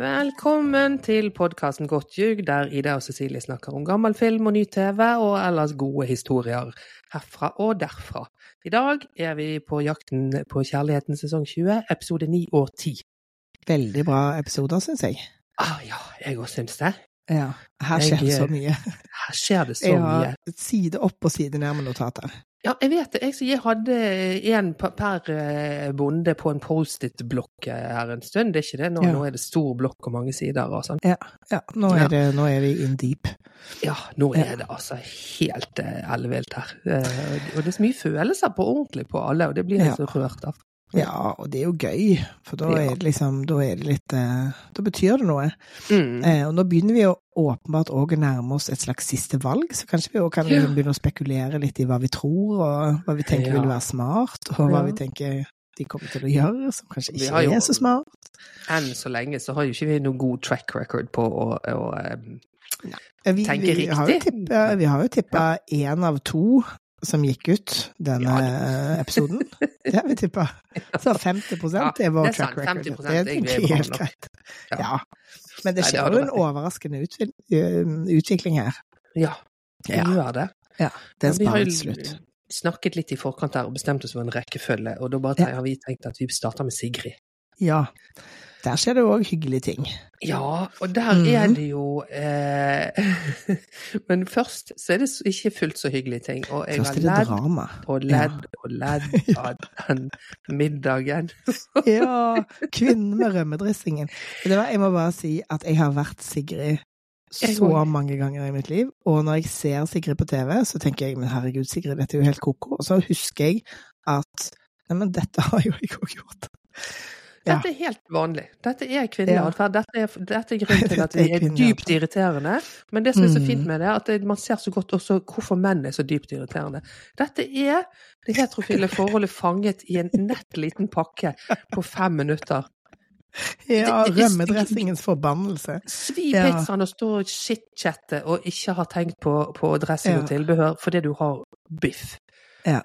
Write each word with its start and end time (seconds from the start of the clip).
Velkommen 0.00 0.94
til 1.04 1.26
podkasten 1.36 1.84
Godt 1.88 2.14
ljug, 2.16 2.38
der 2.46 2.70
Ida 2.72 2.94
og 2.96 3.02
Cecilie 3.04 3.40
snakker 3.40 3.74
om 3.76 3.82
gammel 3.84 4.14
film 4.16 4.46
og 4.48 4.54
ny 4.56 4.62
TV, 4.64 5.00
og 5.20 5.34
ellers 5.36 5.74
gode 5.76 6.06
historier 6.08 6.70
herfra 7.12 7.50
og 7.60 7.74
derfra. 7.82 8.22
I 8.64 8.72
dag 8.72 9.04
er 9.18 9.34
vi 9.36 9.58
på 9.60 9.82
jakten 9.84 10.32
på 10.48 10.64
kjærligheten 10.64 11.20
sesong 11.20 11.44
20, 11.46 11.82
episode 11.92 12.30
9 12.32 12.46
og 12.52 12.72
10. 12.78 12.94
Veldig 13.68 14.04
bra 14.08 14.22
episoder, 14.38 14.80
syns 14.80 15.04
jeg. 15.04 15.20
Ah, 15.60 15.84
ja, 15.84 16.00
jeg 16.24 16.40
òg 16.40 16.48
syns 16.48 16.80
det. 16.80 16.94
Ja, 17.30 17.48
her 17.86 18.00
skjer 18.02 18.20
det 18.26 18.36
så 18.36 18.46
mye. 18.50 18.74
Her 18.74 19.34
skjer 19.38 19.66
det 19.68 19.76
så 19.78 19.86
Jeg 19.92 20.00
mye. 20.02 20.30
har 20.34 20.54
side 20.58 20.98
opp 21.00 21.24
og 21.28 21.30
side 21.32 21.58
ned 21.62 21.76
med 21.78 21.84
notater. 21.86 22.30
Ja, 22.64 22.74
jeg 22.82 22.90
vet 22.92 23.12
det. 23.14 23.20
Jeg, 23.22 23.36
jeg 23.48 23.60
hadde 23.64 23.94
én 24.52 24.66
per 24.76 25.30
eh, 25.32 25.92
bonde 25.96 26.34
på 26.36 26.50
en 26.52 26.58
Post-It-blokk 26.60 27.68
eh, 27.72 27.86
her 27.96 28.10
en 28.12 28.20
stund. 28.20 28.52
Det 28.52 28.60
er 28.60 28.66
ikke 28.66 28.80
det 28.82 28.90
nå. 28.92 29.04
Ja. 29.06 29.12
Nå 29.14 29.22
er 29.24 29.30
det 29.32 29.40
stor 29.40 29.70
blokk 29.78 30.10
og 30.10 30.12
mange 30.18 30.34
sider 30.36 30.68
og 30.68 30.84
sånn. 30.84 31.00
Ja, 31.06 31.16
nå 31.74 31.94
Ja. 31.96 32.04
er, 32.04 32.08
det, 32.12 32.20
nå 32.36 32.44
er 32.50 32.60
vi 32.60 32.74
in 32.84 32.96
deep. 33.00 33.30
Ja, 33.84 33.94
nå 34.20 34.34
Ja. 34.36 34.44
er 34.52 34.56
det 34.60 34.66
altså 34.68 34.98
helt 35.00 35.78
eh, 35.80 36.02
ellevilt 36.12 36.52
her. 36.58 36.74
Og 37.56 37.62
det 37.64 37.68
er 37.72 37.78
så 37.78 37.86
mye 37.86 37.96
følelser 37.96 38.52
på 38.58 38.66
ordentlig 38.74 39.06
på 39.08 39.22
alle, 39.24 39.48
og 39.48 39.54
det 39.56 39.64
blir 39.64 39.78
jeg 39.80 39.94
Ja. 39.94 39.96
så 39.96 40.04
rørt 40.12 40.44
av. 40.44 40.58
Ja, 40.92 41.34
og 41.38 41.50
det 41.52 41.60
er 41.60 41.66
jo 41.68 41.74
gøy, 41.78 42.18
for 42.42 42.56
da 42.56 42.70
Ja. 42.70 42.78
er 42.90 42.94
det 42.96 43.04
liksom 43.04 43.44
Da 43.46 43.58
er 43.62 43.76
det 43.76 43.86
litt 43.86 44.12
eh, 44.12 44.50
Da 44.74 44.82
betyr 44.82 45.18
det 45.18 45.26
noe. 45.28 45.50
Mm. 45.88 46.24
Eh, 46.24 46.42
og 46.48 46.54
nå 46.56 46.64
begynner 46.66 46.94
vi 46.96 47.02
jo 47.04 47.14
åpenbart 47.38 47.92
òg 47.94 48.16
å 48.16 48.18
nærme 48.18 48.52
oss 48.54 48.68
et 48.68 48.78
slags 48.82 49.06
siste 49.06 49.38
valg, 49.38 49.70
så 49.72 49.86
kanskje 49.86 50.12
vi 50.14 50.18
òg 50.18 50.32
kan 50.32 50.48
Ja. 50.48 50.66
begynne 50.66 50.90
å 50.90 50.98
spekulere 50.98 51.60
litt 51.60 51.78
i 51.80 51.84
hva 51.86 52.00
vi 52.00 52.08
tror, 52.08 52.58
og 52.60 53.04
hva 53.06 53.14
vi 53.16 53.22
tenker 53.22 53.52
Ja. 53.54 53.60
vil 53.60 53.68
være 53.70 53.80
smart, 53.82 54.50
og 54.58 54.70
hva 54.70 54.84
vi 54.84 54.92
tenker 54.92 55.46
de 55.78 55.84
kommer 55.84 56.10
til 56.10 56.22
å 56.22 56.28
gjøre, 56.28 56.72
som 56.74 56.86
kanskje 56.90 57.14
ikke 57.14 57.44
jo- 57.44 57.52
er 57.52 57.60
så 57.60 57.72
smart. 57.74 58.04
Enn 58.68 58.90
så 58.94 59.08
lenge 59.10 59.36
så 59.40 59.54
har 59.54 59.64
jo 59.64 59.70
ikke 59.70 59.86
vi 59.86 59.98
noen 60.00 60.18
god 60.18 60.42
track 60.42 60.74
record 60.74 61.12
på 61.12 61.22
å, 61.22 61.58
å 61.64 62.12
um, 62.14 62.40
Vi, 63.24 63.44
tenke 63.44 63.74
vi, 63.76 63.86
har 63.86 64.06
jo 64.08 64.14
riktig. 64.18 64.48
vi 64.78 64.84
har 64.84 65.02
jo 65.02 65.08
tippa 65.08 65.58
én 65.72 66.02
av 66.04 66.18
to 66.24 66.62
som 67.02 67.22
gikk 67.24 67.48
ut 67.48 67.74
denne 67.98 68.34
Ja, 68.40 68.96
episoden. 69.00 69.42
Det 69.84 69.94
har 69.96 70.06
vi 70.08 70.16
tippa. 70.20 70.46
Så 71.00 71.14
50 71.16 71.74
Ja, 71.74 71.90
er 71.98 72.10
vår 72.14 72.28
er 72.28 72.32
track 72.36 72.56
record. 72.58 72.82
Det 72.84 73.14
er 73.16 73.30
er 73.64 73.76
helt 73.76 73.92
greit. 73.96 74.28
Ja. 74.70 74.98
Men 75.64 75.76
det 75.76 75.84
skjer 75.88 76.12
jo 76.14 76.18
en 76.24 76.30
overraskende 76.30 77.00
øh, 77.00 77.94
utvikling 78.16 78.60
her. 78.60 78.76
Ja, 79.16 79.32
det 79.86 80.02
gjør 80.04 80.32
det. 80.36 80.48
Ja, 80.80 80.88
det 81.20 81.34
jo 81.64 81.64
til 81.64 81.76
slutt. 81.78 82.12
snakket 82.50 82.96
litt 82.96 83.12
i 83.12 83.18
forkant 83.20 83.52
der 83.56 83.68
og 83.68 83.74
bestemt 83.76 84.04
oss 84.04 84.14
for 84.16 84.24
en 84.24 84.32
rekkefølge, 84.34 84.96
og 85.00 85.10
da 85.12 85.18
bare 85.18 85.34
Ja. 85.38 85.54
har 85.56 85.62
vi 85.66 85.76
tenkt 85.76 86.06
at 86.06 86.16
vi 86.20 86.28
starter 86.32 86.64
med 86.64 86.72
Sigrid. 86.72 87.18
Ja. 87.60 87.84
Der 88.64 88.76
skjer 88.76 88.98
det 88.98 89.04
òg 89.08 89.24
hyggelige 89.24 89.60
ting. 89.70 89.86
Ja, 90.20 90.66
og 90.80 90.94
der 90.94 91.14
mm. 91.16 91.26
er 91.32 91.46
det 91.56 91.70
jo 91.70 92.02
eh, 92.12 92.92
Men 94.08 94.26
først 94.28 94.72
så 94.76 94.92
er 94.92 94.98
det 95.00 95.08
ikke 95.26 95.50
fullt 95.58 95.78
så 95.78 95.88
hyggelige 95.88 96.20
ting. 96.26 96.44
Og 96.50 96.66
jeg 96.68 96.76
Først 96.82 96.90
er 96.90 96.94
det 96.94 97.04
ledd 97.04 97.26
drama. 97.30 97.66
og 97.86 98.04
ledd 98.04 98.44
og 98.64 98.70
ledd 98.70 99.08
av 99.36 99.54
den 99.88 100.10
middagen. 100.48 101.30
Ja, 101.86 102.42
kvinnen 102.72 103.16
med 103.16 103.34
rømmedressingen. 103.34 104.08
Du 104.44 104.52
jeg 104.52 104.80
må 104.80 104.90
bare 104.90 105.12
si 105.12 105.40
at 105.50 105.64
jeg 105.64 105.78
har 105.80 105.96
vært 105.96 106.22
Sigrid 106.22 106.84
så 107.32 107.84
mange 107.86 108.16
ganger 108.18 108.46
i 108.46 108.50
mitt 108.50 108.68
liv, 108.68 108.88
og 109.06 109.24
når 109.24 109.34
jeg 109.38 109.44
ser 109.44 109.84
Sigrid 109.86 110.18
på 110.18 110.26
TV, 110.26 110.64
så 110.64 110.78
tenker 110.82 111.06
jeg 111.06 111.18
men 111.18 111.30
herregud, 111.30 111.64
Sigrid, 111.64 111.94
dette 111.96 112.16
er 112.16 112.20
jo 112.20 112.26
helt 112.26 112.42
ko-ko. 112.42 112.74
Og 112.78 112.84
så 112.84 112.98
husker 113.06 113.44
jeg 113.44 113.62
at 114.10 114.50
nei, 114.90 114.98
men 114.98 115.12
dette 115.14 115.44
har 115.46 115.62
jo 115.62 115.72
jeg 115.78 115.94
òg 116.00 116.16
gjort. 116.16 116.50
Dette 117.46 117.70
er 117.70 117.76
helt 117.78 118.00
vanlig. 118.12 118.42
Dette 118.64 118.84
er 118.84 119.06
kvinnelig 119.08 119.38
atferd. 119.40 119.72
Dette, 119.72 120.24
dette 120.28 120.54
er 120.54 120.58
grunnen 120.60 120.90
til 120.92 121.00
at 121.06 121.14
vi 121.16 121.24
er 121.32 121.46
dypt 121.56 121.88
irriterende. 121.90 122.58
Men 122.92 123.06
det 123.06 123.14
som 123.16 123.24
er 123.24 123.30
så 123.32 123.40
Mm. 123.40 123.46
fint 123.46 123.66
med 123.66 123.80
det, 123.80 123.86
er 123.88 123.94
at 124.16 124.26
man 124.28 124.36
ser 124.36 124.56
så 124.60 124.70
godt 124.70 124.92
også 124.92 125.20
hvorfor 125.24 125.56
menn 125.56 125.86
er 125.86 125.90
så 125.96 126.02
dypt 126.04 126.32
irriterende. 126.36 126.82
Dette 127.18 127.46
er 127.48 127.86
det 128.26 128.36
heterofile 128.36 128.88
forholdet 128.98 129.30
fanget 129.32 129.82
i 129.88 129.96
en 130.02 130.10
nett 130.26 130.56
liten 130.60 130.88
pakke 130.92 131.32
på 131.72 131.82
fem 131.82 132.12
minutter. 132.12 132.68
Ja, 133.70 134.02
rømmedressingens 134.10 135.02
forbannelse. 135.06 135.76
Svi 135.86 136.32
pizzaen 136.34 136.82
og 136.82 136.88
stå 136.90 137.08
og 137.20 137.28
chit-chatte 137.30 138.24
og 138.26 138.42
ikke 138.50 138.74
ha 138.74 138.84
tenkt 138.90 139.20
på, 139.22 139.34
på 139.54 139.70
dressing 139.78 140.18
og 140.18 140.28
tilbehør 140.28 140.74
fordi 140.82 141.00
du 141.06 141.12
har 141.14 141.38
biff. 141.80 142.16
Ja. 142.66 142.80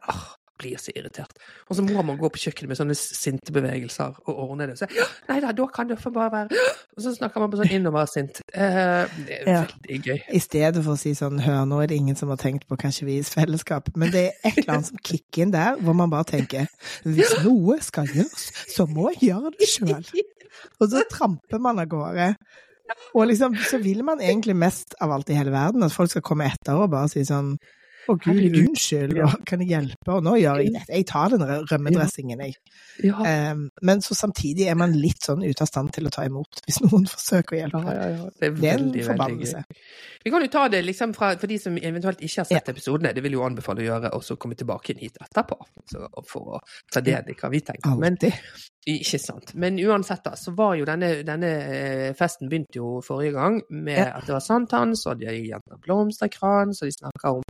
Blir 0.57 0.77
så 0.79 0.93
irritert. 0.95 1.33
Og 1.67 1.75
så 1.75 1.83
må 1.83 1.99
man 2.07 2.15
gå 2.17 2.29
på 2.31 2.39
kjøkkenet 2.39 2.69
med 2.71 2.77
sånne 2.79 2.95
sinte 2.95 3.51
bevegelser 3.51 4.13
og 4.23 4.37
ordne 4.45 4.69
det. 4.69 4.77
Så, 4.79 4.87
nei 5.27 5.41
da, 5.43 5.49
da 5.51 5.65
kan 5.67 5.89
det 5.89 5.97
bare 6.05 6.29
være 6.31 6.61
Og 6.95 7.03
så 7.03 7.11
snakker 7.17 7.43
man 7.43 7.51
på 7.51 7.59
sånn 7.59 7.73
innoversint. 7.75 8.39
Eh, 8.53 9.17
det 9.27 9.41
er 9.41 9.49
Ja. 9.51 9.61
veldig 9.67 9.99
gøy. 10.05 10.21
I 10.31 10.39
stedet 10.39 10.83
for 10.85 10.93
å 10.95 10.97
si 11.01 11.11
sånn 11.17 11.41
hør, 11.43 11.65
nå 11.67 11.81
er 11.83 11.91
det 11.91 11.97
ingen 11.99 12.15
som 12.15 12.31
har 12.31 12.39
tenkt 12.39 12.67
på 12.71 12.77
kanskje 12.79 13.05
vi 13.09 13.17
i 13.19 13.25
fellesskap, 13.27 13.89
men 13.99 14.11
det 14.15 14.23
er 14.29 14.47
et 14.47 14.61
eller 14.63 14.77
annet 14.77 14.91
som 14.93 14.97
kicker 15.03 15.43
inn 15.43 15.51
der, 15.51 15.75
hvor 15.83 15.93
man 15.99 16.09
bare 16.13 16.23
tenker 16.31 16.67
hvis 17.03 17.35
noe 17.43 17.75
skal 17.83 18.07
gjøres, 18.07 18.47
så 18.77 18.87
må 18.87 19.09
jeg 19.17 19.33
gjøre 19.33 19.51
det 19.59 19.67
sjøl. 19.73 20.07
Og 20.79 20.87
så 20.89 21.03
tramper 21.11 21.59
man 21.59 21.79
av 21.83 21.89
gårde. 21.91 22.29
Og 23.17 23.27
liksom, 23.27 23.55
så 23.65 23.79
vil 23.83 24.03
man 24.07 24.21
egentlig 24.23 24.55
mest 24.55 24.95
av 25.01 25.11
alt 25.11 25.29
i 25.29 25.35
hele 25.35 25.51
verden 25.51 25.83
at 25.83 25.91
folk 25.91 26.11
skal 26.13 26.23
komme 26.23 26.45
etter 26.47 26.77
og 26.79 26.91
bare 26.93 27.09
si 27.11 27.25
sånn 27.27 27.57
å 28.11 28.15
gud, 28.17 28.27
Herregud. 28.27 28.67
unnskyld, 28.69 29.15
ja. 29.17 29.29
kan 29.49 29.61
jeg 29.63 29.69
hjelpe? 29.73 30.11
Og 30.15 30.23
nå 30.25 30.35
gjør 30.41 30.61
jeg 30.63 30.73
det. 30.75 30.83
Jeg 30.89 31.07
tar 31.09 31.33
den 31.33 31.43
rømmedressingen, 31.71 32.43
jeg. 32.45 32.55
Ja. 33.03 33.51
Um, 33.51 33.65
men 33.85 34.01
så 34.05 34.15
samtidig 34.17 34.67
er 34.71 34.77
man 34.79 34.93
litt 34.97 35.23
sånn 35.25 35.43
ute 35.43 35.65
av 35.65 35.69
stand 35.71 35.93
til 35.95 36.07
å 36.07 36.13
ta 36.13 36.25
imot, 36.27 36.61
hvis 36.67 36.81
noen 36.85 37.07
forsøker 37.13 37.57
å 37.57 37.61
hjelpe. 37.63 37.83
ja, 37.95 38.09
ja. 38.15 38.27
Det 38.39 38.49
er 38.51 38.59
Det 38.59 38.69
er 38.69 38.77
en 38.77 38.85
veldig, 38.85 38.91
veldig 38.91 39.07
forbannelse. 39.09 39.63
Vi 40.25 40.31
kan 40.33 40.41
jo 40.41 40.47
ta 40.49 40.67
det 40.73 40.81
liksom 40.85 41.11
fra, 41.13 41.33
for 41.37 41.47
de 41.51 41.57
som 41.61 41.75
eventuelt 41.77 42.21
ikke 42.25 42.41
har 42.41 42.47
sett 42.49 42.69
episodene. 42.73 43.11
Det 43.13 43.21
vil 43.25 43.35
jo 43.37 43.43
anbefale 43.45 43.83
å 43.83 43.89
gjøre, 43.89 44.13
og 44.17 44.23
så 44.25 44.37
komme 44.41 44.57
tilbake 44.57 44.93
inn 44.95 45.03
hit 45.05 45.19
etterpå. 45.21 45.59
Så, 45.91 46.07
for 46.29 46.55
å 46.57 46.61
ta 46.93 47.03
del 47.05 47.29
i 47.29 47.35
hva 47.37 47.51
vi 47.53 47.61
tenker. 47.65 47.93
Men 48.01 48.17
Ikke 48.85 49.17
sant. 49.17 49.53
Men 49.57 49.77
uansett, 49.81 50.21
da, 50.25 50.35
så 50.37 50.51
var 50.57 50.75
jo 50.77 50.85
denne, 50.85 51.23
denne 51.25 51.47
eh, 51.73 52.09
festen 52.17 52.49
begynte 52.51 52.77
jo 52.77 52.99
forrige 53.05 53.33
gang 53.33 53.55
med 53.73 53.97
Ja. 53.97 54.11
at 54.19 54.27
det 54.27 54.33
var 54.35 54.43
sankthans, 54.45 55.05
og 55.09 55.17
de 55.23 55.31
jentene 55.33 55.79
blomsterkrans, 55.81 56.81
og 56.83 56.89
de 56.91 56.93
snakker 56.93 57.39
om, 57.39 57.45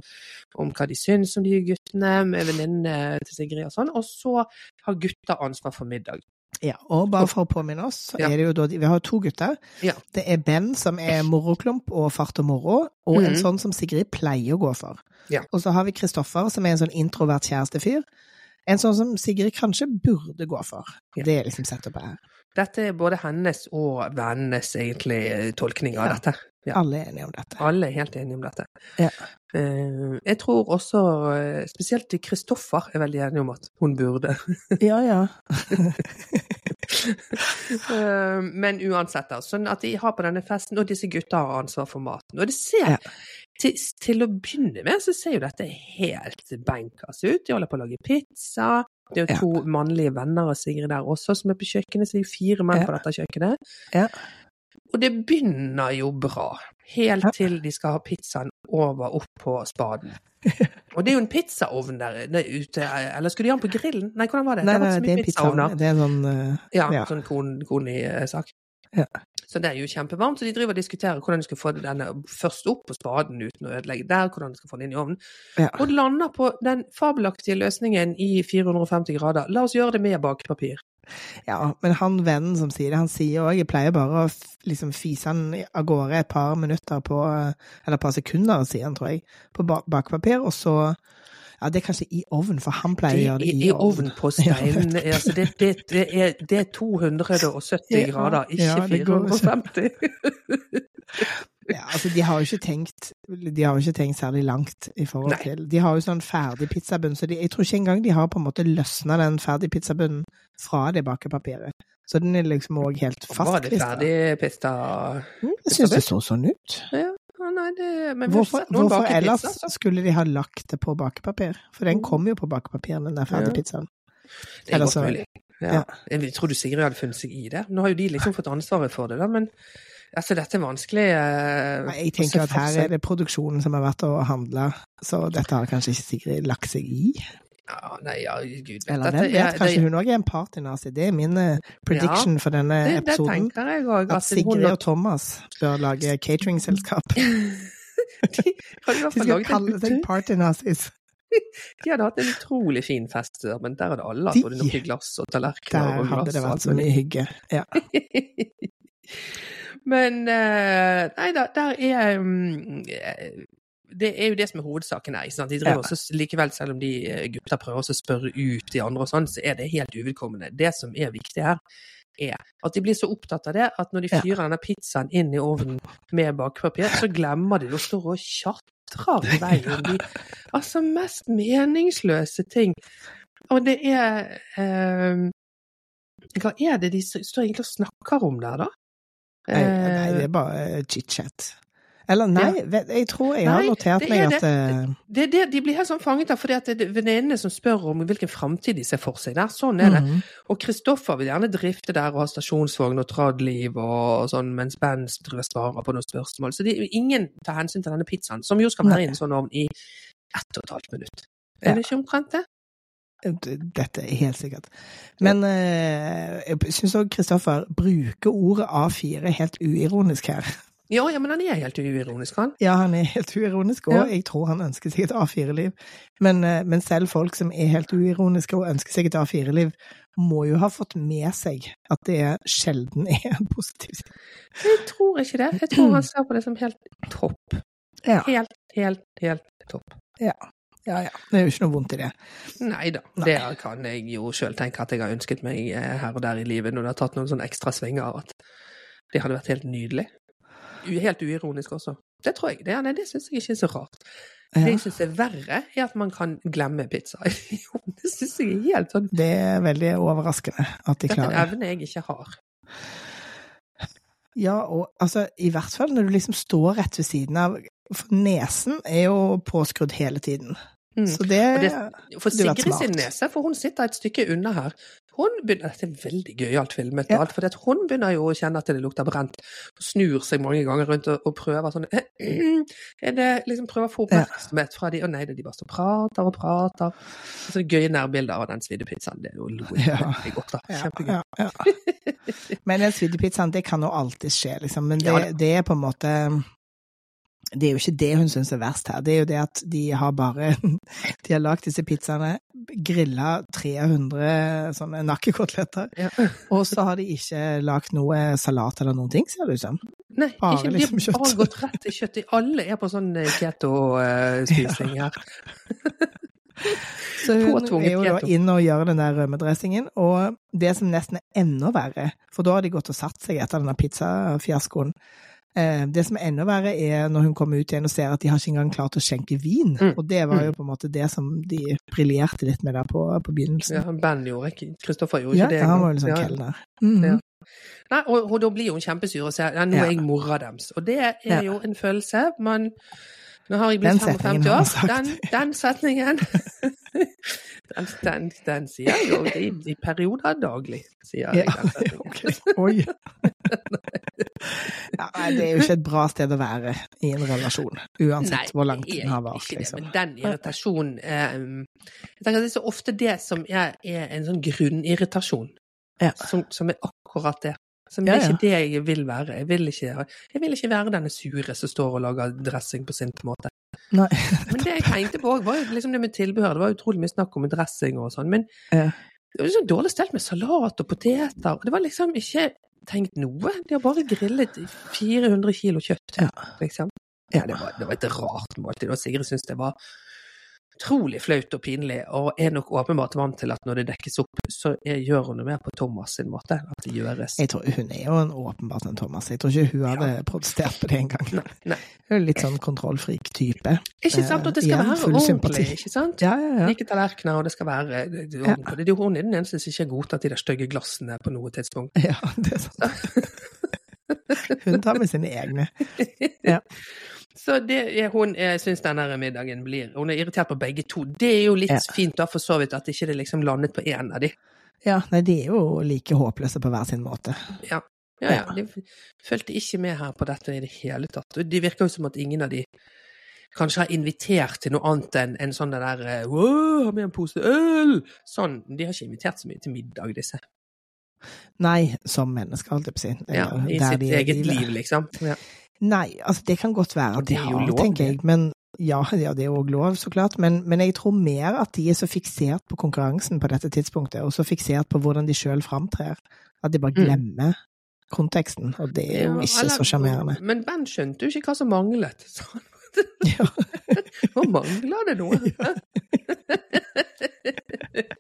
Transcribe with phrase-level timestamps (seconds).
[0.60, 3.90] om hva de syns om de guttene, med venninnene til Sigrid og sånn.
[3.96, 4.46] Og så
[4.86, 6.22] har gutter ansvar for middag.
[6.64, 8.30] Ja, og bare for å påminne oss, så Ja.
[8.30, 9.58] er det jo da Vi har to gutter.
[9.84, 9.92] Ja.
[10.14, 13.42] Det er Ben som er moroklump og fart og moro, og en Mhm.
[13.44, 14.96] sånn som Sigrid pleier å gå for.
[15.30, 15.42] Ja.
[15.52, 18.04] Og så har vi Kristoffer som er en sånn introvert kjærestefyr.
[18.68, 20.84] En sånn som Sigrid kanskje burde gå for.
[21.18, 21.24] Ja.
[21.24, 22.18] Det er liksom setupet her.
[22.56, 26.14] Dette er både hennes og vennenes egentlig tolkning av Ja.
[26.20, 26.36] dette.
[26.66, 26.80] Ja.
[26.80, 27.58] Alle er enige om dette.
[27.62, 28.64] Alle er helt enige om dette.
[28.98, 29.10] Ja.
[29.54, 31.02] Eh, Jeg tror også
[31.36, 34.34] eh, spesielt Kristoffer er veldig enig om at hun burde.
[34.82, 35.28] Ja, ja.
[37.92, 39.40] Eh, Men uansett, da.
[39.46, 42.40] Sånn at de har på denne festen, og disse gutta har ansvar for maten.
[42.40, 42.98] Og det ser Ja.
[43.60, 47.46] til, til å begynne med, så ser jo dette helt bankas ut.
[47.46, 48.84] De holder på å lage pizza.
[49.14, 49.40] Det er jo Ja.
[49.40, 52.34] to mannlige venner av Sigrid der også, som er på kjøkkenet, så det er jo
[52.38, 52.86] fire menn Ja.
[52.86, 53.58] på dette kjøkkenet.
[53.94, 54.08] Ja.
[54.94, 56.58] Og det begynner jo bra,
[56.96, 57.32] helt Ja.
[57.32, 60.14] til de skal ha pizzaen over opp på spaden.
[60.96, 62.82] Og det er jo en pizzaovn der, der ute,
[63.18, 64.12] eller skulle de ha den på grillen?
[64.16, 64.66] Nei, hvordan var det?
[64.66, 65.78] Nei, det var nei, det er en pizzaovn.
[65.78, 67.06] Det er en sånn uh, Ja, Ja.
[67.06, 68.46] sånn kon- koni-sak.
[68.96, 69.06] Ja.
[69.48, 72.10] Så det er jo kjempevarmt, så de driver og diskuterer hvordan de skal få denne
[72.30, 75.02] først opp på spaden uten å ødelegge der, hvordan de skal få den inn i
[75.02, 75.22] ovnen.
[75.60, 75.70] ja.
[75.80, 79.50] Og lander på den fabelaktige løsningen i 450 grader.
[79.54, 80.82] La oss gjøre det med bakepapir.
[81.46, 84.32] Ja, men han vennen som sier det, han sier òg Jeg pleier bare å
[84.66, 88.96] liksom fise han av gårde et par minutter på Eller et par sekunder, sier han,
[88.98, 89.22] tror jeg,
[89.54, 90.96] på bakepapir, og så
[91.62, 94.12] Ja, det er kanskje i ovn, for han pleier å gjøre det i i ovn
[94.18, 94.96] på stein.
[94.96, 99.90] Altså det, det, det, er, det er 270 Ja, grader, ikke ja, det 450.
[101.70, 103.08] Ja, altså, de har jo ikke tenkt
[103.56, 105.40] De har jo ikke tenkt særlig langt i forhold Nei.
[105.42, 108.28] til De har jo sånn ferdig pizzabunn, så de, jeg tror ikke engang de har
[108.30, 110.22] på en måte løsna den ferdig pizzabunnen
[110.62, 111.74] fra det bakepapiret.
[112.06, 114.12] Så den er liksom òg helt Var det ferdig
[114.44, 114.76] pista?
[115.42, 116.76] Mm, Jeg syns det så sånn ut.
[116.94, 117.15] Ja,
[117.78, 121.58] det Men Hvorfor, hvorfor ellers pizza, skulle de ha lagt det på bakepapir?
[121.74, 122.04] For den Mm.
[122.04, 123.88] kommer jo på bakepapir, den der ferdigpizzaen.
[123.88, 123.90] Ja.
[123.90, 124.66] pizzaen.
[124.66, 125.26] det er godt mulig.
[125.62, 125.84] Ja.
[126.12, 127.66] Jeg tror du Sigrid hadde funnet seg i det.
[127.70, 129.48] Nå har jo de liksom fått ansvaret for det, da, men
[130.18, 133.82] altså, dette er vanskelig eh, Nei, jeg tenker at her er det produksjonen som har
[133.82, 137.14] vært og handla, så dette har kanskje ikke Sigrid lagt seg i.
[137.70, 140.92] ja, Nei, ja, gud Eller dette hvem vet, kanskje hun òg er en partynazi.
[140.96, 143.48] Det er min prediction prediction for denne det, det episoden.
[143.56, 145.30] jeg også At Sigrid og Thomas
[145.62, 147.16] bør lage cateringselskap.
[148.36, 148.54] de
[148.86, 150.88] De skal kalle seg partynazis.
[151.84, 154.86] de hadde hatt en utrolig fin fest, der, men der hadde alle hatt både noen
[154.86, 157.28] glass og tallerkener Der hadde det vært så mye hygge.
[157.54, 157.66] Ja.
[159.86, 163.44] Men eh, Nei da, der er eh,
[163.98, 165.30] Det er jo det som er hovedsaken her.
[165.48, 165.78] De driver Ja.
[165.82, 169.28] også, likevel, selv om de eh, gutta prøver å spørre ut de andre, og sånn,
[169.28, 170.50] så er det helt uvedkommende.
[170.58, 171.58] Det som er viktig her,
[172.20, 174.22] er at de blir så opptatt av det at når de Ja.
[174.22, 175.80] fyrer denne pizzaen inn i ovnen
[176.14, 179.84] med bakepapir, så glemmer de det og står og tjatrer i veien.
[179.84, 179.98] de
[180.54, 182.74] altså mest meningsløse ting.
[183.52, 185.30] Og det er eh,
[186.40, 188.68] Hva er det de står egentlig og snakker om der, da?
[189.48, 191.54] Nei, nei, det Eh, er bare chit-chat.
[192.08, 194.96] Eller nei, vet- jeg tror jeg har notert meg at det.
[195.08, 197.88] det, er det, de blir helt sånn fanget av at det er venninnene som spør
[197.92, 199.50] om hvilken framtid de ser for seg der.
[199.54, 200.04] Sånn er det.
[200.04, 200.22] mhm.
[200.50, 205.08] Og Kristoffer vil gjerne drifte der og ha stasjonsvogn og tradliv og sånn, mens Ben
[205.10, 206.54] svarer på noen spørsmål.
[206.54, 209.34] Så det, ingen tar hensyn til denne pizzaen, som jo skal være i en sånn
[209.34, 209.66] ovn i
[210.36, 211.26] ett og et halvt minutt.
[211.62, 212.44] Er det ikke omtrent det?
[213.26, 214.68] Dette er helt sikkert.
[215.24, 220.46] Men eh, jeg syns òg Kristoffer bruker ordet A4 helt uironisk her.
[220.94, 222.52] Ja, ja, men han er helt uironisk, han.
[222.62, 224.04] Ja, han er helt uironisk, og Ja.
[224.06, 225.72] jeg tror han ønsker seg et A4-liv.
[226.22, 229.72] Men, eh, men selv folk som er helt uironiske og ønsker seg et A4-liv,
[230.18, 234.20] må jo ha fått med seg at det sjelden er en positiv ting.
[234.64, 235.50] Jeg tror ikke det.
[235.62, 236.78] Jeg tror han ser på det som helt
[237.12, 237.58] topp.
[238.06, 239.96] Ja, Helt, helt, helt topp.
[240.22, 240.32] ja,
[240.86, 241.00] ja.
[241.02, 242.12] ja, Det er jo ikke noe vondt i det.
[242.62, 246.14] Nei da, det kan jeg jo sjøl tenke at jeg har ønsket meg eh, her
[246.14, 248.22] og der i livet når det har tatt noen sånne ekstra svinger.
[248.22, 248.32] At
[249.12, 250.06] det hadde vært helt nydelig.
[250.86, 251.96] Helt uironisk også.
[252.24, 252.66] Det tror jeg.
[252.66, 254.02] Det, nei, det syns jeg ikke er så rart.
[254.56, 257.20] Det jeg syns er verre, er at man kan glemme pizza.
[258.00, 261.50] Det syns jeg er helt sånn det er veldig overraskende at de klarer Dette er
[261.50, 262.38] en evne jeg ikke har.
[264.36, 267.56] Ja, og altså, i hvert fall når du liksom står rett ved siden av
[267.94, 270.56] For nesen er jo påskrudd hele tiden.
[270.96, 271.08] Mm.
[271.12, 274.52] Så det, Og det- For det Sigrid sin nese, for hun sitter et stykke unna
[274.54, 274.72] her.
[275.16, 277.24] Hun begynner, Dette er veldig gøyalt filmet, Ja.
[277.24, 279.38] for hun begynner jo å kjenne at det lukter brent.
[279.80, 281.86] Snur seg mange ganger rundt og, og prøver sånn
[283.02, 285.62] er det, liksom Prøver å få oppmerksomhet fra de, og nei, det er de bare
[285.62, 286.92] og prater og prater.
[287.48, 289.22] Og det er gøye nærbilder av den svidepizzaen.
[289.24, 290.62] Det er jo veldig godt av.
[290.82, 291.16] Kjempegøy.
[291.16, 291.50] ja, ja.
[292.68, 294.88] Men den sviddepizzaen, det kan jo alltid skje, liksom.
[294.88, 295.32] Men det, da.
[295.32, 296.12] det er på en måte
[297.56, 299.02] Det er jo ikke det hun syns er verst her.
[299.06, 300.52] Det er jo det at de har bare
[301.26, 302.34] De har lagd disse pizzaene,
[302.86, 306.10] grilla 300 sånne nakkekoteletter, Ja.
[306.52, 309.80] og så har de ikke lagd noe salat eller noen ting, ser det ut som.
[310.16, 311.38] Nei, Bare ikke, de liksom har kjøtt.
[311.42, 312.22] gått rett til kjøtt.
[312.38, 315.12] Alle er på sånn keto-spising her.
[317.26, 321.20] Så hun er jo da inn og gjør den der rømmedressingen, og det som nesten
[321.20, 324.94] er enda verre, for da har de gått og satt seg etter denne pizzafiaskoen.
[325.56, 328.20] Eh, det som er enda verre, er når hun kommer ut igjen og ser at
[328.20, 329.78] de har ikke engang klart å skjenke vin.
[329.80, 329.94] Mm.
[329.96, 331.62] Og det var jo på en måte det som de
[331.94, 333.78] briljerte litt med der på, på begynnelsen.
[333.80, 335.62] Ja, Ben gjorde ikke Kristoffer gjorde Ja, ikke det.
[335.70, 336.18] han var jo liksom Ja.
[336.26, 336.60] kelner.
[336.82, 337.06] Mhm.
[337.06, 337.16] Ja.
[337.92, 340.72] Nei, og, og da blir hun kjempesur og sier ja, nå er jeg mora deres.
[340.76, 342.72] Og det er jo en følelse man
[343.46, 344.70] Nå har jeg blitt 55 år.
[344.90, 346.18] Den, den setningen
[347.76, 351.46] den, den, den sier jeg jo i, i perioder daglig, sier jeg.
[351.46, 352.40] Ja, setningen.
[352.66, 352.82] Oi.
[354.96, 356.72] Ja, nei, det er jo ikke et bra sted å være
[357.04, 359.48] i en relasjon, uansett hvor langt den har vart.
[359.52, 359.82] Liksom.
[359.82, 361.36] Men den irritasjonen eh,
[361.90, 365.50] Jeg tenker at det er så ofte det som er, er en sånn grunnirritasjon,
[366.04, 366.12] Ja.
[366.20, 367.56] som, som er akkurat det.
[367.92, 369.38] Som Ja, er ikke det jeg vil være.
[369.42, 372.96] Jeg vil ikke, jeg vil ikke være denne sure som står og lager dressing på
[372.98, 373.52] sin måte.
[373.96, 374.08] Nei.
[374.52, 376.56] Men det jeg tenkte på òg, var liksom det med tilbehør.
[376.58, 378.30] Det var utrolig mye snakk om dressing og sånn.
[378.34, 378.88] Men Ja.
[378.92, 381.60] det var liksom dårlig stelt med salat og poteter.
[381.66, 382.50] Det var liksom ikke
[382.86, 383.52] tenkt noe.
[383.68, 384.58] De har bare grillet
[384.96, 386.30] 400 kilo kjøtt, Ja.
[386.62, 386.90] liksom.
[387.34, 388.90] Ja, det var, det var et rart måltid.
[388.94, 389.74] Og Sigrid syntes det var
[390.76, 394.42] utrolig flaut og pinlig, og er nok åpenbart vant til at når det dekkes opp,
[394.52, 396.58] så er, gjør hun det mer på Thomas sin måte.
[396.60, 397.38] At det gjøres.
[397.40, 399.30] Jeg tror Hun er jo en, åpenbart en Thomas.
[399.32, 401.32] Jeg tror ikke hun hadde protestert på det engang.
[401.66, 403.78] Hun er litt sånn kontrollfrik-type.
[404.06, 404.46] Ikke sant?
[404.46, 405.64] Og det skal Eh, være ordentlig, sympati.
[405.78, 406.22] ikke sant?
[406.22, 406.68] Ja, ja, ja.
[406.70, 408.78] Like tallerkener, og det skal være ordentlig.
[408.78, 408.96] det, Ja.
[409.00, 411.96] Hun er den eneste som ikke har godtatt de der stygge glassene på noe tidspunkt.
[412.04, 412.84] Ja, det er sant.
[414.66, 415.68] Hun tar med sine egne.
[417.46, 421.04] Så det hun syns denne middagen blir Hun er irritert på begge to.
[421.06, 421.80] Det er jo litt Ja.
[421.94, 424.32] fint da, for så vidt, at ikke det liksom landet på én av de.
[424.86, 427.36] Ja, nei, de er jo like håpløse på hver sin måte.
[427.70, 427.82] Ja.
[428.22, 428.44] Ja, ja.
[428.56, 428.64] De
[429.28, 431.36] fulgte ikke med her på dette i det hele tatt.
[431.36, 432.62] Det virker jo som at ingen av de
[433.58, 437.12] kanskje har invitert til noe annet enn en sånn det der Wow, ha med en
[437.12, 438.02] pose øl!
[438.26, 438.64] Sånn.
[438.72, 440.40] De har ikke invitert så mye til middag, disse.
[441.60, 443.14] Nei, som mennesker, holdt jeg på å si.
[443.36, 445.08] Ja, I sitt eget liv, liksom.
[445.22, 445.36] Ja.
[445.82, 448.20] Nei, altså det kan godt være at de det er jo lov, tenker jeg.
[448.24, 450.40] Men ja, ja det er òg lov, så klart.
[450.40, 454.22] Men, men jeg tror mer at de er så fiksert på konkurransen på dette tidspunktet,
[454.22, 456.16] og så fiksert på hvordan de sjøl framtrer,
[456.64, 457.04] at de bare Mm.
[457.06, 457.54] glemmer
[458.12, 458.76] konteksten.
[458.80, 460.38] Og det er jo Ja, ikke eller- så sjarmerende.
[460.42, 462.24] Men Ben skjønte jo ikke hva som manglet.
[462.28, 462.44] Så
[463.26, 463.46] Ja.
[464.34, 465.34] Hva mangler det nå?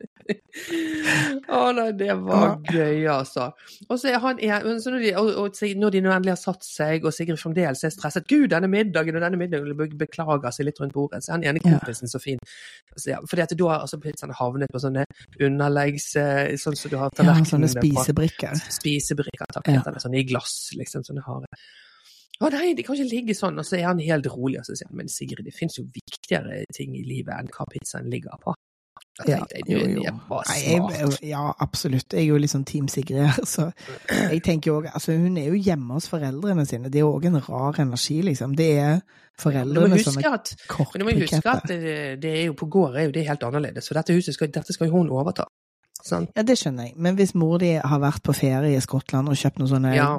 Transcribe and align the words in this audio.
Å 0.25 1.61
nei, 1.75 1.89
det 1.99 2.13
var 2.25 2.55
gøy, 2.71 3.03
altså. 3.11 3.51
Og 3.85 3.99
så 4.01 4.09
er 4.09 4.21
han 4.23 4.39
så 4.81 4.93
når, 4.93 5.03
de, 5.03 5.11
og, 5.19 5.29
og, 5.43 5.59
når 5.81 5.93
de 5.93 6.01
nå 6.01 6.13
endelig 6.13 6.33
har 6.33 6.41
satt 6.41 6.65
seg, 6.65 7.05
og 7.05 7.13
Sigrid 7.13 7.37
fremdeles 7.41 7.83
er 7.85 7.93
stresset 7.93 8.25
'Gud, 8.29 8.49
denne 8.53 8.69
middagen 8.71 9.19
og 9.19 9.25
denne 9.25 9.39
middagen' 9.39 9.97
beklager 9.99 10.55
seg 10.55 10.69
litt 10.69 10.81
rundt 10.81 10.95
bordet, 10.95 11.21
så 11.23 11.33
er 11.33 11.37
han 11.37 11.47
ene 11.51 11.63
kompisen 11.63 12.09
så 12.09 12.21
fin. 12.23 12.41
Så, 12.95 13.13
fordi 13.29 13.45
at 13.45 13.55
da 13.59 13.71
har 13.71 13.85
altså 13.85 14.01
pizzaen 14.01 14.33
havnet 14.35 14.73
på 14.73 14.81
sånne 14.81 15.05
underleggs... 15.39 16.11
eh, 16.21 16.53
Sånn 16.65 16.77
som 16.79 16.91
du 16.91 16.95
har 16.97 17.11
ja, 17.11 17.17
sånne 17.19 17.33
tallerkenene 17.35 17.81
på. 17.83 17.89
spisebrikker. 18.01 18.61
Spisebrikker, 18.79 19.49
takk. 19.53 19.67
Ja. 19.69 19.81
heter 19.83 20.01
Sånn 20.01 20.17
i 20.17 20.23
glass, 20.25 20.55
liksom. 20.77 21.03
Sånne 21.05 21.25
harde. 21.25 21.49
Å 22.43 22.49
nei, 22.51 22.73
de 22.75 22.83
kan 22.83 22.97
ikke 22.97 23.11
ligge 23.11 23.35
sånn. 23.37 23.59
Og 23.61 23.67
så 23.67 23.77
er 23.79 23.89
han 23.89 24.01
helt 24.03 24.27
rolig, 24.33 24.59
og 24.59 24.67
så 24.67 24.75
sier 24.75 24.89
han 24.89 24.99
men 24.99 25.11
Sigrid, 25.11 25.45
det 25.47 25.55
finnes 25.55 25.77
jo 25.79 25.85
viktigere 25.95 26.63
ting 26.75 26.95
i 26.97 27.03
livet 27.07 27.35
enn 27.37 27.51
hva 27.53 27.67
pizzaen 27.71 28.09
ligger 28.11 28.39
på. 28.41 28.55
Ja, 29.23 29.37
tenkte 29.39 29.55
jeg, 29.55 29.65
jo, 29.71 29.77
jo. 29.95 30.01
det 30.03 30.11
var 30.27 30.47
Nei, 30.49 30.57
jeg, 30.67 31.11
ja, 31.29 31.43
absolutt. 31.63 32.11
Jeg 32.11 32.25
er 32.25 32.33
jo 32.33 32.39
litt 32.41 32.51
sånn 32.51 32.65
Team 32.67 32.89
Sigrid 32.91 33.21
her, 33.23 33.45
så 33.47 33.69
jeg 34.11 34.41
tenker 34.43 34.73
jo 34.73 34.79
òg 34.81 34.89
Altså, 34.91 35.15
hun 35.15 35.37
er 35.39 35.47
jo 35.53 35.59
hjemme 35.59 35.95
hos 35.95 36.09
foreldrene 36.11 36.65
sine. 36.67 36.91
Det 36.91 36.99
er 36.99 37.05
jo 37.05 37.13
òg 37.13 37.29
en 37.29 37.39
rar 37.45 37.79
energi, 37.79 38.19
liksom. 38.27 38.57
Det 38.59 38.71
er 38.83 38.97
foreldrene 39.39 40.01
som 40.03 40.19
er 40.19 40.27
men 40.27 41.01
du 41.01 41.05
må 41.07 41.13
huske 41.19 41.51
at 41.51 41.67
det, 41.67 41.79
det 42.23 42.33
er 42.41 42.43
jo 42.49 42.57
på 42.59 42.67
gård 42.71 42.95
er 42.99 43.07
jo 43.07 43.15
det 43.15 43.25
helt 43.27 43.43
annerledes, 43.47 43.87
så 43.87 43.95
dette 43.97 44.15
huset 44.15 44.35
skal, 44.35 44.51
dette 44.51 44.75
skal 44.75 44.91
hun 44.91 45.11
overta. 45.11 45.47
Sant? 46.05 46.29
Ja, 46.37 46.43
det 46.45 46.53
skjønner 46.61 46.85
jeg. 46.85 46.93
Men 47.01 47.15
hvis 47.17 47.31
mor 47.33 47.57
di 47.57 47.71
har 47.81 48.01
vært 48.03 48.21
på 48.27 48.33
ferie 48.37 48.77
i 48.77 48.81
Skottland 48.83 49.31
og 49.31 49.37
kjøpt 49.39 49.57
noen 49.57 49.71
sånne 49.71 49.93
Ja. 49.95 50.09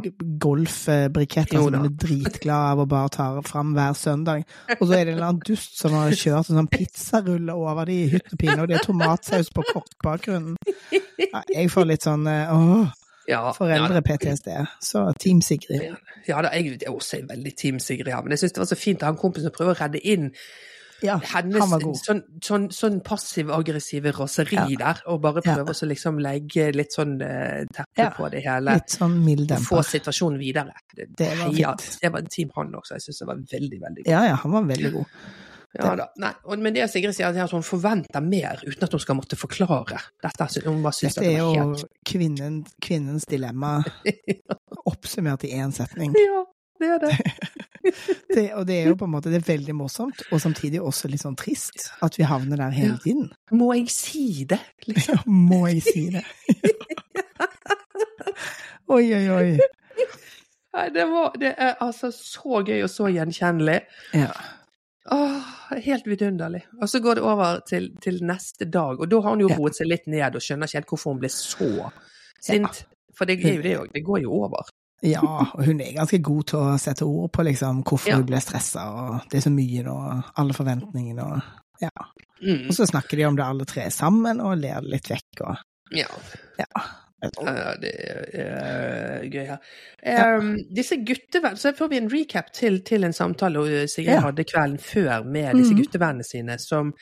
golfbriketter 0.42 1.60
som 1.60 1.74
hun 1.76 1.86
er 1.86 1.94
dritglad 1.94 2.72
av 2.72 2.82
og 2.82 2.88
bare 2.90 3.12
tar 3.14 3.38
fram 3.46 3.72
hver 3.76 3.94
søndag, 3.94 4.44
og 4.80 4.82
så 4.82 4.92
er 4.96 5.04
det 5.04 5.12
en 5.12 5.18
eller 5.18 5.28
annen 5.28 5.42
dust 5.46 5.78
som 5.78 5.94
har 5.94 6.10
kjørt 6.10 6.50
en 6.50 6.58
sånn 6.60 6.70
pizzarulle 6.72 7.54
over 7.54 7.86
de 7.86 8.00
i 8.02 8.08
hytt 8.16 8.32
og 8.34 8.38
pine, 8.42 8.58
og 8.62 8.68
det 8.68 8.80
er 8.80 8.86
tomatsaus 8.86 9.50
på 9.54 9.62
korkbakgrunnen. 9.72 10.56
Ja, 10.92 11.42
Jeg 11.54 11.70
får 11.70 11.86
litt 11.86 12.02
sånn 12.06 12.26
eh, 12.26 12.50
åh, 12.52 12.90
Ja, 13.28 13.52
foreldre-PTSD. 13.56 14.52
Så 14.82 15.06
Team 15.18 15.40
Sigrid. 15.42 15.82
Ja, 15.82 15.96
ja 16.26 16.42
da, 16.42 16.50
jeg 16.54 16.78
er 16.82 16.92
også 16.92 17.22
veldig 17.26 17.56
Team 17.58 17.78
Sigrid 17.82 18.10
ja. 18.12 18.20
men 18.22 18.30
jeg 18.34 18.38
syns 18.44 18.52
det 18.58 18.62
var 18.62 18.70
så 18.70 18.78
fint 18.78 19.02
at 19.02 19.10
han 19.12 19.18
kompisen 19.20 19.54
prøver 19.54 19.74
å 19.74 19.80
redde 19.84 20.02
inn 20.02 20.32
Ja, 21.02 21.18
hennes 21.20 21.60
han 21.60 21.70
var 21.70 21.80
god. 21.80 21.96
sånn, 22.00 22.22
sånn, 22.40 22.66
sånn 22.72 23.00
passiv-aggressive 23.04 24.12
raseri 24.16 24.56
Ja. 24.56 24.66
der, 24.80 25.02
og 25.06 25.20
bare 25.20 25.42
Ja. 25.44 25.56
prøve 25.56 25.74
å 25.74 25.88
liksom 25.88 26.18
legge 26.20 26.72
litt 26.74 26.92
sånn 26.96 27.20
uh, 27.20 27.64
teppe 27.72 27.98
Ja, 27.98 28.10
på 28.16 28.30
det 28.30 28.42
hele. 28.44 28.74
Litt 28.78 28.88
sånn 28.96 29.18
mild 29.24 29.52
Og 29.52 29.58
få 29.60 29.82
situasjonen 29.84 30.38
videre. 30.38 30.72
Det, 30.94 31.08
Det 31.16 31.28
var 31.36 31.52
fint. 31.52 31.98
Det 32.00 32.12
var 32.12 32.18
en 32.20 32.26
team 32.32 32.50
han 32.56 32.72
også, 32.72 32.94
jeg 32.96 33.02
syns 33.02 33.18
det 33.18 33.26
var 33.26 33.36
veldig, 33.36 33.80
veldig 33.80 34.04
god. 34.04 34.12
Ja, 34.12 34.24
ja, 34.24 34.34
han 34.36 34.52
var 34.52 34.62
veldig 34.62 34.92
god. 34.92 35.06
Ja, 35.76 35.94
da. 35.94 36.06
Nei, 36.16 36.30
og, 36.46 36.58
men 36.58 36.72
det 36.72 36.86
Sigrid 36.88 37.12
sier, 37.12 37.28
er 37.36 37.42
at 37.44 37.50
hun 37.52 37.60
forventer 37.62 38.22
mer 38.24 38.62
uten 38.64 38.82
at 38.86 38.92
hun 38.92 39.00
skal 39.02 39.16
måtte 39.18 39.36
forklare. 39.36 39.98
Dette, 40.22 40.46
hun 40.64 40.80
bare 40.82 40.92
synes 40.96 41.14
Dette 41.18 41.26
det 41.26 41.34
er 41.34 41.42
jo 41.42 41.52
helt 41.52 41.84
kvinnen, 42.08 42.62
kvinnens 42.80 43.26
dilemma 43.28 43.82
oppsummert 44.86 45.44
i 45.44 45.52
én 45.52 45.72
setning. 45.76 46.14
Ja, 46.16 46.44
det 46.80 46.88
er 46.94 46.98
det. 47.04 47.12
Det, 48.36 48.44
og 48.58 48.66
det 48.68 48.76
er 48.82 48.88
jo 48.90 48.96
på 49.00 49.06
en 49.06 49.12
måte 49.14 49.30
det 49.32 49.40
veldig 49.48 49.74
morsomt, 49.78 50.22
og 50.32 50.40
samtidig 50.42 50.80
også 50.82 51.08
litt 51.08 51.22
sånn 51.22 51.36
trist 51.38 51.86
at 52.04 52.18
vi 52.18 52.26
havner 52.28 52.56
der 52.60 52.74
hele 52.74 52.94
Ja. 52.96 52.98
tiden. 53.04 53.30
Må 53.56 53.72
jeg 53.76 53.88
si 53.94 54.44
det? 54.48 54.58
Liksom. 54.88 55.14
Ja, 55.16 55.22
må 55.26 55.62
jeg 55.70 55.82
si 55.86 56.06
det? 56.14 56.24
Oi, 58.88 59.02
oi, 59.14 59.24
oi. 59.34 59.56
Nei, 60.76 60.84
det, 60.94 61.06
var, 61.10 61.32
det 61.40 61.54
er 61.58 61.72
altså 61.82 62.12
så 62.14 62.60
gøy 62.66 62.84
og 62.84 62.90
så 62.92 63.08
gjenkjennelig. 63.10 63.80
Ja. 64.14 64.28
Åh, 65.14 65.48
helt 65.86 66.06
vidunderlig. 66.06 66.60
Og 66.82 66.90
så 66.92 67.00
går 67.02 67.18
det 67.18 67.24
over 67.26 67.60
til, 67.66 67.88
til 68.04 68.20
neste 68.26 68.68
dag, 68.70 69.00
og 69.00 69.10
da 69.10 69.20
har 69.24 69.34
hun 69.34 69.42
jo 69.46 69.50
Ja. 69.50 69.56
roet 69.58 69.78
seg 69.78 69.90
litt 69.90 70.06
ned 70.10 70.36
og 70.38 70.44
skjønner 70.44 70.68
ikke 70.70 70.78
helt 70.80 70.92
hvorfor 70.92 71.14
hun 71.16 71.22
ble 71.24 71.30
så 71.32 71.70
sint. 72.44 72.84
For 73.16 73.24
det 73.26 73.38
er 73.42 73.56
jo 73.56 73.62
det 73.64 73.74
òg, 73.80 73.90
det 73.96 74.04
går 74.06 74.22
jo 74.26 74.34
over. 74.44 74.68
Ja, 75.06 75.22
og 75.22 75.62
hun 75.64 75.80
er 75.80 75.94
ganske 75.96 76.18
god 76.24 76.50
til 76.50 76.58
å 76.58 76.74
sette 76.80 77.06
ord 77.06 77.30
på 77.34 77.44
liksom 77.46 77.82
hvorfor 77.86 78.12
Ja. 78.12 78.18
hun 78.20 78.26
ble 78.28 78.40
stressa, 78.42 78.84
og 78.90 79.30
det 79.30 79.40
er 79.40 79.46
så 79.46 79.54
mye 79.54 79.86
nå, 79.86 79.96
alle 80.36 80.56
forventningene 80.56 81.30
og 81.30 81.40
Ja. 81.82 81.92
Mm. 82.40 82.68
Og 82.68 82.72
så 82.72 82.86
snakker 82.88 83.16
de 83.16 83.24
om 83.24 83.36
det 83.36 83.44
alle 83.44 83.64
tre 83.68 83.90
sammen, 83.90 84.40
og 84.40 84.58
ler 84.58 84.80
det 84.80 84.90
litt 84.90 85.10
vekk, 85.10 85.42
og 85.46 85.56
Ja. 85.92 86.08
ja. 86.58 86.86
Ja, 87.22 87.74
det 87.80 87.92
er 87.96 88.26
eh, 88.36 89.28
gøy 89.32 89.46
her. 89.48 90.36
Um, 90.36 90.58
disse 90.74 90.98
guttevennene, 91.00 91.56
Så 91.56 91.72
får 91.74 91.88
vi 91.88 91.96
en 91.96 92.10
recap 92.12 92.52
til, 92.52 92.82
til 92.84 93.04
en 93.04 93.12
samtale 93.12 93.58
uh, 93.58 93.86
Sigrid 93.88 94.14
Ja. 94.14 94.20
hadde 94.20 94.44
kvelden 94.44 94.78
før 94.78 95.24
med 95.24 95.56
disse 95.56 95.72
mm. 95.72 95.80
guttevennene 95.80 96.24
sine, 96.24 96.58
som, 96.58 96.92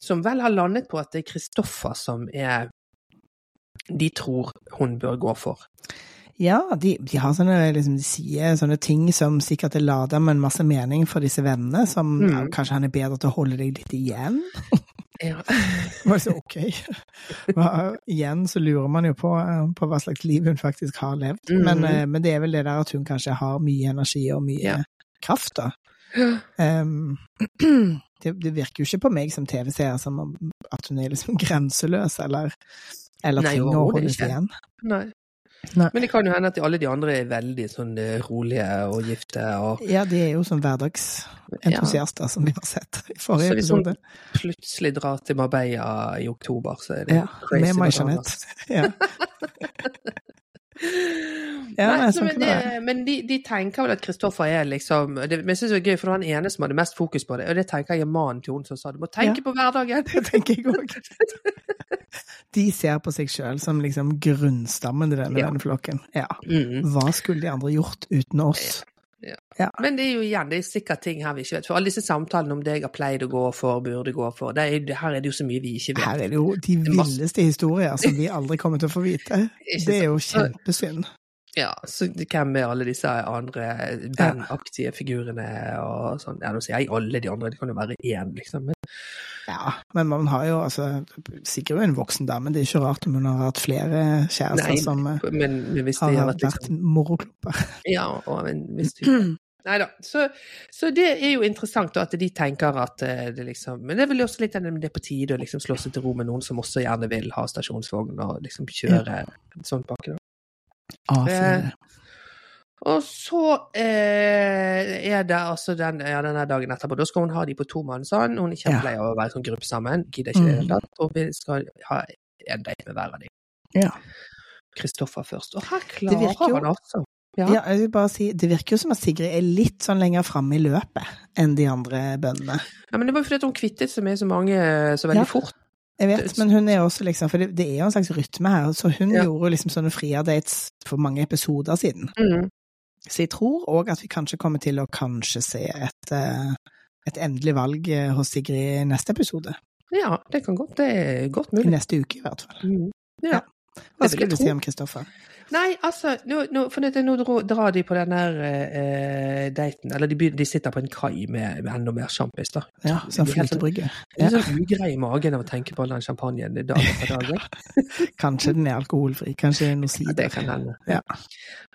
som 0.00 0.24
vel 0.24 0.40
har 0.40 0.50
landet 0.50 0.88
på 0.90 0.98
at 0.98 1.12
det 1.12 1.22
er 1.22 1.32
Kristoffer 1.32 1.94
som 1.94 2.28
er 2.34 2.68
de 3.88 4.08
tror 4.10 4.52
hun 4.78 4.98
bør 4.98 5.16
gå 5.16 5.34
for. 5.34 5.60
Ja, 6.42 6.58
de, 6.80 6.96
de 7.00 7.18
har 7.22 7.34
sånne, 7.36 7.56
liksom, 7.76 7.94
de 8.00 8.02
sier 8.06 8.56
sånne 8.58 8.76
ting 8.82 9.04
som 9.14 9.36
sikkert 9.44 9.76
er 9.78 9.84
lada 9.84 10.18
med 10.18 10.34
en 10.34 10.40
masse 10.42 10.64
mening 10.66 11.04
for 11.06 11.22
disse 11.22 11.42
vennene, 11.46 11.84
som 11.86 12.16
Mm. 12.20 12.30
ja, 12.32 12.40
kanskje 12.50 12.74
han 12.74 12.84
er 12.88 12.92
bedre 12.94 13.18
til 13.22 13.30
å 13.30 13.36
holde 13.36 13.56
deg 13.60 13.78
litt 13.78 13.92
igjen. 13.94 14.40
Ja. 15.22 15.38
Var 16.10 16.18
så 16.18 16.34
ok. 16.36 16.56
Hva, 17.54 17.68
igjen 18.10 18.48
så 18.50 18.58
lurer 18.60 18.88
man 18.90 19.06
jo 19.06 19.14
på, 19.14 19.30
eh, 19.38 19.62
på 19.78 19.86
hva 19.88 20.00
slags 20.02 20.24
liv 20.26 20.44
hun 20.50 20.58
faktisk 20.58 20.96
har 21.04 21.14
levd. 21.20 21.54
Mm. 21.54 21.62
Men, 21.68 21.84
eh, 21.84 22.02
men 22.10 22.22
det 22.26 22.34
er 22.34 22.40
vel 22.42 22.52
det 22.58 22.64
der 22.66 22.82
at 22.82 22.90
hun 22.96 23.04
kanskje 23.06 23.36
har 23.38 23.60
mye 23.62 23.90
energi 23.94 24.24
og 24.34 24.42
mye 24.42 24.62
Ja. 24.64 24.76
kraft, 25.22 25.54
da. 25.56 25.70
Um, 26.58 27.16
det, 28.22 28.32
det 28.42 28.52
virker 28.54 28.82
jo 28.82 28.88
ikke 28.88 29.00
på 29.06 29.10
meg 29.12 29.32
som 29.34 29.46
TV-seer 29.46 29.96
som 29.98 30.18
at 30.72 30.86
hun 30.90 30.98
er 30.98 31.10
liksom 31.14 31.36
grenseløs, 31.42 32.18
eller, 32.26 32.52
eller 33.24 33.42
trenger 33.46 33.78
å 33.80 33.86
holdes 33.92 34.18
igjen. 34.20 34.50
Nei. 34.82 35.06
Nei. 35.78 35.88
Men 35.92 36.04
det 36.04 36.10
kan 36.12 36.26
jo 36.26 36.32
hende 36.34 36.50
at 36.52 36.58
alle 36.66 36.78
de 36.82 36.88
andre 36.90 37.16
er 37.20 37.30
veldig 37.30 37.66
sånn 37.72 37.94
eh, 38.00 38.16
rolige 38.26 38.66
og 38.90 39.08
gifte 39.08 39.44
og 39.62 39.82
Ja, 39.88 40.04
de 40.08 40.20
er 40.26 40.30
jo 40.34 40.42
sånn 40.46 40.62
hverdagsentusiaster, 40.64 42.28
som 42.32 42.46
vi 42.46 42.54
har 42.56 42.66
sett 42.68 43.02
i 43.14 43.18
forrige 43.20 43.56
episode. 43.58 43.94
Så 43.94 43.98
hvis 43.98 44.34
hun 44.34 44.40
plutselig 44.40 44.94
drar 45.00 45.18
til 45.24 45.38
Marbella 45.40 45.88
i 46.20 46.28
oktober, 46.30 46.78
så 46.84 47.00
er 47.00 47.08
det 47.08 47.18
Ja, 47.22 47.26
crazy. 47.48 47.64
med 47.66 47.74
bananas. 47.82 48.46
Jeanette. 48.68 48.74
Ja. 48.74 48.84
Ja, 51.74 51.88
Nei, 51.98 52.08
så, 52.14 52.20
sånn 52.20 52.28
men 52.28 52.38
det 52.42 52.80
men 52.86 53.00
de, 53.06 53.14
de 53.26 53.36
tenker 53.42 53.82
vel 53.86 53.92
at 53.96 54.02
Kristoffer 54.04 54.46
er 54.46 54.64
liksom 54.68 55.16
det, 55.18 55.40
Men 55.40 55.48
jeg 55.54 55.58
synes 55.58 55.72
det 55.74 55.80
er 55.80 55.88
gøy, 55.90 55.96
for 55.98 56.06
det 56.06 56.12
var 56.12 56.20
han 56.20 56.26
ene 56.38 56.50
som 56.54 56.62
hadde 56.66 56.76
mest 56.78 56.94
fokus 56.98 57.24
på 57.26 57.38
det, 57.40 57.48
og 57.50 57.58
det 57.58 57.64
tenker 57.70 57.94
jeg 57.98 58.06
er 58.06 58.10
mannen 58.14 58.42
til 58.44 58.54
hun 58.54 58.64
som 58.68 58.78
sa 58.78 58.92
du 58.94 58.98
må 59.02 59.08
tenke 59.10 59.40
Ja. 59.42 59.46
på 59.48 59.54
hverdagen. 59.58 60.04
Det 60.12 60.24
tenker 60.30 60.54
jeg 60.54 60.66
òg. 60.70 60.94
De 62.54 62.64
ser 62.70 63.00
på 63.02 63.10
seg 63.14 63.30
sjøl 63.32 63.58
som 63.62 63.80
liksom 63.82 64.12
grunnstammen 64.22 65.12
i 65.14 65.18
denne 65.18 65.40
Ja. 65.40 65.48
venneflokken. 65.50 65.98
Ja. 66.14 66.28
Mm. 66.46 66.84
Hva 66.94 67.08
skulle 67.16 67.42
de 67.42 67.50
andre 67.50 67.72
gjort 67.74 68.06
uten 68.10 68.40
oss? 68.44 68.84
Ja. 69.58 69.68
Men 69.82 69.98
det 69.98 70.06
er 70.08 70.16
jo 70.16 70.22
igjen, 70.24 70.50
det 70.50 70.58
er 70.58 70.66
sikkert 70.66 71.02
ting 71.04 71.20
her 71.24 71.34
vi 71.36 71.44
ikke 71.46 71.58
vet. 71.58 71.68
For 71.68 71.78
alle 71.78 71.90
disse 71.90 72.02
samtalene 72.04 72.56
om 72.56 72.62
det 72.66 72.78
jeg 72.78 72.86
har 72.86 72.94
pleid 72.94 73.22
å 73.26 73.30
gå 73.30 73.44
for, 73.54 73.82
burde 73.84 74.14
gå 74.14 74.30
for, 74.36 74.54
det 74.56 74.64
er, 74.66 74.94
her 75.00 75.18
er 75.18 75.24
det 75.24 75.30
jo 75.30 75.36
så 75.38 75.46
mye 75.48 75.62
vi 75.62 75.76
ikke 75.78 75.98
vet. 75.98 76.06
Her 76.06 76.24
er 76.26 76.32
det 76.32 76.40
jo 76.40 76.48
de 76.68 76.78
villeste 76.88 77.46
historier 77.46 77.98
som 78.00 78.16
vi 78.18 78.30
aldri 78.30 78.58
kommer 78.60 78.82
til 78.82 78.90
å 78.90 78.96
få 78.96 79.04
vite. 79.04 79.44
Det 79.84 80.00
er 80.00 80.08
jo 80.08 80.18
kjempesynd. 80.22 81.06
Ja, 81.54 81.70
så 81.86 82.08
hvem 82.10 82.56
er 82.58 82.66
alle 82.66 82.86
disse 82.88 83.06
andre 83.08 83.68
bandaktige 84.18 84.90
figurene 84.94 85.46
og 85.78 86.22
sånn? 86.22 86.40
Ja, 86.42 86.50
nå 86.54 86.62
sier 86.64 86.80
jeg 86.82 86.90
alle 86.90 87.20
de 87.22 87.30
andre, 87.30 87.52
det 87.52 87.60
kan 87.60 87.70
jo 87.70 87.76
være 87.78 87.98
én, 88.00 88.34
liksom. 88.34 88.70
Men, 88.70 88.80
Ja, 89.46 89.74
men 89.94 90.08
man 90.08 90.26
har 90.32 90.46
jo 90.48 90.60
altså 90.64 90.86
er 90.88 91.70
jo 91.70 91.80
en 91.84 91.94
voksen 91.94 92.26
dame, 92.26 92.50
det 92.50 92.62
er 92.62 92.68
ikke 92.68 92.82
rart 92.86 93.06
om 93.06 93.18
hun 93.18 93.28
har 93.28 93.42
hatt 93.42 93.60
flere 93.60 94.02
kjærester 94.32 94.72
Nei, 94.72 94.78
som 94.80 95.06
eh, 95.06 95.26
men, 95.30 95.58
men 95.76 95.90
har 96.00 96.14
vært 96.16 96.30
vært 96.32 96.46
liksom 96.48 96.80
moroklumper. 96.96 97.64
Ja, 97.92 98.08
og 98.24 98.48
men 98.48 98.64
hvis 98.78 98.96
du 98.98 99.04
Nei 99.64 99.78
da. 99.80 99.86
Så, 100.04 100.26
så 100.72 100.90
det 100.92 101.06
er 101.14 101.30
jo 101.38 101.44
interessant 101.46 101.96
at 101.96 102.12
de 102.20 102.28
tenker 102.36 102.76
at 102.82 103.04
eh, 103.06 103.30
det 103.32 103.46
liksom 103.48 103.80
Men 103.80 103.96
det 103.96 104.04
er 104.04 104.10
vel 104.10 104.24
også 104.26 104.44
litt 104.44 104.58
det 104.58 104.88
er 104.90 104.92
på 104.92 105.04
tide 105.04 105.38
å 105.38 105.40
liksom 105.40 105.62
slå 105.64 105.78
seg 105.80 105.94
til 105.94 106.04
ro 106.04 106.12
med 106.18 106.28
noen 106.28 106.44
som 106.44 106.60
også 106.60 106.84
gjerne 106.84 107.08
vil 107.08 107.30
ha 107.32 107.46
stasjonsvogn 107.48 108.20
og 108.20 108.44
liksom 108.44 108.68
kjøre 108.68 109.22
sånn 109.64 109.86
pakke. 109.88 110.18
da. 110.18 110.20
A4. 111.14 111.72
Og 112.84 113.00
så 113.06 113.44
eh, 113.80 115.08
er 115.08 115.22
det 115.24 115.38
altså 115.38 115.72
den, 115.78 116.02
ja, 116.04 116.20
denne 116.24 116.44
dagen 116.48 116.74
etterpå. 116.74 116.98
Da 117.00 117.06
skal 117.08 117.24
hun 117.24 117.32
ha 117.32 117.46
de 117.48 117.56
på 117.56 117.64
tomannshånd. 117.70 118.36
Hun 118.36 118.52
er 118.52 118.60
kjempelei 118.60 118.98
av 118.98 119.14
å 119.14 119.16
være 119.16 119.32
sånn 119.32 119.46
gruppe 119.46 119.64
sammen. 119.64 120.04
Gidder 120.12 120.36
ikke 120.36 120.44
i 120.44 120.50
det 120.50 120.58
hele 120.58 120.76
tatt. 120.76 121.00
Og 121.00 121.16
vi 121.16 121.24
skal 121.32 121.64
ha 121.88 122.02
en 122.04 122.66
date 122.66 122.84
med 122.84 122.98
hver 122.98 123.16
av 123.16 123.24
dem. 123.24 123.32
Ja. 123.78 123.88
Kristoffer 124.76 125.24
først. 125.24 125.56
Og 125.56 125.64
her 125.70 125.88
klarer 125.94 126.58
han 126.58 126.68
altså. 126.74 127.03
Ja. 127.36 127.48
Ja, 127.50 127.60
jeg 127.72 127.80
vil 127.80 127.90
bare 127.90 128.08
si, 128.12 128.28
Det 128.32 128.46
virker 128.48 128.76
jo 128.76 128.78
som 128.78 128.92
at 128.94 128.98
Sigrid 129.00 129.26
er 129.34 129.42
litt 129.42 129.82
sånn 129.82 129.98
lenger 129.98 130.22
framme 130.22 130.54
i 130.54 130.62
løpet 130.62 131.02
enn 131.36 131.56
de 131.58 131.64
andre 131.66 132.02
bøndene. 132.22 132.60
Ja, 132.92 132.98
men 132.98 133.06
det 133.08 133.14
var 133.14 133.24
jo 133.24 133.28
fordi 133.30 133.44
hun 133.48 133.52
kvittet 133.56 133.90
seg 133.90 134.04
med 134.06 134.18
så 134.20 134.26
mange 134.30 134.54
så 135.00 135.08
veldig 135.10 135.24
Ja. 135.24 135.24
fort. 135.24 135.52
Jeg 135.98 136.08
vet, 136.08 136.38
men 136.38 136.50
hun 136.50 136.68
er 136.68 136.80
også 136.82 137.04
liksom 137.06 137.30
For 137.30 137.38
det, 137.38 137.54
det 137.56 137.66
er 137.68 137.78
jo 137.78 137.84
en 137.86 137.92
slags 137.92 138.10
rytme 138.10 138.48
her. 138.50 138.72
Så 138.72 138.88
hun 138.98 139.10
Ja. 139.10 139.22
gjorde 139.24 139.46
jo 139.46 139.50
liksom 139.54 139.70
sånne 139.70 139.90
frier-dates 139.94 140.70
for 140.86 140.96
mange 140.96 141.22
episoder 141.22 141.74
siden. 141.76 142.08
Mm. 142.18 142.48
Så 143.08 143.16
jeg 143.22 143.30
tror 143.30 143.64
òg 143.68 143.90
at 143.90 144.00
vi 144.02 144.08
kanskje 144.08 144.38
kommer 144.38 144.58
til 144.60 144.76
å 144.78 144.86
kanskje 144.86 145.42
se 145.42 145.58
et, 145.74 146.12
eh, 146.12 146.54
et 147.06 147.18
endelig 147.18 147.54
valg 147.54 147.88
eh, 147.88 148.10
hos 148.14 148.28
Sigrid 148.28 148.80
i 148.80 148.84
neste 148.84 149.10
episode. 149.10 149.54
Ja, 149.92 150.16
det 150.32 150.44
kan 150.44 150.56
godt. 150.56 150.76
Det 150.76 150.86
er 150.96 151.28
godt 151.28 151.52
mulig. 151.52 151.66
I 151.66 151.70
neste 151.76 152.00
uke, 152.00 152.16
i 152.18 152.22
hvert 152.22 152.42
fall. 152.46 152.70
Mm. 152.70 152.90
Ja. 153.22 153.40
Hva 154.00 154.08
skulle 154.08 154.30
du 154.30 154.36
si 154.36 154.50
om 154.50 154.60
Kristoffer? 154.60 155.04
Nei, 155.52 155.74
altså, 155.84 156.14
nå, 156.30 156.44
nå, 156.54 156.62
dette, 156.80 157.02
nå 157.04 157.14
drar 157.44 157.70
de 157.74 157.82
på 157.84 157.94
den 157.98 158.10
der 158.14 158.38
eh, 158.46 159.50
daten, 159.54 159.92
eller 159.94 160.06
de, 160.08 160.30
de 160.32 160.46
sitter 160.48 160.70
på 160.72 160.80
en 160.80 160.88
kai 160.88 161.26
med, 161.28 161.60
med 161.64 161.70
enda 161.74 161.92
mer 161.92 162.08
sjampis, 162.08 162.50
da. 162.54 162.62
Ja, 162.84 162.88
De 162.88 162.88
er 162.90 162.96
helt 162.96 163.14
sånn- 163.16 163.28
flytebrygge. 163.34 163.90
Er 164.18 164.30
sånn 164.32 164.60
ugrei 164.62 164.92
i 164.94 164.96
magen 165.00 165.34
av 165.36 165.44
å 165.44 165.48
tenke 165.48 165.74
på 165.76 165.84
all 165.84 165.92
den 165.94 166.04
champagnen 166.06 166.56
dag 166.66 166.80
etter 166.90 167.12
dag. 167.28 167.46
Kanskje 168.24 168.54
den 168.56 168.66
er 168.70 168.78
alkoholfri, 168.80 169.34
kanskje 169.40 169.70
noe 169.76 169.90
Ja, 169.90 169.94
sider. 169.98 170.16
det 170.22 170.30
kan 170.32 170.48
hende. 170.48 170.76
Ja. 170.88 171.00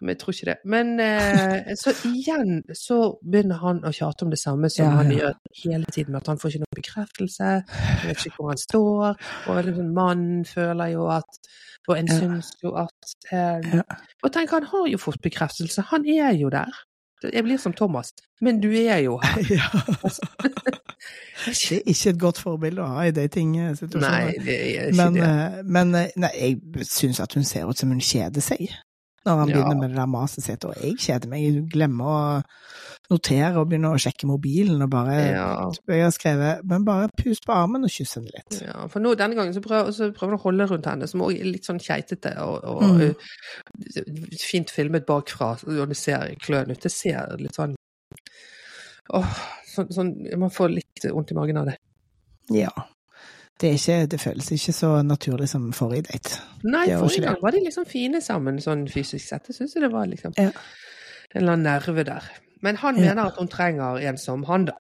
Men 0.02 0.14
jeg 0.16 0.20
tror 0.24 0.34
ikke 0.36 0.50
det. 0.52 0.58
Men 0.76 0.94
eh, 1.04 1.72
så 1.80 1.94
igjen 2.10 2.62
så 2.76 3.00
begynner 3.22 3.62
han 3.64 3.84
å 3.86 3.94
tjate 3.96 4.26
om 4.26 4.34
det 4.34 4.40
samme 4.42 4.70
som 4.74 4.86
Ja, 4.90 4.98
han 5.04 5.12
gjør 5.14 5.34
hele 5.64 5.86
tiden, 5.94 6.14
med 6.16 6.22
at 6.24 6.28
han 6.34 6.40
får 6.42 6.54
ikke 6.56 6.64
noen 6.66 6.80
bekreftelse, 6.82 7.50
han 7.70 8.06
vet 8.10 8.26
ikke 8.26 8.38
hvor 8.40 8.54
han 8.54 8.62
står, 8.62 9.18
og 9.52 9.64
liksom, 9.68 9.90
mannen 9.96 10.46
føler 10.48 10.96
jo 10.98 11.10
at 11.14 11.44
Og 11.90 11.96
en 11.98 12.06
Ja. 12.12 12.16
syns 12.20 12.50
jo 12.62 12.70
at 12.78 13.14
eh, 13.34 13.59
Ja. 13.64 13.84
Og 14.24 14.34
tenk, 14.36 14.54
han 14.56 14.68
har 14.72 14.88
jo 14.92 15.00
fått 15.02 15.22
bekreftelse, 15.26 15.86
han 15.92 16.08
er 16.10 16.34
jo 16.38 16.52
der. 16.54 16.72
Jeg 17.20 17.44
blir 17.44 17.60
som 17.60 17.74
Thomas, 17.76 18.14
men 18.42 18.62
du 18.64 18.70
er 18.72 19.02
jo 19.04 19.20
her. 19.24 19.40
Ja. 19.60 19.70
Det 21.40 21.78
er 21.78 21.86
ikke 21.88 22.10
et 22.10 22.18
godt 22.20 22.40
forbilde 22.44 22.84
å 22.84 22.90
ha 22.98 23.06
i 23.08 23.14
datingsituasjoner. 23.16 24.34
er 24.52 24.90
Men, 24.98 25.16
eh, 25.24 25.62
men 25.64 25.94
eh, 25.96 26.10
nei, 26.20 26.32
jeg 26.36 26.88
syns 26.90 27.22
at 27.24 27.32
hun 27.38 27.48
ser 27.48 27.70
ut 27.70 27.80
som 27.80 27.94
hun 27.94 28.02
kjeder 28.04 28.44
seg 28.44 28.66
når 29.26 29.38
han 29.40 29.48
Ja. 29.50 29.56
begynner 29.56 29.80
med 29.80 29.90
det 29.90 29.98
der 29.98 30.06
maset 30.08 30.44
sitt, 30.44 30.64
og 30.66 30.76
jeg 30.82 30.96
kjeder 30.98 31.28
meg. 31.28 31.42
Jeg 31.44 31.70
glemmer 31.74 32.06
å 32.06 32.44
notere 33.12 33.58
og 33.58 33.70
begynner 33.70 33.96
å 33.96 34.00
sjekke 34.00 34.28
mobilen 34.30 34.82
og 34.82 34.90
bare 34.90 35.16
Ja. 35.32 35.72
Jeg 35.88 36.04
har 36.04 36.12
skrevet 36.12 36.64
Men 36.64 36.86
bare 36.86 37.10
pust 37.18 37.46
på 37.46 37.54
armen 37.54 37.84
og 37.84 37.90
kyss 37.90 38.14
henne 38.16 38.30
litt. 38.34 38.62
Ja, 38.62 38.88
for 38.88 39.00
nå, 39.00 39.16
denne 39.18 39.36
gangen 39.36 39.54
så 39.54 39.62
prøver, 39.62 39.92
så 39.92 40.12
prøver 40.14 40.32
han 40.32 40.40
å 40.40 40.44
holde 40.44 40.68
rundt 40.70 40.86
henne, 40.86 41.08
som 41.10 41.22
òg 41.22 41.40
er 41.40 41.46
litt 41.52 41.66
sånn 41.66 41.80
keitete 41.82 42.38
og, 42.40 42.64
og 42.64 42.84
Mm. 42.84 43.02
uh, 43.10 43.14
fint 44.40 44.70
filmet 44.70 45.06
bakfra, 45.06 45.58
og 45.68 45.88
det 45.90 45.98
ser 45.98 46.36
kløn 46.42 46.70
ut. 46.72 46.80
Det 46.82 46.92
ser 46.92 47.36
litt 47.40 47.56
sånn 47.56 47.76
Åh, 49.12 49.26
sånn, 49.66 49.88
sånn 49.92 50.38
Man 50.38 50.50
får 50.52 50.70
litt 50.76 51.06
vondt 51.12 51.32
i 51.32 51.36
magen 51.36 51.58
av 51.58 51.66
det. 51.66 51.78
Ja. 52.52 52.70
Det, 53.60 53.70
er 53.70 53.74
ikke, 53.76 54.08
det 54.12 54.20
føles 54.22 54.52
ikke 54.56 54.74
så 54.74 54.90
naturlig 55.04 55.50
som 55.52 55.72
forrige 55.76 56.06
date. 56.12 56.38
Nei, 56.64 56.86
forrige 56.96 57.26
gang 57.28 57.42
var 57.44 57.52
de 57.52 57.64
liksom 57.66 57.86
fine 57.90 58.22
sammen, 58.24 58.60
sånn 58.64 58.86
fysisk 58.92 59.26
sett. 59.28 59.50
Jeg 59.52 59.56
syns 59.60 59.74
det 59.76 59.92
var 59.92 60.06
liksom 60.08 60.34
Ja. 60.38 60.50
en 60.50 61.42
eller 61.42 61.52
annen 61.58 61.64
nerve 61.68 62.04
der. 62.08 62.24
Men 62.62 62.76
han 62.78 62.96
Ja. 62.98 63.02
mener 63.10 63.26
at 63.28 63.36
hun 63.40 63.48
trenger 63.48 64.00
en 64.10 64.18
som 64.18 64.44
han, 64.44 64.66
da. 64.66 64.74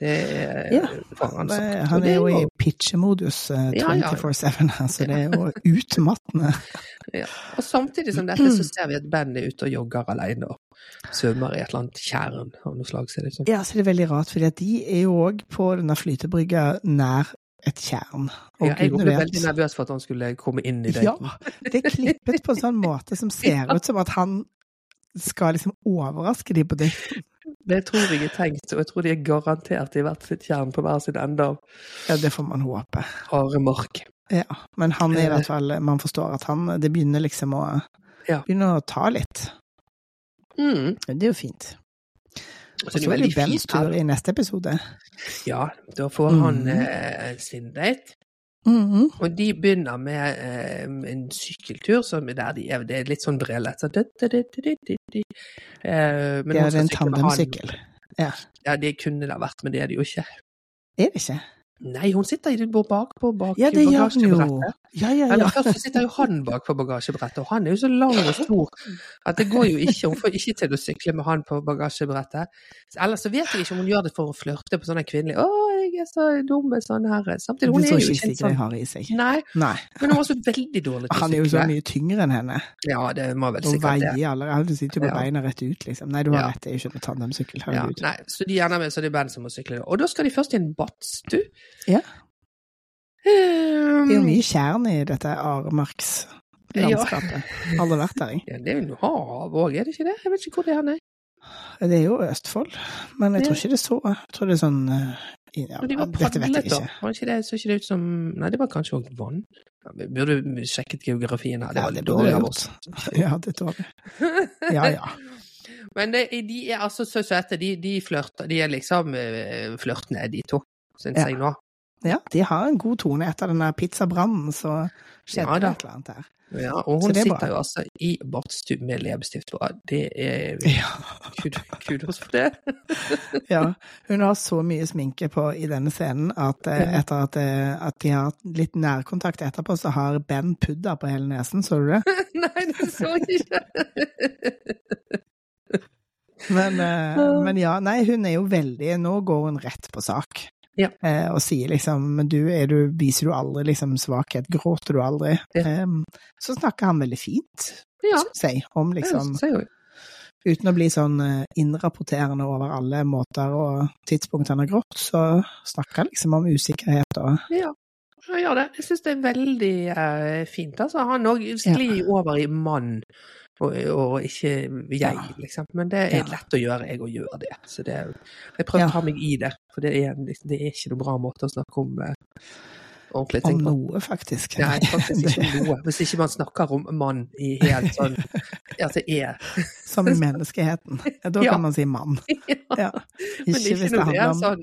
Det 0.00 0.08
er 0.08 0.72
Ja. 0.74 0.86
han. 1.20 1.48
Han 1.90 2.02
er 2.04 2.14
jo 2.14 2.26
i 2.28 2.44
pitchemodus 2.58 3.50
eh, 3.50 3.70
Ja, 3.74 3.92
ja. 3.94 4.10
24-7, 4.14 4.88
så 4.88 5.06
det 5.06 5.16
er 5.16 5.30
jo 5.30 5.50
utmattende. 5.78 6.52
Ja. 7.14 7.24
Og 7.56 7.64
samtidig 7.64 8.14
som 8.14 8.26
dette 8.26 8.46
så 8.50 8.62
ser 8.62 8.86
vi 8.88 8.94
at 8.94 9.10
Ben 9.10 9.36
er 9.36 9.46
ute 9.48 9.62
og 9.66 9.70
jogger 9.72 10.04
alene 10.10 10.46
og 10.50 10.60
svømmer 11.12 11.54
i 11.56 11.60
et 11.62 11.68
eller 11.70 11.80
annet 11.80 11.94
tjern 11.98 12.52
av 12.66 12.76
noe 12.76 12.84
slag, 12.84 13.10
ser 13.10 13.22
det 13.22 13.32
ut 13.32 13.34
som. 13.36 13.44
Ja, 13.48 13.62
så 13.62 13.74
det 13.74 13.86
er 13.86 13.92
veldig 13.92 14.10
rart, 14.10 14.30
fordi 14.30 14.50
de 14.50 14.84
er 14.86 15.02
jo 15.02 15.14
òg 15.26 15.42
på 15.50 15.76
denne 15.76 15.96
flytebrygga 15.96 16.80
nær 16.84 17.34
et 17.66 17.80
tjern. 17.82 18.28
Ja, 18.62 18.74
jeg 18.78 18.92
ble 18.94 19.16
veldig 19.16 19.42
nervøs 19.42 19.74
for 19.74 19.86
at 19.86 19.94
han 19.94 20.02
skulle 20.02 20.34
komme 20.38 20.62
inn 20.66 20.84
i 20.86 20.92
Ja, 20.94 21.16
det 21.66 21.80
er 21.80 21.90
klippet 21.90 22.44
på 22.44 22.54
en 22.54 22.60
sånn 22.60 22.78
måte 22.78 23.18
som 23.18 23.32
ser 23.34 23.70
ut 23.74 23.88
som 23.88 23.98
at 23.98 24.14
han 24.14 24.44
skal 25.18 25.56
liksom 25.56 25.74
overraske 25.88 26.54
de 26.54 26.64
på 26.68 26.78
det. 26.78 26.92
Det 27.68 27.80
tror 27.88 28.12
jeg 28.12 28.28
er 28.28 28.32
tenkt, 28.32 28.72
og 28.72 28.82
jeg 28.82 28.88
tror 28.90 29.04
de 29.04 29.10
er 29.12 29.24
garantert 29.24 29.96
i 29.98 30.04
hvert 30.04 30.24
sitt 30.24 30.46
tjern 30.46 30.70
på 30.72 30.84
hver 30.84 31.00
sin 31.04 31.18
ende 31.20 31.50
av 31.52 31.58
Ja, 32.08 32.16
det 32.20 32.30
får 32.32 32.46
man 32.48 32.64
håpe. 32.64 33.02
Aremark. 33.34 34.04
Ja, 34.32 34.58
men 34.76 34.92
han 34.92 35.16
er 35.16 35.26
i 35.26 35.30
hvert 35.32 35.48
fall 35.48 35.72
Man 35.80 35.96
forstår 36.02 36.34
at 36.36 36.42
han 36.50 36.66
Det 36.82 36.90
begynner 36.92 37.22
liksom 37.24 37.54
å 37.56 37.62
Ja. 38.28 38.42
Begynner 38.44 38.76
å 38.76 38.84
ta 38.84 39.08
litt. 39.08 39.46
Mm. 40.58 40.98
Det 41.06 41.22
er 41.22 41.30
jo 41.30 41.36
fint. 41.36 41.70
Og 42.86 42.92
så 42.92 43.10
er 43.10 43.16
det 43.16 43.34
Bens 43.34 43.66
tur 43.66 43.90
i 43.92 44.02
neste 44.06 44.30
episode. 44.30 44.78
Ja, 45.46 45.68
da 45.96 46.06
får 46.08 46.30
han 46.40 46.54
Mhm. 46.64 46.68
eh, 46.68 47.36
sin 47.38 47.72
date. 47.72 48.14
Mhm. 48.66 49.10
Og 49.20 49.36
de 49.36 49.54
begynner 49.54 49.96
med 49.96 50.38
eh, 50.38 50.84
en 51.12 51.30
sykkeltur 51.30 52.02
som 52.04 52.28
er 52.28 52.34
der 52.34 52.52
de 52.52 52.68
er, 52.70 52.82
det 52.84 52.96
er 52.96 53.04
litt 53.04 53.22
sånn 53.24 53.38
brellet. 53.38 53.74
Så. 53.80 53.86
Eh, 55.84 56.42
Det 56.44 56.56
er 56.56 56.80
en 56.80 56.88
tandemsykkel. 56.88 57.72
Ja. 58.18 58.30
Ja, 58.66 58.76
det 58.76 58.98
kunne 59.02 59.20
det 59.26 59.30
ha 59.32 59.38
vært, 59.38 59.62
men 59.62 59.72
det 59.72 59.80
er 59.82 59.86
det 59.86 59.96
jo 59.96 60.02
ikke. 60.04 60.24
Er 60.98 61.10
det 61.14 61.22
ikke? 61.22 61.40
Nei, 61.78 62.10
hun 62.10 62.24
sitter 62.26 62.50
i 62.50 62.58
det 62.58 62.66
bak 62.74 63.12
på 63.20 63.30
bak 63.38 63.58
Ja, 63.60 63.70
det 63.70 63.84
gjør 63.86 64.10
hun 64.14 64.24
jo. 64.26 64.38
Ja, 64.66 64.72
Ja, 64.98 65.10
ja, 65.14 65.26
Eller 65.32 65.50
først 65.54 65.82
sitter 65.82 66.02
jo 66.02 66.08
han 66.16 66.40
bak 66.44 66.64
på 66.66 66.74
bagasjebrettet, 66.74 67.38
og 67.38 67.46
han 67.52 67.66
er 67.66 67.76
jo 67.76 67.80
så 67.84 67.90
lang 67.92 68.16
og 68.18 68.34
stor 68.34 68.70
at 69.26 69.38
det 69.38 69.46
går 69.52 69.64
jo 69.68 69.78
ikke. 69.84 70.08
Hun 70.08 70.16
får 70.18 70.38
ikke 70.40 70.54
til 70.58 70.74
å 70.74 70.80
sykle 70.80 71.14
med 71.14 71.24
han 71.28 71.44
på 71.46 71.60
bagasjebrettet. 71.62 72.50
Ellers 72.98 73.22
så 73.22 73.30
vet 73.30 73.52
jeg 73.52 73.62
ikke 73.62 73.76
om 73.76 73.82
hun 73.84 73.92
gjør 73.92 74.06
det 74.08 74.12
for 74.16 74.32
å 74.32 74.34
flørte 74.34 74.80
på 74.80 74.88
sånne 74.88 75.04
kvinnelige 75.06 75.38
'Å, 75.38 75.77
er 76.00 76.04
så 76.10 76.42
dumme 76.48 76.76
sånn 76.82 77.06
her'. 77.08 77.38
Samtidig, 77.40 77.72
hun 77.72 77.84
er 77.84 77.88
jo 77.88 77.96
ikke 77.96 78.10
en 78.10 78.14
Sigrid 78.18 78.36
sånn 78.38 78.54
har 78.56 78.72
i 78.74 78.84
seg. 78.84 79.06
Nei, 79.16 79.42
Nei. 79.54 79.76
men 80.00 80.10
hun 80.10 80.16
var 80.16 80.24
så 80.24 80.34
veldig 80.46 80.82
dårlig 80.84 81.08
til 81.10 81.16
å 81.16 81.20
Han 81.20 81.32
er 81.34 81.38
jo 81.38 81.44
så 81.44 81.66
mye 81.66 81.80
tyngre 81.82 82.22
enn 82.22 82.30
henne. 82.30 82.62
Ja, 82.88 83.12
det 83.12 83.36
må 83.36 83.50
vel 83.52 83.62
sikkert 83.62 84.00
det. 84.00 84.14
veier 84.16 84.28
allerede, 84.32 84.66
Du 84.66 84.74
sitter 84.76 85.00
jo 85.00 85.06
på 85.06 85.14
Ja. 85.14 85.20
beina 85.22 85.40
rett 85.42 85.62
ut, 85.62 85.78
liksom. 85.86 86.08
Nei, 86.10 86.22
du 86.22 86.30
har 86.32 86.40
Ja. 86.40 86.46
rett, 86.48 86.60
det 86.62 86.70
er 86.72 86.76
jo 86.78 86.88
ikke 86.88 86.94
noe 86.94 87.00
tandemsykkel. 87.08 87.62
Ja, 87.74 87.86
nei, 88.02 88.16
så 88.26 88.44
de 88.46 88.58
ender 88.60 88.78
med 88.78 88.90
så 88.92 89.00
det 89.00 89.06
er 89.06 89.10
Ben 89.10 89.28
som 89.28 89.42
må 89.44 89.48
sykle. 89.50 89.80
Og 89.86 89.98
da 89.98 90.06
skal 90.06 90.24
de 90.24 90.30
først 90.30 90.52
i 90.54 90.56
en 90.56 90.74
badstue. 90.74 91.42
Ja. 91.86 92.00
Um, 93.26 94.08
Det 94.08 94.14
er 94.16 94.20
jo 94.20 94.24
mye 94.24 94.42
tjern 94.42 94.86
i 94.86 95.04
dette 95.04 95.28
Aremarkslandskapet. 95.36 97.42
Alle 97.80 97.96
vært 97.98 98.14
der, 98.18 98.28
jeg. 98.30 98.42
Ja, 98.48 98.56
det 98.58 98.68
er 98.68 98.74
jo 98.80 98.86
noe 98.88 98.96
hav 99.00 99.52
òg, 99.52 99.74
er 99.76 99.84
det 99.84 99.92
ikke 99.94 100.04
det? 100.08 100.14
Jeg 100.24 100.32
vet 100.32 100.40
ikke 100.46 100.54
hvor 100.54 100.64
det 100.64 100.72
er 100.74 100.82
hen. 100.82 100.98
Det 101.80 101.94
er 101.94 102.04
jo 102.08 102.18
Østfold, 102.24 102.74
men 103.22 103.34
jeg 103.38 103.46
tror 103.46 103.58
ikke 103.58 103.68
det 103.70 103.78
er 103.78 103.82
så 103.84 103.98
Jeg 104.04 104.32
tror 104.34 104.48
det 104.50 104.54
er 104.56 104.60
sånn 104.64 104.78
eh, 104.90 105.26
ja, 105.58 105.80
de 105.88 105.96
var 105.98 106.10
padlet, 106.12 106.68
da. 106.70 106.78
Var 107.02 107.14
ikke 107.14 107.28
det, 107.30 107.36
så 107.46 107.56
ikke 107.56 107.70
det 107.70 107.76
ut 107.80 107.86
som 107.88 108.02
Nei, 108.38 108.50
det 108.52 108.58
var 108.60 108.68
kanskje 108.72 108.98
òg 108.98 109.08
vann. 109.18 109.40
Burde 109.88 110.36
vi 110.36 110.42
burde 110.44 110.66
sjekket 110.68 111.06
geografien 111.06 111.62
her. 111.64 111.72
Det 111.72 111.80
Ja, 111.80 111.84
var 111.86 111.94
det 111.94 112.02
litt 112.02 112.10
dårlig 112.10 112.34
av 112.36 112.44
oss. 112.50 112.66
Ja, 113.16 113.30
det 113.42 113.54
tror 113.58 113.72
jeg. 113.78 113.86
Ja, 114.74 114.88
ja. 114.92 115.08
Men 115.96 116.12
det, 116.12 116.26
de 116.50 116.58
er 116.70 116.82
altså 116.84 117.06
så 117.08 117.22
søte. 117.26 117.56
De, 117.58 117.72
de 117.80 117.94
flørter. 118.04 118.46
De 118.50 118.58
er 118.60 118.68
liksom 118.70 119.14
uh, 119.14 119.78
flørtende, 119.80 120.26
de 120.30 120.42
to, 120.46 120.60
syns 121.00 121.16
Ja. 121.22 121.30
jeg 121.30 121.38
nå. 121.40 121.54
Ja, 122.06 122.18
de 122.32 122.42
har 122.46 122.68
en 122.68 122.78
god 122.78 122.98
tone 123.02 123.26
etter 123.26 123.50
den 123.50 123.58
der 123.62 123.72
pizzabrannen, 123.72 124.52
så 124.54 124.84
skjedde 125.26 125.48
Ja, 125.54 125.58
det 125.58 125.70
et 125.76 125.84
eller 125.84 125.94
annet 125.96 126.06
der. 126.16 126.26
Ja, 126.48 126.72
og 126.80 127.02
hun 127.02 127.12
det 127.12 127.20
er 127.20 127.26
bra. 127.28 127.34
sitter 127.36 127.50
jo 127.50 127.56
altså 127.58 127.82
i 128.00 128.10
badstue 128.24 128.78
med 128.88 129.02
leppestift 129.04 129.50
på. 129.52 129.58
Det 129.90 129.98
er 130.16 130.56
Ja. 130.64 130.88
kudos 131.84 132.18
for 132.22 132.30
det. 132.32 132.54
ja. 133.52 133.74
Hun 134.08 134.20
har 134.24 134.34
så 134.34 134.62
mye 134.64 134.86
sminke 134.88 135.28
på 135.28 135.50
i 135.52 135.66
denne 135.68 135.90
scenen 135.92 136.32
at 136.36 136.66
eh, 136.66 136.94
etter 137.02 137.26
at, 137.26 137.36
eh, 137.36 137.74
at 137.90 137.98
de 138.00 138.14
har 138.14 138.32
litt 138.44 138.74
nærkontakt 138.80 139.42
etterpå, 139.44 139.76
så 139.76 139.92
har 139.92 140.18
Ben 140.24 140.54
pudder 140.56 140.96
på 140.96 141.10
hele 141.12 141.28
nesen, 141.34 141.62
så 141.62 141.82
du 141.82 141.90
det? 141.92 142.02
Nei, 142.46 142.64
det 142.72 142.88
så 142.96 143.12
jeg 143.18 143.42
ikke. 143.42 143.60
Men, 146.54 146.80
eh, 146.80 147.42
men 147.44 147.58
ja, 147.60 147.74
nei, 147.82 148.04
hun 148.08 148.24
er 148.24 148.36
jo 148.38 148.44
veldig 148.48 148.94
Nå 149.02 149.18
går 149.26 149.48
hun 149.50 149.58
rett 149.60 149.88
på 149.92 150.00
sak. 150.00 150.46
Ja. 150.78 150.92
Eh, 151.02 151.26
og 151.32 151.40
sier 151.42 151.72
liksom 151.72 152.20
du, 152.30 152.38
du, 152.70 152.76
viser 152.98 153.28
du 153.28 153.34
aldri 153.34 153.64
liksom 153.72 153.96
svakhet? 153.98 154.46
Gråter 154.52 154.98
du 154.98 155.02
aldri? 155.02 155.34
Ja. 155.56 155.64
Eh, 155.64 156.20
så 156.40 156.54
snakker 156.54 156.92
han 156.92 157.02
veldig 157.02 157.18
fint, 157.18 157.72
Ja, 158.06 158.22
syns 158.22 158.44
jeg, 158.46 158.62
om 158.78 158.94
liksom 158.94 159.34
jeg. 159.42 159.66
Uten 160.46 160.70
å 160.70 160.74
bli 160.76 160.86
sånn 160.92 161.18
eh, 161.24 161.42
innrapporterende 161.58 162.46
over 162.46 162.70
alle 162.76 163.02
måter 163.08 163.52
og 163.58 163.88
tidspunkt 164.06 164.52
han 164.52 164.62
har 164.62 164.70
grått, 164.70 164.94
så 164.96 165.42
snakker 165.66 166.04
han 166.04 166.12
liksom 166.12 166.38
om 166.38 166.46
usikkerhet 166.46 167.20
og 167.24 167.50
Ja, 167.52 167.72
han 168.28 168.42
gjør 168.44 168.60
det. 168.60 168.66
Jeg 168.78 168.86
syns 168.86 169.04
det 169.04 169.12
er 169.12 169.20
veldig 169.24 169.74
eh, 169.90 170.44
fint. 170.50 170.80
Altså, 170.84 171.02
han 171.10 171.26
òg 171.26 171.44
sklir 171.58 172.06
over 172.12 172.38
i 172.38 172.46
mann, 172.46 173.00
og, 173.60 173.74
og 173.94 174.22
ikke 174.22 174.52
jeg, 174.94 175.18
liksom. 175.38 175.66
Men 175.74 175.88
det 175.92 176.04
er 176.14 176.24
lett 176.30 176.54
å 176.54 176.60
gjøre, 176.60 176.86
jeg 176.88 177.00
å 177.02 177.10
gjøre 177.10 177.38
det. 177.42 177.54
Så 177.66 177.82
det 177.86 177.96
jeg 177.98 178.66
prøver 178.68 178.86
å 178.88 178.92
ta 178.92 179.02
meg 179.04 179.18
i 179.18 179.36
det, 179.40 179.52
for 179.74 179.80
det 179.84 179.94
er, 180.04 180.14
liksom- 180.14 180.48
det 180.52 180.60
er 180.62 180.70
ikke 180.72 180.92
noen 180.94 181.02
bra 181.04 181.16
måte 181.18 181.48
å 181.48 181.52
snakke 181.52 181.82
om 181.82 181.94
ordentlig 181.98 182.16
ordentlige 183.16 183.42
ting 183.48 183.60
om 183.66 183.78
noe, 183.88 184.00
faktisk. 184.04 184.58
Nei, 184.60 184.78
faktisk 184.84 185.38
ikke 185.40 185.62
noe. 185.64 185.78
Hvis 185.86 186.00
ikke 186.04 186.18
man 186.20 186.28
snakker 186.28 186.72
om 186.76 186.82
mann 186.92 187.22
i 187.40 187.54
helt 187.62 187.94
sånn 187.96 188.18
At 188.84 188.98
det 188.98 189.04
er 189.08 189.38
Som 189.88 190.10
i 190.10 190.14
menneskeheten. 190.18 191.00
Ja, 191.24 191.30
Da 191.32 191.40
Ja. 191.46 191.54
kan 191.56 191.62
man 191.64 191.72
si 191.72 191.86
mann. 191.88 192.18
Ja. 192.78 192.90
Men 192.92 193.54
Ikke 193.56 193.72
ikke 193.72 193.78
hvis 193.80 193.90
det 193.90 193.98
er 193.98 194.04
handler 194.04 194.28
om 194.28 194.42
sånn 194.42 194.60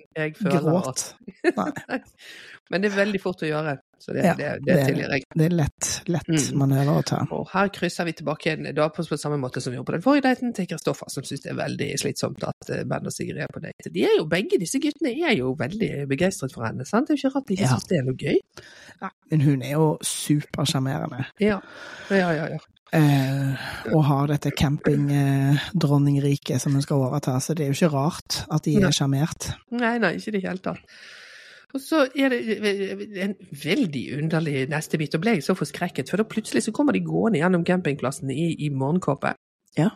gråt. 0.61 1.05
Nei, 1.57 1.99
Men 2.71 2.81
det 2.81 2.91
er 2.91 2.95
veldig 3.01 3.19
fort 3.21 3.41
å 3.45 3.49
gjøre, 3.49 3.73
så 4.05 4.13
det, 4.13 4.21
Ja, 4.27 4.33
det, 4.37 4.49
det 4.65 4.75
det- 4.75 4.85
tilgir 4.91 5.09
jeg. 5.15 5.21
det 5.35 5.45
er 5.47 5.55
lett, 5.57 5.87
lett 6.13 6.27
Mm. 6.29 6.57
manøver 6.61 6.93
å 6.99 7.03
ta. 7.09 7.19
Og 7.33 7.47
her 7.51 7.67
krysser 7.73 8.05
vi 8.05 8.13
tilbake 8.13 8.45
igjen 8.51 8.69
da 8.77 8.85
på, 8.93 9.01
på 9.09 9.17
samme 9.17 9.37
måte 9.41 9.59
som 9.63 9.71
vi 9.73 9.77
gjorde 9.79 9.87
på 9.89 9.95
den 9.97 10.03
forrige 10.05 10.21
daten, 10.27 10.53
til 10.53 10.67
Kristoffer, 10.69 11.09
som 11.09 11.23
syns 11.25 11.41
det 11.41 11.49
er 11.51 11.57
veldig 11.57 11.89
slitsomt 12.03 12.43
at 12.45 12.69
eh, 12.69 12.83
Ben 12.85 13.05
og 13.09 13.13
Sigrid 13.15 13.41
er 13.41 13.47
på 13.51 13.59
date. 13.63 13.89
De 13.91 14.03
er 14.05 14.13
jo, 14.19 14.25
begge 14.29 14.59
disse 14.61 14.77
guttene 14.79 15.09
er 15.25 15.33
jo 15.39 15.55
veldig 15.57 16.05
begeistret 16.07 16.53
for 16.53 16.63
henne, 16.67 16.85
sant? 16.85 17.07
Det 17.07 17.13
er 17.15 17.17
jo 17.17 17.21
ikke 17.29 17.35
rart 17.39 17.47
de 17.47 17.53
ikke 17.57 17.65
Ja. 17.65 17.73
syns 17.73 17.87
det 17.89 17.97
er 17.97 18.03
noe 18.05 18.15
gøy. 18.21 18.37
Ja, 19.01 19.09
men 19.31 19.39
hun 19.41 19.61
er 19.65 19.71
jo 19.71 19.97
supersjarmerende. 20.05 21.25
Ja, 21.41 21.57
ja, 22.11 22.29
ja. 22.31 22.45
ja. 22.53 22.57
Eh, 22.93 23.55
og 23.93 24.03
har 24.05 24.27
dette 24.27 24.51
campingdronningriket 24.55 26.61
som 26.61 26.73
hun 26.77 26.81
skal 26.85 27.01
overta, 27.07 27.37
så 27.41 27.53
det 27.57 27.65
er 27.65 27.69
jo 27.73 27.77
ikke 27.79 27.93
rart 27.95 28.31
at 28.51 28.63
de 28.67 28.75
er 28.79 28.93
sjarmert. 28.95 29.49
Nei, 29.71 29.97
nei, 29.99 30.13
ikke 30.19 30.29
i 30.31 30.35
det 30.37 30.43
hele 30.45 30.61
tatt. 30.63 30.79
Og 31.75 31.81
så 31.83 32.05
er 32.15 32.31
det 32.31 32.39
en 33.19 33.35
veldig 33.63 34.05
underlig 34.21 34.61
neste 34.71 34.99
bit. 35.01 35.15
Og 35.17 35.23
ble 35.25 35.35
jeg 35.35 35.43
så 35.43 35.57
forskrekket, 35.59 36.09
for 36.09 36.21
da 36.21 36.27
plutselig 36.29 36.63
så 36.63 36.73
kommer 36.75 36.95
de 36.95 37.03
gående 37.03 37.41
gjennom 37.41 37.65
campingplassen 37.67 38.31
i, 38.31 38.53
i 38.65 38.71
morgenkåpe. 38.71 39.35
Ja. 39.75 39.89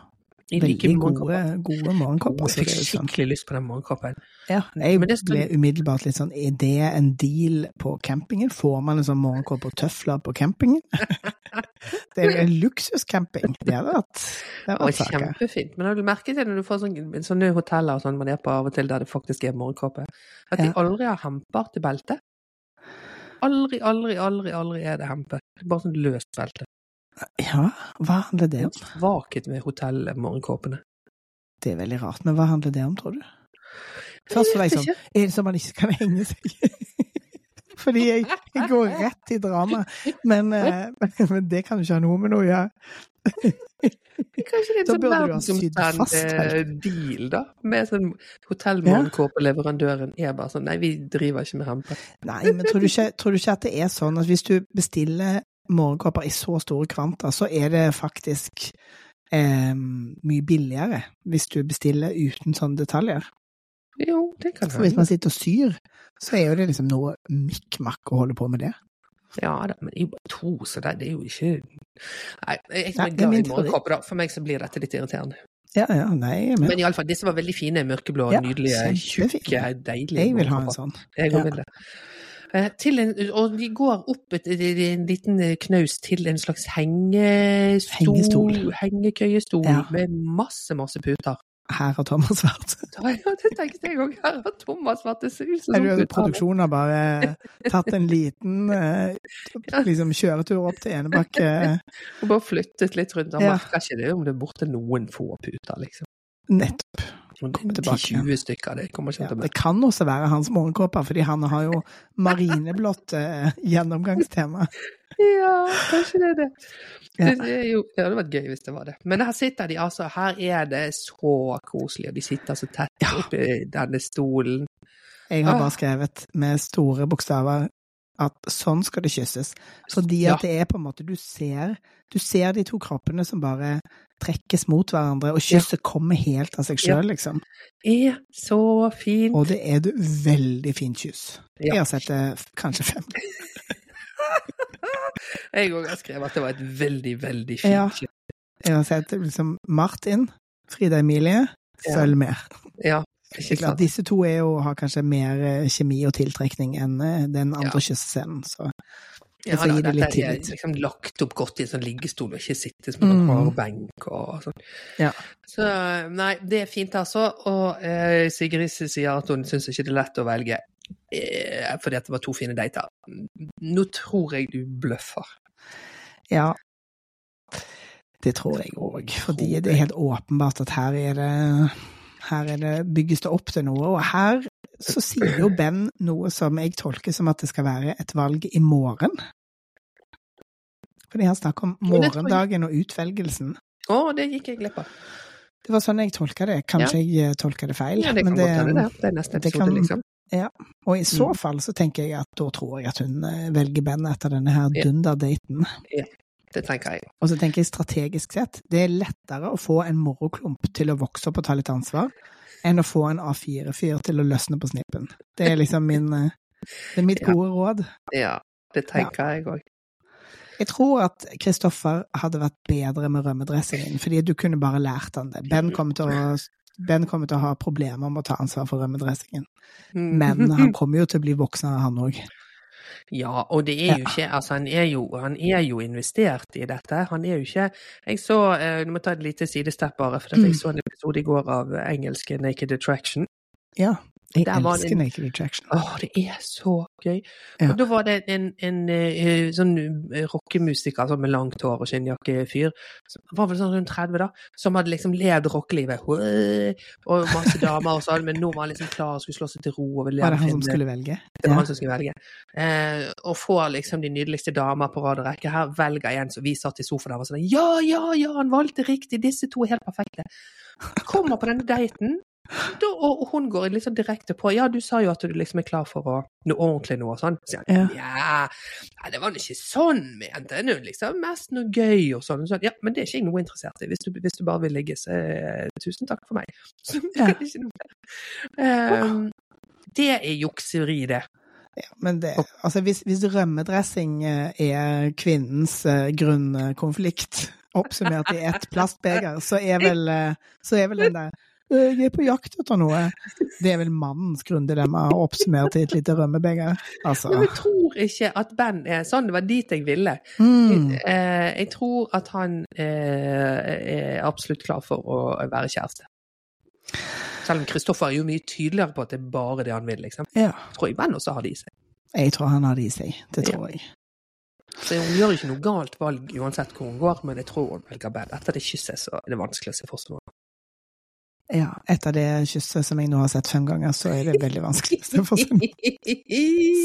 Veldig 0.50 0.96
gode, 0.98 1.40
gode 1.62 1.92
morgenkopper. 1.94 2.48
Jeg 2.50 2.66
fikk 2.66 2.72
sånn. 2.74 3.06
skikkelig 3.06 3.26
lyst 3.30 3.46
på 3.46 3.54
den 3.54 3.66
morgenkoppen. 3.68 4.16
Ja, 4.48 4.62
jeg 4.74 4.98
Men 4.98 5.08
det 5.08 5.18
skal- 5.20 5.36
ble 5.36 5.44
umiddelbart 5.54 6.04
litt 6.04 6.16
sånn 6.16 6.32
Er 6.34 6.50
det 6.50 6.80
en 6.96 7.12
deal 7.14 7.68
på 7.78 8.00
campingen? 8.02 8.50
Får 8.50 8.82
man 8.82 8.98
en 8.98 9.04
sånn 9.04 9.20
morgenkopp 9.22 9.64
og 9.64 9.74
tøfler 9.76 10.18
på 10.18 10.34
campingen? 10.34 10.82
det 12.16 12.18
er 12.24 12.30
jo 12.30 12.38
en 12.42 12.54
luksuscamping. 12.64 13.54
Det 13.64 13.74
hadde 13.74 13.94
vært, 13.94 14.24
det 14.66 14.74
hadde 14.74 14.80
var 14.80 14.90
vært 14.90 15.14
kjempefint. 15.14 15.78
Men 15.78 15.86
har 15.86 15.94
du 15.94 16.02
merket 16.02 16.36
det 16.36 16.46
når 16.48 16.56
du 16.56 16.62
får 16.66 16.82
sånne, 16.82 17.22
sånne 17.22 17.52
hoteller 17.54 17.94
og 17.94 18.02
sånn 18.02 18.18
man 18.18 18.28
er 18.28 18.36
på 18.42 18.50
av 18.50 18.66
og 18.66 18.74
til 18.74 18.90
der 18.90 18.98
det 19.04 19.08
faktisk 19.08 19.44
er 19.44 19.52
morgenkåpe, 19.52 20.04
at 20.50 20.58
de 20.58 20.72
aldri 20.74 21.06
har 21.06 21.16
hemper 21.22 21.70
til 21.72 21.82
beltet? 21.82 22.18
Aldri, 23.40 23.78
aldri, 23.80 24.16
aldri, 24.20 24.50
aldri 24.52 24.82
er 24.84 24.98
det 25.00 25.06
hempe. 25.08 25.38
Det 25.56 25.64
er 25.64 25.68
bare 25.68 25.86
sånn 25.86 25.96
løst 25.96 26.28
belte. 26.36 26.66
Ja, 27.40 27.66
hva 28.00 28.22
handler 28.30 28.48
det 28.52 28.64
om? 28.68 28.78
Vaket 29.02 29.48
med 29.50 29.64
hotellmorgenkåpene. 29.66 30.80
Det 31.60 31.74
er 31.74 31.80
veldig 31.82 32.00
rart, 32.02 32.24
men 32.24 32.36
hva 32.38 32.48
handler 32.48 32.72
det 32.72 32.84
om, 32.86 32.96
tror 32.96 33.16
du? 33.18 33.22
Først 34.30 34.56
var 34.56 34.68
jeg 34.68 34.78
sånn, 34.78 35.00
er 35.16 35.26
det 35.26 35.34
så 35.34 35.44
man 35.44 35.58
ikke 35.58 35.76
kan 35.82 35.94
henge 36.00 36.26
seg? 36.30 36.54
Fordi 37.80 38.02
jeg, 38.04 38.26
jeg 38.54 38.68
går 38.68 38.90
rett 39.00 39.32
i 39.32 39.38
drama, 39.40 39.82
men, 40.28 40.52
eh, 40.52 40.90
men 41.32 41.48
det 41.48 41.64
kan 41.66 41.80
jo 41.80 41.86
ikke 41.86 41.96
ha 41.96 42.04
noe 42.04 42.20
med 42.20 42.34
noe 42.34 42.44
å 42.44 42.48
gjøre. 42.48 42.68
Kanskje 44.50 44.74
det 44.74 44.80
er 44.80 44.82
en 44.82 44.88
sånn 44.90 45.04
verdensomspennende 45.04 46.78
deal, 46.84 47.28
da? 47.32 47.40
Med 47.72 47.88
sånn 47.88 48.10
hotellmorgenkåpeleverandøren 48.50 50.12
er 50.20 50.34
bare 50.36 50.52
sånn 50.52 50.66
Nei, 50.68 50.76
vi 50.82 50.92
driver 51.12 51.46
ikke 51.46 51.60
med 51.60 51.70
hamper. 51.70 52.02
Nei, 52.28 52.42
men 52.52 52.68
tror 52.68 52.84
du, 52.84 52.88
ikke, 52.90 53.06
tror 53.16 53.34
du 53.34 53.40
ikke 53.40 53.56
at 53.56 53.64
det 53.64 53.72
er 53.80 53.92
sånn 53.92 54.20
at 54.20 54.28
hvis 54.28 54.44
du 54.48 54.54
bestiller 54.76 55.40
morgenkåper 55.70 56.26
i 56.26 56.32
så 56.34 56.58
store 56.62 56.88
kvanta, 56.90 57.30
så 57.34 57.48
er 57.50 57.70
det 57.72 57.84
faktisk 57.96 58.70
eh, 59.32 59.72
mye 59.74 60.42
billigere 60.46 61.02
hvis 61.30 61.46
du 61.52 61.62
bestiller 61.64 62.14
uten 62.16 62.56
sånne 62.56 62.80
detaljer? 62.82 63.26
Jo, 64.00 64.30
det 64.40 64.54
kan 64.56 64.70
For 64.72 64.84
hvis 64.86 64.96
man 64.96 65.08
sitter 65.08 65.28
og 65.28 65.36
syr, 65.36 65.74
så 66.20 66.36
er 66.38 66.46
jo 66.50 66.54
det 66.60 66.70
liksom 66.70 66.88
noe 66.88 67.14
mikk-makk 67.28 68.12
å 68.14 68.22
holde 68.22 68.36
på 68.38 68.48
med 68.52 68.64
det. 68.64 68.72
Ja 69.38 69.52
da, 69.70 69.76
men 69.78 69.92
det 69.92 70.00
er 70.00 70.06
jo 70.06 70.10
bare 70.16 70.30
to, 70.32 70.52
så 70.66 70.80
det, 70.82 70.96
det 70.98 71.06
er 71.06 71.12
jo 71.12 71.22
ikke 71.22 71.50
Nei, 71.60 72.56
jeg 72.74 72.94
som 72.96 73.04
er 73.04 73.12
glad 73.14 73.34
i 73.36 73.42
morgenkåper, 73.46 73.92
da. 73.94 73.98
For 74.06 74.18
meg 74.18 74.32
så 74.32 74.42
blir 74.42 74.62
dette 74.62 74.80
litt 74.82 74.94
irriterende. 74.96 75.36
Ja, 75.76 75.84
ja, 75.86 76.08
nei, 76.10 76.56
men. 76.58 76.64
Men 76.66 76.80
iallfall, 76.82 77.06
disse 77.06 77.28
var 77.28 77.36
veldig 77.36 77.52
fine, 77.54 77.84
mørkeblå, 77.86 78.30
Ja, 78.34 78.40
nydelige, 78.42 78.88
tjukke, 78.98 79.60
deilige 79.86 80.24
Jeg 80.24 80.32
vil 80.34 80.48
ha 80.50 80.62
en 80.64 80.72
sånn. 80.74 80.94
Jeg 81.18 81.30
Ja. 81.30 81.38
òg 81.38 81.46
vil 81.46 81.60
det. 81.60 81.66
Eh, 82.54 82.70
en, 82.98 83.14
og 83.32 83.52
vi 83.58 83.68
går 83.68 84.04
opp 84.10 84.32
et, 84.34 84.46
en 84.46 85.06
liten 85.06 85.38
knaus 85.62 85.98
til 86.02 86.26
en 86.26 86.38
slags 86.38 86.64
hengestol, 86.76 88.16
Hengestol. 88.16 88.72
hengekøyestol, 88.80 89.64
Ja. 89.66 89.82
med 89.90 90.08
masse, 90.10 90.74
masse 90.74 90.98
puter. 91.02 91.36
Her 91.70 91.92
har 91.94 92.02
Thomas 92.02 92.42
vært. 92.42 92.72
Ja, 93.00 93.32
det 93.38 93.50
tenkte 93.56 93.86
jeg 93.86 93.98
òg. 94.02 94.16
Her 94.24 94.40
har 94.42 94.54
Thomas 94.58 95.04
vært 95.06 95.20
det 95.22 95.30
ser 95.32 95.46
ut 95.46 95.62
som 95.62 95.74
Er 95.78 95.84
puter. 95.96 96.06
produksjonen 96.10 96.58
har 96.64 96.66
bare 96.72 97.36
tatt 97.70 97.92
en 97.94 98.08
liten 98.10 98.70
eh, 98.74 99.14
liksom 99.86 100.10
kjøretur 100.10 100.66
opp 100.66 100.80
til 100.82 100.92
Enebakke. 100.98 101.78
Og 102.22 102.28
bare 102.32 102.40
flyttet 102.42 102.96
litt 102.98 103.14
rundt. 103.14 103.32
Han 103.38 103.42
Ja. 103.46 103.52
merker 103.54 103.78
ikke 103.78 104.00
det 104.02 104.12
om 104.12 104.24
det 104.26 104.34
er 104.34 104.40
borte 104.42 104.66
noen 104.66 105.06
få 105.14 105.36
puter, 105.38 105.78
liksom. 105.78 106.06
Nettopp. 106.50 107.06
Kommer 107.40 107.74
tilbake 107.74 108.10
igjen. 108.10 108.24
10-20 108.26 108.36
stykker, 108.44 108.74
det 108.76 108.88
kommer 108.92 109.12
ikke 109.16 109.22
Ja, 109.24 109.28
til 109.32 109.38
å 109.38 109.42
det 109.46 109.52
kan 109.56 109.80
også 109.86 110.04
være 110.04 110.28
hans 110.28 110.50
morgenkåper, 110.52 111.02
fordi 111.08 111.20
han 111.24 111.42
har 111.48 111.62
jo 111.70 111.82
marineblått 112.20 113.12
eh, 113.18 113.52
gjennomgangstema. 113.64 114.66
Ja, 115.20 115.66
kanskje 115.90 116.18
det 116.22 116.28
er 116.30 116.36
det. 116.38 116.44
Ja. 117.18 117.32
Det, 117.36 117.56
jo, 117.68 117.80
det 117.92 118.04
hadde 118.06 118.16
vært 118.16 118.34
gøy 118.38 118.46
hvis 118.48 118.62
det 118.64 118.72
var 118.72 118.86
det. 118.88 118.94
Men 119.10 119.20
her 119.26 119.34
sitter 119.36 119.66
de 119.68 119.76
altså, 119.82 120.06
her 120.14 120.38
er 120.38 120.68
det 120.70 120.84
så 120.96 121.32
koselig, 121.66 122.06
og 122.08 122.14
de 122.16 122.22
sitter 122.24 122.56
så 122.56 122.68
tett 122.72 123.02
Ja. 123.04 123.10
oppi 123.18 123.42
denne 123.68 124.00
stolen. 124.00 124.62
Jeg 125.28 125.44
har 125.44 125.54
Ah. 125.58 125.58
bare 125.60 125.74
skrevet 125.74 126.24
med 126.34 126.60
store 126.62 127.06
bokstaver 127.10 127.66
at 128.20 128.48
sånn 128.48 128.82
skal 128.86 129.02
det 129.02 129.12
kysses. 129.12 129.52
Fordi 129.92 130.24
at 130.30 130.40
det 130.46 130.54
er 130.60 130.64
på 130.70 130.78
en 130.78 130.84
måte 130.86 131.04
Du 131.04 131.14
ser, 131.16 131.76
du 132.12 132.18
ser 132.18 132.52
de 132.56 132.64
to 132.64 132.78
kroppene 132.78 133.26
som 133.26 133.40
bare 133.42 133.80
trekkes 134.20 134.66
mot 134.68 134.90
hverandre, 134.94 135.32
og 135.36 135.40
kysset 135.44 135.82
kommer 135.86 136.16
helt 136.20 136.56
av 136.60 136.64
seg 136.68 136.78
sjøl, 136.82 137.08
liksom. 137.12 137.40
Er 137.88 138.18
så 138.36 138.58
fint. 138.92 139.34
Og 139.34 139.48
det 139.48 139.58
er 139.64 139.80
et 139.80 139.90
veldig 140.24 140.74
fint 140.76 140.98
kyss. 141.00 141.22
Ja. 141.60 141.74
Jeg 141.74 141.80
har 141.82 141.88
sett 141.90 142.08
det 142.08 142.20
kanskje 142.60 142.84
fem 142.92 143.04
Jeg 145.54 145.72
òg 145.74 145.86
har 145.90 145.98
skrevet 146.00 146.28
at 146.30 146.36
det 146.36 146.42
var 146.44 146.54
et 146.54 146.64
veldig, 146.80 147.14
veldig 147.22 147.56
fint 147.60 147.72
Ja. 147.74 147.88
kyss. 147.94 148.08
Jeg 148.66 148.74
har 148.76 148.84
sett 148.84 149.12
liksom 149.16 149.54
Martin, 149.68 150.28
Frida 150.70 150.98
Emilie, 151.00 151.46
følg 151.94 152.16
med. 152.20 152.34
Ja, 152.84 153.02
klart, 153.56 153.78
disse 153.80 154.02
to 154.04 154.20
er 154.24 154.36
jo, 154.42 154.58
har 154.60 154.74
kanskje 154.76 155.02
mer 155.02 155.40
eh, 155.40 155.68
kjemi 155.72 156.02
og 156.06 156.12
tiltrekning 156.14 156.76
enn 156.76 157.00
eh, 157.00 157.24
den 157.32 157.54
andre 157.56 157.80
Ja. 157.80 157.80
kyssescenen, 157.88 158.42
så 158.44 158.68
Ja, 159.46 159.56
da, 159.56 159.76
det 159.80 159.94
litt 159.96 160.16
er 160.20 160.36
liksom 160.36 160.74
lagt 160.82 161.22
opp 161.24 161.32
godt 161.38 161.60
i 161.60 161.64
en 161.64 161.70
sånn 161.70 161.84
liggestol, 161.84 162.28
og 162.34 162.40
ikke 162.42 162.56
sitte 162.58 162.92
som 162.92 163.06
en 163.08 163.22
Mm. 163.22 163.30
hard 163.30 163.54
benk 163.56 164.06
og 164.12 164.42
sånn. 164.44 164.58
Ja. 165.00 165.12
Så 165.48 165.64
nei, 166.12 166.34
det 166.42 166.62
er 166.62 166.66
fint, 166.70 166.92
altså. 166.94 167.24
Og 167.48 167.82
eh, 167.82 168.28
Sigrid 168.28 168.68
sier 168.70 169.16
at 169.16 169.28
hun 169.32 169.44
syns 169.48 169.68
ikke 169.72 169.84
det 169.88 169.92
er 169.94 169.98
lett 170.02 170.20
å 170.20 170.26
velge 170.28 170.58
eh, 171.12 171.76
fordi 171.82 171.96
at 171.96 172.04
det 172.06 172.12
var 172.12 172.22
to 172.24 172.34
fine 172.36 172.54
dater. 172.58 172.88
Nå 173.62 173.84
tror 173.96 174.34
jeg 174.36 174.50
du 174.52 174.64
bløffer. 174.66 175.24
Ja. 176.30 176.52
Det 178.20 178.34
tror 178.36 178.60
jeg 178.60 178.74
òg, 178.76 179.10
fordi 179.24 179.54
det 179.64 179.72
er 179.72 179.80
helt 179.86 179.96
åpenbart 179.96 180.60
at 180.60 180.74
her 180.76 180.92
er 180.94 181.14
det 181.16 181.30
her 182.30 182.44
er 182.52 182.58
det, 182.60 182.72
bygges 182.94 183.22
det 183.24 183.30
opp 183.32 183.48
til 183.50 183.64
noe, 183.64 183.94
og 183.96 184.02
her 184.12 184.42
så 184.80 185.00
sier 185.04 185.38
jo 185.42 185.48
Ben 185.56 185.88
noe 186.00 186.30
som 186.32 186.56
jeg 186.58 186.74
tolker 186.80 187.12
som 187.12 187.28
at 187.28 187.38
det 187.42 187.48
skal 187.52 187.64
være 187.66 187.94
et 188.00 188.14
valg 188.16 188.46
i 188.50 188.60
morgen. 188.64 189.12
Fordi 191.10 191.26
han 191.26 191.36
snakker 191.36 191.66
om 191.66 191.76
morgendagen 191.82 192.64
og 192.68 192.74
utvelgelsen. 192.82 193.56
Å, 193.90 193.98
det 194.14 194.28
gikk 194.30 194.52
jeg 194.52 194.60
glipp 194.60 194.78
av. 194.78 194.90
Det 195.60 195.74
var 195.74 195.82
sånn 195.84 195.98
jeg 196.00 196.12
tolka 196.16 196.46
det. 196.48 196.60
Kanskje 196.70 197.00
jeg 197.02 197.30
eh, 197.30 197.34
tolka 197.38 197.66
det 197.68 197.74
feil. 197.76 198.00
Ja, 198.04 198.12
det 198.16 198.22
kan 198.24 198.36
godt 198.38 198.48
hende, 198.54 198.84
det. 198.86 199.00
Det 199.02 199.08
er 199.10 199.16
neste 199.18 199.40
episode, 199.40 199.66
kan- 199.66 199.74
liksom. 199.76 200.02
Og 200.86 200.94
i 200.96 201.02
så 201.04 201.26
Mm. 201.32 201.34
fall 201.36 201.58
så 201.60 201.72
tenker 201.74 202.04
jeg 202.06 202.12
at 202.20 202.28
da 202.38 202.46
tror 202.54 202.78
jeg 202.78 202.86
at 202.88 202.98
hun 203.02 203.24
eh, 203.24 203.50
velger 203.50 203.82
Ben 203.82 204.06
etter 204.06 204.30
denne 204.30 204.50
her 204.54 204.68
Ja. 204.72 204.84
dunderdaten. 204.84 205.66
Det 206.54 206.64
tenker 206.64 206.92
jeg. 206.92 207.02
Og 207.20 207.28
så 207.28 207.36
tenker 207.38 207.58
jeg 207.60 207.66
strategisk 207.66 208.32
sett, 208.32 208.62
det 208.70 208.78
er 208.84 208.88
lettere 208.88 209.50
å 209.50 209.58
få 209.58 209.82
en 209.86 209.96
moroklump 209.98 210.72
til 210.72 210.86
å 210.90 210.96
vokse 210.98 211.26
opp 211.28 211.38
og 211.38 211.44
ta 211.44 211.54
litt 211.54 211.68
ansvar, 211.70 212.10
enn 212.64 212.78
å 212.78 212.84
få 212.86 213.06
en 213.10 213.18
A4-fyr 213.22 214.00
til 214.06 214.20
å 214.20 214.26
løsne 214.26 214.58
på 214.60 214.68
snippen. 214.70 215.08
Det 215.36 215.48
er 215.52 215.56
liksom 215.56 215.86
min 215.86 216.12
eh, 216.12 216.30
Det 216.94 217.02
er 217.02 217.06
mitt 217.08 217.20
Ja. 217.22 217.32
gode 217.32 217.50
råd. 217.54 217.84
Ja, 218.12 218.38
det 218.74 218.86
tenker 218.88 219.30
jeg 219.34 219.44
òg. 219.46 219.60
Jeg 220.60 220.66
tror 220.68 221.00
at 221.06 221.24
Kristoffer 221.40 222.02
hadde 222.14 222.38
vært 222.42 222.56
bedre 222.68 223.08
med 223.08 223.24
rømmedressingen, 223.24 223.98
fordi 223.98 224.20
du 224.22 224.34
kunne 224.34 224.58
bare 224.60 224.78
lært 224.78 225.16
han 225.16 225.30
det. 225.32 225.46
Ben 225.48 225.70
kommer 225.72 225.94
til 225.96 226.04
å, 226.12 226.36
ben 226.86 227.06
kommer 227.08 227.26
til 227.26 227.38
å 227.38 227.40
ha 227.40 227.54
problemer 227.54 228.10
med 228.10 228.20
å 228.20 228.26
ta 228.28 228.36
ansvar 228.40 228.66
for 228.68 228.78
rømmedressingen, 228.84 229.46
Mm. 229.94 230.18
men 230.18 230.50
han 230.50 230.72
kommer 230.76 230.98
jo 230.98 231.06
til 231.06 231.20
å 231.20 231.22
bli 231.24 231.32
voksen, 231.34 231.68
han 231.80 231.96
òg. 231.98 232.18
Ja, 233.12 233.42
og 233.50 233.66
det 233.66 233.76
er 233.90 233.98
jo 233.98 234.04
ikke 234.06 234.28
Altså, 234.32 234.54
han 234.54 234.66
er 234.68 234.82
jo, 234.84 235.08
han 235.18 235.36
er 235.36 235.60
jo 235.60 235.80
investert 235.80 236.44
i 236.56 236.64
dette. 236.66 237.04
Han 237.10 237.24
er 237.24 237.34
jo 237.34 237.40
ikke 237.46 237.70
Jeg 238.06 238.18
så 238.18 238.38
eh, 238.60 238.84
Du 238.86 238.90
må 238.92 238.98
ta 238.98 239.12
et 239.12 239.22
lite 239.22 239.46
sidestepp 239.46 239.96
bare, 239.98 240.20
for 240.20 240.28
jeg 240.36 240.46
Mm. 240.50 240.54
så 240.54 240.68
en 240.70 240.78
episode 240.86 241.20
i 241.20 241.22
går 241.22 241.48
av 241.48 241.72
engelske 241.92 242.38
Naked 242.38 242.72
Attraction. 242.72 243.26
Ja. 243.78 243.94
Jeg 244.36 244.46
elsker 244.46 244.92
en- 244.92 244.98
Naked 244.98 245.24
Attraction. 245.26 245.66
Åh, 245.74 245.96
det 246.00 246.10
er 246.16 246.36
så 246.40 246.86
gøy. 247.02 247.20
Ja. 247.60 247.70
Og 247.72 247.78
da 247.78 247.84
var 247.90 248.02
det 248.06 248.22
en, 248.28 248.52
en 248.62 248.88
en 248.88 249.52
sånn 249.52 249.72
eh, 250.14 250.26
rockemusiker 250.30 251.02
altså 251.02 251.16
med 251.18 251.30
langt 251.32 251.60
hår 251.62 251.80
og 251.82 251.88
skinnjakke-fyr, 251.90 252.70
som 253.10 253.22
var 253.34 253.48
vel 253.50 253.58
sånn 253.58 253.72
rundt 253.74 253.88
30 253.90 254.18
da, 254.22 254.28
som 254.56 254.74
hadde 254.78 254.92
liksom 254.92 255.12
levd 255.18 255.50
rockelivet, 255.50 255.98
og 256.06 257.26
masse 257.34 257.58
damer 257.58 257.96
og 257.98 258.04
sånn, 258.06 258.24
men 258.24 258.38
nå 258.40 258.52
var 258.54 258.68
han 258.68 258.72
liksom 258.74 258.86
klar 258.94 259.16
og 259.18 259.24
skulle 259.24 259.40
slå 259.40 259.48
seg 259.50 259.62
til 259.66 259.74
ro 259.76 259.88
og 260.00 260.06
ville 260.06 260.22
Var 260.22 260.30
det 260.36 260.40
han 260.44 260.50
som 260.54 260.62
skulle 260.62 260.86
velge? 260.86 261.18
det 261.42 261.48
var 261.48 261.50
Ja. 261.50 261.58
han 261.58 261.66
som 261.66 261.74
skulle 261.80 261.96
velge. 261.98 262.12
Eh, 262.54 263.12
og 263.24 263.36
får 263.36 263.68
liksom 263.74 264.00
de 264.02 264.08
nydeligste 264.14 264.54
damer 264.54 264.88
på 264.94 265.02
rad 265.02 265.18
og 265.18 265.26
rekke. 265.26 265.50
Her 265.50 265.74
velger 265.76 266.10
en 266.22 266.30
som 266.30 266.42
vi 266.46 266.54
satt 266.54 266.78
i 266.78 266.86
sofaen 266.86 267.10
der 267.10 267.18
og 267.18 267.26
var 267.26 267.30
sånn 267.34 267.50
Ja, 267.50 267.80
ja, 267.80 268.12
ja, 268.14 268.32
han 268.38 268.50
valgte 268.50 268.86
riktig, 268.86 269.20
disse 269.20 269.48
to 269.50 269.64
er 269.64 269.74
helt 269.74 269.82
perfekte. 269.86 270.22
Kommer 271.04 271.36
på 271.36 271.46
denne 271.50 271.66
daten, 271.66 272.20
da, 272.50 272.88
og 273.06 273.28
hun 273.30 273.46
går 273.52 273.68
litt 273.70 273.84
sånn 273.84 273.94
direkte 273.94 274.34
på 274.34 274.50
Ja, 274.56 274.64
du 274.72 274.80
sa 274.82 274.98
jo 275.04 275.12
at 275.12 275.22
du 275.22 275.32
liksom 275.36 275.60
er 275.62 275.66
klar 275.68 275.86
for 275.86 276.06
å 276.10 276.16
noe 276.50 276.56
ordentlig 276.58 276.96
nå 276.98 277.12
og 277.12 277.20
sånn. 277.20 277.36
Så 277.46 277.60
sier 277.60 277.62
han 277.68 277.92
ja, 277.94 278.46
ja, 278.48 279.10
det 279.12 279.20
var 279.22 279.36
ikke 279.38 279.54
sånn 279.58 280.00
ment, 280.18 280.48
det 280.50 280.58
er 280.58 280.70
jo 280.72 280.78
liksom 280.82 281.20
mest 281.22 281.52
noe 281.54 281.68
gøy 281.70 282.08
og 282.18 282.24
sånn. 282.26 282.42
Og 282.46 282.50
sånn. 282.50 282.64
Ja, 282.66 282.72
men 282.82 282.96
det 282.96 283.04
er 283.04 283.10
ikke 283.10 283.20
jeg 283.20 283.26
noe 283.28 283.42
interessert 283.44 283.84
i. 283.84 283.90
Hvis 283.92 284.02
du, 284.06 284.10
hvis 284.18 284.38
du 284.38 284.42
bare 284.48 284.64
vil 284.64 284.74
ligge, 284.80 284.96
så 284.98 285.14
eh, 285.14 285.68
tusen 285.82 286.10
takk 286.10 286.24
for 286.26 286.40
meg. 286.40 286.50
Så, 286.86 286.98
Ja. 287.18 287.28
ikke 287.36 287.62
noe. 287.66 287.90
Eh, 288.58 289.12
det 289.98 290.08
er 290.16 290.34
jukseri, 290.38 291.04
det. 291.10 291.22
Ja, 291.78 291.86
men 292.02 292.18
det, 292.20 292.34
altså 292.66 292.82
hvis, 292.84 293.04
hvis 293.06 293.22
rømmedressing 293.30 294.18
eh, 294.26 294.58
er 294.66 295.12
kvinnens 295.18 295.84
eh, 295.88 296.10
grunnkonflikt, 296.18 297.46
oppsummert 297.78 298.32
i 298.34 298.42
ett 298.48 298.66
plastbeger, 298.74 299.38
så 299.44 299.60
er 299.62 299.78
vel, 299.86 300.10
så 300.66 300.80
er 300.82 300.90
vel 300.90 301.04
den 301.06 301.14
der 301.20 301.30
«Øh, 301.30 301.46
jeg 301.70 302.06
er 302.08 302.12
på 302.14 302.24
jakt 302.26 302.56
etter 302.60 302.78
noe. 302.80 303.02
Det 303.60 303.72
er 303.72 303.78
vel 303.80 303.92
mannens 303.94 304.42
grunndilemma 304.46 305.06
oppsummert 305.14 305.76
i 305.78 305.84
et 305.86 305.94
lite 305.94 306.16
rømmebeger. 306.18 306.78
Altså. 307.06 307.30
Men 307.32 307.46
jeg 307.46 307.52
tror 307.60 307.98
ikke 308.06 308.32
at 308.42 308.54
Ben 308.58 308.80
er 308.86 309.04
sånn. 309.08 309.28
Det 309.28 309.36
var 309.36 309.46
dit 309.46 309.74
jeg 309.76 309.84
ville. 309.86 310.16
Mm. 310.38 310.96
Eh, 310.98 311.50
jeg 311.62 311.70
tror 311.74 312.10
at 312.16 312.32
han 312.34 312.62
eh, 312.74 313.58
er 313.96 314.24
absolutt 314.26 314.64
klar 314.66 314.82
for 314.84 315.04
å 315.04 315.20
være 315.44 315.70
kjæreste. 315.70 316.08
Selv 317.46 317.62
om 317.62 317.68
Kristoffer 317.70 318.10
er 318.10 318.18
jo 318.18 318.26
mye 318.26 318.42
tydeligere 318.46 318.94
på 318.94 319.06
at 319.06 319.14
det 319.14 319.20
er 319.20 319.30
bare 319.32 319.66
det 319.66 319.74
han 319.74 319.86
vil, 319.88 320.02
liksom. 320.04 320.28
Ja. 320.38 320.52
Tror 320.76 320.90
jeg 320.90 320.98
Ben 320.98 321.16
også 321.18 321.36
har 321.36 321.46
det 321.46 321.54
i 321.54 321.62
seg. 321.62 321.72
Jeg 322.16 322.34
tror 322.34 322.50
han 322.50 322.66
har 322.66 322.78
det 322.78 322.88
i 322.88 322.92
seg. 322.94 323.24
Det 323.34 323.46
tror 323.46 323.70
jeg. 323.70 323.82
Så 324.80 324.96
hun 324.96 325.16
gjør 325.18 325.34
ikke 325.34 325.50
noe 325.50 325.62
galt 325.62 325.96
valg 326.00 326.30
uansett 326.38 326.72
hvor 326.76 326.88
hun 326.90 327.00
går, 327.00 327.24
men 327.26 327.40
jeg 327.42 327.48
tror 327.50 327.74
hun 327.74 327.88
velger 327.90 328.14
Ben. 328.14 328.30
Etter 328.36 328.56
det 328.56 328.62
kysset 328.64 329.02
så 329.02 329.18
er 329.18 329.32
det 329.34 329.38
vanskelig 329.40 329.74
å 329.74 329.78
se 329.80 329.88
for 329.90 330.02
seg 330.02 330.14
noe. 330.16 330.34
Ja, 331.50 331.70
etter 331.90 332.14
det 332.14 332.26
kysset 332.46 332.86
som 332.86 333.00
jeg 333.02 333.10
nå 333.10 333.18
har 333.24 333.30
sett 333.32 333.48
fem 333.50 333.64
ganger, 333.66 333.90
så 333.96 334.12
er 334.14 334.28
det 334.28 334.36
veldig 334.42 334.62
vanskelig 334.62 335.00
å 335.18 335.24
få 335.26 335.38
sånn. 335.40 335.62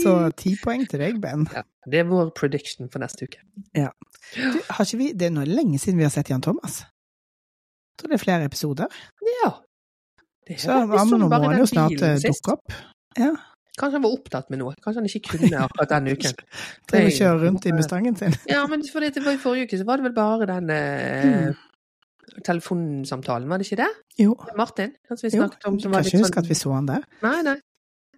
Så 0.02 0.14
ti 0.42 0.56
poeng 0.62 0.88
til 0.90 1.04
deg, 1.04 1.20
Ben. 1.22 1.46
ja, 1.54 1.62
Det 1.86 2.02
er 2.02 2.08
vår 2.10 2.32
prediction 2.38 2.90
for 2.90 3.04
neste 3.04 3.28
uke. 3.30 3.44
Du, 3.76 4.58
har 4.72 4.88
ikke 4.88 5.02
vi, 5.04 5.12
det 5.14 5.30
er 5.30 5.36
nå 5.36 5.46
lenge 5.46 5.78
siden 5.82 6.02
vi 6.02 6.08
har 6.08 6.14
sett 6.14 6.34
Jan 6.34 6.42
Thomas. 6.46 6.82
Jeg 6.82 8.02
tror 8.02 8.12
det 8.12 8.18
er 8.18 8.24
flere 8.26 8.50
episoder. 8.50 9.02
Ja. 9.44 9.52
Det 10.48 10.58
Så 10.62 10.74
ja, 10.74 10.86
men 10.86 11.22
nå 11.22 11.30
må 11.30 11.54
jo 11.58 11.68
snart 11.70 12.02
eh, 12.02 12.18
dukke 12.26 12.58
opp. 12.58 12.74
Ja. 13.18 13.32
Kanskje 13.76 13.98
han 13.98 14.04
var 14.06 14.14
opptatt 14.16 14.52
med 14.52 14.62
noe. 14.62 14.74
Kanskje 14.82 15.02
han 15.02 15.08
ikke 15.10 15.38
kunne 15.38 15.62
akkurat 15.66 15.94
denne 15.94 16.16
uken. 16.16 16.36
Trenger 16.90 17.12
å 17.12 17.16
kjøre 17.20 17.40
rundt 17.44 17.66
i 17.68 17.74
Mustangen 17.76 18.18
sin. 18.20 18.36
Ja, 18.50 18.66
men 18.72 18.86
for 18.88 19.04
det 19.04 19.24
var 19.24 19.36
i 19.36 19.42
forrige 19.42 19.70
uke, 19.70 19.80
så 19.82 19.88
var 19.88 20.00
det 20.00 20.10
vel 20.10 20.16
bare 20.16 20.48
den 20.50 20.72
eh, 20.74 21.65
telefonsamtalen, 22.44 23.48
var 23.50 23.58
det 23.62 23.66
ikke 23.72 23.84
det? 23.84 23.90
Jo, 24.20 24.36
Martin? 24.58 24.92
han 25.10 25.18
som 25.18 25.28
vi 25.30 25.38
snakket 25.38 25.66
om, 25.70 25.80
som 25.80 25.92
var 25.92 26.00
var 26.00 26.04
litt 26.04 26.14
huske 26.20 26.34
sånn 26.34 26.44
at 26.44 26.50
vi 26.50 26.56
så 26.60 26.74
han 26.76 26.86
der. 26.90 27.04
Nei, 27.24 27.42
nei. 27.48 27.56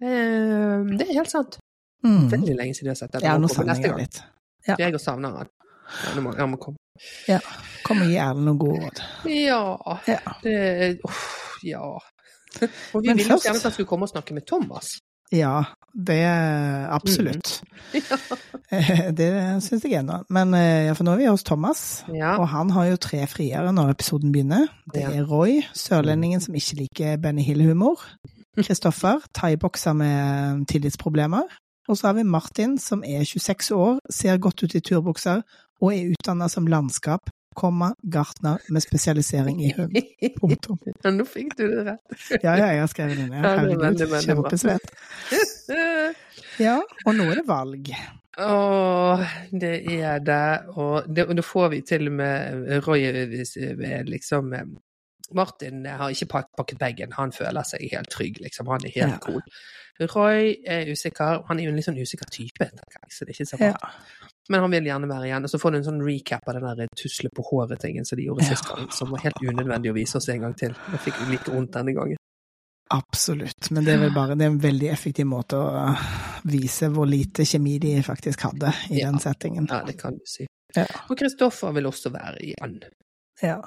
Eh, 0.00 0.96
det 0.98 1.06
er 1.08 1.14
helt 1.20 1.30
sant. 1.30 1.58
Mm. 2.06 2.28
Veldig 2.30 2.54
lenge 2.56 2.74
siden 2.74 2.86
vi 2.88 2.94
har 2.94 2.98
sett 3.00 3.12
den. 3.12 3.22
Ja, 3.26 3.32
Han 3.36 3.42
nå 3.42 3.48
savner 3.50 3.74
jeg 3.82 3.96
litt. 3.98 4.20
Ja. 4.68 4.76
Jeg 4.78 4.94
òg 4.94 5.00
savner 5.02 5.34
han. 5.40 5.48
Ja, 6.04 6.14
nå 6.16 6.22
må, 6.22 6.34
han 6.36 6.50
må 6.52 6.58
komme. 6.62 6.76
Kom 7.86 8.02
og 8.02 8.08
gi 8.10 8.16
Erlend 8.20 8.44
noen 8.46 8.58
gode 8.60 8.80
råd. 8.84 9.02
Ja, 9.32 9.60
Ja. 10.06 10.18
det 10.42 11.00
Uff, 11.04 11.58
ja. 11.64 11.80
Og 12.94 13.02
vi 13.02 13.08
Men 13.08 13.16
ville 13.18 13.28
først- 13.34 13.44
gjerne 13.46 13.56
at 13.56 13.62
han 13.68 13.72
skulle 13.72 13.86
komme 13.90 14.04
og 14.08 14.12
snakke 14.12 14.34
med 14.34 14.46
Thomas. 14.46 14.98
Ja, 15.32 15.64
det 16.06 16.24
absolutt. 16.94 17.62
Ja. 17.94 18.18
Det 19.18 19.28
syns 19.64 19.84
jeg 19.86 19.96
ennå. 19.96 20.20
Men 20.28 20.52
eh, 20.54 20.86
ja, 20.86 20.94
for 20.94 21.06
nå 21.06 21.14
er 21.14 21.22
vi 21.22 21.28
hos 21.30 21.46
Thomas, 21.46 22.04
ja. 22.12 22.34
og 22.36 22.50
han 22.52 22.68
har 22.76 22.90
jo 22.90 22.98
tre 23.00 23.22
friere 23.30 23.72
når 23.72 23.94
episoden 23.94 24.34
begynner. 24.34 24.68
Det 24.92 25.06
er 25.08 25.24
Roy, 25.26 25.62
sørlendingen 25.72 26.42
som 26.44 26.56
ikke 26.58 26.82
liker 26.82 27.22
Benny 27.22 27.46
Hill-humor. 27.46 28.02
Kristoffer, 28.58 29.24
thaibokser 29.34 29.96
med 29.96 30.66
tillitsproblemer. 30.68 31.48
Og 31.88 31.96
så 31.96 32.10
har 32.10 32.18
vi 32.18 32.28
Martin, 32.28 32.76
som 32.78 33.02
er 33.06 33.24
26 33.24 33.72
år, 33.72 33.98
ser 34.12 34.38
godt 34.38 34.62
ut 34.62 34.74
i 34.76 34.84
turbukser 34.84 35.40
og 35.80 35.94
er 35.94 36.12
utdanna 36.12 36.48
som 36.52 36.68
landskap, 36.68 37.30
komma, 37.56 37.92
gartner 38.02 38.58
med 38.68 38.82
spesialisering 38.84 39.60
i 39.64 39.72
hund. 39.76 39.96
Punktum. 40.40 40.78
Ja, 41.04 41.10
nå 41.14 41.24
fikk 41.26 41.56
du 41.58 41.64
det 41.70 41.84
rett. 41.86 42.22
Ja, 42.42 42.54
ja, 42.58 42.66
jeg 42.74 42.80
har 42.84 42.90
skrevet 42.92 43.16
det 43.16 43.28
ned. 43.30 43.44
Er 43.44 43.58
Herregud, 43.62 44.08
bra. 44.08 44.20
kjempesvett. 44.26 44.90
Ja, 46.58 46.80
og 47.06 47.14
nå 47.14 47.28
er 47.30 47.38
det 47.38 47.44
valg. 47.46 47.88
Åh, 48.38 49.20
det 49.50 49.72
er 49.98 50.18
det. 50.22 50.42
Og 50.78 51.06
det, 51.06 51.24
og 51.30 51.36
da 51.38 51.42
får 51.46 51.68
vi 51.74 51.80
til 51.86 52.08
og 52.10 52.16
med 52.18 52.68
Roy 52.86 53.04
eh, 53.06 54.04
liksom 54.06 54.52
eh, 54.54 54.64
Martin 55.38 55.84
har 55.86 56.10
ikke 56.14 56.26
pakket 56.56 56.78
bagen, 56.80 57.12
han 57.18 57.34
føler 57.36 57.66
seg 57.68 57.84
helt 57.92 58.10
trygg, 58.10 58.38
liksom. 58.42 58.70
Han 58.72 58.86
er 58.88 58.94
helt 58.94 59.12
Ja. 59.12 59.18
cool. 59.26 59.42
Roy 60.14 60.54
er 60.66 60.88
usikker. 60.94 61.42
Han 61.48 61.58
er 61.58 61.64
jo 61.66 61.70
en 61.72 61.76
litt 61.78 61.84
sånn 61.88 61.98
usikker 62.00 62.30
type, 62.30 62.64
tenker 62.70 63.00
jeg, 63.02 63.10
så 63.12 63.24
det 63.26 63.34
er 63.34 63.38
ikke 63.38 63.50
så 63.50 63.58
Ja. 63.60 63.74
Men 64.48 64.60
han 64.64 64.70
vil 64.72 64.84
gjerne 64.88 65.08
være 65.10 65.26
igjen. 65.28 65.44
Og 65.44 65.50
så 65.52 65.58
får 65.60 65.70
du 65.74 65.76
en 65.78 65.84
sånn 65.84 66.02
recap 66.06 66.46
av 66.48 66.54
den 66.60 66.76
der 66.78 66.88
tusle 66.96 67.28
på 67.34 67.42
håret-tingen 67.50 68.06
som 68.08 68.16
de 68.16 68.24
gjorde 68.28 68.44
Ja. 68.46 68.54
sist 68.54 68.68
gang, 68.68 68.86
som 68.90 69.10
var 69.10 69.18
helt 69.26 69.42
unødvendig 69.44 69.90
å 69.92 69.94
vise 69.94 70.16
oss 70.16 70.28
en 70.32 70.40
gang 70.40 70.54
til. 70.56 70.74
Jeg 70.92 71.00
fikk 71.08 71.20
like 71.30 71.52
vondt 71.52 71.72
denne 71.72 71.92
gangen. 71.94 72.16
Absolutt, 72.90 73.70
men 73.70 73.84
det 73.84 73.92
er 73.94 73.98
vel 74.06 74.14
bare 74.14 74.34
det 74.34 74.46
er 74.46 74.50
en 74.54 74.62
veldig 74.62 74.88
effektiv 74.88 75.26
måte 75.28 75.58
å 75.60 75.90
uh, 75.90 76.04
vise 76.48 76.88
hvor 76.88 77.04
lite 77.06 77.44
kjemi 77.44 77.74
de 77.82 77.90
faktisk 78.02 78.40
hadde 78.46 78.70
i 78.88 79.02
Ja. 79.02 79.10
den 79.10 79.20
settingen. 79.20 79.66
Ja, 79.68 79.82
det 79.84 79.98
kan 80.00 80.16
du 80.16 80.24
si. 80.24 80.46
Ja. 80.74 80.86
Og 81.10 81.18
Kristoffer 81.20 81.72
vil 81.76 81.84
også 81.90 82.10
være 82.14 82.40
igjen. 82.40 82.78
Ja. 83.42 83.60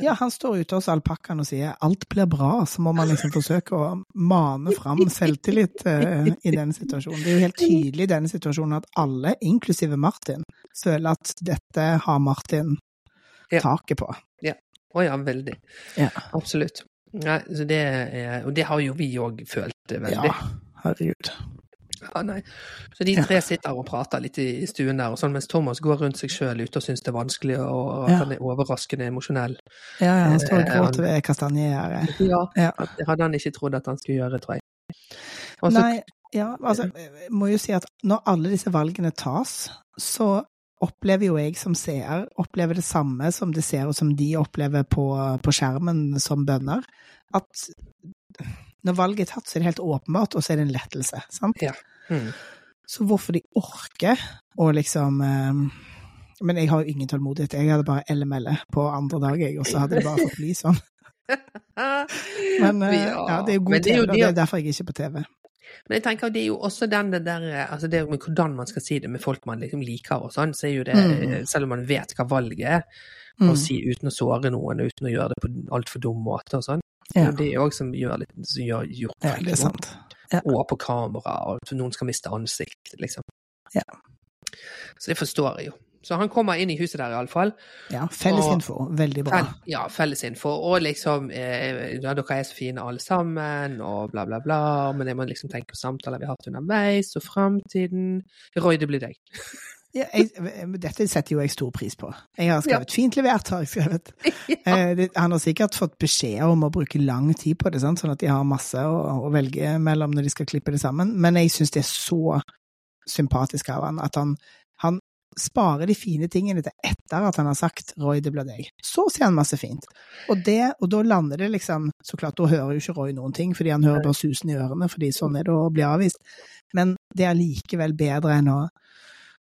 Ja, 0.00 0.14
han 0.18 0.30
står 0.30 0.58
ute 0.64 0.78
hos 0.78 0.88
alpakkaen 0.88 1.42
og 1.42 1.46
sier 1.46 1.74
'alt 1.80 2.08
blir 2.08 2.26
bra', 2.26 2.66
så 2.66 2.82
må 2.82 2.92
man 2.96 3.08
liksom 3.08 3.32
forsøke 3.34 3.76
å 3.76 4.02
mane 4.14 4.74
fram 4.74 5.02
selvtillit 5.10 5.84
uh, 5.86 6.26
i 6.42 6.50
denne 6.50 6.72
situasjonen. 6.72 7.22
Det 7.22 7.30
er 7.30 7.38
jo 7.38 7.46
helt 7.46 7.60
tydelig 7.60 8.08
i 8.08 8.12
denne 8.14 8.28
situasjonen 8.32 8.78
at 8.80 8.86
alle, 8.96 9.36
inklusive 9.40 9.96
Martin, 9.96 10.44
føler 10.84 11.10
at 11.10 11.34
dette 11.40 11.88
har 12.06 12.18
Martin 12.18 12.76
Ja. 13.52 13.60
taket 13.60 13.98
på. 14.00 14.14
Å 14.94 15.02
ja, 15.02 15.16
veldig. 15.18 15.54
Ja. 15.98 16.10
Absolutt. 16.38 16.84
Nei, 17.18 17.40
så 17.50 17.66
det 17.66 17.80
er, 17.82 18.44
og 18.46 18.54
det 18.54 18.66
har 18.68 18.82
jo 18.82 18.94
vi 18.98 19.08
òg 19.22 19.42
følt 19.50 19.94
eh, 19.94 20.02
veldig. 20.02 20.30
Ja, 20.30 20.34
herregud. 20.84 21.30
Ja, 22.14 22.22
nei. 22.22 22.40
Så 22.96 23.04
de 23.08 23.14
tre 23.22 23.40
sitter 23.44 23.76
og 23.76 23.86
prater 23.88 24.20
litt 24.24 24.38
i 24.38 24.66
stuen 24.70 24.96
der, 25.00 25.10
og 25.14 25.18
sånn, 25.20 25.32
mens 25.32 25.46
Thomas 25.50 25.80
går 25.84 26.02
rundt 26.04 26.18
seg 26.20 26.30
sjøl 26.30 26.60
ute 26.64 26.80
og 26.80 26.86
syns 26.86 27.02
det 27.04 27.08
er 27.12 27.16
vanskelig, 27.18 27.58
og 27.60 28.04
at 28.04 28.10
Ja. 28.10 28.16
han 28.24 28.32
er 28.32 28.42
overraskende 28.44 29.06
emosjonell. 29.10 29.56
Ja, 30.00 30.06
ja, 30.06 30.24
han 30.32 30.40
står 30.40 30.58
og 30.60 30.68
Eh, 30.68 30.74
gråter 30.78 31.02
ved 31.02 31.22
kastanjegjerdet. 31.22 32.20
Ja, 32.20 32.42
Ja. 32.56 32.70
det 32.98 33.06
hadde 33.08 33.22
han 33.22 33.34
ikke 33.34 33.52
trodd 33.52 33.74
at 33.74 33.86
han 33.86 33.98
skulle 33.98 34.18
gjøre, 34.22 34.40
tror 34.40 34.54
jeg. 34.54 34.62
Også, 35.62 35.80
Nei, 35.80 36.02
ja, 36.34 36.56
altså, 36.62 36.90
jeg 36.94 37.30
må 37.30 37.46
jo 37.50 37.58
si 37.58 37.72
at 37.72 37.84
når 38.04 38.22
alle 38.26 38.50
disse 38.50 38.70
valgene 38.72 39.10
tas, 39.16 39.70
så 39.98 40.44
opplever 40.84 41.26
jo 41.30 41.36
jeg 41.38 41.56
som 41.56 41.72
seer, 41.74 42.26
opplever 42.36 42.74
det 42.74 42.84
samme 42.84 43.30
som 43.32 43.52
de 43.54 43.62
ser 43.62 43.86
og 43.86 43.94
som 43.94 44.10
de 44.16 44.34
opplever 44.36 44.82
på, 44.84 45.06
på 45.40 45.50
skjermen 45.54 46.18
som 46.20 46.44
bønder. 46.44 46.82
At 47.32 47.46
når 48.84 48.96
valget 48.98 49.20
er 49.28 49.34
tatt, 49.34 49.46
så 49.48 49.56
er 49.56 49.60
det 49.62 49.70
helt 49.70 49.80
åpenbart, 49.80 50.34
og 50.36 50.42
så 50.44 50.52
er 50.52 50.56
det 50.60 50.66
en 50.68 50.74
lettelse. 50.74 51.22
Sant? 51.32 51.56
Mm. 52.10 52.32
Så 52.86 53.04
hvorfor 53.08 53.32
de 53.32 53.40
orker 53.56 54.20
å 54.60 54.66
liksom 54.76 55.20
eh, 55.24 55.52
Men 56.44 56.56
jeg 56.60 56.68
har 56.68 56.82
jo 56.82 56.90
ingen 56.90 57.08
tålmodighet. 57.08 57.54
Jeg 57.54 57.70
hadde 57.70 57.84
bare 57.88 58.02
LML 58.12 58.48
på 58.74 58.82
andre 58.92 59.20
dag, 59.20 59.40
jeg, 59.40 59.58
og 59.58 59.66
så 59.66 59.78
hadde 59.84 59.96
det 59.96 60.04
bare 60.04 60.18
fått 60.26 60.36
bli 60.36 60.50
sånn. 60.58 60.76
Men 62.60 62.82
eh, 62.82 63.06
ja, 63.08 63.38
det 63.46 63.54
er 63.54 63.58
jo 63.58 63.64
god 63.64 63.80
det 63.80 63.94
er 63.94 63.96
jo 63.96 64.02
TV, 64.02 64.02
og 64.02 64.06
det- 64.08 64.20
det 64.20 64.28
er 64.28 64.36
derfor 64.40 64.58
jeg 64.60 64.66
ikke 64.74 64.82
er 64.84 64.90
på 64.90 64.96
TV. 65.00 65.24
Men 65.88 65.94
jeg 65.96 66.02
tenker 66.04 66.30
det 66.30 66.42
er 66.42 66.46
jo 66.46 66.58
også 66.58 66.86
den 66.90 67.10
det 67.10 67.24
der 67.24 67.66
Altså 67.66 67.88
det 67.88 68.02
med 68.08 68.18
hvordan 68.20 68.54
man 68.56 68.66
skal 68.66 68.82
si 68.82 68.98
det 68.98 69.10
med 69.10 69.20
folk 69.20 69.46
man 69.46 69.60
liksom 69.60 69.80
liker 69.80 70.22
og 70.22 70.30
sånn, 70.32 70.52
så 70.54 70.66
er 70.68 70.74
jo 70.74 70.84
det 70.84 70.94
Mm. 70.94 71.46
Selv 71.46 71.64
om 71.64 71.68
man 71.70 71.86
vet 71.88 72.14
hva 72.16 72.24
valget 72.28 72.66
er, 72.68 72.82
Mm. 73.40 73.50
å 73.50 73.56
si 73.58 73.80
uten 73.82 74.06
å 74.08 74.12
såre 74.14 74.50
noen, 74.50 74.80
og 74.80 74.86
uten 74.86 75.08
å 75.08 75.10
gjøre 75.10 75.28
det 75.28 75.40
på 75.42 75.48
altfor 75.74 75.98
dum 76.00 76.22
måte 76.22 76.54
og 76.54 76.62
sånn. 76.62 76.80
Ja. 77.16 77.30
Det 77.32 77.52
er 77.52 77.58
òg 77.58 77.72
som 77.74 77.90
gjør 77.92 78.18
litt 78.20 78.30
som 78.46 78.62
gjør 78.62 78.86
gjort 78.94 79.14
ja, 79.24 79.34
det 79.42 79.52
er 79.52 79.56
sant. 79.56 79.88
Ja. 80.34 80.42
Og 80.50 80.66
på 80.70 80.78
kamera, 80.80 81.38
og 81.52 81.74
noen 81.76 81.94
skal 81.94 82.10
miste 82.10 82.32
ansikt, 82.34 82.96
liksom. 83.00 83.26
Ja. 83.74 83.86
Så 84.98 85.12
det 85.12 85.18
forstår 85.18 85.60
jeg 85.60 85.72
jo. 85.72 85.78
Så 86.04 86.18
han 86.20 86.28
kommer 86.28 86.60
inn 86.60 86.68
i 86.68 86.76
huset 86.76 87.00
der 87.00 87.14
iallfall. 87.16 87.54
Ja, 87.92 88.04
fellesinfo. 88.12 88.76
Veldig 88.92 89.24
bra. 89.24 89.38
Fel, 89.40 89.70
ja, 89.72 89.84
fellesinfo. 89.88 90.52
Og 90.68 90.82
liksom 90.84 91.30
eh, 91.32 91.96
ja, 91.96 92.12
Dere 92.12 92.36
er 92.36 92.44
så 92.44 92.56
fine 92.58 92.84
alle 92.84 93.00
sammen, 93.00 93.78
og 93.80 94.12
bla, 94.12 94.26
bla, 94.28 94.42
bla. 94.44 94.60
Men 94.96 95.08
jeg 95.08 95.16
må 95.16 95.24
liksom 95.30 95.52
tenke 95.52 95.72
på 95.72 95.80
samtaler 95.80 96.20
vi 96.20 96.28
har 96.28 96.36
hatt 96.36 96.50
underveis, 96.50 97.14
og 97.16 97.24
framtiden. 97.24 98.18
Roy, 98.60 98.76
det 98.80 98.90
blir 98.90 99.06
deg. 99.06 99.16
Ja, 99.94 100.08
jeg, 100.10 100.32
dette 100.82 101.06
setter 101.06 101.36
jo 101.36 101.42
jeg 101.42 101.52
stor 101.54 101.70
pris 101.74 101.94
på. 101.94 102.08
Jeg 102.34 102.50
har 102.50 102.62
skrevet 102.64 102.90
fint 102.90 103.14
levert, 103.14 103.50
har 103.54 103.62
jeg 103.62 103.72
skrevet. 103.76 104.14
Eh, 104.64 105.08
han 105.12 105.32
har 105.32 105.40
sikkert 105.40 105.76
fått 105.76 105.98
beskjed 106.00 106.40
om 106.46 106.62
å 106.64 106.70
bruke 106.72 106.96
lang 107.00 107.26
tid 107.36 107.58
på 107.60 107.68
det, 107.72 107.82
sant? 107.82 108.00
sånn 108.00 108.14
at 108.14 108.20
de 108.22 108.30
har 108.30 108.46
masse 108.48 108.80
å, 108.80 108.94
å 109.26 109.30
velge 109.32 109.74
mellom 109.82 110.14
når 110.16 110.24
de 110.24 110.32
skal 110.32 110.48
klippe 110.48 110.72
det 110.72 110.80
sammen. 110.80 111.10
Men 111.20 111.36
jeg 111.36 111.52
syns 111.52 111.72
det 111.74 111.82
er 111.82 111.88
så 111.88 112.38
sympatisk 113.08 113.68
av 113.74 113.84
han 113.84 114.00
at 114.00 114.16
han, 114.16 114.32
han 114.80 115.00
sparer 115.36 115.88
de 115.90 115.96
fine 115.98 116.28
tingene 116.32 116.62
til 116.64 116.72
etter 116.86 117.26
at 117.28 117.36
han 117.40 117.48
har 117.50 117.58
sagt 117.58 117.92
'Roy, 117.98 118.22
det 118.24 118.32
blir 118.32 118.46
deg'. 118.48 118.70
Så 118.82 119.06
sier 119.12 119.26
han 119.26 119.36
masse 119.36 119.58
fint. 119.60 119.84
Og, 120.32 120.40
det, 120.46 120.74
og 120.80 120.90
da 120.92 121.02
lander 121.02 121.44
det 121.44 121.50
liksom 121.52 121.90
Så 122.04 122.16
klart, 122.16 122.36
da 122.38 122.46
hører 122.46 122.72
jo 122.72 122.80
ikke 122.80 122.96
Roy 122.96 123.12
noen 123.12 123.32
ting, 123.32 123.54
fordi 123.56 123.74
han 123.74 123.84
hører 123.84 124.02
bare 124.04 124.16
susen 124.16 124.50
i 124.50 124.56
ørene, 124.56 124.88
fordi 124.88 125.12
sånn 125.12 125.36
er 125.36 125.44
det 125.44 125.52
å 125.54 125.70
bli 125.72 125.84
avvist. 125.84 126.20
Men 126.74 126.96
det 127.14 127.28
er 127.28 127.38
likevel 127.38 127.94
bedre 127.96 128.38
enn 128.38 128.50
å 128.52 128.58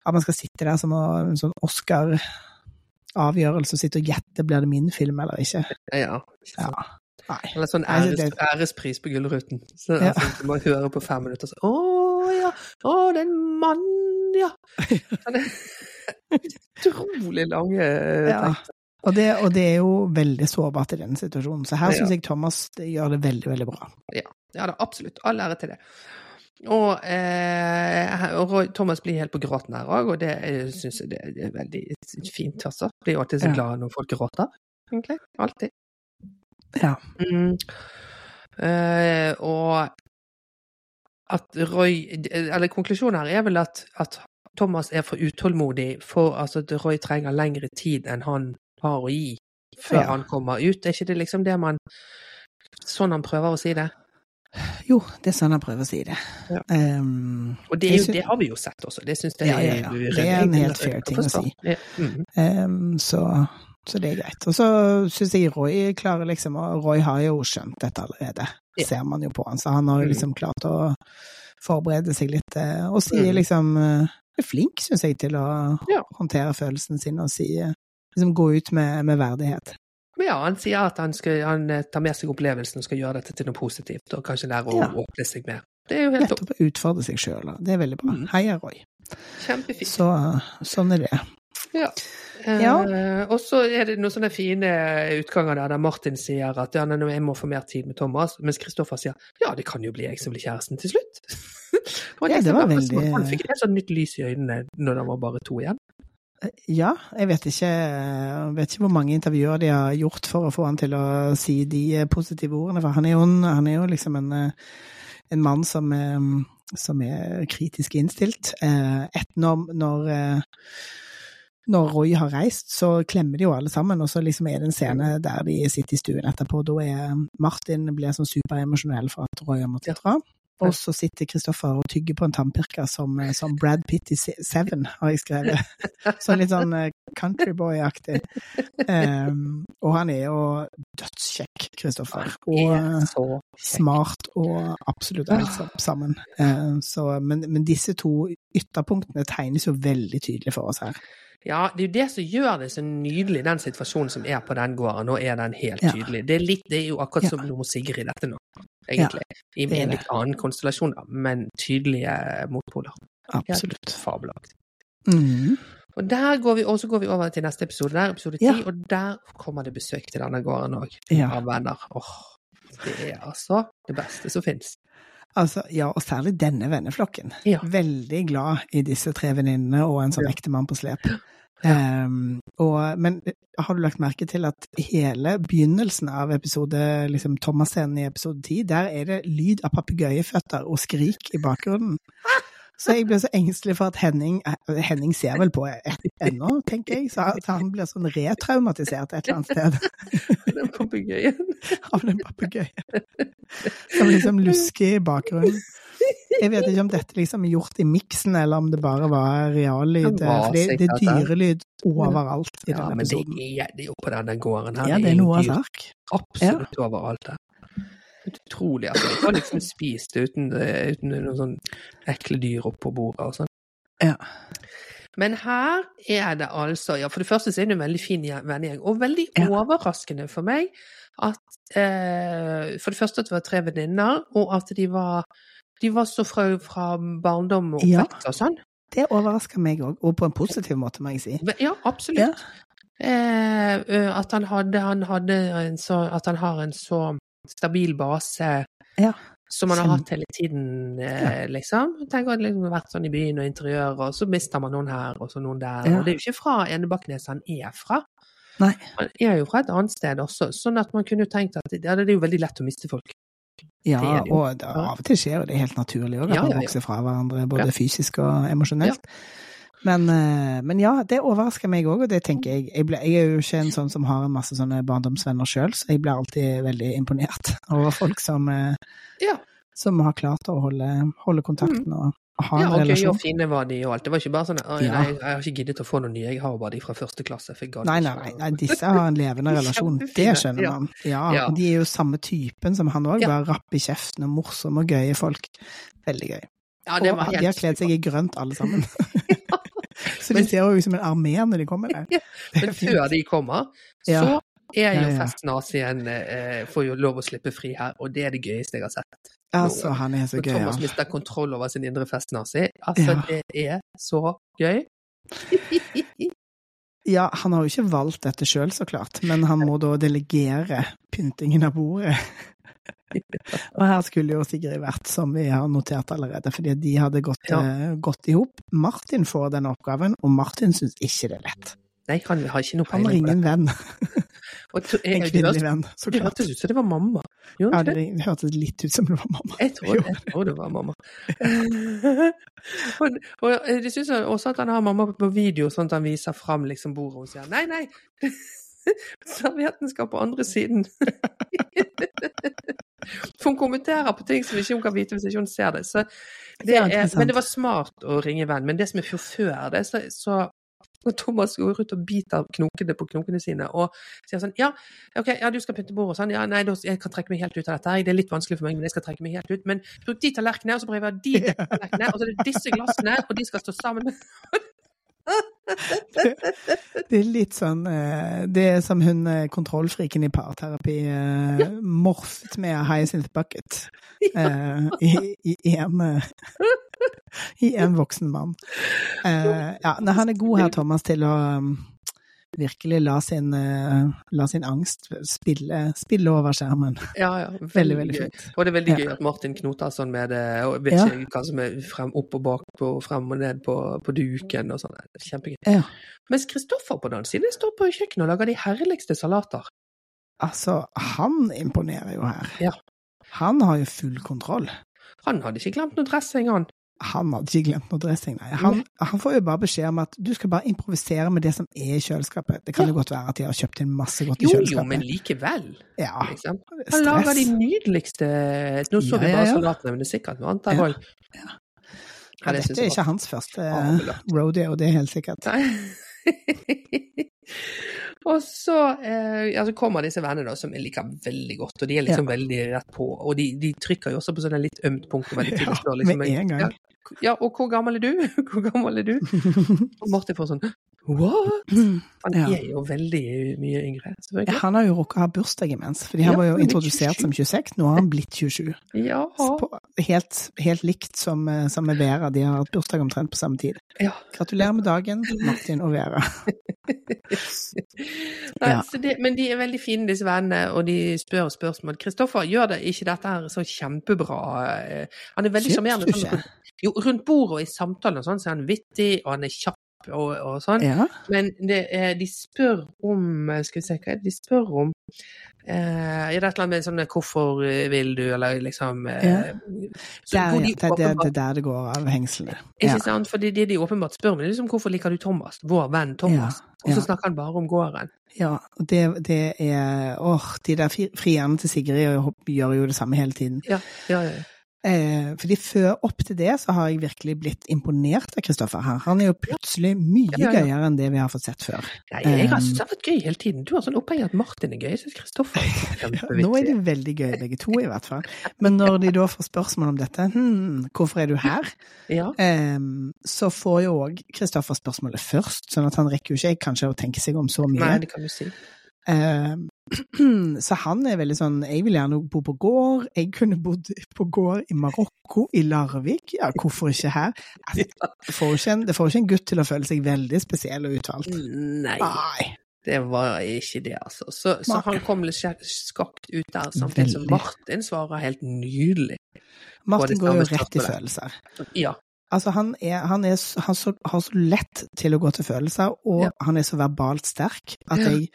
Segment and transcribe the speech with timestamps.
[0.05, 4.69] at man skal sitte der som en sånn Oscar-avgjørelse og sitte og gjette blir det
[4.71, 5.61] min film eller ikke.
[5.93, 6.19] Ja.
[6.43, 6.71] ikke Ja.
[7.29, 7.39] Nei.
[7.55, 9.59] Eller sånn Nei, æres, det- ærespris på Gullruten.
[9.79, 10.11] Så Ja.
[10.11, 11.71] altså, man hører på fem minutter sånn Å
[12.41, 12.51] ja,
[12.83, 13.83] å, det er en mann,
[14.35, 14.49] ja.
[15.23, 15.37] Sånn,
[16.83, 17.83] Utrolig lange
[18.29, 18.41] Ja.
[18.51, 18.73] tekster.
[19.05, 21.65] Og det, og det er jo veldig sårbart i denne situasjonen.
[21.67, 21.97] Så her Ja.
[21.97, 23.87] syns jeg Thomas gjør det veldig, veldig bra.
[24.13, 24.21] Ja
[24.67, 25.17] da, absolutt.
[25.25, 25.77] All ære til det.
[26.71, 30.31] Og, eh, og Thomas blir helt på gråten her òg, og det
[30.71, 31.81] syns jeg det er veldig
[32.31, 32.87] fint, altså.
[33.03, 34.47] Blir alltid så glad når folk gråter,
[34.91, 35.17] egentlig.
[35.39, 35.69] Alltid.
[36.81, 36.93] Ja.
[37.19, 37.57] Mm.
[38.63, 39.89] Eh, og
[41.33, 41.93] at Roy
[42.31, 44.19] Eller konklusjonen her er vel at, at
[44.57, 49.09] Thomas er for utålmodig, for altså, at Roy trenger lengre tid enn han har å
[49.09, 49.35] gi
[49.81, 50.07] før Ja.
[50.11, 50.85] han kommer ut.
[50.85, 51.77] Er ikke det liksom det man
[52.85, 53.89] Sånn han prøver å si det?
[54.87, 56.15] Jo, det er sånn han prøver å si det.
[56.51, 56.61] Ja.
[56.99, 59.01] Um, Og det, jo, det har vi jo sett også.
[59.05, 59.91] Det syns jeg Ja, ja, ja.
[60.13, 61.53] Det er en helt fair ting å si.
[61.97, 62.25] Mm.
[62.37, 63.23] um, så,
[63.87, 64.47] så det er greit.
[64.47, 64.67] Og så
[65.09, 68.45] syns jeg Roy klarer liksom Og Roy har jo skjønt dette allerede,
[68.77, 68.85] Ja.
[68.85, 69.57] ser man jo på han.
[69.57, 70.13] Så han har jo Mm.
[70.13, 70.93] liksom klart å
[71.63, 73.35] forberede seg litt, eh, og sier Mm.
[73.35, 74.07] liksom eh,
[74.39, 75.77] Er flink, syns jeg, til å
[76.17, 77.73] håndtere følelsene sine og si eh,
[78.15, 79.73] Liksom gå ut med, med verdighet.
[80.17, 82.99] Men ja, han sier at han, skal, han eh, tar med seg opplevelsen og skal
[83.01, 84.89] gjøre dette til noe positivt, og kanskje lære å Ja.
[85.03, 85.63] åpne seg mer.
[85.89, 86.43] Det er jo helt topp.
[86.45, 87.55] Nettopp å utfordre seg sjøl.
[87.59, 88.13] Det er veldig bra.
[88.13, 88.27] Mm.
[88.31, 88.83] Heia Roy.
[89.45, 89.89] Kjempefint.
[89.89, 90.05] Så
[90.63, 91.11] sånn er det.
[91.73, 91.89] Ja.
[92.45, 92.75] Ja.
[92.83, 94.69] Eh, og så er det noen sånne fine
[95.21, 98.35] utganger der, der Martin sier at ja, nei, jeg må få mer tid med Thomas,
[98.43, 101.23] mens Kristoffer sier ja, det kan jo bli jeg som blir kjæresten til slutt.
[102.23, 105.17] Ja, det var veldig- Han fikk et sånn nytt lys i øynene når det var
[105.19, 105.75] bare to igjen.
[106.67, 110.53] Ja, jeg vet ikke, jeg vet ikke hvor mange intervjuer de har gjort for å
[110.53, 111.03] få han til å
[111.39, 114.73] si de eh, positive ordene, for han er jo, han er jo liksom en, eh,
[115.31, 116.27] en mann som, eh,
[116.75, 118.53] som er kritisk innstilt.
[118.61, 120.67] Eh, Et, når, når, eh,
[121.71, 124.71] når Roy har reist, så klemmer de jo alle sammen, og så liksom er det
[124.71, 126.63] en scene der de sitter i stuen etterpå.
[126.67, 130.17] Da er Martin blir sånn superemosjonell for at Roy har måttet dra.
[130.61, 134.17] Og så sitter Kristoffer og tygger på en tannpirker som, eh, som Brad Pitt i
[134.17, 135.59] Seven, har jeg skrevet.
[136.23, 138.19] Sånn litt sånn eh, countryboy-aktig.
[138.87, 140.37] Um, og han er jo
[140.99, 142.35] dødskjekk, Kristoffer.
[142.47, 143.63] Og så kjekk.
[143.65, 146.15] smart og absolutt alt sammen.
[146.39, 150.97] Um, så, men, men disse to ytterpunktene tegnes jo veldig tydelig for oss her.
[151.45, 154.55] Ja, det er jo det som gjør det så nydelig, den situasjonen som er på
[154.55, 155.05] den gården.
[155.09, 156.21] Nå er den helt tydelig.
[156.27, 158.37] Det er, litt, det er jo akkurat som som Lomo Sigrid dette nå,
[158.87, 159.25] egentlig.
[159.59, 162.15] I en litt annen konstellasjon, da, men tydelige
[162.53, 162.95] motpoler.
[163.33, 163.91] Absolutt.
[164.03, 164.55] Fabelaktig.
[165.11, 165.57] Mm.
[165.95, 168.45] Og der går vi, og så går vi over til neste episode, der, episode ti,
[168.45, 168.55] Ja.
[168.65, 171.29] og der kommer det besøk til denne gården òg, Ja.
[171.35, 171.77] av venner.
[171.91, 172.13] Åh,
[172.85, 174.75] det er altså det beste som fins.
[175.39, 177.31] Altså, ja, og særlig denne venneflokken.
[177.49, 177.59] Ja.
[177.65, 180.33] Veldig glad i disse tre venninnene og en sånn Ja.
[180.35, 181.07] ektemann på slep.
[181.63, 183.21] Um, og, men
[183.57, 186.77] har du lagt merke til at hele begynnelsen av episode,
[187.09, 191.97] liksom Thomas-scenen i episode 10, der er det lyd av papegøyeføtter og skrik i bakgrunnen.
[192.81, 197.11] Så jeg ble så engstelig for at Henning Henning ser vel på ennå, tenker jeg.
[197.13, 201.37] Så han blir sånn retraumatisert et eller annet sted Den papegøyen.
[201.93, 202.83] av den papegøyen.
[203.93, 205.61] Som liksom lusker i bakgrunnen.
[206.41, 209.53] Jeg vet ikke om dette liksom er gjort i miksen, eller om det bare var
[209.53, 210.17] reallyd.
[210.19, 213.85] Det var det, det er dyrelyd overalt i Ja, denne men det men er det
[213.85, 214.89] er jo på denne gården her.
[214.91, 215.85] Ja, det er noe av sak.
[216.11, 217.37] Absolutt Absolutt overalt der.
[218.27, 218.89] Utrolig.
[218.89, 221.57] Altså, de får liksom spist uten, eh, uten noen sånn
[222.07, 223.47] ekle dyr oppå bordet og sånn.
[224.03, 224.15] Ja.
[225.17, 228.23] Men her er det altså Ja, for det første så er det en veldig fin
[228.25, 229.47] gje- vennegjeng, og veldig Ja.
[229.47, 230.67] overraskende for meg
[231.21, 231.37] at
[231.75, 235.23] eh, For det første at det var tre venninner, og at de var
[235.81, 238.55] de var så fra, fra barndom og oppvekst og sånn.
[238.93, 241.39] Det overrasker meg òg, og på en positiv måte, må jeg si.
[241.59, 242.17] Ja, absolutt.
[242.19, 242.33] Ja.
[242.99, 245.33] Eh, at han hadde, han hadde
[245.67, 247.17] en så At han har en så
[247.47, 248.65] stabil base
[248.99, 249.13] Ja.
[249.49, 252.07] som man har hatt hele tiden, eh, liksom.
[252.09, 254.71] Tenk at det liksom har vært sånn i byen og interiør, og så mister man
[254.71, 255.85] noen her og så noen der.
[255.89, 255.99] Ja.
[255.99, 258.03] Og det er jo ikke fra Enebakknes han er fra.
[258.59, 258.73] Nei.
[258.99, 261.95] Han er jo fra et annet sted også, sånn at man kunne tenkt at ja,
[261.95, 263.13] det er jo veldig lett å miste folk.
[263.85, 263.99] Ja,
[264.31, 267.47] og av og til skjer jo det helt naturlig òg, at man vokser fra hverandre,
[267.47, 269.05] både fysisk og emosjonelt.
[269.83, 273.19] Men, eh, men ja, det overrasker meg òg, og det tenker jeg jeg, ble, jeg
[273.19, 276.13] er jo ikke en sånn som har en masse sånne barndomsvenner sjøl, så jeg blir
[276.15, 278.75] alltid veldig imponert over folk som, eh,
[279.21, 279.35] Ja.
[279.75, 280.87] som har klart å holde,
[281.25, 283.09] holde kontakten og, og ha en ja, okay, relasjon.
[283.11, 284.03] og fine var de og alt.
[284.07, 285.03] Det var ikke bare sånn nei, Ja.
[285.03, 287.23] jeg, jeg har ikke giddet å få noen nye, jeg har bare de fra første
[287.27, 287.57] klasse.
[287.59, 289.99] Nei, nei, nei, nei, disse har en levende relasjon.
[290.15, 290.89] Det skjønner man.
[291.03, 291.49] Ja, Ja.
[291.51, 293.27] de er jo samme typen som han òg, Ja.
[293.35, 295.51] bare rapp i kjeften og morsomme og gøye folk.
[296.07, 296.43] Veldig gøy.
[296.83, 298.83] Ja, det Og de har kledd seg i grønt alle sammen.
[300.23, 302.05] Så Men- de ser jo ut som en armé når de kommer der.
[302.11, 302.19] Ja,
[302.55, 303.67] er Men før de kommer,
[304.07, 304.21] Ja.
[304.23, 304.39] så
[304.75, 308.31] er jo Fest Nazien eh, får jo lov å slippe fri her, og det er
[308.31, 309.33] det gøyeste jeg har sett.
[309.53, 310.53] Altså, han er så gøy.
[310.55, 312.69] Thomas mister kontroll over sin indre festnazi.
[312.87, 313.21] Altså, Ja.
[313.27, 314.85] det er så gøy.
[317.05, 320.85] Ja, han har jo ikke valgt dette sjøl, så klart, men han må da delegere
[321.11, 322.15] pyntingen av bordet.
[323.77, 327.43] Og her skulle jo Sigrid vært, som vi har notert allerede, fordi de hadde gått,
[327.49, 327.61] Ja.
[327.93, 328.61] Uh, i hop.
[328.71, 331.75] Martin får den oppgaven, og Martin syns ikke det er lett.
[332.09, 333.35] Nei, han har ikke noe peiling på det.
[333.37, 333.69] ingen venn.
[334.73, 337.21] Jeg- En kvinnelig venn, så Det hørtes ut som det var mamma.
[337.59, 338.17] Gjorde Ja, det det, det?
[338.17, 339.55] det hørtes litt ut som det var mamma.
[339.59, 340.93] Jeg tror, jeg tror det var mamma.
[343.01, 343.09] og,
[343.41, 346.65] og de syns også at han har mamma på video, sånn at han viser fram
[346.69, 347.85] liksom bordet og sier nei, nei.
[349.37, 350.85] Servietten skal på andre siden.
[353.39, 355.85] For hun kommenterer på ting som ikke hun kan vite hvis ikke hun ser det.
[355.85, 356.03] Så
[356.63, 358.65] det er, men det var smart å ringe venn.
[358.65, 360.37] Men det som er før det, så, så
[361.19, 363.95] Thomas går ut og biter knokene på knokene sine og
[364.29, 364.71] sier sånn Ja,
[365.19, 366.33] ok, ja, du skal pynte bordet og sånn.
[366.35, 367.97] Ja, nei, jeg kan trekke meg helt ut av dette.
[368.07, 369.65] Det er litt vanskelig for meg, men jeg skal trekke meg helt ut.
[369.69, 372.75] Men bruk de tallerkenene, og så prøver jeg de tallerkenene, og så er det disse
[372.77, 374.15] glassene, og de skal stå sammen.
[377.09, 381.69] Det er litt sånn eh, Det er som hun eh, kontrollfriken i parterapi ja.
[381.81, 383.85] morfet med Hyacinth Bucket
[384.33, 384.49] ja.
[384.99, 386.27] i, i en eh,
[387.65, 388.53] I en voksen mann.
[389.25, 391.71] Eh, ja, han er god her, Thomas, til å um,
[392.59, 396.97] virkelig la sin, eh, la sin angst spille, spille over skjermen.
[397.19, 397.49] Ja, ja.
[397.61, 398.45] Veldig, veldig veldig fint.
[398.57, 398.97] Og det er veldig Ja.
[399.03, 402.35] gøy at Martin knoter sånn med det, og vet ikke hva som er frem, opp
[402.39, 404.97] og bak på, frem og ned på, på duken og sånn.
[405.19, 405.57] Kjempegøy.
[405.67, 405.83] Ja.
[406.29, 409.67] Mens Kristoffer på den siden står på kjøkkenet og lager de herligste salater.
[410.43, 410.85] Altså,
[411.17, 412.49] han imponerer jo her.
[412.59, 412.71] Ja.
[413.39, 414.69] Han har jo full kontroll.
[415.25, 416.65] Han hadde ikke glemt noe dressing, han.
[417.01, 418.49] Han hadde ikke glemt noe dressing, nei.
[418.61, 421.65] Han, han får jo bare beskjed om at du skal bare improvisere med det som
[421.75, 422.61] er i kjøleskapet.
[422.65, 422.89] Det kan Ja.
[422.93, 425.75] jo godt være at de har kjøpt inn masse godt i Jo, jo, men likevel.
[425.99, 426.59] Ja, Liksom.
[426.93, 428.25] Han lager de nydeligste
[428.91, 429.53] Nå så Ja, vi ja, bare ja.
[429.53, 430.95] salatene, men det er sikkert noe annet der òg.
[431.35, 431.49] Ja.
[432.45, 435.45] Ja, det Dette er ikke hans første eh, rodeo, det er helt sikkert.
[435.45, 435.63] Nei.
[438.23, 441.91] og så, eh, ja, så kommer disse vennene da, som jeg liker veldig godt, og
[441.91, 443.09] de er liksom veldig rett på.
[443.13, 445.35] Og de, de trykker jo også på sånne litt ømt punkt.
[445.35, 446.65] veldig tidlig, Ja, liksom, med en gang.
[446.67, 448.11] Ja, ja, og hvor gammel er du?
[448.51, 449.13] Hvor gammel er du?
[450.01, 450.63] Og Martin får sånn
[451.03, 451.67] What?
[452.23, 453.23] Han er jo veldig
[453.59, 454.13] mye yngre,
[454.47, 457.17] Ja, han har jo rukket å ha bursdag imens, fordi han var jo er introdusert
[457.19, 457.23] 27.
[457.25, 458.69] som 26, nå har han blitt 27.
[459.03, 459.25] Ja.
[459.35, 459.67] På,
[459.99, 463.59] helt, helt likt som, eh, som med Vera, de har hatt bursdag omtrent på samme
[463.59, 463.81] tid.
[463.99, 464.13] ja.
[464.37, 466.23] Gratulerer med dagen, Martin og Vera.
[468.63, 468.71] Nei,
[469.03, 471.97] det, men de er veldig fine, disse vennene, og de spør spørsmål.
[471.99, 474.39] Kristoffer gjør det ikke dette her så kjempebra.
[474.87, 476.41] eh, Han er veldig sjarmerende.
[476.81, 479.53] Jo, rundt bordet og i samtalen og sånn, så er han vittig, og han er
[479.53, 479.79] kjapp
[480.11, 480.81] og, og sånn.
[480.83, 481.05] Ja.
[481.31, 481.77] Men det,
[482.19, 484.89] de spør om Skal vi se, hva er det de spør om?
[485.63, 485.75] Eh,
[486.35, 489.53] er det et eller annet med sånn 'hvorfor vil du', eller liksom eh, Ja.
[490.25, 490.67] så Der, hvor ja.
[490.67, 492.57] de Det, det, det er der det går av hengslene.
[492.81, 492.97] Ikke Ja.
[492.99, 493.27] sant?
[493.29, 495.59] For det de åpenbart spør om, er liksom 'hvorfor liker du Thomas'?
[495.63, 496.61] Vår venn Thomas.
[496.85, 498.09] Og så snakker han bare om gården.
[498.39, 502.19] Ja, det, det er Åh, de der frierne til Sigrid
[502.49, 503.61] gjør jo det samme hele tiden.
[503.69, 504.31] Ja, ja, ja.
[504.83, 508.97] Eh, fordi før opp til det så har jeg virkelig blitt imponert av Kristoffer her.
[509.05, 510.63] Han er jo plutselig mye Ja, ja, ja.
[510.65, 511.87] gøyere enn det vi har fått sett før.
[512.11, 513.63] Nei, jeg har Um, syntes det har vært gøy hele tiden.
[513.63, 514.89] Du har sånn oppheng at Martin er gøy.
[514.91, 518.27] Jeg syns Kristoffer er nå er de veldig gøye begge to, i hvert fall.
[518.59, 521.71] Men når de da får spørsmål om dette, hm, hvorfor er du her?
[522.11, 522.27] Ja.
[522.43, 526.91] Em, så får jo òg Kristoffer spørsmålet først, sånn at han rekker jo ikke kanskje
[526.91, 527.79] å tenke seg om så mye.
[527.87, 528.51] Nei, det kan du si.
[529.07, 529.69] Em,
[530.65, 533.07] så han er veldig sånn Jeg vil gjerne bo på gård.
[533.17, 536.35] Jeg kunne bodd på gård i Marokko, i Larvik.
[536.39, 537.33] Ja, hvorfor ikke her?
[537.67, 537.85] Altså,
[538.27, 540.87] det, får ikke en, det får ikke en gutt til å føle seg veldig spesiell
[540.89, 541.33] og utvalgt.
[541.35, 542.47] Nei, Nei.
[542.87, 544.29] det var ikke det, altså.
[544.31, 549.19] Så, så han kom litt skak- skakt ut der, samtidig som Martin svarer helt nydelig.
[549.91, 551.37] Martin går jo rett i følelser.
[551.75, 551.93] Ja.
[552.33, 553.35] Altså, han, er, han, er,
[553.67, 556.31] han så, har så lett til å gå til følelser, og Ja.
[556.47, 558.29] han er så verbalt sterk at jeg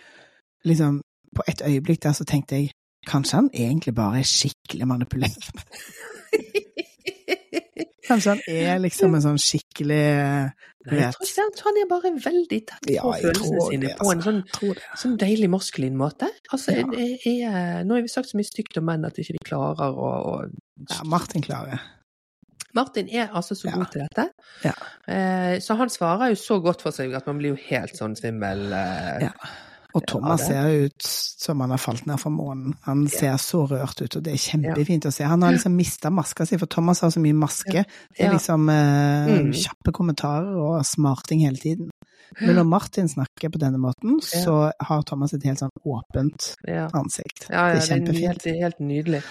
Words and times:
liksom 0.68 1.00
På 1.34 1.42
et 1.48 1.60
øyeblikk 1.66 2.02
der 2.02 2.12
så 2.12 2.24
tenkte 2.24 2.56
jeg 2.56 2.70
Kanskje 3.08 3.36
han 3.38 3.50
egentlig 3.54 3.94
bare 3.94 4.18
er 4.18 4.26
skikkelig 4.26 4.86
manipulerende? 4.88 5.62
Kanskje 8.08 8.30
han 8.34 8.40
er 8.48 8.78
liksom 8.80 9.14
en 9.16 9.22
sånn 9.24 9.38
skikkelig 9.40 9.98
Nei, 10.88 10.96
jeg 11.02 11.12
tror 11.12 11.26
ikke 11.26 11.44
det. 11.52 11.62
Han 11.66 11.78
er 11.82 11.88
bare 11.90 12.10
veldig 12.24 12.58
tett 12.70 12.86
på 12.86 12.94
Ja, 12.94 13.02
følelsene 13.20 13.64
sine 13.66 13.90
på 13.98 14.08
en 14.12 14.22
altså. 14.22 14.32
sånn, 14.56 14.78
sånn 15.02 15.16
deilig 15.20 15.50
maskulin 15.52 15.96
måte. 16.00 16.30
Altså, 16.54 16.72
Ja. 16.72 16.86
jeg, 16.96 17.18
jeg, 17.26 17.34
jeg, 17.42 17.84
nå 17.84 17.98
har 17.98 18.02
vi 18.06 18.12
sagt 18.12 18.30
så 18.30 18.38
mye 18.40 18.48
stygt 18.48 18.78
om 18.80 18.86
menn 18.88 19.04
at 19.04 19.18
ikke 19.20 19.36
de 19.36 19.42
klarer 19.44 19.92
å, 19.92 20.08
å 20.32 20.34
Ja, 20.88 21.02
Martin 21.04 21.44
klarer. 21.44 21.82
Martin 22.76 23.08
er 23.12 23.28
altså 23.36 23.54
så 23.58 23.68
Ja. 23.68 23.74
god 23.76 23.92
til 23.92 24.06
dette. 24.06 24.24
Ja. 24.64 24.72
Eh, 25.12 25.58
så 25.60 25.76
han 25.76 25.90
svarer 25.92 26.32
jo 26.32 26.40
så 26.40 26.60
godt 26.64 26.80
for 26.86 26.90
seg 26.96 27.12
at 27.16 27.26
man 27.28 27.38
blir 27.42 27.52
jo 27.56 27.60
helt 27.68 27.96
sånn 27.98 28.16
svimmel. 28.16 28.72
Eh, 28.72 29.26
Ja. 29.28 29.32
Og 29.98 30.06
Thomas 30.10 30.46
ser 30.46 30.68
ut 30.86 31.02
som 31.08 31.60
han 31.60 31.70
har 31.74 31.80
falt 31.82 32.06
ned 32.08 32.18
fra 32.22 32.30
månen. 32.32 32.74
Han 32.86 33.04
ser 33.12 33.36
så 33.42 33.64
rørt 33.70 34.00
ut, 34.02 34.16
og 34.16 34.22
det 34.24 34.32
er 34.34 34.40
kjempefint 34.42 35.06
å 35.08 35.12
se. 35.14 35.24
Han 35.28 35.42
har 35.42 35.52
liksom 35.56 35.74
mista 35.76 36.10
maska 36.14 36.46
si, 36.48 36.58
for 36.60 36.66
Thomas 36.70 37.00
har 37.04 37.10
så 37.14 37.20
mye 37.22 37.36
maske. 37.36 37.84
Det 38.16 38.26
er 38.26 38.32
liksom 38.34 38.68
eh, 38.72 39.28
Mm. 39.38 39.52
kjappe 39.52 39.92
kommentarer 39.92 40.56
og 40.56 40.84
smarting 40.86 41.40
hele 41.46 41.56
tiden. 41.60 41.90
Men 42.40 42.56
når 42.56 42.64
Martin 42.68 43.08
snakker 43.08 43.48
på 43.50 43.58
denne 43.58 43.78
måten, 43.80 44.18
så 44.20 44.70
har 44.80 45.02
Thomas 45.08 45.32
et 45.34 45.42
helt 45.48 45.58
sånn 45.62 45.70
åpent 45.84 46.54
ansikt. 46.92 47.46
Det 47.48 47.56
er 47.56 47.80
kjempefint. 47.80 48.26
helt, 48.26 48.42
det 48.44 48.52
er 48.56 48.62
helt 48.66 48.78
nydelig. 48.80 49.22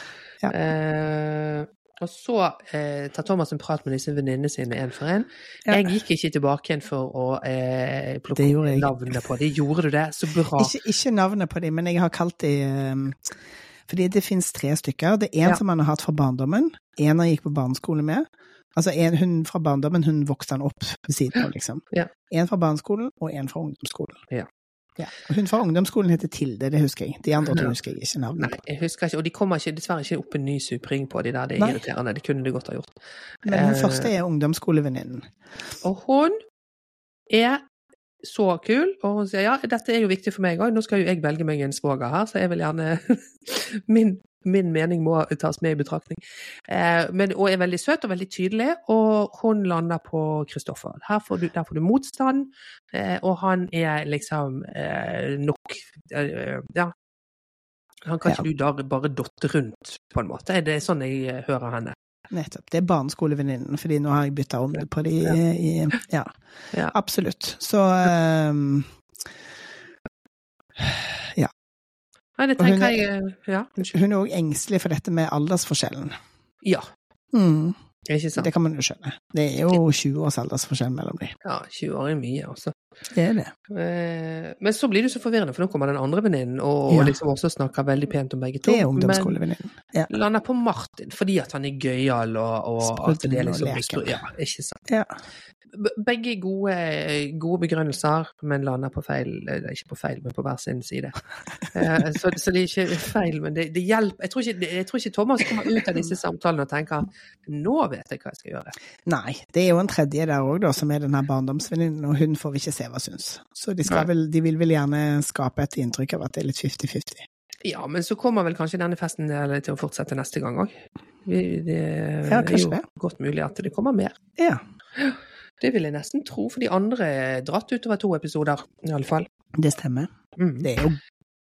Ja. 0.41 0.49
Eh, 0.51 1.65
og 2.01 2.09
så 2.09 2.35
eh, 2.71 3.07
tar 3.13 3.23
Thomas 3.25 3.51
en 3.51 3.57
prat 3.61 3.85
med 3.85 3.93
disse 3.95 4.13
venninnene 4.15 4.49
sine 4.49 4.75
én 4.77 4.91
for 4.93 5.05
én. 5.09 5.23
Ja. 5.65 5.77
Jeg 5.79 5.85
gikk 5.95 6.11
ikke 6.17 6.29
tilbake 6.37 6.69
igjen 6.71 6.83
for 6.85 7.09
å 7.15 7.27
eh, 7.45 8.19
plukke 8.21 8.43
Det 8.43 8.79
navnet 8.81 9.23
på 9.25 9.37
dem. 9.39 9.53
Gjorde 9.57 9.87
du 9.87 9.89
det? 9.95 10.07
Så 10.15 10.29
bra. 10.33 10.61
Ikke, 10.61 10.81
ikke 10.93 11.11
navnet 11.15 11.49
på 11.49 11.59
dem, 11.63 11.73
men 11.73 11.87
jeg 11.87 11.99
har 12.03 12.09
kalt 12.13 12.37
dem 12.41 13.13
Fordi 13.89 14.07
det 14.11 14.23
finnes 14.23 14.51
tre 14.51 14.75
stykker. 14.75 15.15
Det 15.17 15.29
er 15.33 15.45
en 15.45 15.49
Ja. 15.49 15.55
som 15.55 15.69
han 15.69 15.79
har 15.79 15.85
hatt 15.95 16.01
fra 16.03 16.11
barndommen. 16.13 16.71
En 16.99 17.19
han 17.19 17.29
gikk 17.29 17.43
på 17.47 17.53
barneskole 17.55 18.03
med. 18.03 18.25
Altså 18.75 18.91
en 18.93 19.17
hun 19.17 19.45
fra 19.45 19.59
barndommen, 19.59 20.03
hun 20.03 20.25
vokste 20.27 20.53
han 20.53 20.61
opp 20.61 20.83
ved 21.07 21.15
siden 21.15 21.43
av, 21.45 21.51
liksom. 21.55 21.81
Ja. 21.95 22.05
En 22.31 22.47
fra 22.47 22.57
barneskolen, 22.57 23.09
og 23.21 23.31
en 23.33 23.47
fra 23.49 23.61
ungdomsskolen. 23.61 24.17
Ja. 24.31 24.43
Ja. 24.99 25.05
Hun 25.35 25.47
fra 25.47 25.61
ungdomsskolen 25.61 26.09
heter 26.09 26.27
Tilde, 26.27 26.69
det 26.73 26.81
husker 26.81 27.05
jeg. 27.05 27.15
De 27.25 27.35
andre 27.35 27.53
Ja. 27.61 27.67
husker 27.69 27.91
jeg 27.91 28.01
ikke 28.01 28.19
navnet 28.19 28.49
Nei, 28.49 28.59
jeg 28.67 28.79
husker 28.81 29.05
ikke. 29.07 29.17
Og 29.17 29.25
de 29.25 29.29
kommer 29.29 29.55
ikke, 29.61 29.75
dessverre 29.77 30.01
ikke 30.01 30.17
opp 30.17 30.35
en 30.35 30.45
ny 30.45 30.57
supring 30.59 31.09
på 31.09 31.21
de 31.21 31.31
der. 31.31 31.45
Det 31.45 31.55
er 31.57 31.59
Nei. 31.59 31.71
irriterende. 31.71 32.13
Det 32.13 32.23
kunne 32.27 32.43
de 32.45 32.51
godt 32.51 32.67
ha 32.67 32.73
gjort. 32.73 32.91
Men 33.45 33.59
hun 33.59 33.73
uh, 33.73 33.81
første 33.81 34.09
er 34.09 34.23
ungdomsskolevenninnen. 34.23 35.23
Og 35.83 35.95
hun 36.07 36.31
er 37.31 37.57
så 38.25 38.57
kul, 38.65 38.95
og 39.03 39.19
hun 39.21 39.27
sier 39.29 39.45
ja, 39.45 39.57
dette 39.61 39.93
er 39.93 40.01
jo 40.01 40.09
viktig 40.09 40.33
for 40.33 40.41
meg 40.45 40.59
òg, 40.63 40.73
nå 40.73 40.81
skal 40.85 41.03
jo 41.03 41.09
jeg 41.09 41.21
velge 41.23 41.45
meg 41.47 41.61
en 41.61 41.75
svoger 41.75 42.09
her, 42.09 42.25
så 42.29 42.39
jeg 42.41 42.49
vil 42.49 42.63
gjerne 42.63 42.87
min, 43.95 44.15
min 44.47 44.71
mening 44.73 45.03
må 45.05 45.19
tas 45.39 45.61
med 45.61 45.75
i 45.75 45.79
betraktning. 45.83 46.17
Eh, 46.67 47.05
men, 47.13 47.35
og 47.37 47.51
er 47.51 47.61
veldig 47.61 47.79
søt 47.81 48.07
og 48.07 48.13
veldig 48.15 48.29
tydelig, 48.33 48.69
og 48.93 49.37
hun 49.41 49.61
lander 49.69 50.01
på 50.05 50.21
Kristoffer. 50.49 50.97
Her 51.09 51.19
får 51.27 51.43
du, 51.43 51.49
der 51.53 51.67
får 51.67 51.77
du 51.77 51.83
motstand, 51.85 52.45
eh, 52.93 53.17
og 53.21 53.37
han 53.43 53.67
er 53.73 54.07
liksom 54.09 54.63
eh, 54.75 55.35
nok 55.41 55.77
eh, 56.13 56.57
Ja. 56.77 56.89
Han 58.05 58.19
kan 58.21 58.31
Ja. 58.31 58.35
ikke 58.39 58.53
du 58.53 58.57
da 58.61 58.71
bare 58.87 59.09
dotte 59.09 59.49
rundt, 59.51 59.97
på 60.13 60.21
en 60.21 60.27
måte. 60.29 60.61
Det 60.63 60.77
er 60.77 60.83
sånn 60.85 61.01
jeg 61.03 61.25
eh, 61.27 61.43
hører 61.49 61.73
henne. 61.73 61.96
Nettopp. 62.31 62.69
Det 62.69 62.77
er 62.81 62.85
barneskolevenninnen, 62.87 63.77
fordi 63.79 63.99
nå 63.99 64.09
har 64.09 64.23
jeg 64.27 64.35
bytta 64.35 64.59
om 64.63 64.73
det 64.73 64.89
på 64.89 65.03
de 65.03 65.09
Ja. 65.21 65.33
i 65.33 65.87
Ja, 66.11 66.23
Ja. 66.75 66.89
absolutt. 66.95 67.55
Så 67.59 67.77
ehm, 67.79 68.83
Nei, 72.37 72.45
det 72.51 72.59
tenker 72.59 72.83
er- 72.85 72.91
jeg 72.91 73.33
Ja, 73.47 73.63
hun 73.99 74.11
er 74.11 74.17
òg 74.17 74.31
engstelig 74.31 74.81
for 74.81 74.89
dette 74.89 75.09
med 75.11 75.29
aldersforskjellen. 75.31 76.11
Ja, 76.65 76.81
Mm. 77.33 77.73
Ikke 78.15 78.31
sant. 78.31 78.45
Det 78.45 78.53
kan 78.53 78.61
man 78.63 78.73
jo 78.73 78.81
skjønne. 78.81 79.11
Det 79.35 79.45
er 79.59 79.61
jo 79.67 79.91
20 79.91 80.23
års 80.23 80.37
aldersforskjell 80.39 80.93
mellom 80.95 81.17
dem. 81.19 81.29
Ja, 81.43 81.57
20 81.69 81.95
år 81.99 82.09
er 82.13 82.15
mye, 82.15 82.43
altså. 82.47 82.71
Det 83.13 83.23
er 83.29 83.33
det. 83.37 83.47
Eh, 83.77 84.53
Men 84.63 84.73
så 84.73 84.87
blir 84.89 85.03
det 85.05 85.11
så 85.11 85.19
forvirrende, 85.21 85.53
for 85.53 85.65
nå 85.65 85.67
kommer 85.69 85.85
den 85.91 85.97
andre 86.01 86.23
venninnen 86.23 86.59
og, 86.61 86.93
Ja. 86.93 87.01
og 87.01 87.05
liksom 87.05 87.27
også 87.29 87.49
snakker 87.53 87.83
veldig 87.85 88.09
pent 88.09 88.33
om 88.33 88.39
begge 88.39 88.59
to. 88.63 88.71
Det 88.71 88.81
er 88.81 88.87
ungdomsskolevenninnen. 88.87 89.69
Ja. 89.93 90.05
Lander 90.09 90.39
på 90.39 90.55
Martin 90.55 91.11
fordi 91.11 91.37
at 91.43 91.51
han 91.51 91.65
er 91.65 91.77
gøyal 91.77 92.37
og, 92.37 92.55
og 92.71 93.09
at 93.11 93.19
det 93.27 93.37
er 93.37 93.43
liksom 93.51 93.67
og 93.69 93.75
leken. 93.77 94.07
Ja, 94.07 94.19
ikke 94.39 94.63
sant. 94.63 94.89
Ja. 94.89 95.03
Begge 96.05 96.35
gode, 96.41 96.75
gode 97.41 97.59
begrunnelser, 97.65 98.29
men 98.47 98.63
lander 98.65 98.89
på 98.93 99.01
feil 99.05 99.29
eh, 99.51 99.65
Ikke 99.73 99.89
på 99.91 99.97
feil, 99.99 100.21
men 100.23 100.33
på 100.33 100.43
hver 100.45 100.57
sin 100.61 100.79
side. 100.85 101.11
Eh, 101.77 102.07
Så, 102.17 102.31
så 102.41 102.51
det 102.55 102.63
er 102.63 102.69
ikke 102.85 102.97
feil, 102.97 103.35
men 103.43 103.53
det, 103.53 103.67
det 103.75 103.83
hjelper. 103.85 104.23
Jeg 104.25 104.31
tror, 104.33 104.41
ikke, 104.47 104.69
jeg 104.79 104.87
tror 104.89 105.01
ikke 105.01 105.13
Thomas 105.17 105.43
kommer 105.49 105.67
ut 105.69 105.89
av 105.91 105.97
disse 105.99 106.15
samtalene 106.17 106.63
og 106.65 106.71
tenker 106.71 107.03
nå 107.53 107.75
vet 107.91 108.09
jeg 108.15 108.21
hva 108.23 108.31
jeg 108.33 108.39
skal 108.39 108.51
gjøre. 108.55 108.73
Nei, 109.13 109.35
det 109.53 109.63
er 109.65 109.69
jo 109.75 109.81
en 109.83 109.91
tredje 109.91 110.25
der 110.29 110.41
òg, 110.47 110.61
da, 110.63 110.71
som 110.73 110.91
er 110.95 111.03
den 111.05 111.13
her 111.17 111.25
barndomsvenninnen, 111.27 112.05
og 112.09 112.17
hun 112.17 112.33
får 112.39 112.57
ikke 112.61 112.73
se 112.79 112.87
hva 112.89 113.01
syns. 113.03 113.27
Så 113.53 113.75
de, 113.77 113.85
skal 113.85 114.07
vel, 114.09 114.25
de 114.33 114.41
vil 114.47 114.57
vel 114.57 114.73
gjerne 114.73 115.03
skape 115.27 115.67
et 115.67 115.77
inntrykk 115.83 116.17
av 116.17 116.25
at 116.29 116.37
det 116.37 116.43
er 116.45 116.49
litt 116.49 116.63
50-50. 116.63 117.27
Ja, 117.67 117.85
men 117.89 118.03
så 118.05 118.15
kommer 118.19 118.45
vel 118.47 118.55
kanskje 118.57 118.79
denne 118.81 118.97
festen 118.99 119.29
til 119.29 119.73
å 119.75 119.79
fortsette 119.79 120.17
neste 120.17 120.41
gang 120.43 120.57
òg. 120.65 120.73
Det 121.27 121.77
Ja, 121.77 122.39
er 122.39 122.45
kanskje 122.47 122.63
jo 122.67 122.73
det. 122.73 122.81
godt 123.01 123.19
mulig 123.23 123.43
at 123.45 123.59
det 123.65 123.73
kommer 123.75 123.93
mer. 123.97 124.13
Ja, 124.39 124.57
Det 125.61 125.73
vil 125.73 125.87
jeg 125.87 125.95
nesten 125.95 126.25
tro, 126.27 126.47
for 126.53 126.61
de 126.61 126.69
andre 126.69 127.07
er 127.07 127.41
dratt 127.47 127.71
utover 127.73 127.97
to 128.01 128.11
episoder, 128.15 128.61
iallfall. 128.85 129.25
det 129.57 129.73
stemmer. 129.73 130.07
Mm. 130.37 130.57
Det 130.63 130.75
er 130.75 130.83
jo 130.85 130.91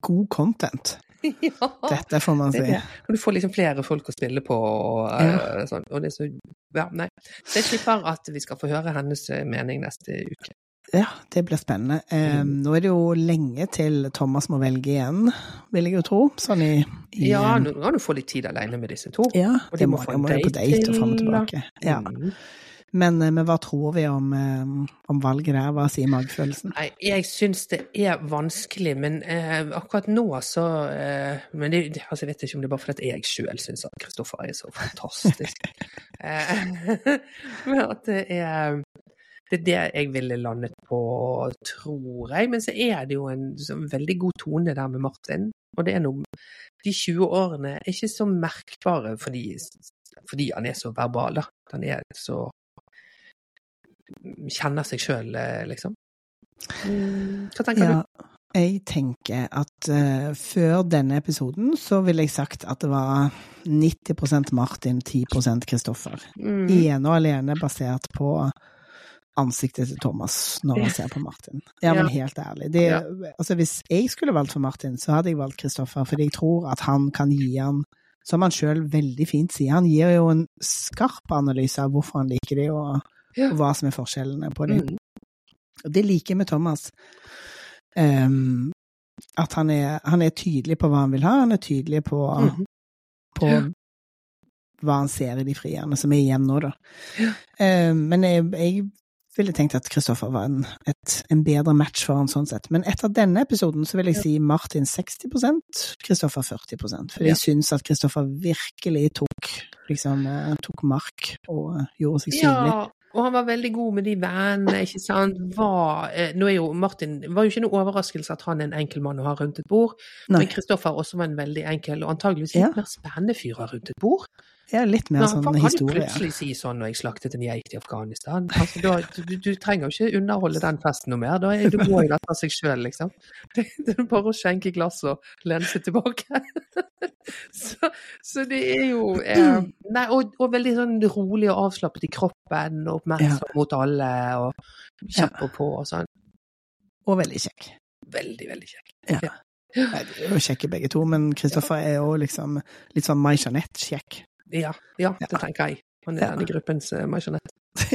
god 0.07 0.27
content, 0.31 0.97
ja, 1.41 1.67
dette 1.89 2.19
får 2.21 2.35
man 2.37 2.53
si. 2.53 2.59
det. 2.59 2.67
det. 2.77 2.81
du 3.07 3.17
får 3.17 3.31
liksom 3.39 3.51
flere 3.53 3.83
folk 3.83 4.09
å 4.09 4.13
spille 4.13 4.43
på 4.45 4.55
og, 4.55 5.07
eh, 5.17 5.63
sånn. 5.67 5.87
Og 5.91 6.03
det 6.03 6.11
er 6.11 6.15
så 6.15 6.27
Ja, 6.75 6.85
nei. 6.93 7.07
Så 7.41 7.57
jeg 7.61 7.65
tipper 7.71 8.05
at 8.11 8.29
vi 8.29 8.39
skal 8.43 8.59
få 8.61 8.69
høre 8.69 8.93
hennes 8.93 9.23
eh, 9.33 9.41
mening 9.47 9.81
neste 9.81 10.19
uke. 10.29 10.53
Ja, 10.93 11.07
det 11.33 11.41
blir 11.49 11.59
spennende. 11.59 11.97
Eh, 12.13 12.43
nå 12.47 12.75
er 12.77 12.85
det 12.85 12.91
jo 12.91 13.11
lenge 13.17 13.65
til 13.75 14.07
Thomas 14.15 14.47
må 14.53 14.59
velge 14.61 14.93
igjen, 14.93 15.31
vil 15.75 15.89
jeg 15.89 15.97
jo 15.97 16.03
tro. 16.05 16.21
Sånn 16.39 16.61
i, 16.63 16.71
i 17.17 17.33
Ja, 17.33 17.57
nå 17.59 17.73
kan 17.81 17.97
du 17.97 18.03
få 18.03 18.15
litt 18.15 18.29
tid 18.31 18.47
alene 18.47 18.79
med 18.79 18.93
disse 18.93 19.11
to. 19.11 19.25
ja 19.35 19.51
Og 19.57 19.75
de 19.75 19.83
det 19.83 19.89
må 19.91 19.99
få 19.99 20.13
de 20.13 20.19
en 20.21 20.23
må 20.23 20.31
på 20.31 20.53
date 20.53 20.79
til. 20.85 20.93
og 20.93 21.01
fram 21.01 21.17
og 21.17 21.19
tilbake. 21.23 21.65
Ja. 21.83 21.99
Mm. 22.05 22.31
Men, 22.95 23.21
eh, 23.21 23.31
men 23.31 23.45
hva 23.47 23.57
tror 23.59 23.95
vi 23.97 24.05
om, 24.07 24.31
eh, 24.33 24.93
om 25.11 25.19
valget 25.23 25.55
der? 25.57 25.71
Hva 25.75 25.87
sier 25.91 26.07
magefølelsen? 26.11 26.71
Nei, 26.77 26.87
jeg 27.03 27.25
syns 27.27 27.65
det 27.71 27.81
er 27.93 28.21
vanskelig, 28.31 28.93
men 28.97 29.19
eh, 29.23 29.67
akkurat 29.75 30.07
nå 30.07 30.27
så 30.45 30.67
eh, 30.93 31.47
Men 31.53 31.71
det, 31.73 32.05
altså, 32.07 32.23
jeg 32.23 32.31
vet 32.31 32.47
ikke 32.47 32.57
om 32.57 32.63
det 32.63 32.69
er 32.69 32.75
bare 32.75 32.85
fordi 32.85 33.09
jeg 33.11 33.27
sjøl 33.27 33.59
syns 33.59 33.85
at 33.89 33.97
Kristoffer 34.03 34.45
er 34.45 34.55
så 34.55 34.71
fantastisk. 34.71 35.67
eh, 36.31 36.63
men 37.67 37.83
at 37.83 38.07
det 38.07 38.23
er 38.37 38.81
Det 39.47 39.61
er 39.61 39.63
det 39.63 39.75
jeg 39.95 40.11
ville 40.11 40.35
landet 40.35 40.73
på, 40.89 40.97
tror 41.63 42.31
jeg. 42.33 42.49
Men 42.51 42.61
så 42.61 42.71
er 42.71 43.05
det 43.07 43.15
jo 43.15 43.29
en 43.31 43.53
sånn 43.55 43.85
veldig 43.87 44.17
god 44.19 44.39
tone 44.43 44.73
der 44.75 44.89
med 44.91 44.99
Martin. 44.99 45.45
Og 45.77 45.85
det 45.87 45.93
er 45.95 46.03
noe 46.03 46.23
De 46.83 46.91
20 46.91 47.23
årene 47.23 47.77
er 47.77 47.87
ikke 47.87 48.09
så 48.11 48.27
merkbare 48.27 49.15
fordi, 49.19 49.45
fordi 50.29 50.49
han 50.55 50.67
er 50.67 50.75
så 50.75 50.91
verbal, 50.95 51.39
da. 51.39 51.45
Han 51.71 51.83
er 51.83 52.03
så 52.15 52.43
Kjenner 54.53 54.85
seg 54.87 55.01
sjøl, 55.03 55.33
liksom. 55.69 55.93
Mm, 56.87 57.49
Hva 57.53 57.63
tenker 57.67 57.83
Ja, 57.83 57.97
du? 58.01 58.23
jeg 58.57 58.79
tenker 58.89 59.43
at 59.51 59.89
uh, 59.93 60.31
før 60.33 60.81
denne 60.89 61.19
episoden 61.21 61.75
så 61.77 61.99
ville 62.05 62.23
jeg 62.25 62.31
sagt 62.33 62.63
at 62.65 62.79
det 62.81 62.89
var 62.89 63.29
90% 63.67 64.53
Martin, 64.57 65.01
10 65.01 65.25
Kristoffer. 65.67 66.17
Mm. 66.39 66.65
Ene 66.71 67.09
og 67.11 67.15
alene 67.19 67.57
basert 67.59 68.07
på 68.15 68.31
ansiktet 69.37 69.91
til 69.91 69.99
Thomas 70.01 70.57
når 70.65 70.79
han 70.81 70.95
ser 70.95 71.11
på 71.13 71.19
Martin. 71.21 71.61
Ja, 71.83 71.93
men 71.93 72.07
helt 72.09 72.39
ærlig. 72.41 72.71
Det, 72.73 72.87
Ja. 72.89 73.01
altså, 73.37 73.53
hvis 73.55 73.83
jeg 73.89 74.09
skulle 74.09 74.33
valgt 74.33 74.53
for 74.55 74.59
Martin, 74.63 74.97
så 74.97 75.13
hadde 75.19 75.29
jeg 75.29 75.37
valgt 75.37 75.57
Kristoffer, 75.61 76.03
fordi 76.09 76.23
jeg 76.23 76.33
tror 76.39 76.71
at 76.71 76.79
han 76.87 77.11
kan 77.11 77.29
gi 77.29 77.57
han 77.61 77.83
som 78.25 78.41
han 78.41 78.51
sjøl 78.51 78.81
veldig 78.91 79.27
fint 79.29 79.53
sier, 79.53 79.71
han 79.77 79.85
gir 79.85 80.09
jo 80.17 80.25
en 80.33 80.47
skarp 80.59 81.31
analyse 81.31 81.79
av 81.79 81.91
hvorfor 81.93 82.19
han 82.23 82.27
liker 82.33 82.55
det, 82.59 82.71
og. 82.71 82.97
Og 83.51 83.57
hva 83.59 83.73
som 83.77 83.87
er 83.87 83.95
forskjellene 83.95 84.51
på 84.55 84.67
det. 84.67 84.81
Mm. 84.83 84.97
Og 85.85 85.93
det 85.93 86.05
liker 86.05 86.33
jeg 86.33 86.37
med 86.37 86.47
Thomas. 86.49 86.91
Um, 87.97 88.71
at 89.37 89.53
han 89.57 89.69
er, 89.73 89.99
han 90.05 90.21
er 90.21 90.29
tydelig 90.29 90.77
på 90.77 90.89
hva 90.91 91.03
han 91.05 91.11
vil 91.15 91.23
ha, 91.25 91.39
han 91.41 91.51
er 91.55 91.57
tydelig 91.61 92.03
på, 92.05 92.19
Mhm. 92.41 92.65
på 93.39 93.47
Ja. 93.49 93.61
hva 94.83 94.97
han 94.99 95.07
ser 95.07 95.39
i 95.39 95.43
de 95.43 95.55
frierne 95.55 95.97
som 95.97 96.11
er 96.13 96.17
igjen 96.21 96.45
nå, 96.45 96.59
da. 96.61 96.71
Ja. 97.19 97.31
Ehm, 97.59 98.07
men 98.09 98.21
jeg, 98.23 98.43
jeg 98.53 98.91
ville 99.37 99.53
tenkt 99.53 99.75
at 99.75 99.89
Kristoffer 99.89 100.29
var 100.31 100.45
en, 100.45 100.65
et, 100.87 101.23
en 101.31 101.43
bedre 101.43 101.73
match 101.73 102.05
for 102.05 102.15
han 102.15 102.27
sånn 102.27 102.47
sett. 102.47 102.69
Men 102.71 102.83
etter 102.89 103.09
denne 103.09 103.41
episoden 103.41 103.85
så 103.85 103.97
vil 103.97 104.05
jeg 104.11 104.15
si 104.21 104.39
Martin 104.39 104.83
60% 104.85 105.97
Kristoffer 106.03 106.41
40 106.41 106.77
For 107.11 107.23
Ja. 107.23 107.33
jeg 107.33 107.37
syns 107.37 107.71
at 107.73 107.83
Kristoffer 107.83 108.23
virkelig 108.25 109.13
tok, 109.15 109.49
liksom, 109.89 110.25
eh, 110.27 110.55
tok 110.61 110.83
mark 110.83 111.37
og 111.49 111.87
gjorde 111.99 112.21
seg 112.25 112.33
synlig. 112.33 112.89
Ja, 113.13 113.19
og 113.19 113.23
han 113.23 113.33
var 113.33 113.45
veldig 113.47 113.71
god 113.73 113.93
med 113.93 114.03
de 114.05 114.15
vennene, 114.21 114.81
ikke 114.85 114.99
sant. 114.99 115.37
Var, 115.55 116.09
eh, 116.13 116.33
nå 116.35 116.47
er 116.49 116.55
jo 116.57 116.73
Martin 116.73 117.21
var 117.33 117.43
jo 117.47 117.49
ikke 117.53 117.63
noe 117.65 117.79
overraskelse 117.81 118.31
at 118.33 118.41
han 118.41 118.61
er 118.61 118.65
en 118.65 118.73
enkel 118.73 119.01
mann 119.01 119.19
å 119.19 119.23
ha 119.23 119.33
rundt 119.39 119.59
et 119.59 119.67
bord, 119.67 119.95
Nei. 120.29 120.39
men 120.39 120.47
Kristoffer 120.47 120.91
også 120.91 121.17
var 121.17 121.25
en 121.31 121.37
veldig 121.37 121.63
enkel 121.65 122.03
og 122.03 122.11
antageligvis 122.17 122.55
Ja. 122.55 122.67
litt 122.67 122.75
mer 122.75 122.83
spennende 122.85 123.33
fyr 123.35 123.55
rundt 123.55 123.89
et 123.89 123.99
bord. 123.99 124.27
Ja, 124.67 124.81
litt 124.83 125.07
mer 125.15 125.23
sånn 125.31 125.45
han 125.45 125.55
kan 125.61 125.75
jo 125.79 125.85
plutselig 125.87 126.33
si 126.35 126.49
sånn 126.57 126.81
når 126.81 126.89
jeg 126.91 126.99
slaktet 126.99 127.37
en 127.37 127.43
geit 127.45 127.71
i 127.71 127.77
Afghanistan. 127.79 128.49
Altså, 128.51 128.81
da, 128.83 128.97
du, 129.15 129.37
du 129.39 129.53
trenger 129.63 129.87
jo 129.87 129.93
ikke 129.95 130.19
underholde 130.19 130.59
den 130.63 130.79
festen 130.83 131.13
noe 131.13 131.21
mer. 131.21 131.37
Da 131.39 131.53
er 131.55 131.71
du 131.71 131.77
må 131.85 132.01
jo 132.03 132.11
dette 132.11 132.35
seg 132.35 132.51
sjøl, 132.51 132.83
liksom. 132.83 133.13
Det, 133.55 133.63
det 133.87 133.95
er 133.95 134.09
bare 134.11 134.33
å 134.33 134.35
skjenke 134.35 134.73
glass 134.75 134.99
og 135.07 135.23
lene 135.47 135.67
seg 135.71 135.87
tilbake. 135.87 136.41
så, 137.63 137.91
så 138.19 138.43
det 138.49 138.61
er 138.75 138.85
jo 138.89 139.15
eh, 139.23 139.63
Nei, 139.95 140.05
og, 140.11 140.35
og 140.35 140.51
veldig 140.53 140.75
sånn 140.81 140.99
rolig 141.15 141.47
og 141.53 141.63
avslappet 141.69 142.09
i 142.09 142.11
kroppen, 142.19 142.83
og 142.89 143.01
oppmerksom 143.01 143.55
mot 143.55 143.79
alle, 143.79 144.13
og 144.43 145.07
kjapp 145.07 145.43
og 145.47 145.53
på 145.55 145.71
og 145.79 145.87
sånn. 145.87 146.15
Og 147.07 147.21
veldig 147.23 147.45
kjekk. 147.47 147.73
Veldig, 148.11 148.51
veldig 148.51 148.73
kjekk. 148.75 148.97
Ja. 149.15 149.37
Nei, 149.77 149.99
de 150.07 150.25
er 150.25 150.33
jo 150.33 150.39
kjekke 150.41 150.67
begge 150.71 150.89
to, 150.91 151.07
men 151.07 151.31
Kristoffer 151.37 151.79
er 151.79 152.01
jo 152.01 152.17
liksom 152.19 152.59
litt 152.95 153.07
sånn 153.07 153.23
Mai 153.23 153.37
Jeanette-kjekk. 153.37 154.25
Ja, 154.51 154.73
ja, 154.99 155.13
det 155.19 155.27
Ja. 155.31 155.37
tenker 155.37 155.67
jeg. 155.69 155.81
Han 156.07 156.17
er 156.17 156.21
Ja. 156.21 156.31
denne 156.35 156.45
gruppens 156.47 156.91
uh, 156.93 157.05
Marionette. 157.05 157.51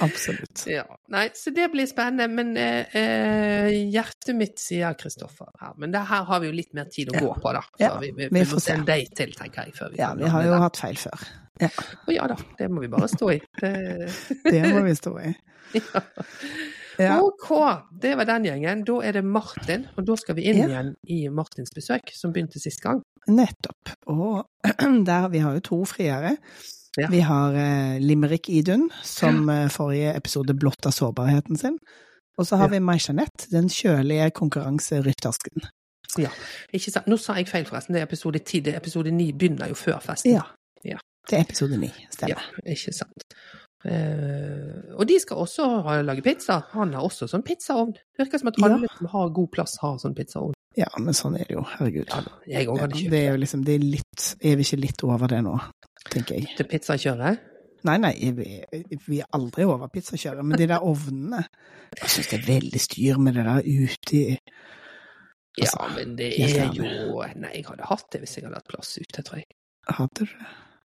Absolutt. 0.00 0.64
Ja. 0.66 0.84
Nei, 1.12 1.28
så 1.34 1.50
det 1.54 1.68
blir 1.72 1.86
spennende. 1.90 2.28
Men 2.32 2.54
eh, 2.56 2.86
eh, 2.96 3.68
hjertet 3.92 4.34
mitt 4.38 4.58
sier 4.62 4.94
Kristoffer 4.98 5.50
her. 5.60 5.74
Men 5.82 5.92
det 5.94 6.02
her 6.08 6.24
har 6.28 6.40
vi 6.40 6.50
jo 6.50 6.54
litt 6.56 6.72
mer 6.76 6.88
tid 6.92 7.10
å 7.12 7.16
Ja. 7.18 7.24
gå 7.26 7.34
på, 7.42 7.52
da. 7.56 7.62
Ja, 7.82 7.92
vi, 8.00 8.12
vi, 8.16 8.28
vi 8.30 8.40
vi 8.40 8.44
får 8.46 8.60
se 8.64 8.72
en 8.78 8.86
date 8.88 9.14
til, 9.18 9.34
tenker 9.36 9.66
jeg. 9.66 9.74
Før 9.76 9.90
vi 9.92 10.00
Ja, 10.02 10.12
vi 10.14 10.28
har 10.30 10.42
jo 10.46 10.50
der. 10.54 10.64
hatt 10.66 10.76
feil 10.80 10.96
før. 10.96 11.28
Å 11.60 12.12
ja 12.14 12.26
da, 12.30 12.36
det 12.58 12.70
må 12.72 12.80
vi 12.80 12.88
bare 12.88 13.08
stå 13.12 13.32
i. 13.34 13.40
Det... 13.60 14.08
Det 14.46 14.62
må 14.72 14.80
vi 14.86 14.94
stå 14.96 15.12
i. 15.20 15.34
ja. 15.80 16.00
Ja. 17.00 17.16
OK, 17.24 17.48
det 18.02 18.12
var 18.18 18.28
den 18.28 18.44
gjengen. 18.44 18.84
Da 18.84 18.98
er 19.08 19.12
det 19.16 19.24
Martin, 19.24 19.86
og 19.96 20.04
da 20.08 20.16
skal 20.20 20.36
vi 20.36 20.44
inn 20.50 20.58
Ja. 20.60 20.66
igjen 20.68 20.92
i 21.08 21.20
Martins 21.32 21.72
besøk, 21.74 22.12
som 22.12 22.32
begynte 22.34 22.60
sist 22.60 22.82
gang. 22.84 23.00
Nettopp. 23.28 23.94
Og 24.12 24.44
der, 25.08 25.28
vi 25.32 25.38
har 25.44 25.54
jo 25.56 25.60
to 25.60 25.80
friere. 25.88 26.36
Ja. 26.98 27.06
Vi 27.08 27.20
har 27.22 27.54
eh, 27.54 27.98
Limerick 28.02 28.48
Idun, 28.50 28.88
som 29.06 29.48
eh, 29.48 29.68
forrige 29.70 30.14
episode 30.16 30.54
blotta 30.58 30.90
sårbarheten 30.90 31.56
sin. 31.56 31.76
Og 32.38 32.46
så 32.46 32.56
har 32.56 32.68
vi 32.72 32.78
Mai 32.80 32.96
Jeanette, 32.98 33.46
den 33.52 33.68
kjølige 33.68 34.30
konkurranseryttersken. 34.36 35.66
Ja. 36.18 36.30
Ikke 36.74 36.90
sant? 36.90 37.06
Nå 37.06 37.16
sa 37.20 37.36
jeg 37.38 37.46
feil, 37.48 37.66
forresten. 37.68 37.94
Det 37.94 38.00
er 38.02 38.08
episode 38.08 38.40
10. 38.42 38.64
Er 38.72 38.76
episode 38.80 39.12
9 39.14 39.30
begynner 39.38 39.68
jo 39.70 39.76
før 39.78 40.00
festen. 40.02 40.32
Ja. 40.34 40.42
Ja. 40.84 40.98
Det 41.30 41.36
er 41.38 41.44
episode 41.44 41.76
ni, 41.78 41.90
Ja, 42.26 42.38
ikke 42.66 42.92
sant. 42.96 43.26
Eh, 43.84 44.94
og 44.98 45.06
de 45.08 45.16
skal 45.22 45.36
også 45.40 45.66
ha, 45.86 46.00
lage 46.04 46.22
pizza. 46.24 46.58
Han 46.74 46.92
har 46.96 47.02
også 47.06 47.28
sånn 47.30 47.44
pizzaovn. 47.46 47.94
Virker 48.20 48.38
som 48.42 48.48
at 48.52 48.58
Ja. 48.60 48.66
alle 48.68 48.88
som 48.98 49.06
har 49.12 49.30
god 49.30 49.50
plass, 49.54 49.76
har 49.80 49.96
sånn 49.98 50.14
pizzaovn. 50.14 50.52
Ja. 50.76 50.86
men 50.98 51.14
sånn 51.14 51.34
er 51.40 51.44
det 51.48 51.56
jo. 51.56 51.62
Herregud. 51.66 52.08
Ja, 52.08 52.20
jeg 52.46 52.68
òg 52.68 52.78
hadde 52.80 52.94
kjøpt 52.98 53.10
det 53.10 53.20
er 53.26 53.30
jo 53.32 53.38
liksom, 53.42 53.64
det 53.64 53.74
er 53.74 53.78
litt 53.84 54.26
Er 54.40 54.56
vi 54.56 54.62
ikke 54.62 54.80
litt 54.80 55.02
over 55.04 55.26
det 55.28 55.40
nå, 55.42 55.54
tenker 56.10 56.34
jeg. 56.38 56.56
til 56.56 56.66
pizzakjøret. 56.66 57.40
Nei, 57.82 57.96
nei, 57.96 58.12
vi, 58.36 58.46
vi 59.08 59.18
er 59.20 59.26
aldri 59.32 59.64
over 59.64 59.88
pizzakjøret, 59.88 60.44
men 60.44 60.58
de 60.60 60.66
der 60.68 60.84
ovnene 60.84 61.46
Jeg 61.96 62.08
syns 62.12 62.28
det 62.28 62.38
er 62.40 62.46
veldig 62.60 62.80
styr 62.80 63.18
med 63.18 63.34
det 63.34 63.44
der 63.44 63.62
ute 63.64 64.16
i 64.16 64.38
Ja, 65.58 65.64
Altså, 65.64 65.88
men 65.96 66.16
det 66.16 66.28
er 66.38 66.68
jo 66.76 67.22
Nei, 67.36 67.54
jeg 67.56 67.64
hadde 67.66 67.88
hatt 67.88 68.10
det 68.12 68.20
hvis 68.20 68.36
jeg 68.36 68.44
hadde 68.44 68.60
hatt 68.60 68.68
plass 68.68 68.98
ute, 69.00 69.22
tror 69.24 69.40
jeg. 69.40 69.48
Hadde 69.88 70.10
du 70.20 70.24
det? 70.26 70.50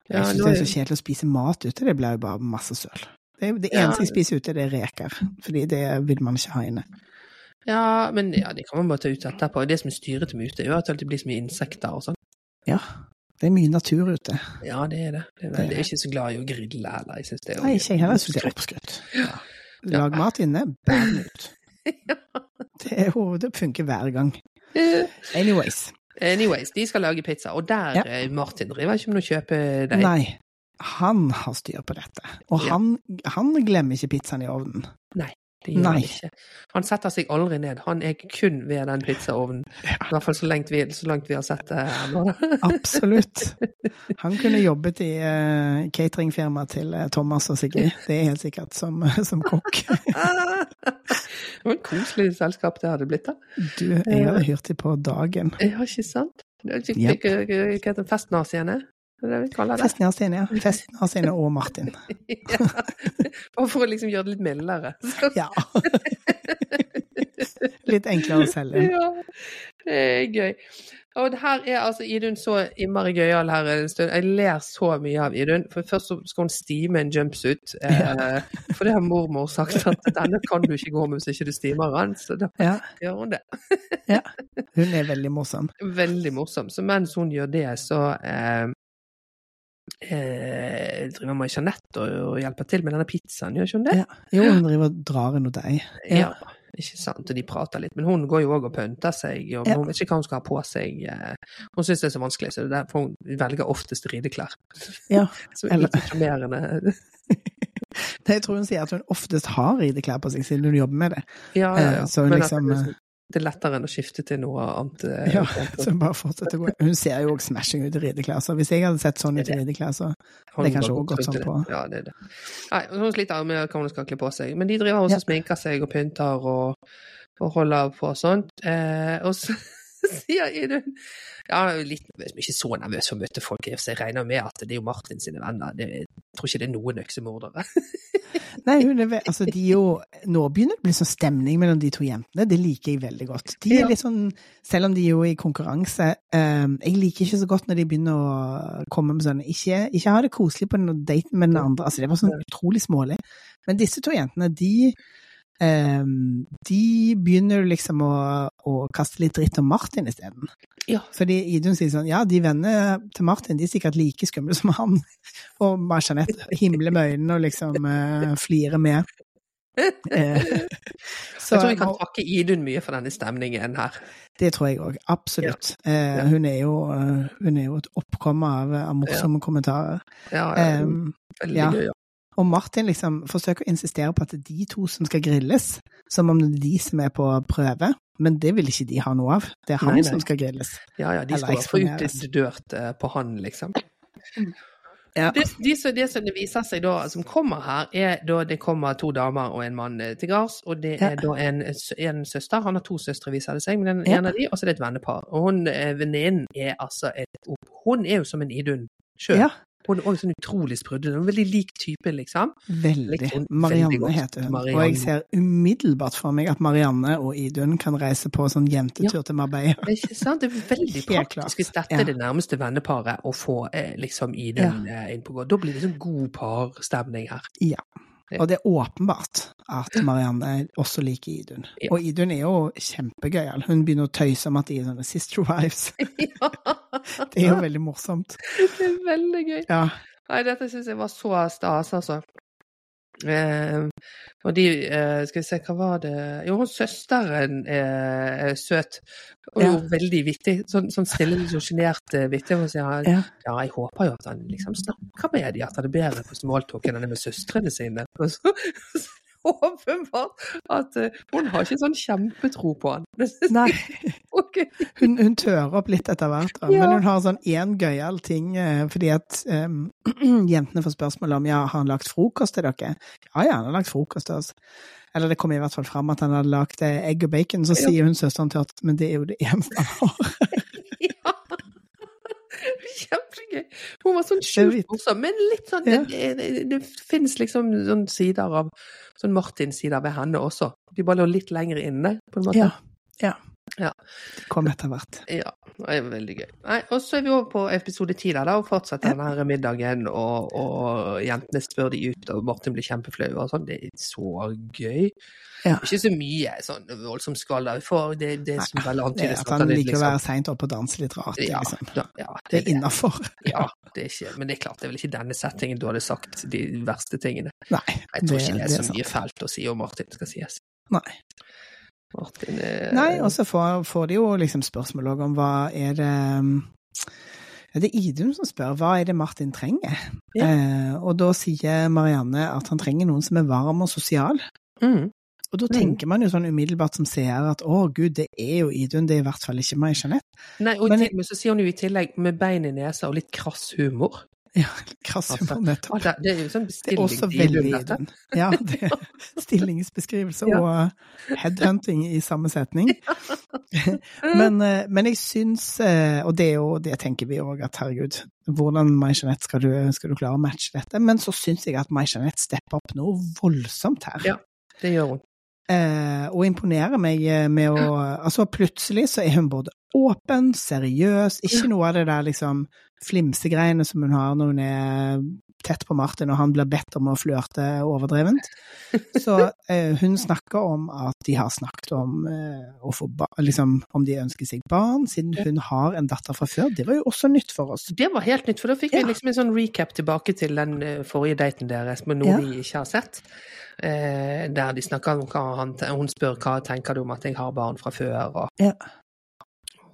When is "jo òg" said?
98.46-98.70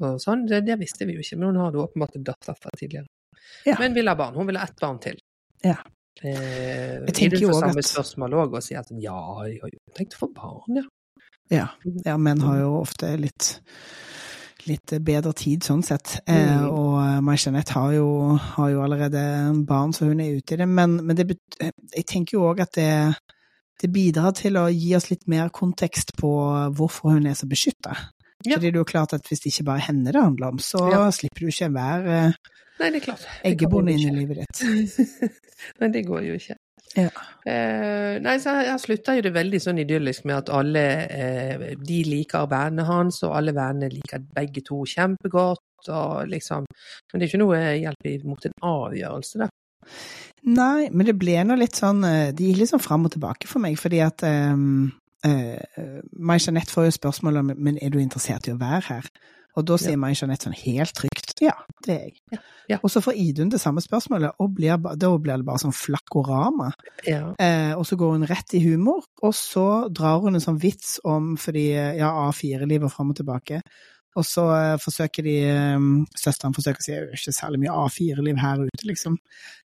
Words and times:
Og 0.01 0.19
sånn. 0.21 0.45
Det, 0.47 0.63
det 0.65 0.77
visste 0.79 1.05
vi 1.07 1.13
jo 1.17 1.19
ikke, 1.23 1.37
men 1.37 1.55
hun 1.55 1.63
hadde 1.65 1.81
åpenbart 1.83 2.15
en 2.19 2.23
datter 2.23 2.53
fra 2.59 2.69
tidligere. 2.77 3.07
Ja. 3.65 3.77
Men 3.79 3.93
vil 3.95 4.07
ha 4.07 4.15
barn. 4.15 4.35
Hun 4.35 4.47
vil 4.47 4.57
ha 4.59 4.65
ett 4.67 4.79
barn 4.81 4.99
til. 5.03 5.17
Ja. 5.63 5.77
Eh, 6.23 7.05
Jeg 7.07 7.13
tenker 7.13 7.39
jo 7.41 7.53
samme 7.53 7.77
at- 7.77 7.85
spørsmål 7.85 8.33
òg, 8.33 8.53
og 8.57 8.63
sier 8.63 8.79
at 8.79 8.89
ja, 8.91 9.17
jeg 9.47 9.59
har 9.61 9.69
jo 9.69 9.79
tenkt 9.95 10.15
å 10.17 10.23
få 10.25 10.33
barn, 10.33 10.81
ja. 10.81 10.83
Ja. 11.49 11.67
ja, 12.05 12.17
menn 12.17 12.41
har 12.43 12.57
jo 12.59 12.73
ofte 12.81 13.13
litt 13.17 13.53
litt 14.67 14.91
bedre 14.99 15.31
tid 15.37 15.63
sånn 15.63 15.81
sett. 15.85 16.17
Eh, 16.27 16.57
Mm. 16.57 16.69
og 16.73 17.23
May-Jeanette 17.23 17.71
har, 17.71 17.93
har 18.37 18.69
jo 18.69 18.81
allerede 18.83 19.21
barn, 19.65 19.93
så 19.93 20.05
hun 20.09 20.19
er 20.19 20.35
ute 20.35 20.53
i 20.53 20.57
det. 20.57 20.67
Men, 20.67 20.97
men 21.05 21.15
det, 21.15 21.37
jeg 21.95 22.05
tenker 22.05 22.35
jo 22.35 22.41
òg 22.49 22.59
at 22.65 22.73
det, 22.75 23.15
det 23.79 23.89
bidrar 23.93 24.33
til 24.35 24.57
å 24.59 24.65
gi 24.67 24.93
oss 24.97 25.09
litt 25.09 25.25
mer 25.27 25.47
kontekst 25.55 26.11
på 26.19 26.27
hvorfor 26.75 27.13
hun 27.15 27.27
er 27.27 27.33
så 27.39 27.47
beskytta. 27.47 27.95
Ja. 28.45 28.55
Fordi 28.57 28.69
det 28.69 28.75
er 28.75 28.83
jo 28.83 28.87
klart 28.87 29.13
at 29.17 29.25
hvis 29.27 29.41
det 29.43 29.51
ikke 29.53 29.65
bare 29.71 29.81
er 29.81 29.87
henne 29.89 30.11
det 30.13 30.21
handler 30.21 30.53
om, 30.53 30.59
så 30.61 30.83
Ja. 30.91 31.09
slipper 31.11 31.39
du 31.41 31.47
ikke 31.49 31.65
enhver 31.71 32.07
eh, 32.13 32.31
eggebonde 33.43 33.91
inn 33.95 34.07
i 34.11 34.15
livet 34.19 34.43
ditt. 34.43 34.61
Nei, 35.81 35.89
det 35.95 36.05
går 36.07 36.21
jo 36.27 36.37
ikke. 36.37 36.57
Ja. 36.97 37.09
Eh, 37.45 38.17
nei, 38.23 38.37
så 38.41 38.53
her 38.57 38.77
slutter 38.81 39.17
jo 39.19 39.25
det 39.27 39.33
veldig 39.35 39.59
sånn 39.61 39.81
idyllisk 39.83 40.23
med 40.25 40.37
at 40.37 40.51
alle 40.55 40.83
eh, 41.11 41.65
de 41.77 41.97
liker 42.07 42.47
vennene 42.49 42.85
hans, 42.87 43.19
og 43.27 43.35
alle 43.37 43.53
vennene 43.53 43.89
liker 43.91 44.23
begge 44.33 44.63
to 44.65 44.79
kjempegodt, 44.87 45.89
og 45.93 46.27
liksom 46.31 46.65
Men 46.67 47.19
det 47.19 47.27
er 47.27 47.29
ikke 47.29 47.41
noe 47.43 47.59
hjelp 47.77 48.23
mot 48.25 48.45
en 48.47 48.55
avgjørelse, 48.65 49.43
da. 49.43 49.49
Nei, 50.47 50.87
men 50.89 51.05
det 51.07 51.17
ble 51.19 51.37
nå 51.45 51.55
litt 51.59 51.77
sånn 51.79 52.01
eh, 52.07 52.31
Det 52.35 52.43
gikk 52.49 52.57
litt 52.63 52.71
sånn 52.73 52.81
fram 52.83 53.05
og 53.07 53.13
tilbake 53.13 53.47
for 53.47 53.61
meg, 53.63 53.77
fordi 53.79 54.01
at 54.03 54.23
um, 54.25 54.89
uh, 55.25 56.01
Mai 56.13 56.37
Jeanette 56.37 56.73
får 56.73 56.89
jo 56.89 56.97
spørsmål 56.99 57.41
om 57.41 57.51
men 57.55 57.79
er 57.81 57.89
du 57.93 57.99
interessert 58.01 58.47
i 58.47 58.53
å 58.53 58.61
være 58.61 58.85
her. 58.89 59.09
Og 59.57 59.65
da 59.65 59.77
sier 59.81 59.95
Ja. 59.95 60.01
Mai 60.01 60.13
Jeanette 60.13 60.45
sånn 60.45 60.59
helt 60.59 60.93
trygt 60.93 61.27
ja, 61.41 61.53
det 61.85 61.93
er 61.93 62.05
jeg. 62.07 62.15
Ja, 62.33 62.39
ja. 62.71 62.77
Og 62.81 62.91
så 62.91 63.01
får 63.01 63.17
Idun 63.21 63.51
det 63.53 63.59
samme 63.61 63.81
spørsmålet, 63.81 64.37
og 64.41 64.55
blir, 64.57 64.77
da 64.77 65.11
blir 65.21 65.37
det 65.37 65.45
bare 65.45 65.61
sånn 65.61 65.75
flakkorama. 65.75 66.71
Ja. 67.05 67.33
Uh, 67.37 67.73
og 67.77 67.85
så 67.85 67.97
går 67.99 68.15
hun 68.15 68.27
rett 68.29 68.55
i 68.57 68.61
humor, 68.63 69.05
og 69.21 69.35
så 69.37 69.67
drar 69.93 70.23
hun 70.23 70.37
en 70.37 70.43
sånn 70.43 70.59
vits 70.61 70.97
om 71.05 71.35
fordi 71.41 71.69
ja, 71.73 72.09
A4-livet 72.27 72.93
fram 72.93 73.13
og 73.13 73.19
tilbake. 73.21 73.61
Og 74.17 74.25
så 74.25 74.43
eh, 74.55 74.75
forsøker 74.81 75.25
de 75.25 75.35
eh, 75.45 75.87
Søsteren 76.17 76.55
forsøker 76.55 76.81
å 76.81 76.85
si 76.85 76.93
det 76.93 76.99
er 77.03 77.19
ikke 77.19 77.35
særlig 77.35 77.61
mye 77.63 77.75
A4-liv 77.85 78.39
her 78.41 78.63
ute, 78.65 78.87
liksom. 78.89 79.17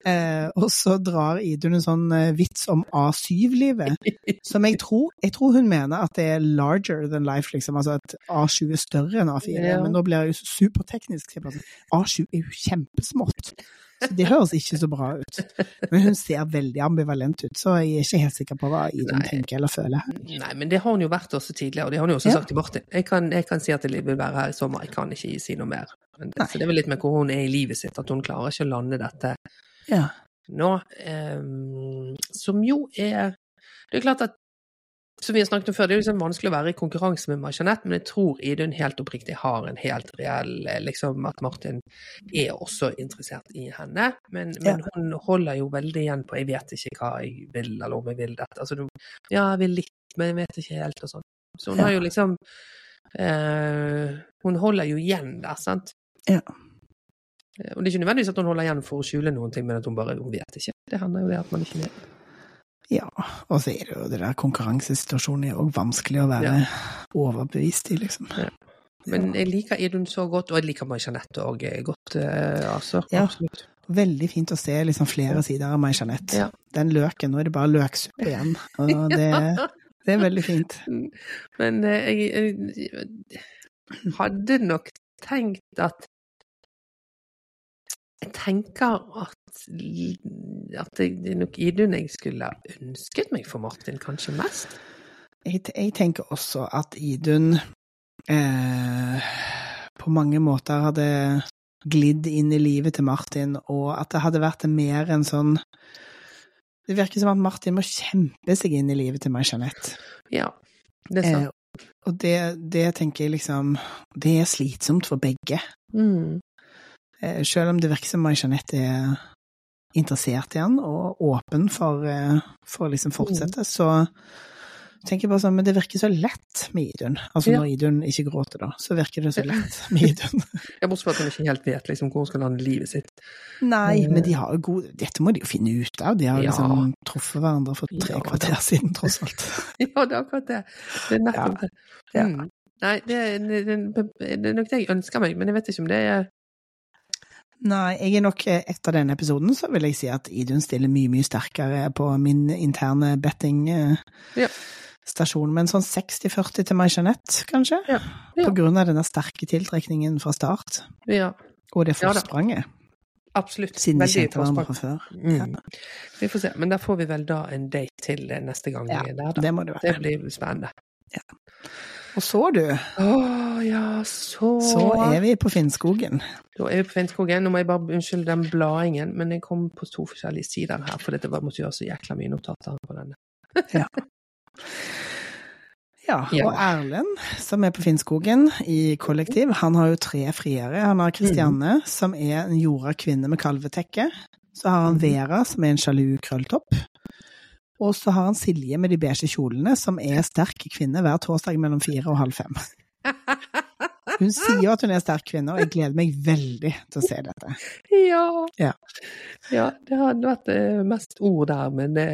Eh, 0.08 0.46
og 0.56 0.68
så 0.72 0.96
drar 1.02 1.40
Idun 1.42 1.76
en 1.76 1.84
sånn 1.84 2.04
vits 2.38 2.68
om 2.70 2.84
A7-livet, 2.94 3.98
som 4.46 4.64
jeg 4.68 4.78
tror 4.78 5.08
Jeg 5.24 5.34
tror 5.34 5.56
hun 5.56 5.66
mener 5.68 6.04
at 6.06 6.14
det 6.16 6.28
er 6.36 6.44
larger 6.44 7.08
than 7.10 7.26
life, 7.28 7.52
liksom. 7.54 7.80
Altså 7.80 7.98
at 7.98 8.16
A7 8.30 8.72
er 8.72 8.82
større 8.82 9.24
enn 9.24 9.32
A4. 9.34 9.58
Ja. 9.58 9.82
Men 9.82 9.96
nå 9.96 10.04
blir 10.06 10.24
jeg 10.24 10.36
jo 10.36 10.54
superteknisk. 10.54 11.28
så 11.28 11.40
jeg 11.40 11.46
bare 11.48 11.58
sånn, 11.58 11.68
A7 11.98 12.24
er 12.30 12.46
jo 12.46 12.62
kjempesmått. 12.68 13.52
Så 13.98 14.08
det 14.14 14.26
høres 14.28 14.52
ikke 14.54 14.78
så 14.78 14.86
bra 14.90 15.08
ut. 15.18 15.38
Men 15.90 16.02
hun 16.04 16.14
ser 16.14 16.44
veldig 16.52 16.80
ambivalent 16.86 17.42
ut, 17.44 17.56
så 17.58 17.72
jeg 17.82 17.96
er 17.98 18.04
ikke 18.06 18.20
helt 18.22 18.36
sikker 18.36 18.58
på 18.60 18.70
hva 18.70 18.84
Idun 18.94 19.24
tenker 19.26 19.56
eller 19.58 19.72
føler. 19.72 20.04
Nei, 20.28 20.52
men 20.54 20.68
det 20.70 20.78
har 20.84 20.92
hun 20.94 21.02
jo 21.02 21.08
vært 21.10 21.34
også 21.34 21.52
tidligere, 21.58 21.86
og 21.88 21.90
det 21.94 21.98
har 21.98 22.06
hun 22.06 22.12
jo 22.14 22.18
også 22.20 22.30
Ja. 22.30 22.36
sagt 22.38 22.48
til 22.52 22.56
Martin. 22.60 22.82
Jeg 22.94 23.04
kan, 23.08 23.30
jeg 23.34 23.46
kan 23.48 23.60
si 23.64 23.72
at 23.74 23.82
jeg 23.88 24.04
vil 24.06 24.16
være 24.20 24.34
her 24.38 24.48
i 24.54 24.56
sommer, 24.56 24.84
jeg 24.86 24.92
kan 24.94 25.10
ikke 25.16 25.40
si 25.42 25.56
noe 25.58 25.66
mer. 25.66 25.90
Men, 26.18 26.30
Nei. 26.36 26.46
så 26.46 26.58
det 26.58 26.62
er 26.62 26.70
vel 26.70 26.78
litt 26.78 26.88
med 26.94 26.98
hvor 27.02 27.18
hun 27.18 27.30
er 27.34 27.42
i 27.44 27.50
livet 27.50 27.76
sitt, 27.78 27.98
at 27.98 28.08
hun 28.14 28.22
klarer 28.22 28.50
ikke 28.54 28.66
å 28.68 28.70
lande 28.70 28.98
dette 29.02 29.34
Ja. 29.90 30.04
nå. 30.48 30.70
Um, 31.06 32.16
som 32.32 32.62
jo 32.64 32.88
er 32.96 33.34
Det 33.90 33.98
er 33.98 34.02
klart 34.04 34.20
at 34.22 34.34
som 35.20 35.34
vi 35.34 35.40
har 35.40 35.46
snakket 35.48 35.68
om 35.68 35.74
før, 35.74 35.88
det 35.88 35.94
er 35.96 36.00
liksom 36.02 36.20
vanskelig 36.22 36.50
å 36.50 36.54
være 36.54 36.70
i 36.70 36.76
konkurranse 36.78 37.28
med 37.34 37.52
Jeanette, 37.56 37.84
men 37.88 37.98
jeg 37.98 38.06
tror 38.06 38.38
Idun 38.44 38.72
helt 38.72 39.00
oppriktig 39.02 39.34
har 39.40 39.66
en 39.66 39.76
helt 39.76 40.10
reell 40.18 40.66
eh, 40.70 40.78
liksom 40.80 41.26
At 41.26 41.40
Martin 41.42 41.80
er 42.32 42.52
også 42.54 42.92
interessert 43.02 43.50
i 43.54 43.68
henne. 43.74 44.12
Men, 44.30 44.52
men 44.62 44.84
hun 44.94 45.12
holder 45.26 45.58
jo 45.58 45.68
veldig 45.72 46.02
igjen 46.04 46.22
på 46.24 46.36
'jeg 46.38 46.46
vet 46.46 46.72
ikke 46.76 46.98
hva 47.00 47.10
jeg 47.24 47.48
vil', 47.54 47.82
eller 47.82 47.96
om 47.96 48.06
jeg 48.08 48.16
vil 48.16 48.36
dette. 48.36 48.60
Altså, 48.60 48.88
ja, 49.30 49.50
jeg 49.50 49.58
vil 49.58 49.70
litt, 49.80 49.94
men 50.16 50.26
jeg 50.28 50.36
vet 50.36 50.58
ikke 50.62 50.82
helt, 50.84 51.02
og 51.02 51.08
sånn. 51.10 51.26
Så 51.58 51.70
hun 51.72 51.78
Ja. 51.78 51.84
har 51.84 51.92
jo 51.92 52.00
liksom 52.00 52.36
eh, 53.18 54.16
Hun 54.44 54.54
holder 54.56 54.84
jo 54.84 54.96
igjen 54.96 55.40
der, 55.42 55.54
sant? 55.58 55.92
Ja. 56.28 56.40
Eh, 57.58 57.72
Og 57.76 57.82
det 57.82 57.88
er 57.94 57.98
ikke 57.98 58.04
nødvendigvis 58.06 58.28
at 58.28 58.36
hun 58.36 58.46
holder 58.46 58.62
igjen 58.68 58.82
for 58.84 59.00
å 59.00 59.06
skjule 59.06 59.32
noen 59.34 59.50
ting, 59.52 59.66
men 59.66 59.76
at 59.76 59.84
hun 59.84 59.96
bare 59.96 60.14
hun 60.16 60.30
vet 60.32 60.56
ikke. 60.60 60.72
Det 60.90 61.00
hender 61.00 61.20
jo 61.22 61.28
det 61.28 61.38
at 61.38 61.52
man 61.52 61.60
ikke 61.62 61.82
vet. 61.82 62.17
Ja. 62.92 63.08
Og 63.48 63.60
så 63.62 63.74
er 63.74 63.88
det 63.88 63.96
jo 63.96 64.06
det 64.10 64.20
der 64.22 64.36
konkurransesituasjonen 64.38 65.50
er 65.50 65.60
òg 65.60 65.72
vanskelig 65.76 66.22
å 66.24 66.28
være 66.30 66.54
overbevist 67.14 67.92
i, 67.92 67.98
liksom. 68.00 68.30
Men 69.08 69.32
jeg 69.36 69.48
liker 69.48 69.80
Idun 69.80 70.06
så 70.08 70.26
godt, 70.28 70.52
og 70.52 70.60
jeg 70.60 70.68
liker 70.70 70.88
May-Jeanette 70.88 71.44
òg 71.44 71.64
godt, 71.86 72.16
eh, 72.20 72.64
altså. 72.72 73.02
Ja. 73.12 73.26
Absolutt. 73.28 73.66
Veldig 73.88 74.28
fint 74.28 74.52
å 74.52 74.58
se 74.60 74.74
liksom 74.84 75.08
flere 75.08 75.42
sider 75.44 75.72
av 75.72 75.80
May-Jeanette. 75.80 76.42
Ja. 76.42 76.48
Den 76.76 76.92
løken, 76.92 77.32
nå 77.32 77.40
er 77.40 77.48
det 77.48 77.54
bare 77.54 77.72
løksuppe 77.72 78.26
igjen. 78.28 78.52
Og 78.82 78.92
det, 79.16 79.30
det 80.04 80.14
er 80.14 80.20
veldig 80.24 80.44
fint. 80.44 80.76
Men 81.60 81.80
eh, 81.88 82.10
jeg, 82.12 82.82
jeg 82.84 84.12
hadde 84.18 84.60
nok 84.64 84.92
tenkt 85.24 85.80
at 85.82 86.08
Jeg 88.18 88.32
tenker 88.34 88.98
at, 89.22 89.36
at 90.78 90.98
det 90.98 91.08
er 91.30 91.36
nok 91.38 91.58
Idun 91.62 91.94
jeg 91.94 92.10
skulle 92.10 92.50
ønsket 92.74 93.30
meg 93.34 93.46
for 93.46 93.62
Martin, 93.62 94.00
kanskje 94.02 94.34
mest. 94.38 94.78
Jeg, 95.46 95.62
jeg 95.70 95.94
tenker 95.94 96.26
også 96.34 96.66
at 96.74 96.98
Idun 96.98 97.54
eh, 98.28 99.28
på 99.98 100.10
mange 100.10 100.40
måter 100.42 100.88
hadde 100.88 101.06
glidd 101.86 102.26
inn 102.26 102.50
i 102.52 102.58
livet 102.60 102.98
til 102.98 103.06
Martin, 103.06 103.54
og 103.70 103.92
at 103.94 104.10
det 104.12 104.24
hadde 104.24 104.42
vært 104.42 104.66
mer 104.70 105.10
en 105.14 105.24
sånn 105.26 105.56
Det 106.88 106.96
virker 106.96 107.20
som 107.20 107.30
at 107.34 107.40
Martin 107.44 107.76
må 107.76 107.84
kjempe 107.84 108.56
seg 108.56 108.74
inn 108.74 108.90
i 108.90 108.96
livet 108.96 109.22
til 109.22 109.32
May-Jeanette. 109.34 109.94
Ja, 110.32 110.48
det 111.08 111.22
er 111.22 111.30
sant. 111.30 111.48
Eh, 111.52 111.54
og 112.08 112.16
det, 112.18 112.38
det 112.72 112.86
tenker 112.96 113.26
jeg 113.26 113.36
liksom 113.36 113.76
Det 114.16 114.38
er 114.40 114.48
slitsomt 114.48 115.06
for 115.06 115.20
begge. 115.20 115.60
Mm. 115.94 116.40
Eh, 117.22 117.42
selv 117.42 117.70
om 117.74 117.80
det 117.82 117.90
virker 117.90 118.06
som 118.12 118.22
May-Jeanette 118.22 118.78
er 118.78 119.16
interessert 119.98 120.54
i 120.54 120.60
han 120.62 120.76
og 120.78 121.18
åpen 121.24 121.68
for, 121.72 122.04
eh, 122.06 122.38
for 122.68 122.86
å 122.86 122.92
liksom 122.92 123.10
fortsette, 123.14 123.64
så 123.66 124.06
tenker 125.06 125.24
jeg 125.24 125.30
bare 125.30 125.40
sånn, 125.40 125.54
men 125.56 125.64
det 125.64 125.72
virker 125.74 125.98
så 126.02 126.08
lett 126.12 126.68
med 126.74 126.90
Idun. 126.92 127.16
Altså 127.34 127.52
Ja. 127.52 127.60
når 127.60 127.72
Idun 127.72 128.02
ikke 128.02 128.24
gråter, 128.28 128.58
da, 128.58 128.68
så 128.78 128.94
virker 128.98 129.22
det 129.24 129.32
så 129.34 129.44
lett 129.46 129.78
med 129.94 130.02
Idun. 130.10 130.42
Jeg 130.82 130.90
bortsett 130.90 131.04
fra 131.04 131.10
at 131.14 131.18
hun 131.22 131.30
ikke 131.30 131.46
helt 131.48 131.64
vet 131.66 131.88
liksom, 131.88 132.10
hvor 132.12 132.20
hun 132.22 132.26
skal 132.26 132.40
lande 132.44 132.62
livet 132.66 132.88
sitt. 132.90 133.10
Nei, 133.62 134.06
men 134.10 134.22
de 134.22 134.32
har 134.34 134.52
jo 134.52 134.58
god 134.58 134.90
Dette 134.98 135.22
må 135.24 135.32
de 135.32 135.40
jo 135.40 135.46
finne 135.46 135.72
ut 135.80 136.02
av. 136.02 136.16
De 136.18 136.26
har 136.26 136.38
jo 136.42 136.44
Ja. 136.44 136.50
liksom 136.52 136.92
truffet 137.06 137.40
hverandre 137.40 137.76
for 137.78 137.86
tre 137.94 138.14
Ja, 138.14 138.20
kvarter 138.20 138.58
siden, 138.60 138.92
tross 138.94 139.22
alt. 139.22 139.42
Ja, 139.80 140.04
det 140.04 140.12
er 140.12 140.22
akkurat 140.22 140.46
det. 140.46 140.64
Det 141.08 141.18
er 141.18 141.24
nettopp 141.24 141.60
det. 141.62 141.70
Ja. 142.14 142.26
Mm. 142.28 142.50
Nei, 142.82 143.00
det, 143.06 143.18
det, 143.48 143.66
det, 143.94 144.04
det 144.18 144.46
er 144.46 144.54
nok 144.54 144.68
det 144.70 144.78
jeg 144.84 144.90
ønsker 144.94 145.20
meg, 145.20 145.36
men 145.38 145.48
jeg 145.48 145.54
vet 145.54 145.68
ikke 145.72 145.82
om 145.82 145.88
det 145.90 145.96
er 146.12 146.28
Nei, 147.66 147.96
jeg 147.98 148.14
er 148.14 148.20
nok 148.22 148.44
eh, 148.46 148.60
etter 148.70 148.92
denne 148.94 149.16
episoden 149.16 149.50
så 149.58 149.66
vil 149.72 149.82
jeg 149.88 149.96
si 149.98 150.06
at 150.12 150.28
Idun 150.30 150.60
stiller 150.62 150.86
mye, 150.92 151.08
mye 151.10 151.24
sterkere 151.26 151.88
på 151.96 152.06
min 152.22 152.44
interne 152.54 153.16
betting-stasjon. 153.18 155.48
Ja. 155.50 155.54
Men 155.56 155.66
sånn 155.70 155.82
60-40 155.82 156.64
til 156.68 156.76
May-Jeanette, 156.78 157.42
kanskje? 157.50 157.78
Ja. 157.90 157.98
Ja. 158.38 158.44
På 158.46 158.52
grunn 158.54 158.78
av 158.78 158.86
denne 158.90 159.02
sterke 159.06 159.46
tiltrekningen 159.50 160.20
fra 160.22 160.32
start. 160.36 160.82
Ja, 161.10 161.32
Og 161.74 161.84
det 161.88 161.96
Ja 162.00 162.12
da. 162.12 162.20
forspranget. 162.20 162.64
absolutt. 163.34 163.76
Siden 163.78 163.98
de 163.98 164.02
Veldig 164.06 164.14
kjente 164.22 164.38
hverandre 164.38 164.64
fra 164.64 164.74
før. 164.74 164.98
Mm. 165.12 165.56
Vi 166.20 166.28
får 166.28 166.38
se. 166.40 166.52
Men 166.56 166.68
der 166.72 166.78
får 166.78 166.96
vi 166.96 167.04
vel 167.10 167.24
da 167.26 167.42
en 167.54 167.68
date 167.70 167.90
til 168.02 168.30
eh, 168.30 168.40
neste 168.40 168.70
gang 168.74 168.88
Ja, 168.88 169.02
vi 169.04 169.10
er 169.10 169.14
der, 169.18 169.32
da. 169.34 169.40
Det 169.42 169.52
må 169.54 169.64
det 169.66 169.74
Det 169.82 169.96
blir 169.98 170.30
spennende. 170.30 170.68
Og 172.18 172.22
så, 172.26 172.40
du, 172.54 172.64
Å 172.98 173.08
ja, 173.62 173.84
så 174.08 174.56
så 174.64 174.84
er 175.12 175.20
vi 175.22 175.34
på 175.38 175.50
Finnskogen. 175.54 176.18
Da 176.58 176.66
er 176.66 176.82
vi 176.82 176.86
på 176.88 176.96
Finnskogen. 176.96 177.44
Nå 177.46 177.52
må 177.54 177.60
jeg 177.62 177.68
bare 177.70 177.94
unnskylde 177.94 178.26
den 178.32 178.42
bladingen, 178.50 179.12
men 179.18 179.30
jeg 179.36 179.42
kom 179.44 179.68
på 179.70 179.86
to 179.86 180.06
forskjellige 180.10 180.48
sider 180.50 180.82
her, 180.82 180.98
for 180.98 181.14
dette 181.14 181.30
måtte 181.30 181.62
gjøre 181.62 181.76
så 181.76 181.86
jækla 181.86 182.16
mye 182.18 182.32
notater 182.34 182.78
på 182.88 182.96
denne. 182.98 183.14
Ja, 183.76 183.86
Ja. 186.08 186.22
og 186.48 186.54
Erlend, 186.56 187.18
som 187.36 187.64
er 187.66 187.70
på 187.76 187.82
Finnskogen 187.84 188.46
i 188.64 188.96
kollektiv, 188.96 189.50
han 189.60 189.74
har 189.76 189.90
jo 189.92 189.98
tre 190.00 190.22
friere. 190.32 190.80
Han 190.86 191.02
har 191.04 191.12
Kristianne, 191.12 191.74
som 191.84 192.14
er 192.16 192.46
en 192.46 192.54
jorda 192.56 192.94
kvinne 192.96 193.28
med 193.28 193.38
kalvetekke. 193.42 194.06
Så 194.56 194.70
har 194.72 194.86
han 194.88 194.94
Mhm. 194.96 195.02
Vera, 195.02 195.42
som 195.44 195.64
er 195.64 195.70
en 195.70 195.76
sjalu 195.76 196.16
krølltopp. 196.24 196.72
Og 197.80 197.94
så 197.94 198.10
har 198.14 198.24
han 198.30 198.34
Silje 198.38 198.78
med 198.80 198.90
de 198.90 198.98
beige 198.98 199.28
kjolene, 199.30 199.76
som 199.78 200.00
er 200.02 200.22
sterk 200.26 200.66
kvinne 200.74 201.02
hver 201.04 201.20
torsdag 201.22 201.58
mellom 201.62 201.80
fire 201.84 202.10
og 202.10 202.18
halv 202.18 202.34
fem. 202.34 202.58
Hun 204.18 204.32
sier 204.34 204.58
jo 204.64 204.72
at 204.72 204.82
hun 204.82 204.90
er 204.90 204.98
sterk 204.98 205.22
kvinne, 205.30 205.52
og 205.54 205.60
jeg 205.62 205.68
gleder 205.70 205.92
meg 205.94 206.14
veldig 206.26 206.72
til 206.90 206.98
å 206.98 207.02
se 207.04 207.18
dette. 207.22 207.52
Ja. 207.94 208.22
Ja. 208.58 208.72
Ja, 209.54 209.66
det 209.86 209.98
hadde 210.00 210.26
vært 210.26 210.50
eh, 210.50 210.80
mest 210.90 211.14
ord 211.22 211.46
der, 211.52 211.68
men 211.70 211.94
det 211.94 212.06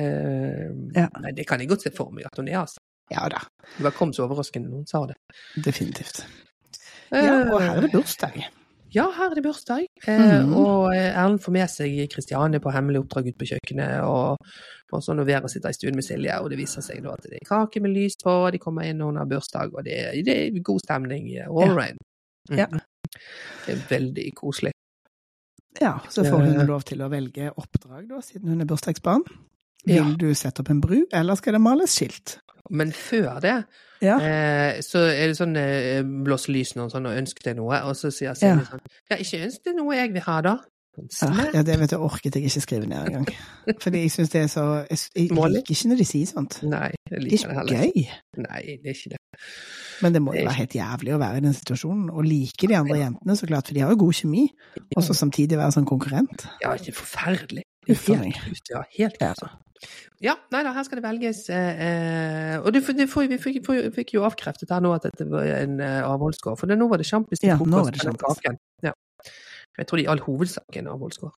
Ja. 0.98 1.06
Nei, 1.22 1.32
det 1.38 1.46
kan 1.48 1.62
jeg 1.64 1.70
godt 1.70 1.86
se 1.86 1.94
for 1.96 2.12
meg 2.12 2.26
at 2.28 2.36
hun 2.36 2.50
er, 2.52 2.58
altså. 2.66 2.82
Ja 3.12 3.24
da, 3.32 3.40
Det 3.80 3.94
kom 3.96 4.12
så 4.16 4.26
overraskende 4.26 4.68
noen 4.68 4.84
sa 4.88 5.00
det. 5.08 5.16
definitivt. 5.64 6.26
Ja, 7.08 7.38
og 7.54 7.56
her 7.62 7.78
er 7.78 7.80
det 7.86 7.92
bursdag. 7.94 8.36
Ja, 8.95 9.09
her 9.11 9.30
er 9.30 9.34
det 9.34 9.42
bursdag. 9.45 9.86
Eh, 10.07 10.42
Mhm. 10.45 10.53
Og 10.55 10.95
eh, 10.95 11.11
Erlend 11.18 11.40
får 11.42 11.53
med 11.53 11.68
seg 11.70 11.97
Kristiane 12.12 12.61
på 12.62 12.70
hemmelig 12.72 13.01
oppdrag 13.03 13.28
ut 13.32 13.38
på 13.40 13.49
kjøkkenet. 13.51 14.05
Og, 14.07 14.38
og 14.92 15.03
sånn, 15.03 15.18
og 15.20 15.26
Vera 15.26 15.49
sitter 15.51 15.68
i 15.72 15.72
stuen 15.74 15.97
med 15.99 16.05
Silje, 16.07 16.36
og 16.40 16.51
det 16.51 16.59
viser 16.61 16.80
seg 16.86 17.03
da 17.03 17.14
at 17.16 17.22
det 17.26 17.40
er 17.40 17.49
kake 17.49 17.80
med 17.82 17.90
lys 17.97 18.14
på, 18.22 18.34
de 18.55 18.59
kommer 18.62 18.86
inn 18.86 19.01
og 19.03 19.11
hun 19.12 19.16
har 19.18 19.26
bursdag, 19.26 19.74
og 19.74 19.82
det 19.84 20.24
det 20.24 20.36
er 20.47 20.61
god 20.62 20.80
stemning 20.84 21.26
all 21.42 21.66
Ja. 21.66 21.72
around. 21.72 21.99
Mm. 22.51 22.59
Ja. 22.59 22.66
Det 23.66 23.74
er 23.74 23.82
veldig 23.88 24.28
koselig. 24.34 24.70
Ja, 25.80 25.99
så 26.09 26.22
får 26.22 26.38
hun 26.45 26.61
Eh. 26.61 26.66
lov 26.66 26.84
til 26.84 26.99
å 27.03 27.09
velge 27.11 27.51
oppdrag, 27.57 28.09
da, 28.09 28.20
siden 28.20 28.49
hun 28.49 28.61
er 28.61 28.64
bursdagsbarn. 28.66 29.22
Ja. 29.86 30.05
Vil 30.05 30.16
du 30.16 30.34
sette 30.34 30.61
opp 30.61 30.70
en 30.70 30.80
bru, 30.80 31.05
eller 31.12 31.34
skal 31.34 31.53
det 31.55 31.61
males 31.61 31.90
skilt? 31.99 32.38
Men 32.70 32.92
før 32.92 33.40
det, 33.44 33.64
Ja. 34.00 34.18
eh, 34.18 34.80
så 34.80 34.98
er 35.08 35.26
det 35.28 35.36
sånn 35.38 35.56
eh, 35.56 36.02
blås 36.02 36.48
lysene 36.48 36.84
og 36.84 36.90
sånn, 36.92 37.06
og 37.06 37.16
ønsk 37.16 37.42
deg 37.44 37.56
noe, 37.56 37.82
og 37.84 37.94
så 37.96 38.10
sier 38.12 38.34
Silje 38.34 38.56
Ja. 38.56 38.64
sånn 38.70 38.80
Ja, 39.10 39.16
ikke 39.16 39.44
ønsk 39.46 39.64
deg 39.64 39.76
noe 39.76 39.94
jeg 39.96 40.12
vil 40.12 40.22
ha, 40.22 40.40
da. 40.40 40.56
Sånn, 41.10 41.34
Ja, 41.52 41.62
det 41.66 41.74
vet 41.80 41.90
jeg 41.90 41.98
orket 41.98 42.34
jeg 42.36 42.44
ikke 42.46 42.60
skrive 42.62 42.86
ned 42.86 43.08
engang. 43.08 43.26
Fordi 43.82 44.02
jeg 44.04 44.10
syns 44.14 44.30
det 44.30 44.42
er 44.44 44.46
så 44.46 44.86
Jeg, 44.88 44.98
jeg 45.16 45.30
liker 45.30 45.74
ikke 45.74 45.88
når 45.90 45.98
de 45.98 46.04
sier 46.06 46.26
sånt. 46.30 46.62
Nei, 46.62 46.92
jeg 47.10 47.20
liker 47.24 47.48
Det 47.48 47.56
er 47.56 47.64
det 47.64 47.74
ikke 47.74 48.04
gøy. 48.04 48.44
Nei, 48.44 48.60
det 48.78 48.86
er 48.86 48.94
ikke 48.94 49.10
det. 49.10 49.18
Men 50.02 50.12
det 50.14 50.22
må 50.22 50.32
er 50.34 50.38
jo 50.40 50.46
være 50.46 50.58
helt 50.60 50.76
jævlig 50.78 51.14
å 51.14 51.18
være 51.18 51.36
i 51.36 51.40
den 51.40 51.54
situasjonen, 51.58 52.10
og 52.14 52.24
like 52.24 52.68
de 52.70 52.76
andre 52.78 52.96
jentene, 52.98 53.36
så 53.36 53.46
klart, 53.50 53.66
for 53.66 53.74
de 53.74 53.80
har 53.80 53.90
jo 53.90 53.96
god 54.04 54.12
kjemi, 54.14 54.44
og 54.96 55.02
så 55.02 55.14
samtidig 55.18 55.58
være 55.58 55.72
sånn 55.74 55.86
konkurrent. 55.86 56.46
Ja, 56.62 56.72
ikke 56.78 56.94
forferdelig. 56.94 57.62
Uff 57.90 58.08
a 58.10 58.16
meg. 58.16 58.38
Ja, 58.70 58.82
helt 58.98 59.18
grusomt. 59.18 59.50
Ja, 59.50 59.73
nei 60.24 60.62
da, 60.64 60.72
her 60.72 60.85
skal 60.87 61.01
det 61.01 61.05
velges 61.05 61.51
eh, 61.53 61.80
eh, 61.85 62.59
Og 62.61 62.72
det, 62.72 62.80
det 62.97 63.09
vi 63.11 63.39
fikk, 63.39 63.59
fikk 63.95 64.14
jo 64.16 64.24
avkreftet 64.24 64.70
her 64.72 64.80
nå 64.85 64.95
at 64.97 65.03
dette 65.09 65.26
var 65.28 65.45
en 65.45 65.80
eh, 65.85 66.01
avholdsgård, 66.07 66.59
for 66.61 66.70
det, 66.70 66.78
nå 66.80 66.89
var 66.89 67.03
det 67.03 67.07
sjampis 67.09 67.43
til 67.43 67.51
Ja, 67.53 67.59
frokost. 67.61 68.47
Ja. 68.82 68.93
Jeg 69.76 69.87
tror 69.91 69.99
det 69.99 70.05
i 70.07 70.11
all 70.12 70.22
hovedsak 70.22 70.76
er 70.76 70.85
en 70.85 70.93
avholdsgård. 70.95 71.35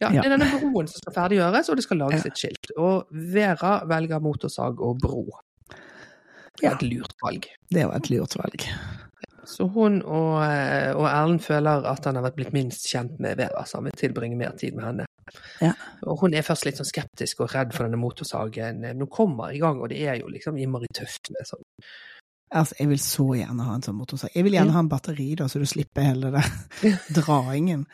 Ja, 0.00 0.08
Ja. 0.08 0.22
Det 0.22 0.30
er 0.30 0.36
denne 0.38 0.48
broen 0.54 0.88
som 0.88 1.02
skal 1.02 1.12
ferdiggjøres, 1.18 1.68
og 1.68 1.76
det 1.76 1.84
skal 1.84 2.00
lages 2.00 2.24
Ja. 2.24 2.30
et 2.30 2.38
skilt. 2.40 2.70
Og 2.78 3.06
Vera 3.10 3.84
velger 3.84 4.22
motorsag 4.24 4.80
og 4.80 4.98
bro. 5.02 5.26
Det 5.68 6.64
Ja. 6.64 6.70
er 6.70 6.74
et 6.76 6.82
lurt 6.88 7.14
valg. 7.22 7.46
Det 7.70 7.86
var 7.86 7.96
et 7.96 8.10
lurt 8.10 8.36
valg. 8.36 8.64
Så 9.44 9.66
hun 9.72 10.02
og, 10.02 10.42
eh, 10.44 10.92
og 10.94 11.06
Erlend 11.08 11.40
føler 11.40 11.84
at 11.84 12.04
han 12.04 12.16
har 12.16 12.30
blitt 12.30 12.52
minst 12.52 12.86
kjent 12.86 13.18
med 13.18 13.36
Vera, 13.36 13.64
så 13.64 13.78
han 13.80 13.84
vil 13.84 13.92
tilbringe 13.96 14.36
mer 14.36 14.52
tid 14.52 14.74
med 14.74 14.84
henne. 14.84 15.06
Ja. 15.60 15.72
Og 16.06 16.20
hun 16.22 16.34
er 16.34 16.46
først 16.46 16.66
litt 16.66 16.78
sånn 16.80 16.88
skeptisk 16.88 17.40
og 17.44 17.52
redd 17.54 17.74
for 17.76 17.86
denne 17.86 18.00
motorsagen. 18.00 18.80
Men 18.84 19.02
hun 19.04 19.10
kommer 19.12 19.52
i 19.54 19.60
gang, 19.62 19.80
og 19.80 19.90
det 19.92 20.00
er 20.06 20.20
jo 20.22 20.30
liksom 20.32 20.58
innmari 20.60 20.90
tøft 20.96 21.32
med 21.34 21.48
sånn. 21.48 21.64
Altså, 22.50 22.74
jeg 22.80 22.88
vil 22.90 22.98
så 22.98 23.24
gjerne 23.38 23.62
ha 23.62 23.74
en 23.78 23.84
sånn 23.86 23.94
motorsag. 23.94 24.32
Jeg 24.34 24.42
vil 24.42 24.56
gjerne 24.56 24.74
ha 24.74 24.80
en 24.82 24.90
batteri, 24.90 25.28
da, 25.38 25.46
så 25.46 25.60
du 25.62 25.66
slipper 25.70 26.08
hele 26.08 26.32
det 26.34 26.42
draingen. 27.20 27.84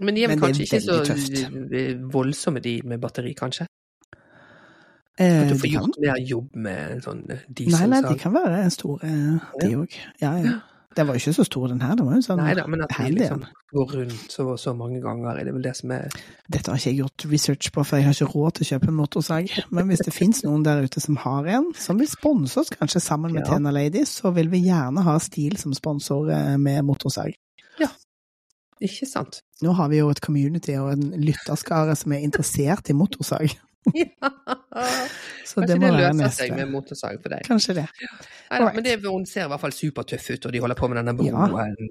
Men 0.00 0.14
de 0.16 0.24
er 0.24 0.32
vel 0.32 0.40
kanskje 0.40 0.64
ikke 0.64 0.80
så 0.80 1.00
eh, 1.04 1.96
voldsomme, 2.14 2.62
de 2.64 2.78
med 2.88 3.02
batteri, 3.02 3.34
kanskje? 3.36 3.66
Eh, 5.20 5.44
du 5.50 5.58
får 5.60 5.70
gjort 5.70 5.98
mer 6.02 6.18
jobb 6.26 6.56
med 6.56 6.96
en 6.96 7.02
sånn 7.04 7.20
dieselsag? 7.28 7.84
nei, 7.84 8.00
nei, 8.00 8.00
de 8.08 8.18
kan 8.22 8.32
være 8.34 8.62
store, 8.74 9.10
de 9.60 9.68
Ja. 9.70 9.82
òg. 9.82 9.98
Ja, 10.22 10.32
ja. 10.42 10.54
Den 10.94 11.08
var 11.08 11.16
jo 11.16 11.22
ikke 11.22 11.34
så 11.36 11.44
stor, 11.46 11.66
den 11.72 11.82
her. 11.82 11.94
Den 11.98 12.06
var 12.06 12.18
jo 12.18 12.24
sånn 12.26 12.40
Nei 12.40 12.54
da, 12.54 12.64
men 12.70 12.84
at 12.84 12.92
vi 12.98 13.10
liksom 13.16 13.44
går 13.74 13.94
rundt 13.98 14.30
så 14.30 14.44
så 14.60 14.74
mange 14.78 15.00
ganger, 15.02 15.40
er 15.40 15.48
det 15.48 15.54
vel 15.56 15.64
det 15.64 15.72
som 15.74 15.90
er 15.96 16.12
Dette 16.46 16.70
har 16.70 16.78
ikke 16.78 16.92
jeg 16.92 17.00
gjort 17.00 17.24
research 17.32 17.70
på, 17.74 17.82
for 17.82 17.98
jeg 17.98 18.06
har 18.06 18.14
ikke 18.14 18.30
råd 18.34 18.56
til 18.58 18.66
å 18.66 18.68
kjøpe 18.68 18.90
en 18.92 18.98
motorsag. 19.00 19.50
Men 19.74 19.90
hvis 19.90 20.04
det 20.06 20.14
fins 20.20 20.44
noen 20.46 20.62
der 20.66 20.84
ute 20.86 21.02
som 21.02 21.18
har 21.24 21.50
en, 21.56 21.70
som 21.78 21.98
vil 21.98 22.10
sponse 22.10 22.60
oss 22.62 22.70
kanskje 22.74 23.02
sammen 23.02 23.34
med 23.34 23.42
Ja. 23.44 23.56
Tena 23.56 23.74
Ladies, 23.74 24.14
så 24.20 24.30
vil 24.36 24.52
vi 24.52 24.62
gjerne 24.68 25.02
ha 25.04 25.18
Stil 25.22 25.58
som 25.60 25.74
sponsor 25.74 26.30
eh, 26.30 26.54
med 26.60 26.84
motorsag. 26.86 27.34
Ja, 27.82 27.90
Ikke 28.84 29.06
sant? 29.08 29.42
Nå 29.64 29.72
har 29.78 29.88
vi 29.90 29.98
jo 30.02 30.10
et 30.12 30.20
community 30.22 30.74
og 30.78 30.92
en 30.94 31.10
lytterskare 31.18 31.94
som 31.98 32.12
er 32.14 32.24
interessert 32.26 32.90
i 32.90 32.96
motorsag. 32.96 33.54
Ja. 33.94 34.30
Så 35.44 35.60
Kanskje 35.60 35.66
det 35.66 35.74
det, 35.74 35.80
må 35.80 35.88
løser 35.94 36.30
seg 36.34 36.54
med 36.56 36.70
motorsag 36.72 37.18
for 37.22 37.34
deg. 37.34 37.44
Kanskje 37.46 37.74
det. 37.76 37.84
Neida, 38.00 38.28
Alright. 38.56 38.78
men 38.78 38.86
det, 38.86 38.94
hun 39.04 39.26
ser 39.28 39.44
i 39.44 39.50
hvert 39.52 39.62
fall 39.62 39.74
supertøff 39.76 40.30
ut, 40.30 40.46
og 40.48 40.54
de 40.54 40.62
holder 40.64 40.78
på 40.78 40.88
med 40.90 40.98
denne 41.00 41.26
Ja. 41.26 41.48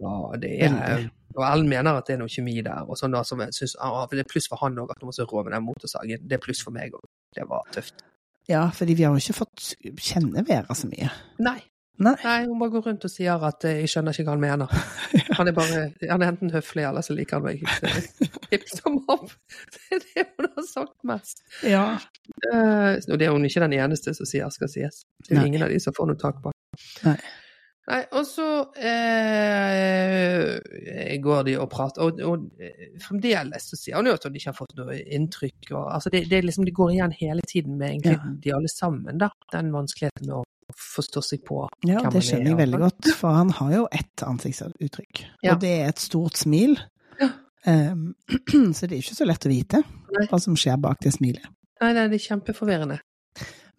Og, 0.09 0.33
det 0.41 0.51
er, 0.65 1.05
og 1.35 1.43
alle 1.47 1.67
mener 1.69 1.99
at 1.99 2.09
det 2.09 2.17
er 2.17 2.23
noe 2.23 2.31
kjemi 2.33 2.57
der. 2.65 2.83
og 2.87 2.97
sånn 2.99 3.13
da, 3.15 3.23
som 3.27 3.43
jeg 3.45 3.53
synes, 3.55 3.75
ah, 3.79 4.07
Det 4.11 4.25
er 4.25 4.31
pluss 4.31 4.49
for 4.51 4.59
han 4.63 4.79
òg 4.81 4.91
at 4.95 5.03
hun 5.05 5.13
så 5.13 5.27
rå 5.29 5.43
med 5.45 5.53
den 5.53 5.63
motorsagen. 5.67 6.25
Det 6.27 6.39
er 6.39 6.43
pluss 6.43 6.63
for 6.65 6.75
meg 6.75 6.97
òg. 6.97 7.05
Det 7.35 7.45
var 7.49 7.69
tøft. 7.71 8.03
Ja, 8.49 8.67
fordi 8.75 8.97
vi 8.99 9.05
har 9.07 9.13
jo 9.15 9.21
ikke 9.23 9.37
fått 9.45 9.69
kjenne 10.03 10.43
Vera 10.47 10.75
så 10.75 10.89
mye. 10.91 11.11
Nei. 11.39 11.61
Nei. 12.01 12.15
Nei, 12.23 12.45
hun 12.47 12.57
bare 12.59 12.71
går 12.73 12.81
rundt 12.87 13.03
og 13.05 13.11
sier 13.13 13.43
at 13.45 13.65
eh, 13.69 13.75
'jeg 13.83 13.89
skjønner 13.91 14.11
ikke 14.15 14.23
hva 14.25 14.33
han 14.33 14.41
mener'. 14.41 14.71
Han 15.37 15.47
er 15.47 15.51
bare, 15.53 15.91
han 16.09 16.21
er 16.21 16.27
enten 16.31 16.49
høflig, 16.53 16.83
eller 16.85 17.01
så 17.01 17.13
liker 17.13 17.35
han 17.37 17.43
meg 17.45 17.61
ikke. 17.61 17.89
Hipp 18.51 18.67
som 18.77 19.05
opp. 19.09 19.31
Det 19.73 19.81
er 19.97 20.01
det 20.15 20.25
hun 20.37 20.47
har 20.57 20.65
sagt 20.67 21.03
mest. 21.03 21.37
Ja. 21.63 21.97
Uh, 22.53 22.93
og 23.09 23.19
det 23.19 23.25
er 23.27 23.31
hun 23.31 23.45
ikke 23.45 23.61
den 23.65 23.73
eneste 23.77 24.13
som 24.13 24.25
sier 24.29 24.49
skal 24.53 24.69
sies. 24.69 25.03
Det 25.27 25.33
er 25.37 25.41
Nei. 25.41 25.47
ingen 25.47 25.63
av 25.63 25.69
de 25.69 25.79
som 25.81 25.93
får 25.93 26.05
noe 26.11 26.17
tak 26.21 26.35
på. 26.43 26.51
Nei. 27.05 27.17
Nei, 27.83 27.99
og 28.15 28.23
så 28.25 28.45
eh, 28.79 30.55
går 31.19 31.43
de 31.49 31.57
og 31.59 31.67
prater, 31.71 32.01
og, 32.05 32.19
og 32.23 32.45
eh, 32.63 32.93
fremdeles 33.03 33.65
så 33.69 33.75
sier 33.79 33.95
hun 33.99 34.07
jo 34.07 34.13
at 34.15 34.23
hun 34.23 34.35
ikke 34.39 34.51
har 34.53 34.57
fått 34.57 34.75
noe 34.79 34.95
inntrykk. 35.03 35.71
Og, 35.73 35.89
altså 35.97 36.09
det, 36.13 36.21
det, 36.31 36.39
liksom, 36.47 36.63
det 36.67 36.73
går 36.77 36.91
igjen 36.95 37.11
hele 37.19 37.41
tiden 37.49 37.73
med 37.77 37.87
egentlig 37.91 38.15
Ja. 38.15 38.19
de 38.45 38.53
alle 38.55 38.69
sammen, 38.71 39.17
da. 39.19 39.29
Den 39.51 39.73
vanskeligheten 39.75 40.27
med 40.29 40.35
å 40.39 40.43
forstå 40.79 41.23
seg 41.25 41.43
på 41.47 41.61
Ja, 41.87 42.01
det 42.09 42.23
skjønner 42.25 42.45
er, 42.45 42.51
jeg 42.53 42.59
veldig 42.63 42.81
godt, 42.83 43.09
for 43.19 43.35
han 43.37 43.53
har 43.59 43.71
jo 43.75 43.87
ett 43.91 44.23
ansiktsuttrykk, 44.25 45.23
Ja. 45.43 45.53
og 45.53 45.61
det 45.63 45.73
er 45.81 45.89
et 45.93 46.03
stort 46.03 46.37
smil. 46.39 46.77
Ja. 47.21 47.29
Um, 47.65 48.13
så 48.75 48.87
det 48.87 48.97
er 48.97 49.01
ikke 49.01 49.17
så 49.17 49.27
lett 49.29 49.45
å 49.47 49.51
vite 49.51 49.83
hva 50.29 50.39
som 50.41 50.57
skjer 50.59 50.79
bak 50.83 51.01
det 51.03 51.13
smilet. 51.15 51.45
Nei, 51.81 51.91
nei, 51.95 52.07
det 52.11 52.19
er 52.19 52.27
kjempeforvirrende. 52.29 52.99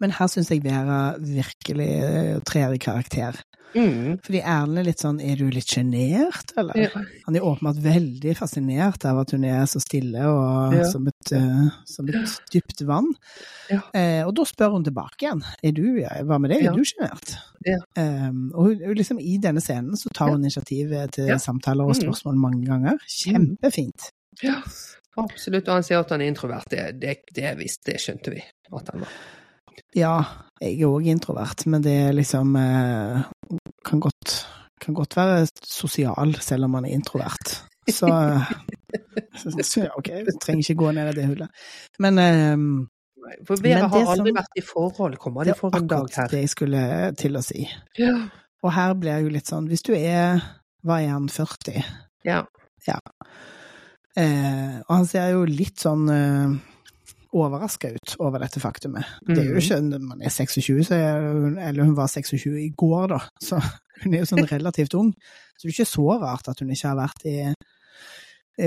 Men 0.03 0.11
her 0.11 0.26
syns 0.28 0.51
jeg 0.51 0.62
Vera 0.64 1.14
virkelig 1.18 1.90
eh, 2.03 2.38
trer 2.47 2.72
i 2.74 2.78
karakter. 2.82 3.36
Mm. 3.74 4.20
Fordi 4.22 4.38
Erlend 4.38 4.78
er 4.78 4.84
litt 4.86 5.01
sånn 5.03 5.16
Er 5.18 5.34
du 5.34 5.49
litt 5.51 5.66
sjenert, 5.66 6.53
eller? 6.57 6.76
Ja. 6.78 7.01
Han 7.26 7.34
er 7.34 7.42
åpenbart 7.42 7.80
veldig 7.82 8.36
fascinert 8.38 9.03
av 9.11 9.18
at 9.24 9.32
hun 9.34 9.42
er 9.49 9.64
så 9.66 9.80
stille 9.82 10.22
og 10.30 10.76
Ja. 10.76 10.84
som, 10.86 11.09
et, 11.11 11.32
eh, 11.34 11.72
som 11.90 12.07
et 12.09 12.36
dypt 12.55 12.84
vann. 12.86 13.09
Ja. 13.72 13.80
Eh, 13.92 14.22
og 14.28 14.34
da 14.38 14.45
spør 14.47 14.76
hun 14.76 14.84
tilbake 14.86 15.26
igjen. 15.26 15.42
Er 15.64 15.72
du, 15.74 15.82
hva 16.22 16.38
med 16.38 16.55
Ja. 16.55 16.70
er 16.70 16.76
du 16.76 16.84
sjenert? 16.86 17.34
Ja. 17.66 17.78
Um, 17.99 18.53
og 18.55 18.64
hun, 18.76 18.95
liksom 18.95 19.18
i 19.18 19.38
denne 19.42 19.61
scenen 19.61 19.97
så 19.99 20.09
tar 20.14 20.30
hun 20.30 20.45
initiativet 20.45 21.11
til 21.18 21.26
Ja. 21.32 21.36
samtaler 21.38 21.82
og 21.88 21.97
Mm. 21.97 22.03
spørsmål 22.05 22.36
mange 22.36 22.64
ganger. 22.66 22.99
Kjempefint. 23.09 24.11
Ja, 24.42 24.62
absolutt. 25.18 25.66
Og 25.66 25.74
han 25.74 25.82
sier 25.82 25.99
at 25.99 26.11
han 26.11 26.20
er 26.20 26.30
introvert. 26.30 26.68
Det, 26.70 27.01
det, 27.01 27.16
det 27.34 27.57
visste, 27.59 27.90
det 27.90 27.99
skjønte 27.99 28.30
vi 28.30 28.42
at 28.72 28.88
han 28.92 29.01
var. 29.01 29.09
Ja, 29.97 30.14
jeg 30.61 30.79
er 30.81 30.89
òg 30.89 31.07
introvert, 31.11 31.66
men 31.70 31.83
det 31.85 31.93
er 32.09 32.12
liksom 32.16 32.55
eh, 32.57 33.22
kan, 33.85 34.01
godt, 34.01 34.35
kan 34.81 34.95
godt 34.97 35.16
være 35.18 35.47
sosial 35.66 36.35
selv 36.41 36.64
om 36.68 36.75
man 36.79 36.85
er 36.89 36.95
introvert. 36.97 37.55
Så, 37.91 38.09
så, 39.41 39.51
så 39.61 39.85
ja, 39.85 39.91
OK, 39.99 40.09
vi 40.25 40.35
trenger 40.41 40.62
ikke 40.64 40.79
gå 40.83 40.93
ned 40.97 41.11
i 41.12 41.16
det 41.18 41.27
hullet. 41.29 41.64
Men 42.01 42.18
eh, 42.22 42.64
For 43.49 43.61
Vera 43.64 43.89
har 43.93 44.07
aldri 44.14 44.33
som- 44.33 44.39
vært 44.41 44.59
i 44.61 44.64
forhold. 44.64 45.18
Kommer 45.20 45.45
det 45.45 45.53
de 45.53 45.57
er 45.57 45.61
for 45.61 45.77
en 45.77 45.87
dag 45.91 46.05
akkurat 46.07 46.16
her? 46.22 46.33
det 46.33 46.41
jeg 46.47 46.53
skulle 46.55 46.85
til 47.20 47.37
å 47.37 47.45
si. 47.45 47.66
Ja. 48.01 48.14
Og 48.64 48.72
her 48.72 48.95
blir 48.97 49.18
jeg 49.18 49.27
jo 49.27 49.33
litt 49.35 49.51
sånn 49.51 49.66
Hvis 49.68 49.83
du 49.85 49.91
er 49.93 50.41
Hva 50.85 51.03
er 51.03 51.11
han, 51.12 51.27
40? 51.29 51.83
ja. 52.25 52.41
Eh, 54.16 54.77
og 54.87 54.93
han 54.95 55.07
ser 55.11 55.33
jo 55.35 55.43
litt 55.49 55.81
sånn 55.83 56.05
eh, 56.12 56.53
overraska 57.35 57.91
ut 57.97 58.14
over 58.22 58.39
dette 58.45 58.61
faktumet. 58.62 59.05
Det 59.26 59.39
er 59.39 59.49
jo 59.51 59.55
Mhm. 59.59 59.62
ikke 59.64 60.01
man 60.01 60.22
er 60.22 60.30
26, 60.30 60.85
så 60.87 60.95
er 60.95 61.20
hun, 61.32 61.59
eller 61.59 61.85
hun 61.85 61.97
var 61.97 62.07
26 62.09 62.55
i 62.62 62.68
går, 62.76 63.09
da, 63.09 63.18
så 63.43 63.61
hun 64.03 64.14
er 64.14 64.18
jo 64.22 64.30
sånn 64.30 64.47
relativt 64.51 64.95
ung. 64.95 65.12
Så 65.59 65.66
det 65.66 65.72
er 65.72 65.85
ikke 65.85 65.93
så 65.93 66.20
rart 66.22 66.49
at 66.49 66.61
hun 66.61 66.70
ikke 66.70 66.89
har 66.89 66.97
vært 66.97 67.26
i, 67.26 67.55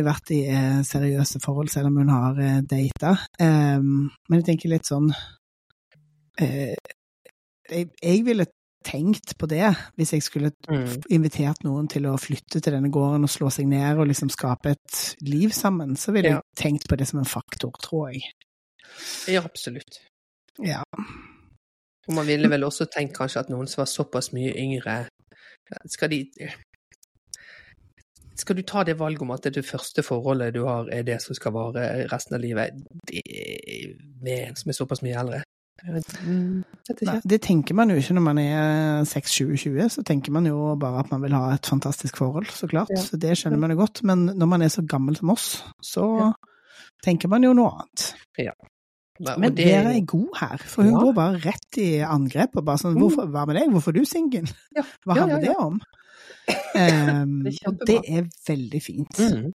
vært 0.03 0.31
i 0.35 0.41
eh, 0.51 0.81
seriøse 0.83 1.39
forhold, 1.43 1.69
selv 1.71 1.87
om 1.87 1.97
hun 2.01 2.09
har 2.11 2.39
eh, 2.43 2.61
data. 2.61 3.15
Eh, 3.39 3.79
men 3.79 4.39
jeg 4.41 4.45
tenker 4.51 4.69
litt 4.69 4.85
sånn 4.89 5.11
eh, 6.39 6.75
jeg, 7.69 7.89
jeg 8.03 8.23
ville 8.25 8.45
tenkt 8.87 9.33
på 9.39 9.47
det 9.51 9.65
hvis 9.97 10.13
jeg 10.15 10.23
skulle 10.23 10.51
Mm. 10.69 11.01
invitert 11.11 11.63
noen 11.63 11.87
til 11.91 12.03
å 12.07 12.17
flytte 12.19 12.61
til 12.61 12.73
denne 12.73 12.91
gården 12.91 13.23
og 13.23 13.29
slå 13.31 13.49
seg 13.51 13.67
ned 13.67 13.97
og 13.99 14.07
liksom 14.07 14.29
skape 14.31 14.71
et 14.75 15.15
liv 15.23 15.49
sammen, 15.55 15.95
så 15.95 16.11
ville 16.13 16.29
Ja. 16.29 16.41
jeg 16.55 16.55
tenkt 16.63 16.87
på 16.87 16.97
det 16.97 17.07
som 17.07 17.19
en 17.19 17.25
faktor, 17.25 17.71
tror 17.81 18.11
jeg. 18.13 18.21
Ja, 19.27 19.41
absolutt. 19.43 19.99
Ja. 20.63 20.81
Og 22.07 22.13
man 22.15 22.27
ville 22.27 22.49
vel 22.49 22.63
også 22.63 22.87
tenkt 22.89 23.17
kanskje 23.17 23.43
at 23.43 23.49
noen 23.51 23.67
som 23.67 23.81
var 23.83 23.89
såpass 23.91 24.31
mye 24.33 24.53
yngre 24.57 24.93
Skal 25.91 26.09
de 26.09 26.21
Skal 28.37 28.55
du 28.55 28.61
ta 28.63 28.83
det 28.87 28.95
valget 28.99 29.21
om 29.25 29.31
at 29.35 29.43
det 29.53 29.65
første 29.65 30.03
forholdet 30.05 30.53
du 30.55 30.63
har, 30.67 30.87
er 30.93 31.03
det 31.03 31.19
som 31.23 31.35
skal 31.35 31.51
vare 31.55 32.05
resten 32.11 32.37
av 32.37 32.41
livet, 32.43 32.77
det, 33.09 33.21
med 34.21 34.49
en 34.51 34.55
som 34.59 34.69
er 34.69 34.77
såpass 34.77 35.01
mye 35.01 35.17
eldre? 35.19 35.41
Mm, 36.25 36.63
Nei, 37.05 37.15
det 37.21 37.41
tenker 37.45 37.75
man 37.77 37.89
jo 37.93 37.97
ikke 38.01 38.15
når 38.17 38.23
man 38.25 38.39
er 38.41 39.03
6-7-20, 39.09 39.89
så 39.93 40.03
tenker 40.05 40.33
man 40.33 40.45
jo 40.49 40.75
bare 40.79 41.03
at 41.03 41.11
man 41.11 41.21
vil 41.25 41.35
ha 41.37 41.51
et 41.55 41.69
fantastisk 41.69 42.17
forhold, 42.17 42.47
så 42.53 42.69
klart. 42.69 42.93
Ja. 42.93 43.01
Så 43.01 43.17
det 43.21 43.35
skjønner 43.37 43.61
man 43.61 43.73
jo 43.73 43.81
godt. 43.81 44.01
Men 44.07 44.25
når 44.37 44.49
man 44.53 44.61
er 44.65 44.71
så 44.73 44.85
gammel 44.89 45.17
som 45.17 45.33
oss, 45.33 45.63
så 45.83 46.05
Ja. 46.21 46.31
tenker 47.05 47.27
man 47.29 47.43
jo 47.43 47.53
noe 47.57 47.73
annet. 47.73 48.07
Og 48.37 48.45
Men 49.19 49.55
det- 49.55 49.65
Vera 49.65 49.93
er 49.95 50.05
god 50.05 50.29
her, 50.39 50.57
for 50.57 50.83
hun 50.83 50.93
Ja. 50.93 50.99
går 50.99 51.13
bare 51.13 51.37
rett 51.45 51.77
i 51.77 51.99
angrep 52.05 52.55
og 52.55 52.65
bare 52.65 52.77
sånn 52.77 52.95
Mm. 52.95 53.01
hvorfor, 53.01 53.27
Hva 53.31 53.45
med 53.47 53.55
deg, 53.55 53.69
hvorfor 53.69 53.89
er 53.89 53.99
du 53.99 54.05
singel? 54.05 54.47
Ja. 54.75 54.83
Hva 55.05 55.15
Ja, 55.15 55.21
handler 55.21 55.41
det 55.41 55.55
om? 55.57 55.81
Um, 56.75 57.43
Det 57.43 57.59
og 57.67 57.79
det 57.85 58.01
er 58.07 58.23
veldig 58.47 58.81
fint. 58.83 59.17
Mm. 59.17 59.51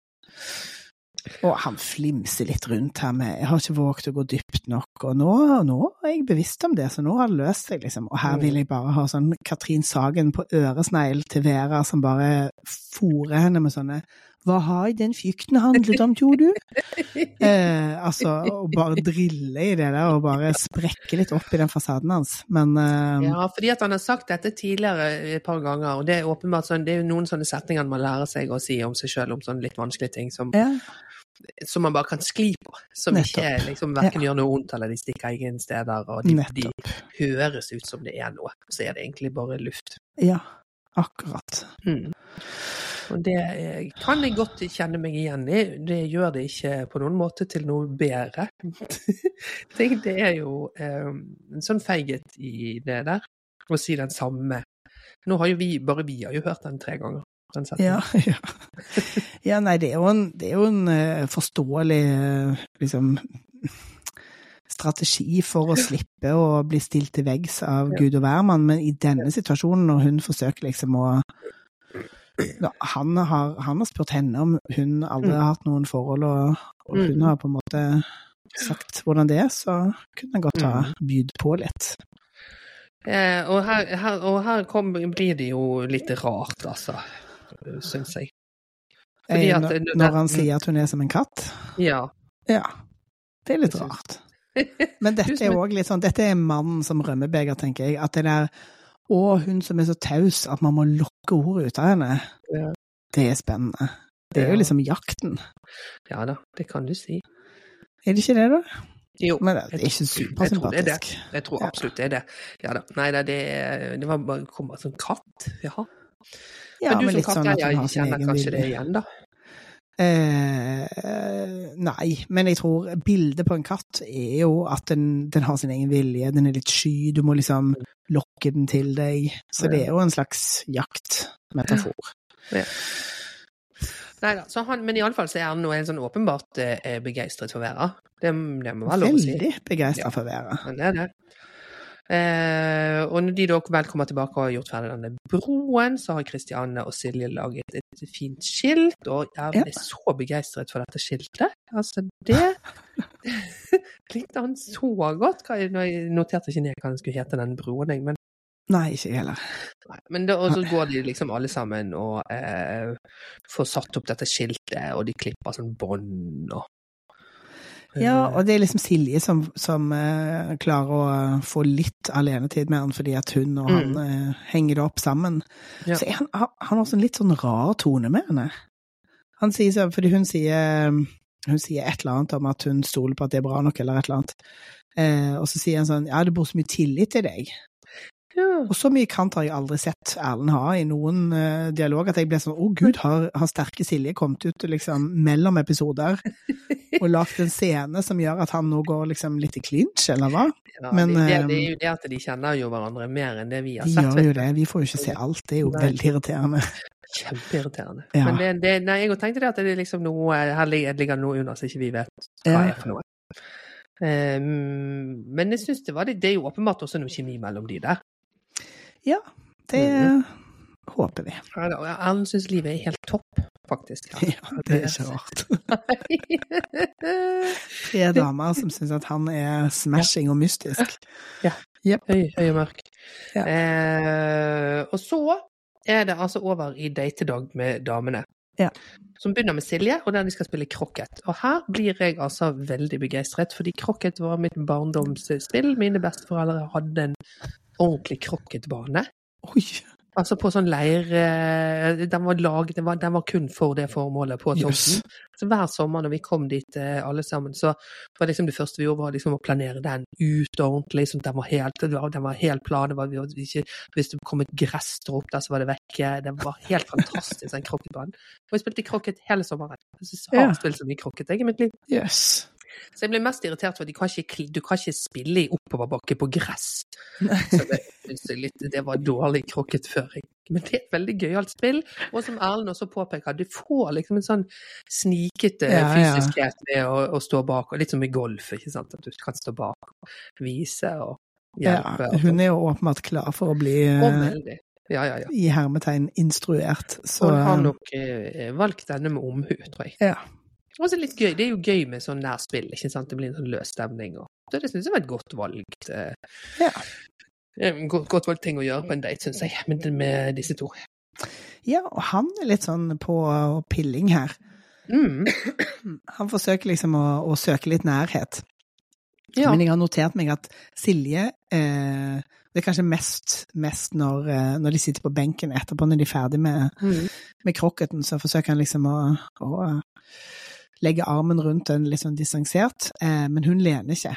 Og 1.45 1.53
han 1.64 1.76
flimser 1.78 2.47
litt 2.49 2.66
rundt 2.68 2.97
her 2.97 3.12
med 3.12 3.38
'jeg 3.38 3.45
har 3.47 3.57
ikke 3.59 3.76
våget 3.78 4.07
å 4.09 4.14
gå 4.14 4.24
dypt 4.26 4.68
nok', 4.68 5.03
og 5.03 5.16
nå, 5.18 5.64
nå 5.64 5.91
er 6.03 6.07
jeg 6.16 6.26
bevisst 6.26 6.64
om 6.66 6.74
det, 6.76 6.89
så 6.91 7.03
nå 7.03 7.16
har 7.18 7.28
det 7.28 7.38
løst 7.38 7.68
seg, 7.68 7.84
liksom. 7.84 8.07
Og 8.12 8.18
her 8.20 8.36
Mm. 8.38 8.41
vil 8.41 8.53
jeg 8.55 8.68
bare 8.68 8.91
ha 8.91 9.03
sånn 9.05 9.34
Katrin 9.45 9.84
Sagen 9.84 10.32
på 10.32 10.43
øresnegl 10.51 11.24
til 11.30 11.43
Vera 11.43 11.84
som 11.84 12.01
bare 12.01 12.49
fòrer 12.66 13.39
henne 13.39 13.62
med 13.62 13.72
sånne 13.72 14.01
'hva 14.42 14.58
har 14.66 14.94
den 14.98 15.14
frykten 15.14 15.60
handlet 15.62 16.02
om, 16.02 16.16
tror 16.18 16.39
du?' 16.39 16.54
Eh, 17.42 18.06
altså, 18.06 18.32
å 18.48 18.68
bare 18.72 19.02
drille 19.04 19.64
i 19.72 19.76
det 19.76 19.88
der, 19.94 20.14
og 20.14 20.22
bare 20.24 20.52
sprekke 20.58 21.18
litt 21.18 21.32
opp 21.36 21.50
i 21.54 21.60
den 21.60 21.70
fasaden 21.72 22.14
hans. 22.14 22.42
Men 22.54 22.76
eh, 22.78 23.28
Ja, 23.28 23.48
fordi 23.54 23.72
at 23.74 23.82
han 23.86 23.96
har 23.96 24.02
sagt 24.02 24.30
dette 24.32 24.54
tidligere 24.58 25.08
et 25.36 25.46
par 25.46 25.62
ganger, 25.64 26.00
og 26.00 26.06
det 26.08 26.20
er 26.20 26.30
åpenbart 26.30 26.70
sånn, 26.70 26.86
det 26.86 26.96
er 26.96 27.02
jo 27.02 27.10
noen 27.10 27.30
sånne 27.30 27.48
setninger 27.48 27.88
man 27.89 28.04
lærer 28.04 28.30
seg 28.30 28.54
å 28.54 28.60
si 28.62 28.78
om 28.86 28.96
seg 28.98 29.14
sjøl, 29.14 29.34
om 29.36 29.42
sånne 29.46 29.66
litt 29.66 29.80
vanskelige 29.80 30.16
ting 30.20 30.32
som, 30.34 30.54
ja. 30.56 30.70
som 31.68 31.86
man 31.88 31.98
bare 31.98 32.12
kan 32.14 32.24
skli 32.26 32.52
på. 32.62 32.78
Som 32.98 33.20
ikke 33.22 33.58
liksom 33.68 33.98
verken 33.98 34.26
gjør 34.26 34.38
noe 34.39 34.54
vondt, 34.54 34.78
eller 34.78 34.94
de 34.94 35.02
stikker 35.02 35.38
ingen 35.38 35.60
steder, 35.62 36.08
og 36.08 36.26
de, 36.28 36.38
de 36.62 36.70
høres 37.20 37.74
ut 37.74 37.89
som 37.89 38.06
det 38.06 38.16
er 38.18 38.34
noe. 38.38 38.54
Så 38.70 38.86
er 38.86 38.96
det 38.98 39.06
egentlig 39.06 39.34
bare 39.38 39.60
luft. 39.62 39.98
Ja, 40.22 40.39
akkurat. 41.02 41.66
Mm. 41.86 42.14
Og 43.12 43.24
det 43.26 43.91
kan 43.99 44.24
jeg 44.24 44.36
godt 44.38 44.64
kjenne 44.72 44.99
meg 45.01 45.16
igjen 45.18 45.43
i. 45.49 45.64
Det 45.88 45.99
gjør 46.12 46.34
det 46.36 46.45
ikke 46.47 46.74
på 46.91 47.01
noen 47.03 47.18
måte 47.20 47.47
til 47.49 47.66
noe 47.68 47.89
bedre. 47.99 48.47
det, 49.78 49.89
det 50.05 50.16
er 50.16 50.36
jo 50.39 50.70
eh, 50.80 51.12
en 51.12 51.66
sånn 51.66 51.82
feighet 51.84 52.38
i 52.39 52.80
det 52.86 53.01
der, 53.09 53.28
å 53.72 53.80
si 53.80 53.97
den 53.99 54.14
samme. 54.14 54.64
Nå 55.30 55.38
har 55.41 55.51
jo 55.51 55.59
vi, 55.59 55.76
bare 55.84 56.05
vi 56.07 56.22
har 56.24 56.34
jo 56.36 56.43
hørt 56.45 56.66
den 56.66 56.80
tre 56.82 56.97
ganger. 57.01 57.26
Den. 57.51 57.66
Ja, 57.84 57.97
ja. 58.32 58.38
ja, 59.43 59.57
nei, 59.59 59.76
det 59.82 59.89
er 59.91 59.97
jo 59.99 60.07
en, 60.07 60.30
det 60.39 60.53
er 60.53 60.55
jo 60.55 60.68
en 60.70 60.86
eh, 60.88 61.26
forståelig 61.28 62.03
eh, 62.07 62.62
liksom 62.80 63.18
strategi 64.72 65.41
for 65.45 65.74
å 65.74 65.76
slippe 65.76 66.32
å 66.32 66.62
bli 66.68 66.80
stilt 66.82 67.12
til 67.18 67.28
veggs 67.28 67.62
av 67.68 67.91
Ja. 67.91 67.99
Gud 67.99 68.16
og 68.16 68.24
hvermann, 68.24 68.64
men 68.70 68.80
i 68.80 68.93
denne 68.95 69.28
situasjonen, 69.34 69.84
når 69.89 70.05
hun 70.07 70.22
forsøker 70.24 70.70
liksom 70.70 70.95
å 70.95 71.07
han, 72.94 73.18
har, 73.18 73.56
han 73.62 73.78
har 73.82 73.86
spurt 73.89 74.10
henne 74.16 74.42
om 74.42 74.58
hun 74.76 75.04
aldri 75.04 75.32
har 75.36 75.54
hatt 75.54 75.66
noen 75.68 75.86
forhold, 75.89 76.24
og, 76.28 76.56
og 76.89 76.98
hun 76.98 77.16
Mm. 77.18 77.26
har 77.28 77.36
på 77.42 77.48
en 77.50 77.56
måte 77.60 77.82
sagt 78.66 79.04
hvordan 79.06 79.28
det 79.30 79.38
er, 79.46 79.50
så 79.54 79.76
kunne 80.18 80.34
han 80.36 80.42
godt 80.44 80.62
ha 80.66 80.84
bydd 81.00 81.32
på 81.39 81.56
litt. 81.62 81.94
Eh, 83.08 83.48
og 83.50 83.64
her, 83.66 83.86
her, 83.98 84.20
og 84.28 84.44
her 84.46 84.64
kom, 84.70 84.92
blir 84.94 85.36
det 85.39 85.48
jo 85.54 85.82
litt 85.89 86.10
rart, 86.22 86.66
altså. 86.70 86.98
Syns 87.82 88.16
jeg. 88.20 88.30
Fordi 89.30 89.48
Eh, 89.50 89.56
at- 89.56 89.62
når, 89.64 89.96
når 89.98 90.12
han 90.20 90.28
sier 90.28 90.56
at 90.56 90.66
hun 90.66 90.78
er 90.78 90.86
som 90.92 91.02
en 91.02 91.10
katt. 91.10 91.46
Ja. 91.80 92.08
Ja, 92.50 92.64
det 93.48 93.56
er 93.56 93.60
litt 93.64 93.76
rart. 93.80 94.20
Men 95.02 95.16
dette 95.16 95.38
er 95.46 95.56
òg 95.56 95.72
litt 95.74 95.88
sånn, 95.88 96.02
dette 96.04 96.26
er 96.28 96.36
mannen 96.36 96.84
som 96.84 97.02
rømmebeger, 97.02 97.56
tenker 97.56 97.88
jeg. 97.88 97.98
At 98.04 98.12
det 98.18 98.26
der 98.28 98.50
Å, 99.10 99.20
hun 99.45 99.62
som 99.66 99.80
er 99.82 99.89
så 99.89 99.95
taus 99.99 100.45
at 100.47 100.62
man 100.62 100.76
må 100.78 100.86
lokke 100.88 101.36
ordet 101.36 101.72
ut 101.72 101.80
av 101.82 101.89
henne. 101.93 102.10
Ja. 102.54 102.70
Det 103.12 103.28
er 103.32 103.36
spennende. 103.39 103.89
Det 104.32 104.45
er 104.45 104.54
jo 104.54 104.62
liksom 104.62 104.80
jakten. 104.80 105.39
ja 106.10 106.26
da, 106.26 106.38
det 106.58 106.68
kan 106.70 106.86
du 106.88 106.93
si. 106.95 107.20
Er 108.06 108.16
det 108.16 108.24
ikke 108.24 108.38
det, 108.38 108.47
da? 108.54 108.62
Jo. 109.22 109.38
Men 109.41 109.58
det 109.58 109.82
er 109.82 109.84
ikke 109.84 109.84
Jeg 109.84 109.91
tror 109.91 110.06
er 110.06 110.06
supersympatisk. 110.08 111.10
Jeg 111.34 111.43
tror 111.43 111.62
Ja. 111.62 111.68
absolutt 111.68 111.97
det 111.97 112.06
er 112.06 112.10
det. 112.10 112.22
Ja 112.64 112.74
da. 112.74 112.82
Nei 112.95 113.12
da, 113.12 113.24
det, 113.28 113.39
det 114.02 114.08
var 114.08 114.18
bare 114.18 114.45
å 114.45 114.54
komme 114.56 114.80
som 114.80 114.93
katt. 114.97 115.49
Ja. 115.64 115.74
Ja, 116.82 116.95
men 116.95 116.99
du 116.99 117.06
men 117.06 117.12
som 117.12 117.18
litt 117.20 117.26
sånn 117.30 117.52
jeg, 117.60 117.78
sin 117.78 118.06
kjenner 118.06 118.26
kanskje 118.26 118.52
det 118.56 118.64
igjen, 118.70 118.93
da? 118.95 119.04
Eh, 120.00 120.86
nei, 121.78 122.08
men 122.34 122.48
jeg 122.50 122.58
tror 122.62 122.89
bildet 123.06 123.46
på 123.48 123.58
en 123.58 123.66
katt 123.68 124.02
er 124.08 124.39
jo 124.42 124.64
at 124.72 124.86
den, 124.94 125.30
den 125.34 125.46
har 125.46 125.60
sin 125.62 125.74
egen 125.76 125.92
vilje, 125.92 126.32
den 126.34 126.48
er 126.50 126.56
litt 126.56 126.72
sky, 126.72 127.12
du 127.16 127.22
må 127.28 127.36
liksom 127.38 127.74
lokke 128.16 128.52
den 128.56 128.68
til 128.72 128.94
deg. 128.98 129.30
Så 129.54 129.70
det 129.72 129.84
er 129.86 129.92
jo 129.94 130.02
en 130.02 130.14
slags 130.14 130.64
jaktmetafor. 130.72 132.14
Nei 134.22 134.36
da. 134.38 134.44
Så 134.50 134.62
han, 134.68 134.84
men 134.86 134.98
iallfall 135.00 135.30
så 135.32 135.39
er 135.42 135.48
han 135.50 135.62
nå 135.64 135.72
en 135.74 135.88
sånn 135.88 136.02
åpenbart 136.02 136.60
eh, 136.62 137.00
begeistret 137.02 137.54
for 137.54 137.64
Vera. 137.64 137.88
Det, 138.22 138.30
det 138.66 138.74
må 138.78 138.86
være 138.89 139.02
lov 139.02 139.16
å 139.18 139.22
si. 139.22 139.32
Veldig 139.34 139.54
begeistra 139.66 140.08
Ja. 140.10 140.14
for 140.14 140.28
Vera. 140.28 140.58
Han 140.68 140.78
er 140.80 140.98
det. 140.98 141.08
Eh, 142.12 143.01
og 143.07 143.22
når 143.24 143.36
de 143.38 143.45
da 143.47 143.57
vel 143.76 143.88
kommer 143.88 144.07
tilbake 144.09 144.36
og 144.36 144.43
har 144.43 144.55
gjort 144.57 144.72
ferdig 144.74 144.89
denne 144.91 145.12
broen, 145.32 145.97
så 146.01 146.18
har 146.18 146.26
Kristianne 146.28 146.84
og 146.84 146.95
Silje 146.95 147.30
laget 147.32 147.78
et 147.80 148.03
fint 148.12 148.43
skilt, 148.43 149.07
og 149.07 149.32
jeg 149.38 149.64
ble 149.64 149.76
så 149.78 150.16
begeistret 150.20 150.74
for 150.74 150.84
dette 150.84 150.99
skiltet. 150.99 151.55
Altså, 151.72 152.03
det 152.28 152.41
likte 154.16 154.43
han 154.43 154.57
så 154.59 154.91
godt. 155.22 155.45
Jeg 155.55 155.72
noterte 156.12 156.51
ikke 156.51 156.66
ned 156.68 156.84
hva 156.84 156.91
den 156.91 156.99
skulle 156.99 157.16
hete, 157.16 157.39
den 157.39 157.55
broen, 157.59 157.95
jeg, 157.95 158.03
men 158.09 158.20
Nei, 158.72 158.93
ikke 158.95 159.09
jeg 159.09 159.18
heller. 159.20 159.39
Men 160.14 160.28
da, 160.30 160.38
så 160.53 160.62
går 160.64 160.86
de 160.91 161.01
liksom 161.03 161.32
alle 161.36 161.49
sammen 161.51 161.89
og 161.97 162.22
eh, 162.32 162.93
får 163.51 163.68
satt 163.68 163.97
opp 163.99 164.05
dette 164.07 164.28
skiltet, 164.30 164.93
og 164.95 165.03
de 165.09 165.16
klipper 165.20 165.57
sånn 165.57 165.74
bånd 165.80 166.53
og 166.55 166.70
Ja, 168.00 168.30
og 168.30 168.46
det 168.48 168.54
er 168.56 168.62
liksom 168.62 168.80
Silje 168.80 169.20
som, 169.20 169.42
som 169.60 169.89
uh, 169.92 170.54
klarer 170.64 170.92
å 170.96 171.06
få 171.44 171.66
litt 171.68 172.12
alenetid 172.16 172.70
med 172.72 172.86
han, 172.86 172.94
fordi 172.96 173.18
at 173.20 173.34
hun 173.36 173.58
og 173.60 173.72
han 173.72 173.98
eh, 174.00 174.44
henger 174.54 174.80
det 174.80 174.86
opp 174.86 175.02
sammen. 175.04 175.42
Ja. 175.84 175.98
Så 176.00 176.08
han, 176.08 176.30
han 176.32 176.80
også 176.80 176.96
en 176.96 177.04
litt 177.04 177.20
sånn 177.20 177.36
rar 177.42 177.74
tone 177.82 178.12
med 178.14 178.30
henne. 178.30 178.48
Han 179.44 179.52
sier 179.52 179.74
så, 179.76 179.89
fordi 179.92 180.14
hun 180.14 180.24
sier 180.30 180.94
hun 181.50 181.60
sier 181.60 181.88
et 181.89 182.04
eller 182.04 182.20
annet 182.20 182.36
om 182.38 182.48
at 182.52 182.68
hun 182.70 182.84
stoler 182.86 183.18
på 183.18 183.26
at 183.26 183.34
det 183.34 183.42
er 183.42 183.48
bra 183.48 183.60
nok, 183.66 183.80
eller 183.82 184.00
et 184.00 184.08
eller 184.08 184.22
annet. 184.22 184.36
Uh, 184.96 185.36
og 185.42 185.50
så 185.50 185.60
sier 185.60 185.80
han 185.80 185.88
sånn 185.88 186.08
Ja, 186.10 186.20
det 186.28 186.34
bor 186.36 186.48
så 186.48 186.60
mye 186.60 186.70
tillit 186.70 187.14
til 187.16 187.28
deg. 187.28 187.52
Ja. 188.38 188.48
Og 188.64 188.76
så 188.78 188.92
mye 188.94 189.10
kant 189.12 189.36
har 189.38 189.46
jeg 189.48 189.54
aldri 189.56 189.78
sett 189.82 190.16
Erlend 190.16 190.54
ha 190.54 190.76
i 190.78 190.86
noen 190.88 191.24
uh, 191.34 191.70
dialog, 191.76 192.12
at 192.12 192.20
jeg 192.22 192.30
ble 192.32 192.40
sånn 192.42 192.56
Å, 192.56 192.70
gud, 192.78 193.02
har, 193.04 193.28
har 193.36 193.50
sterke 193.50 193.86
Silje 193.88 194.14
kommet 194.18 194.46
ut 194.48 194.68
liksom 194.72 195.10
mellom 195.26 195.60
episoder 195.62 196.22
og 197.02 197.08
lagd 197.12 197.42
en 197.44 197.52
scene 197.52 198.04
som 198.06 198.22
gjør 198.22 198.44
at 198.46 198.54
han 198.56 198.70
nå 198.72 198.82
går 198.88 199.12
liksom 199.12 199.40
litt 199.42 199.60
i 199.60 199.64
clinch, 199.66 200.08
eller 200.14 200.32
hva? 200.32 200.48
Ja, 200.82 200.94
Men, 200.96 201.14
det, 201.14 201.28
det, 201.28 201.36
eh, 201.36 201.48
det 201.48 201.58
er 201.58 201.68
jo 201.68 201.80
det 201.82 201.92
at 201.92 202.08
de 202.10 202.22
kjenner 202.22 202.58
jo 202.58 202.72
hverandre 202.72 203.08
mer 203.12 203.44
enn 203.44 203.52
det 203.52 203.62
vi 203.66 203.78
har 203.78 203.90
De 203.90 203.94
sett. 203.94 204.10
gjør 204.16 204.32
jo 204.32 204.38
det. 204.40 204.48
Vi 204.58 204.66
får 204.70 204.82
jo 204.82 204.90
ikke 204.90 205.04
se 205.04 205.16
alt. 205.28 205.44
Det 205.46 205.58
er 205.60 205.62
jo 205.62 205.74
Nei. 205.76 205.84
veldig 205.86 206.10
irriterende. 206.12 206.62
Kjempeirriterende. 207.12 208.06
Ja. 208.16 208.26
Men 208.30 208.40
det, 208.40 208.52
det, 208.64 208.76
nei, 208.88 209.02
jeg 209.04 209.18
tenkte 209.20 209.44
det 209.44 209.50
at 209.52 209.60
det 209.60 209.74
er 209.74 209.82
liksom 209.82 210.04
noe 210.06 210.38
Her 210.56 210.70
ligger 210.72 211.20
noe 211.20 211.42
under 211.42 211.60
som 211.60 211.68
ikke 211.68 211.82
vi 211.82 211.92
vet 211.98 212.30
hva 212.48 212.64
er 212.70 212.78
for 212.80 212.94
noe. 212.94 213.06
Um, 214.02 215.20
men 215.30 215.54
jeg 215.54 215.62
synes 215.62 215.84
det 215.86 215.94
var 215.94 216.08
det, 216.10 216.16
det 216.24 216.32
er 216.32 216.40
jo 216.40 216.48
åpenbart 216.50 216.88
også 216.88 216.98
noe 217.02 217.12
kjemi 217.12 217.36
mellom 217.42 217.68
de 217.70 217.78
der. 217.84 218.00
Ja, 219.08 219.18
det 219.72 219.82
Mhm. 219.91 220.24
håper 220.91 221.24
vi. 221.24 221.34
Ja, 221.56 221.68
Erlend 221.97 222.28
syns 222.28 222.49
livet 222.52 222.74
er 222.74 222.84
helt 222.86 223.02
topp, 223.08 223.41
faktisk. 223.70 224.12
Ja, 224.36 224.62
det 224.68 224.84
er 224.84 224.88
ikke 224.88 225.08
rart. 225.10 225.45
Tre 227.91 228.11
damer 228.15 228.53
som 228.57 228.69
syns 228.73 228.91
at 228.95 229.06
han 229.10 229.28
er 229.32 229.69
smashing 229.73 230.30
og 230.32 230.38
mystisk. 230.41 230.98
Høy, 231.84 232.28
høy 232.38 232.49
og 232.52 232.56
mørk. 232.60 232.82
Ja. 233.36 233.45
Eh, 233.48 234.82
og 234.91 234.99
så 235.02 235.22
er 235.90 236.03
det 236.06 236.18
altså 236.22 236.40
over 236.45 236.76
i 236.78 236.90
datedag 236.94 237.49
med 237.57 237.86
damene. 237.88 238.23
Ja. 238.60 238.68
Som 239.18 239.34
begynner 239.34 239.53
med 239.57 239.64
Silje, 239.65 239.95
og 240.06 240.14
der 240.14 240.23
de 240.28 240.32
skal 240.34 240.45
spille 240.45 240.65
krokket. 240.69 241.22
Og 241.26 241.36
her 241.41 241.61
blir 241.72 241.95
jeg 241.98 242.19
altså 242.19 242.52
veldig 242.53 242.99
begeistret, 242.99 243.53
fordi 243.57 243.72
krokket 243.80 244.19
var 244.22 244.38
mitt 244.38 244.53
barndomsspill. 244.68 245.73
Mine 245.80 245.99
besteforeldre 246.03 246.68
hadde 246.73 247.03
en 247.10 247.15
ordentlig 247.80 248.19
krokketbane. 248.27 249.06
Oi! 249.56 249.64
Altså 250.19 250.35
på 250.35 250.49
sånn 250.52 250.65
leir 250.68 251.06
eh, 251.15 252.02
Den 252.11 252.26
var 252.26 252.35
laget, 252.43 252.76
den 252.76 252.84
var, 252.84 252.98
den 252.99 253.14
var 253.15 253.22
kun 253.23 253.45
for 253.48 253.72
det 253.77 253.85
formålet 253.93 254.41
på 254.41 254.52
tomten. 254.60 254.73
tomten. 254.99 255.14
Så 255.39 255.48
hver 255.48 255.69
sommer 255.72 256.03
når 256.03 256.11
vi 256.11 256.19
kom 256.19 256.49
dit 256.52 256.76
eh, 256.76 256.99
alle 256.99 257.23
sammen, 257.23 257.53
så 257.56 257.72
var 258.19 258.27
liksom 258.27 258.45
det 258.49 258.56
første 258.57 258.81
vi 258.81 258.89
gjorde, 258.89 259.06
var 259.06 259.15
liksom 259.15 259.38
å 259.38 259.39
planere 259.39 259.80
den 259.80 260.03
ut 260.19 260.60
ordentlig. 260.60 261.07
sånn 261.14 261.23
den 261.23 261.38
var 261.39 261.48
helt, 261.48 261.80
den 261.80 262.22
var 262.27 262.35
helt 262.43 262.64
plan. 262.68 262.91
Var, 262.99 263.07
vi 263.07 263.48
ikke, 263.48 263.64
hvis 263.95 264.11
det 264.11 264.19
kom 264.27 264.43
et 264.43 264.52
gressstrå 264.52 265.22
opp 265.22 265.31
der, 265.31 265.39
så 265.48 265.56
var 265.56 265.64
det 265.64 265.72
vekke. 265.72 266.11
Den 266.27 266.35
var 266.43 266.60
helt 266.68 266.91
fantastisk, 266.91 267.48
den 267.56 267.64
krokketbanen. 267.72 268.11
Og 268.52 268.57
jeg 268.60 268.65
spilte 268.65 268.84
krokket 268.91 269.23
hele 269.31 269.48
sommeren. 269.48 269.80
Jeg 270.03 270.41
har 270.41 270.49
Ja. 270.52 270.53
spilt 270.60 270.76
så 270.76 270.85
mye 270.91 270.99
krokket 270.99 271.30
jeg 271.31 271.39
i 271.39 271.48
mitt 271.48 271.64
liv. 271.64 271.72
Jøss. 271.88 272.51
Så 272.95 273.06
jeg 273.06 273.11
ble 273.14 273.22
mest 273.23 273.45
irritert 273.48 273.77
for 273.77 273.85
at 273.85 273.89
de 273.89 273.95
kan 273.98 274.10
ikke, 274.11 274.45
du 274.53 274.60
kan 274.65 274.80
ikke 274.80 274.93
spille 274.95 275.43
i 275.45 275.49
oppoverbakke 275.56 276.18
på 276.19 276.27
gress. 276.38 276.68
Så 277.22 277.64
det, 277.69 278.38
litt, 278.39 278.64
det 278.73 278.81
var 278.88 278.98
dårlig 279.02 279.43
krokketføring. 279.52 280.26
Men 280.52 280.64
det 280.68 280.73
er 280.73 280.81
et 280.81 280.95
veldig 280.95 281.15
gøyalt 281.22 281.52
spill. 281.53 281.80
Og 282.11 282.23
som 282.26 282.39
Erlend 282.43 282.72
også 282.73 282.88
påpeker, 282.91 283.35
du 283.39 283.45
får 283.52 283.91
liksom 283.99 284.19
en 284.19 284.26
sånn 284.26 284.45
snikete 284.91 285.69
Ja, 285.72 285.84
ja. 285.85 286.14
fysiskhet 286.15 286.65
ved 286.72 286.81
å, 286.88 286.98
å 287.15 287.22
stå 287.23 287.43
bak, 287.48 287.72
og 287.72 287.80
litt 287.81 287.93
som 287.93 288.03
i 288.03 288.10
golf, 288.11 288.52
ikke 288.57 288.73
sant. 288.73 288.95
At 288.98 289.06
du 289.06 289.11
kan 289.23 289.38
stå 289.38 289.53
bak 289.57 289.93
og 289.93 290.43
vise 290.43 290.91
og 291.06 291.18
Ja, 291.60 291.77
hjelpe. 291.80 292.19
hun 292.26 292.39
er 292.39 292.52
jo 292.52 292.60
åpenbart 292.72 293.02
klar 293.06 293.31
for 293.35 293.52
å 293.53 293.57
bli 293.60 293.77
og 293.99 294.22
eh. 294.48 294.60
Ja, 294.91 295.06
ja, 295.07 295.22
ja. 295.23 295.27
i 295.31 295.45
hermetegn 295.52 296.10
instruert. 296.19 296.98
Så 297.07 297.30
Og 297.30 297.31
hun 297.38 297.45
har 297.48 297.61
nok 297.64 297.91
eh, 297.95 298.49
valgt 298.60 298.89
denne 298.91 299.11
med 299.14 299.23
omhu, 299.23 299.56
tror 299.72 299.88
jeg. 299.88 299.95
ja. 300.03 300.18
Og 300.80 300.89
så 300.89 300.98
litt 300.98 301.15
gøy. 301.19 301.34
Det 301.35 301.45
er 301.45 301.49
jo 301.52 301.57
gøy 301.61 301.85
med 301.91 302.02
sånn 302.03 302.22
nærspill. 302.23 302.69
ikke 302.72 302.89
sant. 302.89 303.10
Det 303.11 303.18
blir 303.19 303.30
en 303.31 303.35
sånn 303.41 303.49
løs 303.52 303.73
stemning. 303.73 304.18
Og 304.22 304.27
så 304.52 304.60
det 304.61 304.72
syns 304.72 304.85
jeg 304.88 304.93
var 304.93 305.02
et 305.03 305.10
godt 305.10 305.34
valgt 305.38 305.89
eh, 305.89 306.14
Ja. 306.60 306.72
eh, 307.60 307.81
godt, 307.91 308.07
godt 308.10 308.27
valgt 308.27 308.43
ting 308.43 308.57
å 308.57 308.64
gjøre 308.65 308.88
på 308.88 308.93
en 308.95 309.02
date, 309.03 309.22
syns 309.27 309.41
jeg, 309.43 309.52
med, 309.68 309.85
med 309.93 310.35
disse 310.39 310.56
to. 310.56 310.69
ja, 311.68 311.81
og 311.91 312.02
han 312.11 312.30
er 312.41 312.48
litt 312.49 312.64
sånn 312.65 312.98
på 312.99 313.18
pilling 313.69 314.10
her. 314.15 314.31
Mm. 314.91 315.27
Han 316.18 316.27
forsøker 316.31 316.68
liksom 316.72 316.95
å, 316.98 317.03
å 317.30 317.35
søke 317.39 317.69
litt 317.69 317.84
nærhet. 317.88 318.41
Ja. 319.38 319.52
Men 319.52 319.61
jeg 319.64 319.69
har 319.69 319.77
notert 319.80 320.15
meg 320.19 320.27
at 320.34 320.49
Silje 320.76 321.30
eh, 321.53 322.18
Det 322.52 322.60
er 322.60 322.65
kanskje 322.65 322.84
mest, 322.84 323.35
mest 323.56 323.93
når, 323.95 324.26
eh, 324.27 324.57
når 324.60 324.76
de 324.76 324.81
sitter 324.84 325.06
på 325.06 325.14
benken 325.15 325.53
etterpå, 325.56 325.88
når 325.88 326.02
de 326.02 326.03
er 326.03 326.11
ferdig 326.11 326.39
med, 326.43 326.68
Mm. 326.81 327.07
med 327.48 327.56
krokketen, 327.56 328.03
så 328.03 328.19
forsøker 328.19 328.52
han 328.52 328.60
liksom 328.60 328.89
å, 328.91 328.98
å 329.39 329.80
legge 330.82 331.03
armen 331.08 331.40
rundt 331.41 331.68
den 331.68 331.86
litt 331.86 332.02
sånn 332.02 332.16
distansert. 332.18 332.91
Eh, 333.02 333.28
men 333.30 333.44
hun 333.44 333.60
lener 333.60 333.94
ikke. 333.94 334.16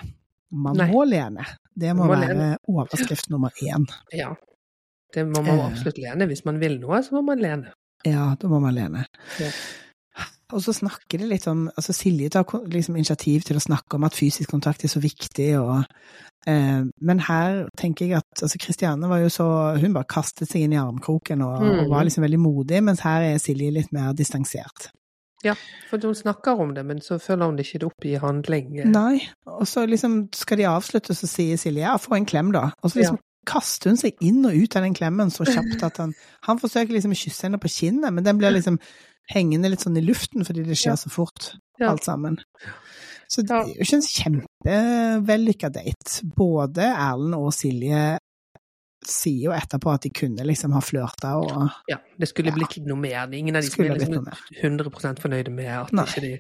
Man 0.53 0.77
Nei. 0.79 0.91
må 0.93 1.05
lene. 1.09 1.45
Det 1.77 1.91
må, 1.97 2.05
Må 2.07 2.13
være 2.15 2.29
lene. 2.35 2.59
overskrift 2.69 3.31
nummer 3.31 3.51
én. 3.63 3.87
ja. 4.13 4.35
Det 5.15 5.23
må 5.29 5.45
man 5.47 5.59
Eh. 5.61 5.67
absolutt 5.71 5.99
lene. 6.03 6.27
Hvis 6.27 6.45
man 6.45 6.59
vil 6.59 6.81
noe, 6.81 6.99
så 7.03 7.13
må 7.15 7.21
man 7.25 7.39
lene. 7.39 7.73
Ja, 8.05 8.35
da 8.35 8.49
må 8.49 8.59
man 8.61 8.75
lene. 8.75 9.05
Ja. 9.39 9.51
Og 10.53 10.61
så 10.61 10.73
snakker 10.75 11.19
de 11.19 11.27
litt 11.27 11.47
om 11.47 11.69
altså 11.79 11.93
Silje 11.95 12.29
tar 12.31 12.45
liksom 12.45 12.97
initiativ 12.97 13.43
til 13.47 13.57
å 13.57 13.63
snakke 13.63 13.95
om 13.95 14.05
at 14.05 14.13
fysisk 14.13 14.51
kontakt 14.51 14.83
er 14.85 14.89
så 14.89 15.01
viktig, 15.01 15.59
og 15.59 15.85
eh, 16.47 16.83
Men 17.01 17.19
her 17.21 17.69
tenker 17.79 18.07
jeg 18.09 18.17
at 18.19 18.43
altså 18.43 18.59
Kristiane 18.59 19.09
var 19.09 19.19
jo 19.23 19.29
så 19.33 19.47
Hun 19.81 19.93
bare 19.95 20.05
kastet 20.05 20.49
seg 20.51 20.63
inn 20.63 20.73
i 20.75 20.77
armkroken 20.83 21.41
og, 21.43 21.63
og 21.63 21.85
Mm. 21.87 21.91
var 21.91 22.05
liksom 22.05 22.23
veldig 22.25 22.41
modig, 22.41 22.83
mens 22.83 23.01
her 23.01 23.23
er 23.23 23.39
Silje 23.39 23.71
litt 23.73 23.93
mer 23.93 24.13
distansert. 24.13 24.91
Ja, 25.45 25.55
for 25.91 26.01
hun 26.03 26.15
snakker 26.17 26.59
om 26.61 26.73
det, 26.75 26.85
men 26.89 27.01
så 27.05 27.19
følger 27.21 27.47
hun 27.51 27.57
det 27.59 27.67
ikke 27.69 27.87
opp 27.87 28.05
i 28.09 28.15
handling. 28.23 28.79
eh. 28.81 28.87
Nei. 28.89 29.21
Og 29.47 29.67
så 29.69 29.85
liksom 29.87 30.29
skal 30.35 30.59
de 30.59 30.65
avslutte, 30.71 31.15
så 31.15 31.29
sier 31.29 31.57
Silje 31.61 31.85
ja, 31.85 31.97
få 32.01 32.17
en 32.17 32.25
klem, 32.27 32.51
da. 32.53 32.71
Og 32.83 32.91
så 32.91 33.03
liksom 33.03 33.19
kaster 33.47 33.91
hun 33.93 33.99
seg 34.01 34.15
inn 34.25 34.41
og 34.49 34.55
ut 34.57 34.75
av 34.77 34.83
den 34.87 34.95
klemmen 34.97 35.29
så 35.31 35.45
kjapt 35.45 35.83
at 35.85 35.99
han 36.01 36.15
Han 36.49 36.59
forsøker 36.59 36.95
liksom 36.97 37.13
å 37.13 37.19
kysse 37.19 37.43
henne 37.45 37.59
på 37.61 37.69
kinnet, 37.69 38.13
men 38.13 38.25
den 38.25 38.39
blir 38.41 38.51
liksom 38.57 38.79
hengende 39.35 39.69
litt 39.71 39.81
sånn 39.85 39.97
i 40.01 40.05
luften 40.05 40.45
fordi 40.45 40.65
det 40.65 40.77
skjer 40.81 40.95
Ja. 40.97 40.97
så 40.97 41.11
fort, 41.13 41.53
Ja. 41.81 41.91
alt 41.91 42.05
sammen. 42.05 42.39
Så 43.29 43.43
det 43.43 43.51
er 43.53 43.67
jo 43.69 43.85
ikke 43.85 44.01
en 44.01 44.45
kjempevellykka 44.65 45.71
date. 45.73 46.23
Både 46.37 46.85
Erlend 46.93 47.35
og 47.35 47.53
Silje 47.53 48.19
sier 49.11 49.49
jo 49.49 49.53
etterpå 49.55 49.93
at 49.95 50.03
de 50.07 50.11
kunne 50.15 50.45
liksom 50.47 50.73
ha 50.77 50.81
flørta 50.85 51.35
og 51.41 51.71
Ja, 51.91 51.99
det 52.19 52.29
skulle 52.31 52.51
Ja. 52.53 52.57
blitt 52.59 52.77
noe 52.87 52.97
mer. 52.99 53.17
Er 53.25 53.33
Ingen 53.35 53.57
av 53.57 53.63
de 53.63 53.69
som 53.69 53.75
Skulle 53.79 53.95
er 53.95 53.99
blitt 53.99 54.09
liksom 54.11 54.29
100% 54.63 55.21
fornøyde 55.23 55.51
med 55.53 55.67
at 55.73 55.93
Nei. 55.93 56.05
ikke 56.05 56.21
de 56.21 56.39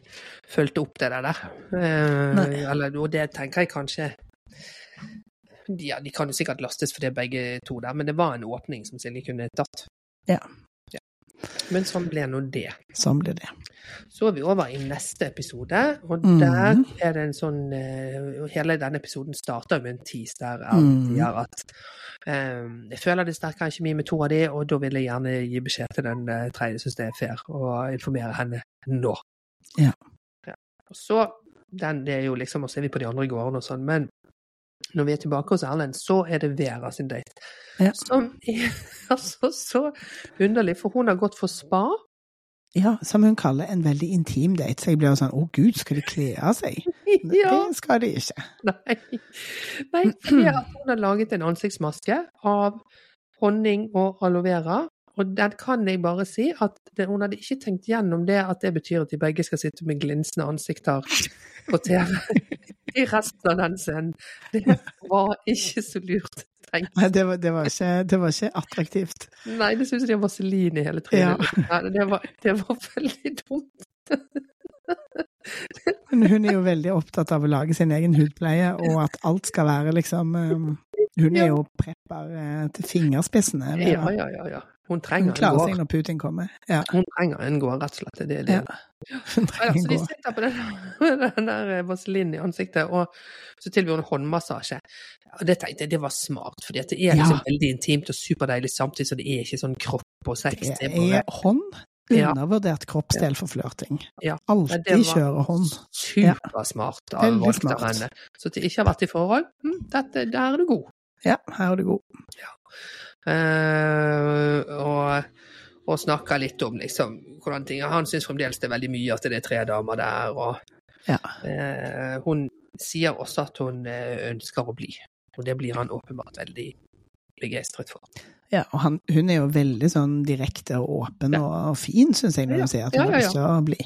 fulgte 0.48 0.80
opp 0.84 0.98
det 0.98 1.10
der. 1.10 1.40
Uh, 1.72 2.70
eller, 2.70 2.96
og 2.98 3.10
det 3.10 3.30
tenker 3.34 3.62
jeg 3.62 3.70
kanskje 3.72 4.14
Ja, 5.80 5.98
de 6.00 6.10
kan 6.10 6.28
jo 6.28 6.34
sikkert 6.36 6.60
lastes 6.60 6.92
for 6.92 7.00
det 7.00 7.14
begge 7.16 7.60
to 7.64 7.78
der, 7.80 7.94
men 7.94 8.06
det 8.06 8.16
var 8.16 8.34
en 8.34 8.44
åpning 8.44 8.84
som 8.84 8.98
Silje 9.00 9.24
kunne 9.24 9.48
tatt. 9.56 9.86
Ja. 10.28 10.38
Men 11.74 11.86
sånn 11.88 12.08
ble 12.10 12.26
nå 12.30 12.40
det. 12.52 12.70
Sånn 12.96 13.20
ble 13.22 13.34
det. 13.38 13.48
Så 14.10 14.28
er 14.28 14.34
vi 14.36 14.42
over 14.42 14.70
i 14.70 14.78
neste 14.80 15.26
episode, 15.26 15.80
og 16.08 16.24
mm. 16.24 16.38
der 16.40 16.80
er 17.04 17.12
det 17.16 17.22
en 17.28 17.34
sånn 17.36 17.60
eh, 17.74 18.46
Hele 18.54 18.76
denne 18.80 19.00
episoden 19.00 19.36
starter 19.36 19.82
med 19.82 19.96
en 19.96 20.06
tease 20.06 20.38
der 20.40 20.64
jeg 20.64 20.82
Mhm. 20.82 21.04
sier 21.10 21.38
at 21.42 21.64
um, 22.26 22.74
jeg 22.90 22.98
føler 22.98 23.24
det 23.24 23.36
sterkere 23.36 23.70
kjemi 23.70 23.94
med 23.94 24.06
to 24.06 24.22
av 24.22 24.28
de, 24.32 24.48
og 24.48 24.66
da 24.70 24.78
vil 24.78 24.98
jeg 24.98 25.08
gjerne 25.08 25.34
gi 25.50 25.60
beskjed 25.60 25.94
til 25.94 26.04
den 26.04 26.28
eh, 26.28 26.50
tredje, 26.50 26.78
syns 26.78 26.96
det 26.96 27.06
er 27.06 27.18
fair, 27.18 27.42
og 27.48 27.92
informere 27.92 28.32
henne 28.38 28.62
nå. 28.86 29.14
Ja. 29.78 29.92
Ja. 30.46 30.54
Og 30.88 30.96
så 30.96 31.26
den, 31.80 32.04
Det 32.06 32.14
er 32.14 32.24
jo 32.28 32.34
liksom, 32.34 32.62
og 32.62 32.70
så 32.70 32.78
er 32.78 32.82
vi 32.86 32.88
på 32.94 32.98
de 33.02 33.06
andre 33.06 33.26
gårdene 33.28 33.58
og 33.58 33.66
sånn, 33.66 33.84
men 33.84 34.08
når 34.94 35.04
vi 35.04 35.12
er 35.12 35.16
tilbake 35.16 35.54
hos 35.54 35.62
Erlend, 35.62 35.94
så 35.94 36.24
er 36.28 36.38
det 36.38 36.58
Vera 36.58 36.90
sin 36.92 37.08
date. 37.08 37.34
Ja. 37.80 37.92
Som 37.94 38.34
er 38.48 38.70
altså 39.14 39.50
så 39.50 39.90
underlig, 40.40 40.76
for 40.76 40.88
hun 40.94 41.08
har 41.08 41.16
gått 41.16 41.38
for 41.38 41.46
spa. 41.46 41.86
Ja, 42.74 42.96
som 43.02 43.22
hun 43.22 43.36
kaller 43.36 43.64
en 43.70 43.84
veldig 43.84 44.08
intim 44.08 44.56
date. 44.56 44.82
Så 44.82 44.90
jeg 44.90 44.98
blir 44.98 45.12
jo 45.12 45.18
sånn 45.18 45.34
å 45.34 45.44
gud, 45.54 45.78
skal 45.78 46.00
de 46.00 46.06
kle 46.06 46.28
av 46.38 46.58
seg? 46.58 46.82
Ja. 47.14 47.52
Det 47.68 47.76
skal 47.78 48.00
de 48.02 48.08
ikke. 48.18 48.42
Nei. 48.66 48.94
Nei, 49.94 50.00
at 50.10 50.30
hun 50.32 50.88
har 50.88 50.98
laget 50.98 51.32
en 51.36 51.44
ansiktsmaske 51.46 52.16
av 52.42 52.80
honning 53.38 53.84
og 53.94 54.24
aloe 54.26 54.42
vera. 54.42 54.80
Og 55.14 55.30
den 55.38 55.54
kan 55.60 55.86
jeg 55.86 56.00
bare 56.02 56.26
si 56.26 56.48
at 56.50 56.74
det, 56.96 57.06
hun 57.06 57.22
hadde 57.22 57.38
ikke 57.38 57.60
tenkt 57.62 57.86
gjennom 57.86 58.24
det 58.26 58.40
at 58.42 58.64
det 58.66 58.72
betyr 58.74 59.04
at 59.04 59.14
de 59.14 59.20
begge 59.22 59.46
skal 59.46 59.62
sitte 59.62 59.86
med 59.86 60.02
glinsende 60.02 60.48
ansikter 60.50 61.06
på 61.70 61.78
TV 61.86 62.16
i 62.94 63.06
resten 63.10 63.50
av 63.52 63.60
den 63.60 63.78
scenen. 63.80 64.12
Det 64.52 64.78
var 65.10 65.36
ikke 65.50 65.82
så 65.84 66.02
lurt. 66.04 66.44
Nei, 66.74 67.08
det 67.12 67.22
var, 67.26 67.36
det 67.38 67.52
var, 67.54 67.68
ikke, 67.70 67.90
det 68.10 68.18
var 68.18 68.32
ikke 68.34 68.50
attraktivt. 68.58 69.28
Nei, 69.60 69.74
det 69.78 69.86
syns 69.86 70.08
jeg 70.08 70.18
var 70.18 70.26
vaselin 70.26 70.80
i 70.80 70.86
hele 70.86 71.04
trynet. 71.06 71.52
Ja. 71.70 71.80
det, 71.86 72.06
var, 72.10 72.24
det 72.42 72.56
var 72.58 72.80
veldig 72.96 73.34
dumt. 73.44 73.86
Men 76.10 76.26
hun 76.32 76.48
er 76.48 76.56
jo 76.56 76.64
veldig 76.64 76.92
opptatt 76.94 77.30
av 77.36 77.44
å 77.44 77.50
lage 77.50 77.76
sin 77.76 77.92
egen 77.94 78.16
hudpleie, 78.18 78.72
og 78.74 79.02
at 79.04 79.18
alt 79.28 79.50
skal 79.50 79.68
være 79.68 79.94
liksom 79.94 80.34
um, 80.34 80.68
Hun 81.20 81.36
er 81.38 81.52
jo 81.52 81.60
prepper 81.78 82.30
eh, 82.40 82.62
til 82.74 82.88
fingerspissene. 82.90 83.76
Ja, 83.78 84.08
ja, 84.10 84.26
ja. 84.34 84.46
ja. 84.56 84.62
Hun 84.88 85.00
Hun 85.00 85.00
klarer 85.00 85.22
en 85.24 85.56
gård. 85.58 85.68
seg 85.70 85.78
når 85.78 85.86
Putin 85.88 86.18
kommer. 86.20 86.48
Ja, 86.68 86.82
Hun 86.92 87.04
trenger 87.16 87.38
en 87.40 87.58
gård, 87.60 87.80
rett 87.82 87.94
og 87.96 88.00
slett. 88.02 88.28
Det 88.28 88.38
er 88.38 88.42
det. 88.44 88.58
Ja. 88.58 88.76
hun 89.34 89.46
Ja, 89.46 89.52
trenger 89.52 89.80
så 89.80 89.88
de 89.88 89.98
sitter 89.98 90.32
på 90.36 90.40
den, 90.44 90.58
den 91.36 91.46
der 91.48 91.70
eh, 91.78 91.82
vaselinen 91.88 92.34
i 92.34 92.38
ansiktet, 92.44 92.90
og 92.90 93.08
så 93.60 93.70
tilbyr 93.72 93.96
hun 93.96 94.04
håndmassasje. 94.10 94.78
Og 95.40 95.46
det 95.48 95.58
tenkte 95.58 95.84
jeg, 95.84 95.90
det 95.90 96.00
var 96.00 96.12
smart, 96.12 96.60
for 96.66 96.72
det 96.76 96.84
er 96.92 97.14
liksom 97.16 97.38
Ja. 97.38 97.40
veldig 97.48 97.70
intimt 97.74 98.08
og 98.12 98.14
superdeilig 98.14 98.70
samtidig, 98.70 99.08
så 99.08 99.16
det 99.16 99.26
er 99.26 99.40
ikke 99.46 99.58
sånn 99.64 99.74
kropp 99.80 100.28
og 100.28 100.36
sex. 100.38 100.60
Det 100.60 100.76
Det 100.80 100.90
er 100.92 100.96
bare 101.00 101.22
er 101.24 101.40
hånd. 101.42 101.80
Ja. 102.12 102.30
Undervurdert 102.34 102.84
kroppsdel 102.86 103.34
for 103.34 103.46
flørting. 103.48 103.96
Ja. 104.22 104.34
Det 104.36 104.52
Alltid 104.52 104.84
var 104.84 105.14
kjøre 105.14 105.44
hånd. 105.48 105.70
supersmart 105.96 107.14
av 107.14 107.80
henne. 107.80 108.08
Så 108.38 108.50
til 108.52 108.64
ikke 108.68 108.82
har 108.82 108.88
vært 108.92 109.02
i 109.06 109.08
forhold, 109.10 109.46
hm, 109.64 109.78
dette, 109.92 110.26
der 110.30 110.52
er 110.52 110.56
du 110.60 110.66
god. 110.68 110.90
Ja, 111.24 111.36
her 111.56 111.72
er 111.72 111.76
du 111.80 111.84
god. 111.88 112.00
Eh, 112.36 112.52
og, 113.32 115.24
og 115.88 116.00
snakka 116.00 116.36
litt 116.42 116.62
om 116.66 116.76
liksom 116.80 117.16
hvordan 117.44 117.64
ting 117.68 117.82
Han 117.84 118.06
syns 118.08 118.26
fremdeles 118.28 118.60
det 118.60 118.68
er 118.68 118.74
veldig 118.74 118.90
mye 118.92 119.14
at 119.16 119.26
det 119.28 119.38
er 119.38 119.44
tre 119.44 119.62
damer 119.68 120.00
der, 120.00 120.36
og 120.36 120.56
Ja. 121.08 121.18
eh, 121.44 122.20
hun 122.24 122.46
sier 122.80 123.12
også 123.20 123.42
at 123.48 123.58
hun 123.60 123.84
eh, 123.86 124.30
ønsker 124.30 124.64
å 124.64 124.74
bli. 124.76 124.94
Og 125.36 125.44
det 125.44 125.56
blir 125.58 125.74
han 125.76 125.90
åpenbart 125.92 126.38
veldig 126.40 126.68
begeistret 127.40 127.90
for. 127.90 128.00
Ja, 128.52 128.62
og 128.72 128.80
han, 128.80 129.00
hun 129.10 129.30
er 129.30 129.40
jo 129.42 129.48
veldig 129.52 129.90
sånn 129.90 130.22
direkte 130.24 130.78
og 130.80 130.88
åpen 131.02 131.34
Ja. 131.36 131.42
og, 131.42 131.54
og 131.74 131.78
fin, 131.80 132.14
syns 132.14 132.38
jeg, 132.38 132.48
når 132.48 132.64
hun 132.64 132.70
sier 132.70 132.86
at 132.86 132.96
hun 132.96 133.02
ja, 133.02 133.10
har 133.10 133.18
ja. 133.18 133.24
lyst 133.24 133.36
til 133.36 133.44
å 133.44 133.60
bli. 133.66 133.80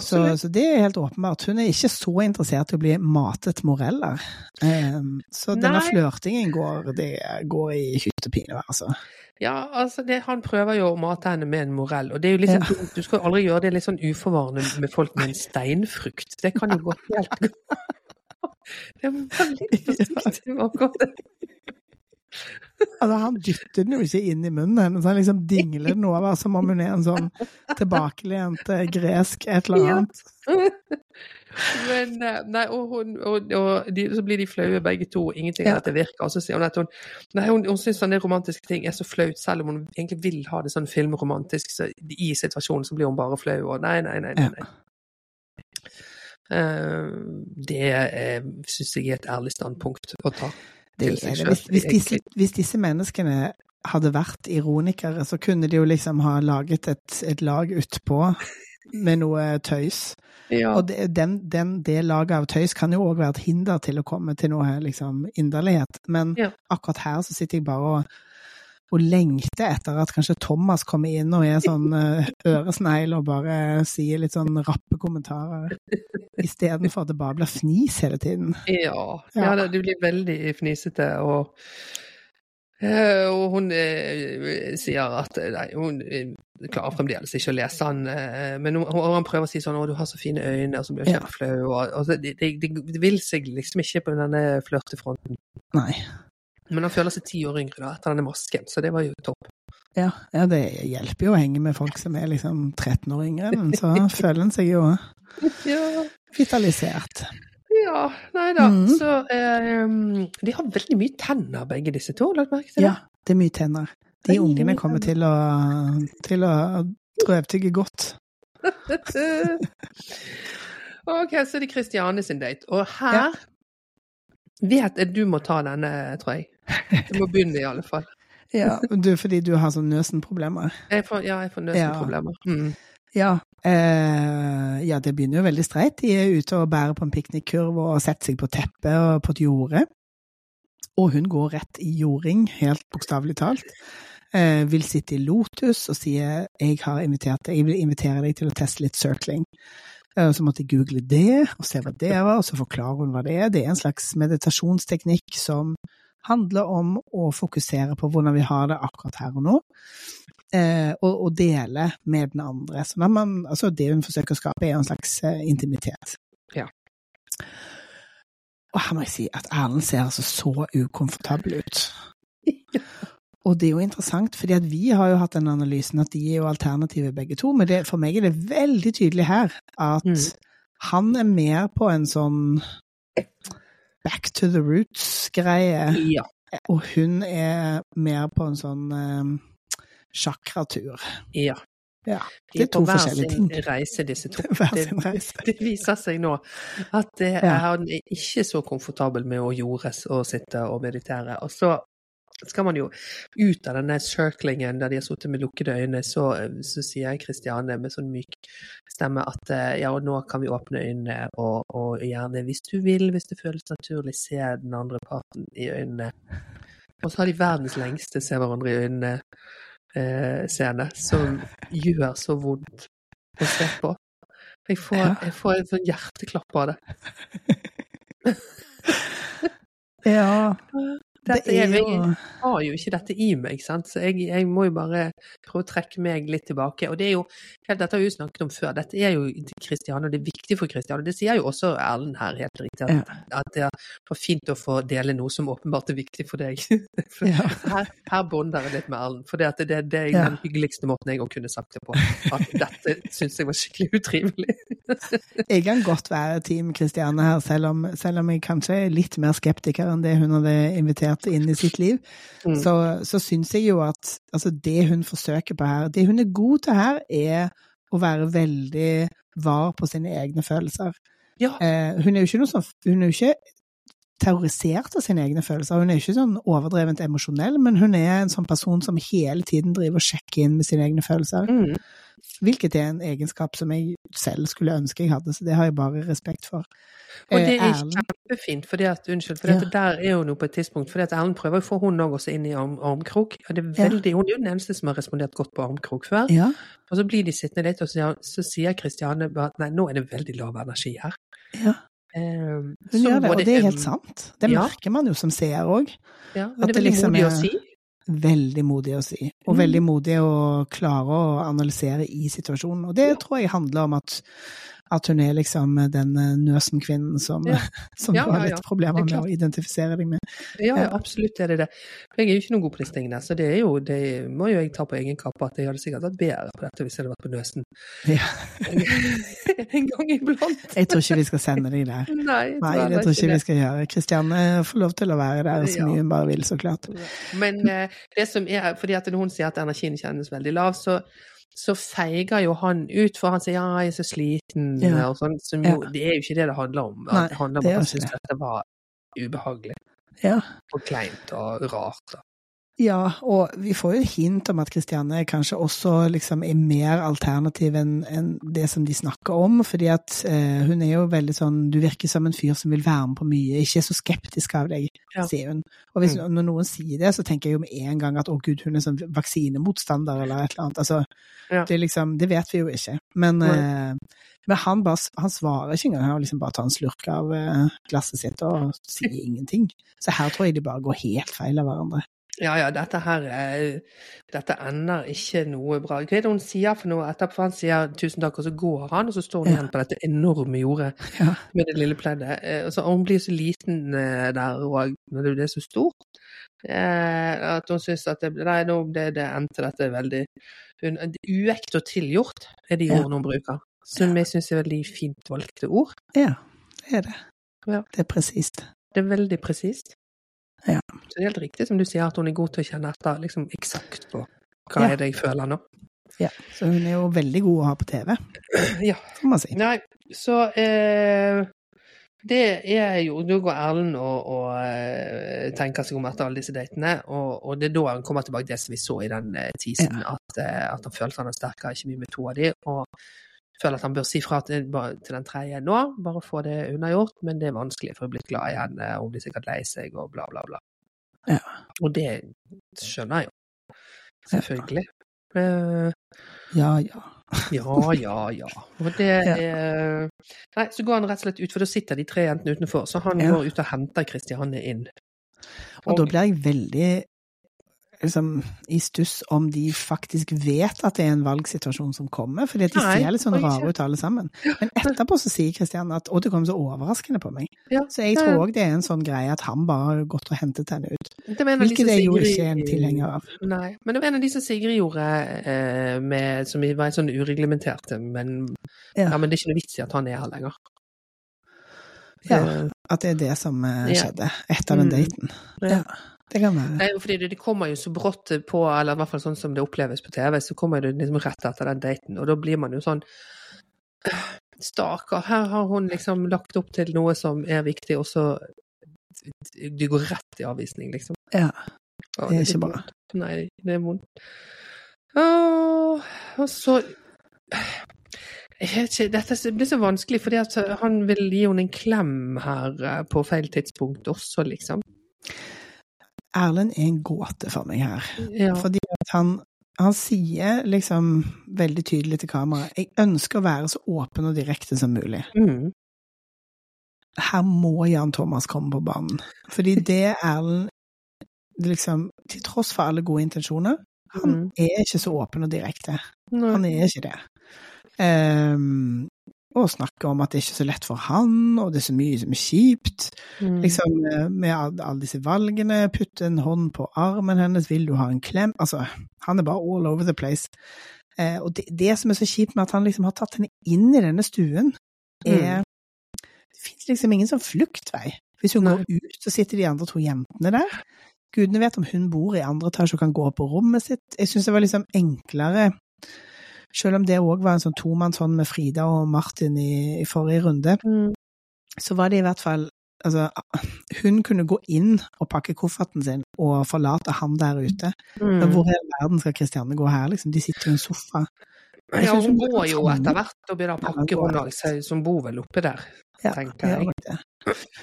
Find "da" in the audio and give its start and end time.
97.82-97.96, 108.56-108.68, 423.26-423.38, 427.74-427.86, 451.64-451.68, 455.96-456.04, 492.30-492.38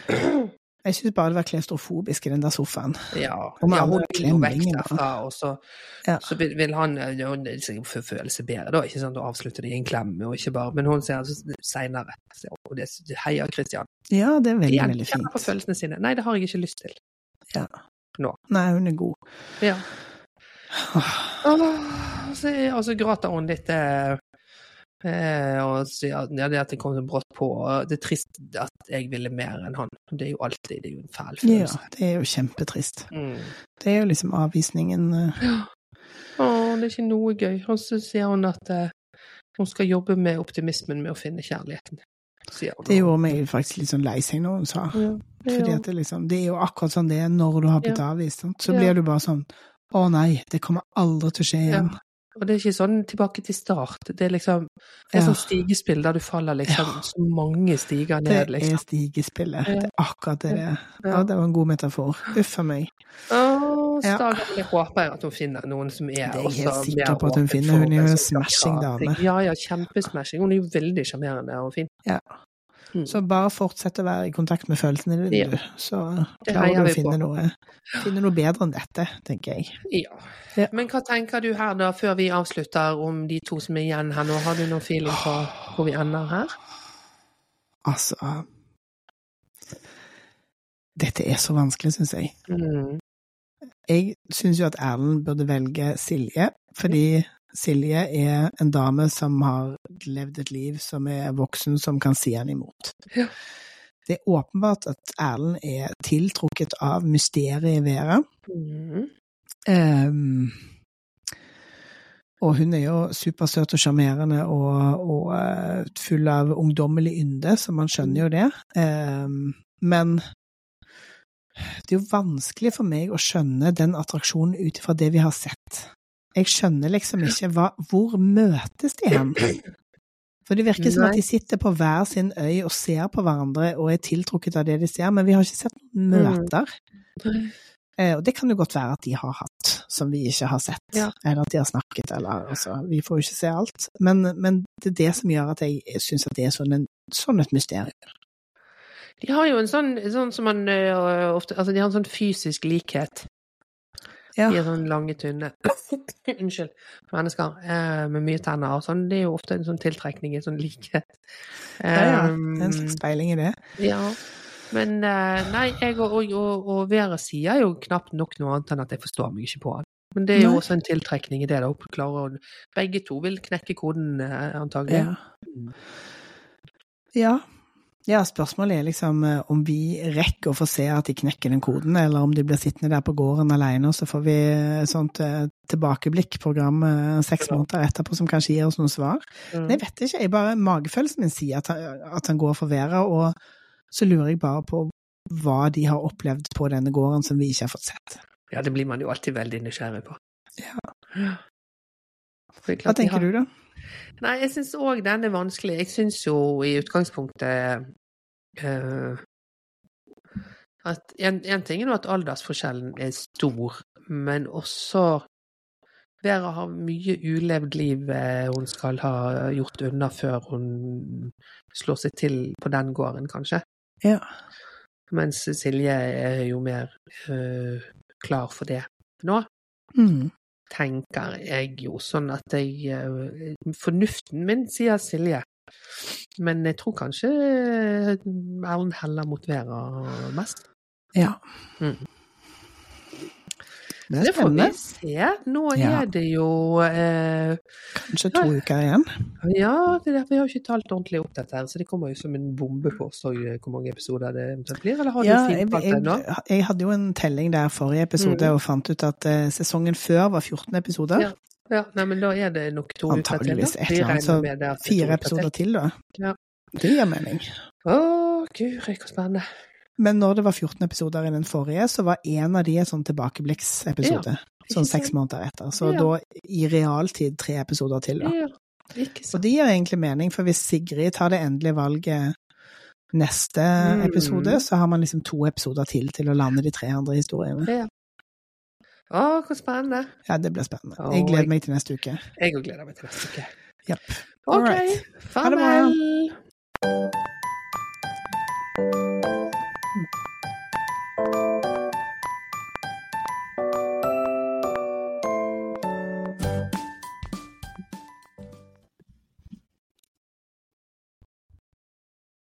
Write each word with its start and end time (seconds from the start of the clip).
Jeg 0.85 0.95
syns 0.95 1.13
bare 1.15 1.29
det 1.33 1.35
var 1.35 1.43
klaustrofobisk 1.43 2.25
i 2.27 2.29
den 2.31 2.41
der 2.41 2.53
sofaen. 2.55 2.93
Ja, 3.19 3.35
Og 3.61 3.73
ja 3.75 3.81
hun 3.85 4.03
vil 4.15 4.29
jo 4.29 4.37
vekk 4.39 4.61
derfra, 4.77 5.07
og 5.25 5.33
så, 5.35 5.49
Ja. 6.07 6.15
så 6.23 6.37
vil, 6.39 6.53
vil 6.57 6.73
han 6.73 6.95
ja, 7.19 7.27
å 7.33 7.83
føle 7.85 8.29
seg 8.31 8.47
bedre, 8.47 8.71
da, 8.71 8.81
ikke 8.87 9.01
sant, 9.03 9.17
å 9.19 9.25
avslutte 9.27 9.61
det 9.61 9.73
i 9.73 9.75
en 9.75 9.83
klem, 9.85 10.13
og 10.23 10.37
ikke 10.39 10.53
bare 10.55 10.71
Men 10.73 10.85
hun 10.85 11.01
sier 11.01 11.17
altså 11.19 11.35
seinere, 11.61 12.15
og 12.69 12.77
det 12.79 12.87
heier 13.25 13.51
Christian. 13.51 13.85
Ja, 14.09 14.39
det 14.39 14.53
er 14.53 14.61
veldig, 14.61 14.71
Igjen, 14.71 14.93
veldig 14.95 15.09
kjenner 15.11 15.33
på 15.33 15.37
fint. 15.39 15.49
følelsene 15.49 15.75
sine. 15.75 15.99
Nei, 15.99 16.13
det 16.15 16.23
har 16.23 16.35
jeg 16.39 16.47
ikke 16.47 16.63
lyst 16.63 16.81
til. 16.85 16.95
Nei, 18.49 18.71
hun 18.71 18.87
er 18.87 18.95
god. 18.95 19.15
Ja. 19.61 19.75
Og 21.49 21.61
så, 22.37 22.51
og 22.75 22.83
så 22.85 22.95
gråter 22.97 23.31
hun 23.33 23.47
litt 23.49 23.69
eh, 23.73 24.15
og 25.03 25.87
sier 25.87 26.17
at 26.19 26.33
ja, 26.35 26.47
det 26.51 26.59
at 26.59 26.69
det 26.73 26.79
kom 26.81 26.95
så 26.97 27.01
brått 27.07 27.27
på. 27.35 27.47
og 27.63 27.87
Det 27.89 27.97
er 27.99 28.03
trist 28.03 28.39
at 28.59 28.89
jeg 28.91 29.09
ville 29.11 29.29
mer 29.31 29.55
enn 29.63 29.75
han. 29.77 29.89
Det 30.11 30.27
er 30.27 30.31
jo 30.33 30.41
alltid 30.43 30.81
det 30.83 30.91
er 30.91 30.95
jo 30.97 31.03
en 31.05 31.13
fæl 31.15 31.39
Ja, 31.47 31.67
det 31.95 32.05
er 32.07 32.13
jo 32.19 32.27
kjempetrist. 32.27 33.05
Mm. 33.11 33.37
Det 33.79 33.93
er 33.93 33.99
jo 34.01 34.09
liksom 34.11 34.33
avvisningen 34.33 35.09
Ja. 35.41 35.57
Å, 36.39 36.45
det 36.79 36.87
er 36.87 36.91
ikke 36.93 37.07
noe 37.07 37.33
gøy. 37.35 37.57
Og 37.67 37.79
så 37.79 37.99
sier 37.99 38.27
hun 38.31 38.45
at 38.47 38.69
uh, 38.71 38.87
hun 39.57 39.67
skal 39.67 39.89
jobbe 39.89 40.15
med 40.15 40.39
optimismen 40.39 41.01
med 41.03 41.11
å 41.11 41.17
finne 41.19 41.43
kjærligheten. 41.43 41.99
Det 42.87 42.95
gjorde 42.95 43.19
meg 43.21 43.41
faktisk 43.49 43.77
litt 43.81 43.91
sånn 43.91 44.05
lei 44.05 44.19
seg 44.25 44.41
når 44.41 44.55
hun 44.61 44.69
sa. 44.69 44.85
ja, 44.95 45.09
Fordi 45.45 45.73
at 45.75 45.83
det 45.85 45.93
liksom 45.99 46.27
Det 46.27 46.39
er 46.39 46.45
jo 46.47 46.55
akkurat 46.57 46.95
sånn 46.95 47.09
det 47.11 47.19
er 47.21 47.29
når 47.29 47.61
du 47.61 47.67
har 47.69 47.81
blitt 47.83 47.99
avvist. 47.99 48.41
Sant? 48.41 48.57
Så 48.61 48.73
Ja. 48.73 48.79
blir 48.79 48.95
du 48.95 49.01
bare 49.03 49.19
sånn 49.19 49.45
Å 49.93 50.09
nei, 50.11 50.43
det 50.51 50.61
kommer 50.61 50.81
aldri 50.95 51.31
til 51.31 51.43
å 51.43 51.47
skje 51.49 51.59
igjen. 51.65 51.89
Og 52.39 52.47
det 52.47 52.53
er 52.55 52.59
ikke 52.59 52.71
sånn 52.77 53.05
tilbake 53.05 53.41
til 53.43 53.55
start. 53.55 53.97
Det 54.07 54.21
er 54.21 54.29
liksom 54.29 54.67
det 55.11 55.17
er 55.17 55.19
Ja. 55.19 55.25
sånn 55.27 55.35
stigespill 55.35 56.01
der 56.03 56.13
du 56.13 56.19
faller 56.19 56.53
liksom 56.55 56.85
Ja. 56.87 57.01
så 57.01 57.19
mange 57.35 57.77
stiger 57.77 58.21
Det 58.21 58.29
ned, 58.29 58.41
er 58.49 58.51
liksom. 58.59 58.77
stigespillet. 58.77 59.67
Ja. 59.67 59.75
Det 59.75 59.83
er 59.83 60.03
akkurat 60.03 60.39
det 60.39 60.51
det 60.55 60.59
er. 60.59 60.77
Ja. 61.05 61.23
Det 61.23 61.35
var 61.37 61.43
en 61.43 61.53
god 61.53 61.67
metafor. 61.67 62.15
Uff 62.37 62.59
a 62.59 62.63
meg. 62.63 62.87
Å, 63.29 63.99
Ja. 64.03 64.31
Jeg 64.55 64.65
håper 64.65 65.01
jeg 65.01 65.11
at 65.13 65.21
hun 65.23 65.31
finner 65.31 65.61
noen 65.67 65.89
som 65.91 66.09
er 66.09 66.13
Det 66.13 66.35
er 66.35 66.49
jeg 66.49 66.63
helt 66.63 66.85
sikker 66.85 67.15
på 67.19 67.27
at 67.27 67.35
hun 67.35 67.47
finner. 67.47 67.77
Hun 67.79 67.91
er 67.91 67.95
jo 67.97 68.01
en 68.11 68.17
smashing 68.17 68.81
dame. 68.81 69.15
Ja, 69.21 69.39
ja, 69.39 69.51
kjempesmashing. 69.53 70.39
Hun 70.39 70.51
er 70.53 70.55
jo 70.61 70.69
veldig 70.73 71.03
sjarmerende 71.05 71.53
og 71.59 71.73
fin. 71.73 71.87
Ja. 72.05 72.19
Mm. 72.95 73.05
Så 73.05 73.21
bare 73.21 73.49
fortsett 73.53 73.99
å 74.01 74.03
være 74.07 74.27
i 74.27 74.31
kontakt 74.33 74.69
med 74.69 74.77
følelsene 74.81 75.17
dine, 75.29 75.37
Ja. 75.37 75.47
du. 75.51 75.57
Så 75.77 75.99
klarer 76.47 76.73
du 76.75 76.89
å 76.89 76.93
finne 76.93 77.17
noe, 77.21 77.43
finne 78.03 78.21
noe 78.23 78.31
bedre 78.33 78.65
enn 78.65 78.71
dette, 78.73 79.05
tenker 79.25 79.53
jeg. 79.59 79.69
Ja. 79.91 80.17
Ja. 80.57 80.67
Men 80.73 80.87
hva 80.89 81.01
tenker 81.05 81.39
du 81.41 81.53
her 81.53 81.73
da, 81.77 81.91
før 81.91 82.15
vi 82.17 82.29
avslutter, 82.33 82.97
om 82.97 83.27
de 83.27 83.39
to 83.45 83.59
som 83.59 83.77
er 83.77 83.81
igjen 83.85 84.11
her 84.13 84.23
nå? 84.25 84.39
Har 84.43 84.55
du 84.55 84.65
noen 84.65 84.81
feeling 84.81 85.13
på 85.13 85.35
hvor 85.75 85.85
vi 85.85 85.93
ender 85.93 86.25
her? 86.31 86.55
Altså 87.87 88.17
Dette 90.99 91.23
er 91.31 91.37
så 91.39 91.53
vanskelig, 91.55 91.93
syns 91.95 92.13
jeg. 92.13 92.33
Mm. 92.49 92.97
Jeg 93.89 94.15
syns 94.33 94.59
jo 94.59 94.65
at 94.67 94.75
Erlend 94.83 95.23
burde 95.25 95.45
velge 95.47 95.93
Silje, 95.97 96.49
fordi 96.77 97.21
Silje 97.55 98.03
er 98.13 98.49
en 98.61 98.71
dame 98.71 99.07
som 99.09 99.39
har 99.41 99.75
levd 100.05 100.43
et 100.43 100.51
liv 100.53 100.77
som 100.83 101.07
er 101.09 101.31
voksen, 101.37 101.79
som 101.81 101.99
kan 102.01 102.17
si 102.17 102.35
henne 102.37 102.53
imot. 102.53 102.93
Ja. 103.15 103.25
Det 104.09 104.17
er 104.17 104.31
åpenbart 104.31 104.87
at 104.89 105.13
Erlend 105.21 105.59
er 105.65 105.93
tiltrukket 106.05 106.73
av 106.81 107.05
mysteriet 107.05 107.83
Vera. 107.85 108.17
Mm. 108.49 109.05
Um, 109.69 110.51
og 112.41 112.55
hun 112.57 112.73
er 112.73 112.85
jo 112.85 112.97
supersøt 113.13 113.75
og 113.75 113.81
sjarmerende 113.81 114.45
og, 114.47 115.03
og 115.03 115.31
eh, 115.35 115.89
full 115.99 116.29
av 116.31 116.53
ungdommelig 116.55 117.17
ynde, 117.19 117.57
så 117.59 117.75
man 117.75 117.91
skjønner 117.91 118.21
jo 118.23 118.29
det. 118.31 118.45
Um, 118.79 119.51
men 119.81 120.15
det 121.83 121.91
er 121.91 121.97
jo 121.99 122.07
vanskelig 122.11 122.71
for 122.77 122.87
meg 122.87 123.11
å 123.11 123.19
skjønne 123.19 123.73
den 123.75 123.97
attraksjonen 123.99 124.55
ut 124.55 124.79
ifra 124.79 124.95
det 124.95 125.11
vi 125.13 125.21
har 125.23 125.35
sett. 125.35 125.83
Jeg 126.37 126.49
skjønner 126.51 126.91
liksom 126.93 127.23
ikke 127.25 127.49
hva, 127.55 127.69
hvor 127.89 128.17
møtes 128.21 128.97
de 128.99 129.09
hen? 129.11 129.31
For 130.47 130.57
det 130.57 130.65
virker 130.65 130.89
som 130.93 131.03
Nei. 131.05 131.11
at 131.11 131.19
de 131.19 131.23
sitter 131.25 131.59
på 131.61 131.71
hver 131.77 132.05
sin 132.09 132.31
øy 132.37 132.63
og 132.65 132.71
ser 132.73 133.09
på 133.13 133.21
hverandre 133.25 133.75
og 133.77 133.91
er 133.93 134.01
tiltrukket 134.01 134.57
av 134.57 134.65
det 134.65 134.79
de 134.81 134.89
ser, 134.89 135.09
men 135.13 135.27
vi 135.27 135.35
har 135.37 135.45
ikke 135.45 135.63
sett 135.65 135.75
møter. 135.93 136.69
Mm. 137.21 137.33
møter. 137.33 137.49
Eh, 137.99 138.15
og 138.15 138.23
det 138.25 138.33
kan 138.37 138.49
jo 138.49 138.55
godt 138.55 138.75
være 138.77 138.95
at 138.95 139.03
de 139.03 139.15
har 139.19 139.33
hatt, 139.41 139.71
som 139.91 140.11
vi 140.11 140.23
ikke 140.29 140.47
har 140.47 140.61
sett. 140.63 140.85
Ja. 140.95 141.09
Eller 141.25 141.43
at 141.43 141.51
de 141.51 141.59
har 141.59 141.67
snakket, 141.67 142.13
eller 142.15 142.47
altså 142.53 142.77
Vi 142.89 143.01
får 143.05 143.19
jo 143.19 143.25
ikke 143.25 143.39
se 143.41 143.51
alt. 143.51 143.89
Men, 143.99 144.23
men 144.39 144.63
det 144.79 144.93
er 144.93 144.97
det 145.01 145.15
som 145.19 145.33
gjør 145.33 145.51
at 145.51 145.65
jeg 145.65 146.01
syns 146.01 146.27
at 146.29 146.37
det 146.37 146.47
er 146.47 146.55
sånn, 146.55 146.73
en, 146.77 146.87
sånn 147.13 147.43
et 147.43 147.51
mysterium. 147.51 148.15
De 149.19 149.33
har 149.35 149.49
jo 149.49 149.59
en 149.59 149.67
sånn, 149.67 149.97
sånn 150.13 150.31
som 150.31 150.47
man 150.47 150.63
ø, 150.71 150.79
ofte 151.35 151.57
Altså, 151.57 151.73
de 151.75 151.81
har 151.81 151.89
en 151.89 151.97
sånn 151.97 152.07
fysisk 152.07 152.63
likhet. 152.69 153.25
Ja. 154.37 154.49
De 154.49 154.59
er 154.59 154.65
sånn 154.67 154.85
lange, 154.89 155.15
tynne 155.19 155.53
Unnskyld. 156.39 156.73
Mennesker 157.13 157.55
eh, 157.63 158.03
med 158.13 158.25
mye 158.27 158.41
tenner 158.45 158.77
og 158.77 158.83
sånn. 158.85 159.07
Det 159.09 159.21
er 159.21 159.25
jo 159.25 159.37
ofte 159.37 159.57
en 159.57 159.65
sånn 159.65 159.79
tiltrekning, 159.81 160.35
en 160.37 160.45
sånn 160.45 160.59
likhet. 160.61 161.07
Ja, 161.81 161.89
ja. 161.89 161.95
Det 161.95 162.03
er 162.03 162.35
Um, 162.35 162.61
en 162.61 162.75
slags 162.75 162.97
speiling 162.97 163.31
i 163.33 163.39
det. 163.39 163.53
Ja. 163.81 163.99
Men 164.75 164.99
eh, 165.01 165.47
nei, 165.49 165.69
jeg 165.81 165.97
og, 165.97 166.19
og, 166.19 166.67
og, 166.69 166.81
Vera 166.91 167.17
sier 167.21 167.61
jo 167.63 167.71
knapt 167.81 168.13
nok 168.17 168.37
noe 168.41 168.57
annet 168.57 168.75
enn 168.75 168.83
at 168.83 168.93
jeg 168.93 169.01
forstår 169.01 169.31
meg 169.33 169.47
ikke 169.47 169.63
på 169.65 169.77
han. 169.79 169.87
Men 170.17 170.25
det 170.25 170.35
er 170.35 170.43
jo 170.43 170.53
Nei. 170.53 170.59
også 170.61 170.75
en 170.75 170.85
tiltrekning 170.85 171.43
i 171.45 171.49
det. 171.49 171.59
da, 171.61 172.27
Begge 172.75 173.01
to 173.05 173.19
vil 173.21 173.37
knekke 173.45 173.75
koden, 173.77 174.19
eh, 174.25 174.57
antagelig. 174.57 175.05
Ja. 175.05 175.73
ja. 177.17 177.35
Ja, 178.09 178.23
spørsmålet 178.25 178.79
er 178.79 178.85
liksom 178.87 179.21
eh, 179.27 179.41
om 179.53 179.59
vi 179.65 179.99
rekker 180.15 180.49
å 180.49 180.57
få 180.57 180.65
se 180.69 180.87
at 180.89 181.05
de 181.11 181.13
knekker 181.19 181.51
den 181.53 181.61
koden, 181.61 181.93
eller 181.99 182.25
om 182.25 182.31
de 182.33 182.41
blir 182.47 182.57
sittende 182.57 182.89
der 182.95 183.03
på 183.05 183.13
gården 183.17 183.53
alene, 183.53 183.91
og 183.91 183.93
så 183.93 184.07
får 184.09 184.23
vi 184.25 184.37
et 184.79 184.89
sånt 184.89 185.21
eh, 185.21 185.43
tilbakeblikkprogram 185.69 186.81
eh, 186.87 187.19
seks 187.27 187.51
måneder 187.53 187.85
etterpå 187.85 188.17
som 188.17 188.29
kanskje 188.29 188.55
gir 188.55 188.69
oss 188.69 188.79
noen 188.81 188.89
svar. 188.89 189.21
Mm. 189.53 189.67
Jeg 189.75 189.81
vet 189.83 190.03
ikke, 190.07 190.23
jeg 190.23 190.33
bare, 190.33 190.55
magefølelsen 190.57 191.25
min 191.25 191.33
sier 191.33 191.61
at 191.61 191.69
han, 191.69 192.01
at 192.17 192.31
han 192.31 192.41
går 192.41 192.57
for 192.57 192.71
været, 192.71 192.97
og 192.97 193.93
så 193.93 194.09
lurer 194.09 194.31
jeg 194.31 194.41
bare 194.41 194.65
på 194.65 194.87
hva 195.43 195.59
de 195.73 195.85
har 195.85 196.01
opplevd 196.09 196.49
på 196.57 196.71
denne 196.73 196.93
gården 196.95 197.27
som 197.29 197.37
vi 197.37 197.51
ikke 197.53 197.67
har 197.67 197.73
fått 197.75 197.91
sett. 197.91 198.17
Ja, 198.49 198.65
det 198.65 198.73
blir 198.73 198.89
man 198.89 199.01
jo 199.05 199.13
alltid 199.13 199.37
veldig 199.37 199.61
nysgjerrig 199.67 200.01
på. 200.07 200.17
Ja. 200.57 201.35
Hva 202.65 202.97
tenker 202.97 203.21
du 203.21 203.29
da? 203.37 203.45
Nei, 204.23 204.35
jeg 204.41 204.51
syns 204.53 204.73
òg 204.75 205.03
den 205.05 205.27
er 205.27 205.33
vanskelig. 205.33 205.77
Jeg 205.83 205.91
syns 205.93 206.19
jo 206.25 206.35
i 206.65 206.75
utgangspunktet 206.81 207.47
eh, 207.49 207.85
at 210.89 211.13
en, 211.19 211.41
en 211.45 211.63
ting 211.67 211.83
er 211.83 211.91
at 211.93 212.07
aldersforskjellen 212.09 212.93
er 213.01 213.11
stor, 213.15 213.81
men 214.09 214.47
også 214.47 215.19
Vera 216.23 216.49
har 216.51 216.67
mye 216.67 217.13
ulevd 217.23 217.75
liv 217.79 218.09
eh, 218.11 218.49
hun 218.51 218.65
skal 218.67 218.97
ha 218.99 219.11
gjort 219.55 219.79
unna 219.87 220.09
før 220.11 220.41
hun 220.49 220.65
slår 221.71 221.99
seg 222.01 222.15
til 222.19 222.35
på 222.59 222.71
den 222.73 222.89
gården, 222.97 223.29
kanskje. 223.31 223.61
Ja. 224.03 224.17
Mens 225.15 225.45
Silje 225.55 225.95
er 225.95 226.41
jo 226.49 226.59
mer 226.59 226.91
eh, 227.31 227.79
klar 228.23 228.51
for 228.51 228.67
det 228.67 228.83
nå 229.23 229.41
Mm. 229.97 230.27
tenker 230.69 231.39
jeg 231.41 231.79
jo 231.81 231.97
sånn 232.03 232.27
at 232.29 232.53
jeg 232.53 232.91
eh, 232.93 233.55
Fornuften 233.73 234.43
min 234.45 234.67
sier 234.69 234.99
Silje. 235.01 235.39
Men 236.39 236.63
jeg 236.65 236.77
tror 236.77 236.93
kanskje 236.95 237.29
eh, 237.29 238.15
Erlend 238.69 238.93
heller 239.01 239.25
mot 239.27 239.47
Vera 239.47 240.31
mest. 240.35 240.65
Ja. 241.15 241.33
Mm. 241.81 241.97
Det 244.09 244.23
Det 244.25 244.31
får 244.33 244.49
vi 244.49 244.63
se. 244.73 245.25
Nå 245.53 245.61
Ja. 245.77 246.01
er 246.01 246.05
det 246.09 246.23
jo 246.33 246.79
eh, 246.81 247.57
Kanskje 247.93 248.29
to 248.33 248.41
uker 248.57 248.79
igjen. 248.81 249.03
Ja, 249.55 249.99
det 250.03 250.07
er 250.09 250.17
derfor 250.19 250.33
jeg 250.33 250.39
har 250.41 250.47
ikke 250.49 250.65
talt 250.65 250.91
ordentlig 250.91 251.19
opp 251.21 251.33
dette, 251.35 251.53
her, 251.55 251.65
så 251.69 251.77
det 251.77 251.85
kommer 251.87 252.09
jo 252.09 252.15
som 252.15 252.33
en 252.33 252.55
bombe 252.57 252.89
på 252.97 253.05
oss 253.05 253.21
hvor 253.21 253.69
mange 253.71 253.89
episoder 253.93 254.31
det 254.33 254.47
eventuelt 254.55 254.81
blir. 254.81 254.97
Eller 254.99 255.11
har 255.11 255.23
Ja, 255.25 255.47
du 255.47 255.53
finpalt 255.55 255.83
det 255.83 256.01
nå? 256.03 256.15
jeg, 256.25 256.35
jeg 256.49 256.65
hadde 256.65 256.81
jo 256.81 256.89
en 256.91 257.13
telling 257.13 257.53
der 257.53 257.67
forrige 257.69 258.01
episode 258.09 258.47
Mm. 258.49 258.53
og 258.55 258.61
fant 258.61 258.89
ut 258.89 259.03
at 259.03 259.25
eh, 259.25 259.49
sesongen 259.51 259.93
før 259.95 260.29
var 260.31 260.39
14 260.41 260.75
episoder. 260.75 261.19
Ja. 261.21 261.31
Ja, 261.69 261.83
nei, 261.95 262.05
men 262.05 262.19
da 262.19 262.31
er 262.33 262.49
det 262.49 262.73
nok 262.73 262.93
to. 262.97 263.11
Antageligvis 263.13 263.75
et 263.77 263.91
eller 263.91 264.05
annet, 264.15 264.23
så 264.25 264.39
Fire 264.85 265.05
uker 265.05 265.13
episoder 265.13 265.49
til, 265.53 265.73
da. 265.73 265.89
Ja. 266.17 266.33
Det 266.73 266.89
gir 266.95 267.05
mening. 267.09 267.39
Å, 267.85 267.97
guri, 268.53 268.95
så 268.97 269.07
spennende. 269.09 269.43
Men 269.99 270.19
når 270.19 270.35
det 270.39 270.43
var 270.45 270.51
14 270.55 270.83
episoder 270.85 271.25
i 271.27 271.31
den 271.33 271.43
forrige, 271.43 271.87
så 271.91 272.03
var 272.07 272.17
en 272.25 272.55
av 272.55 272.63
de 272.63 272.77
en 272.77 272.85
sånn 272.85 273.03
tilbakeblikkepisode. 273.03 274.37
sånn 274.71 274.85
seks 274.85 275.09
måneder 275.13 275.47
etter. 275.47 275.71
Så 275.73 275.91
Ja. 275.93 275.97
da 275.99 276.19
i 276.45 276.67
realtid 276.69 277.37
tre 277.37 277.55
episoder 277.57 277.99
til, 278.01 278.19
da. 278.19 278.29
Ja, 278.29 278.47
Og 279.33 279.41
det 279.41 279.51
gir 279.51 279.65
egentlig 279.65 279.97
mening, 279.99 280.29
for 280.31 280.43
hvis 280.43 280.57
Sigrid 280.61 281.13
tar 281.13 281.29
det 281.29 281.39
endelige 281.41 281.75
valget 281.75 282.35
neste 283.13 283.61
Mm. 283.61 284.05
episode, 284.05 284.59
så 284.61 284.75
har 284.77 284.87
man 284.87 285.01
liksom 285.01 285.23
to 285.23 285.45
episoder 285.45 285.85
til 285.85 286.07
til 286.09 286.25
å 286.29 286.35
lande 286.35 286.61
de 286.63 286.71
tre 286.71 286.87
andre 286.87 287.15
historiene. 287.15 287.65
Ja. 287.67 287.87
Å, 289.09 289.41
hvor 289.41 289.57
spennende. 289.57 290.03
Ja, 290.27 290.37
det 290.37 290.51
blir 290.53 290.65
spennende. 290.67 291.09
Jeg 291.15 291.25
gleder 291.25 291.49
meg 291.49 291.63
til 291.65 291.73
neste 291.73 291.97
uke. 291.97 292.13
Jeg 292.37 292.53
òg 292.53 292.67
gleder 292.67 292.85
meg 292.85 292.99
til 292.99 293.09
neste 293.09 293.31
uke. 293.31 293.47
Jepp. 293.89 294.05
OK. 294.45 294.69
Right. 294.69 295.07
Farvel. 295.33 295.95
Ha 296.85 296.85
det 296.85 296.85
bra. 301.25 301.48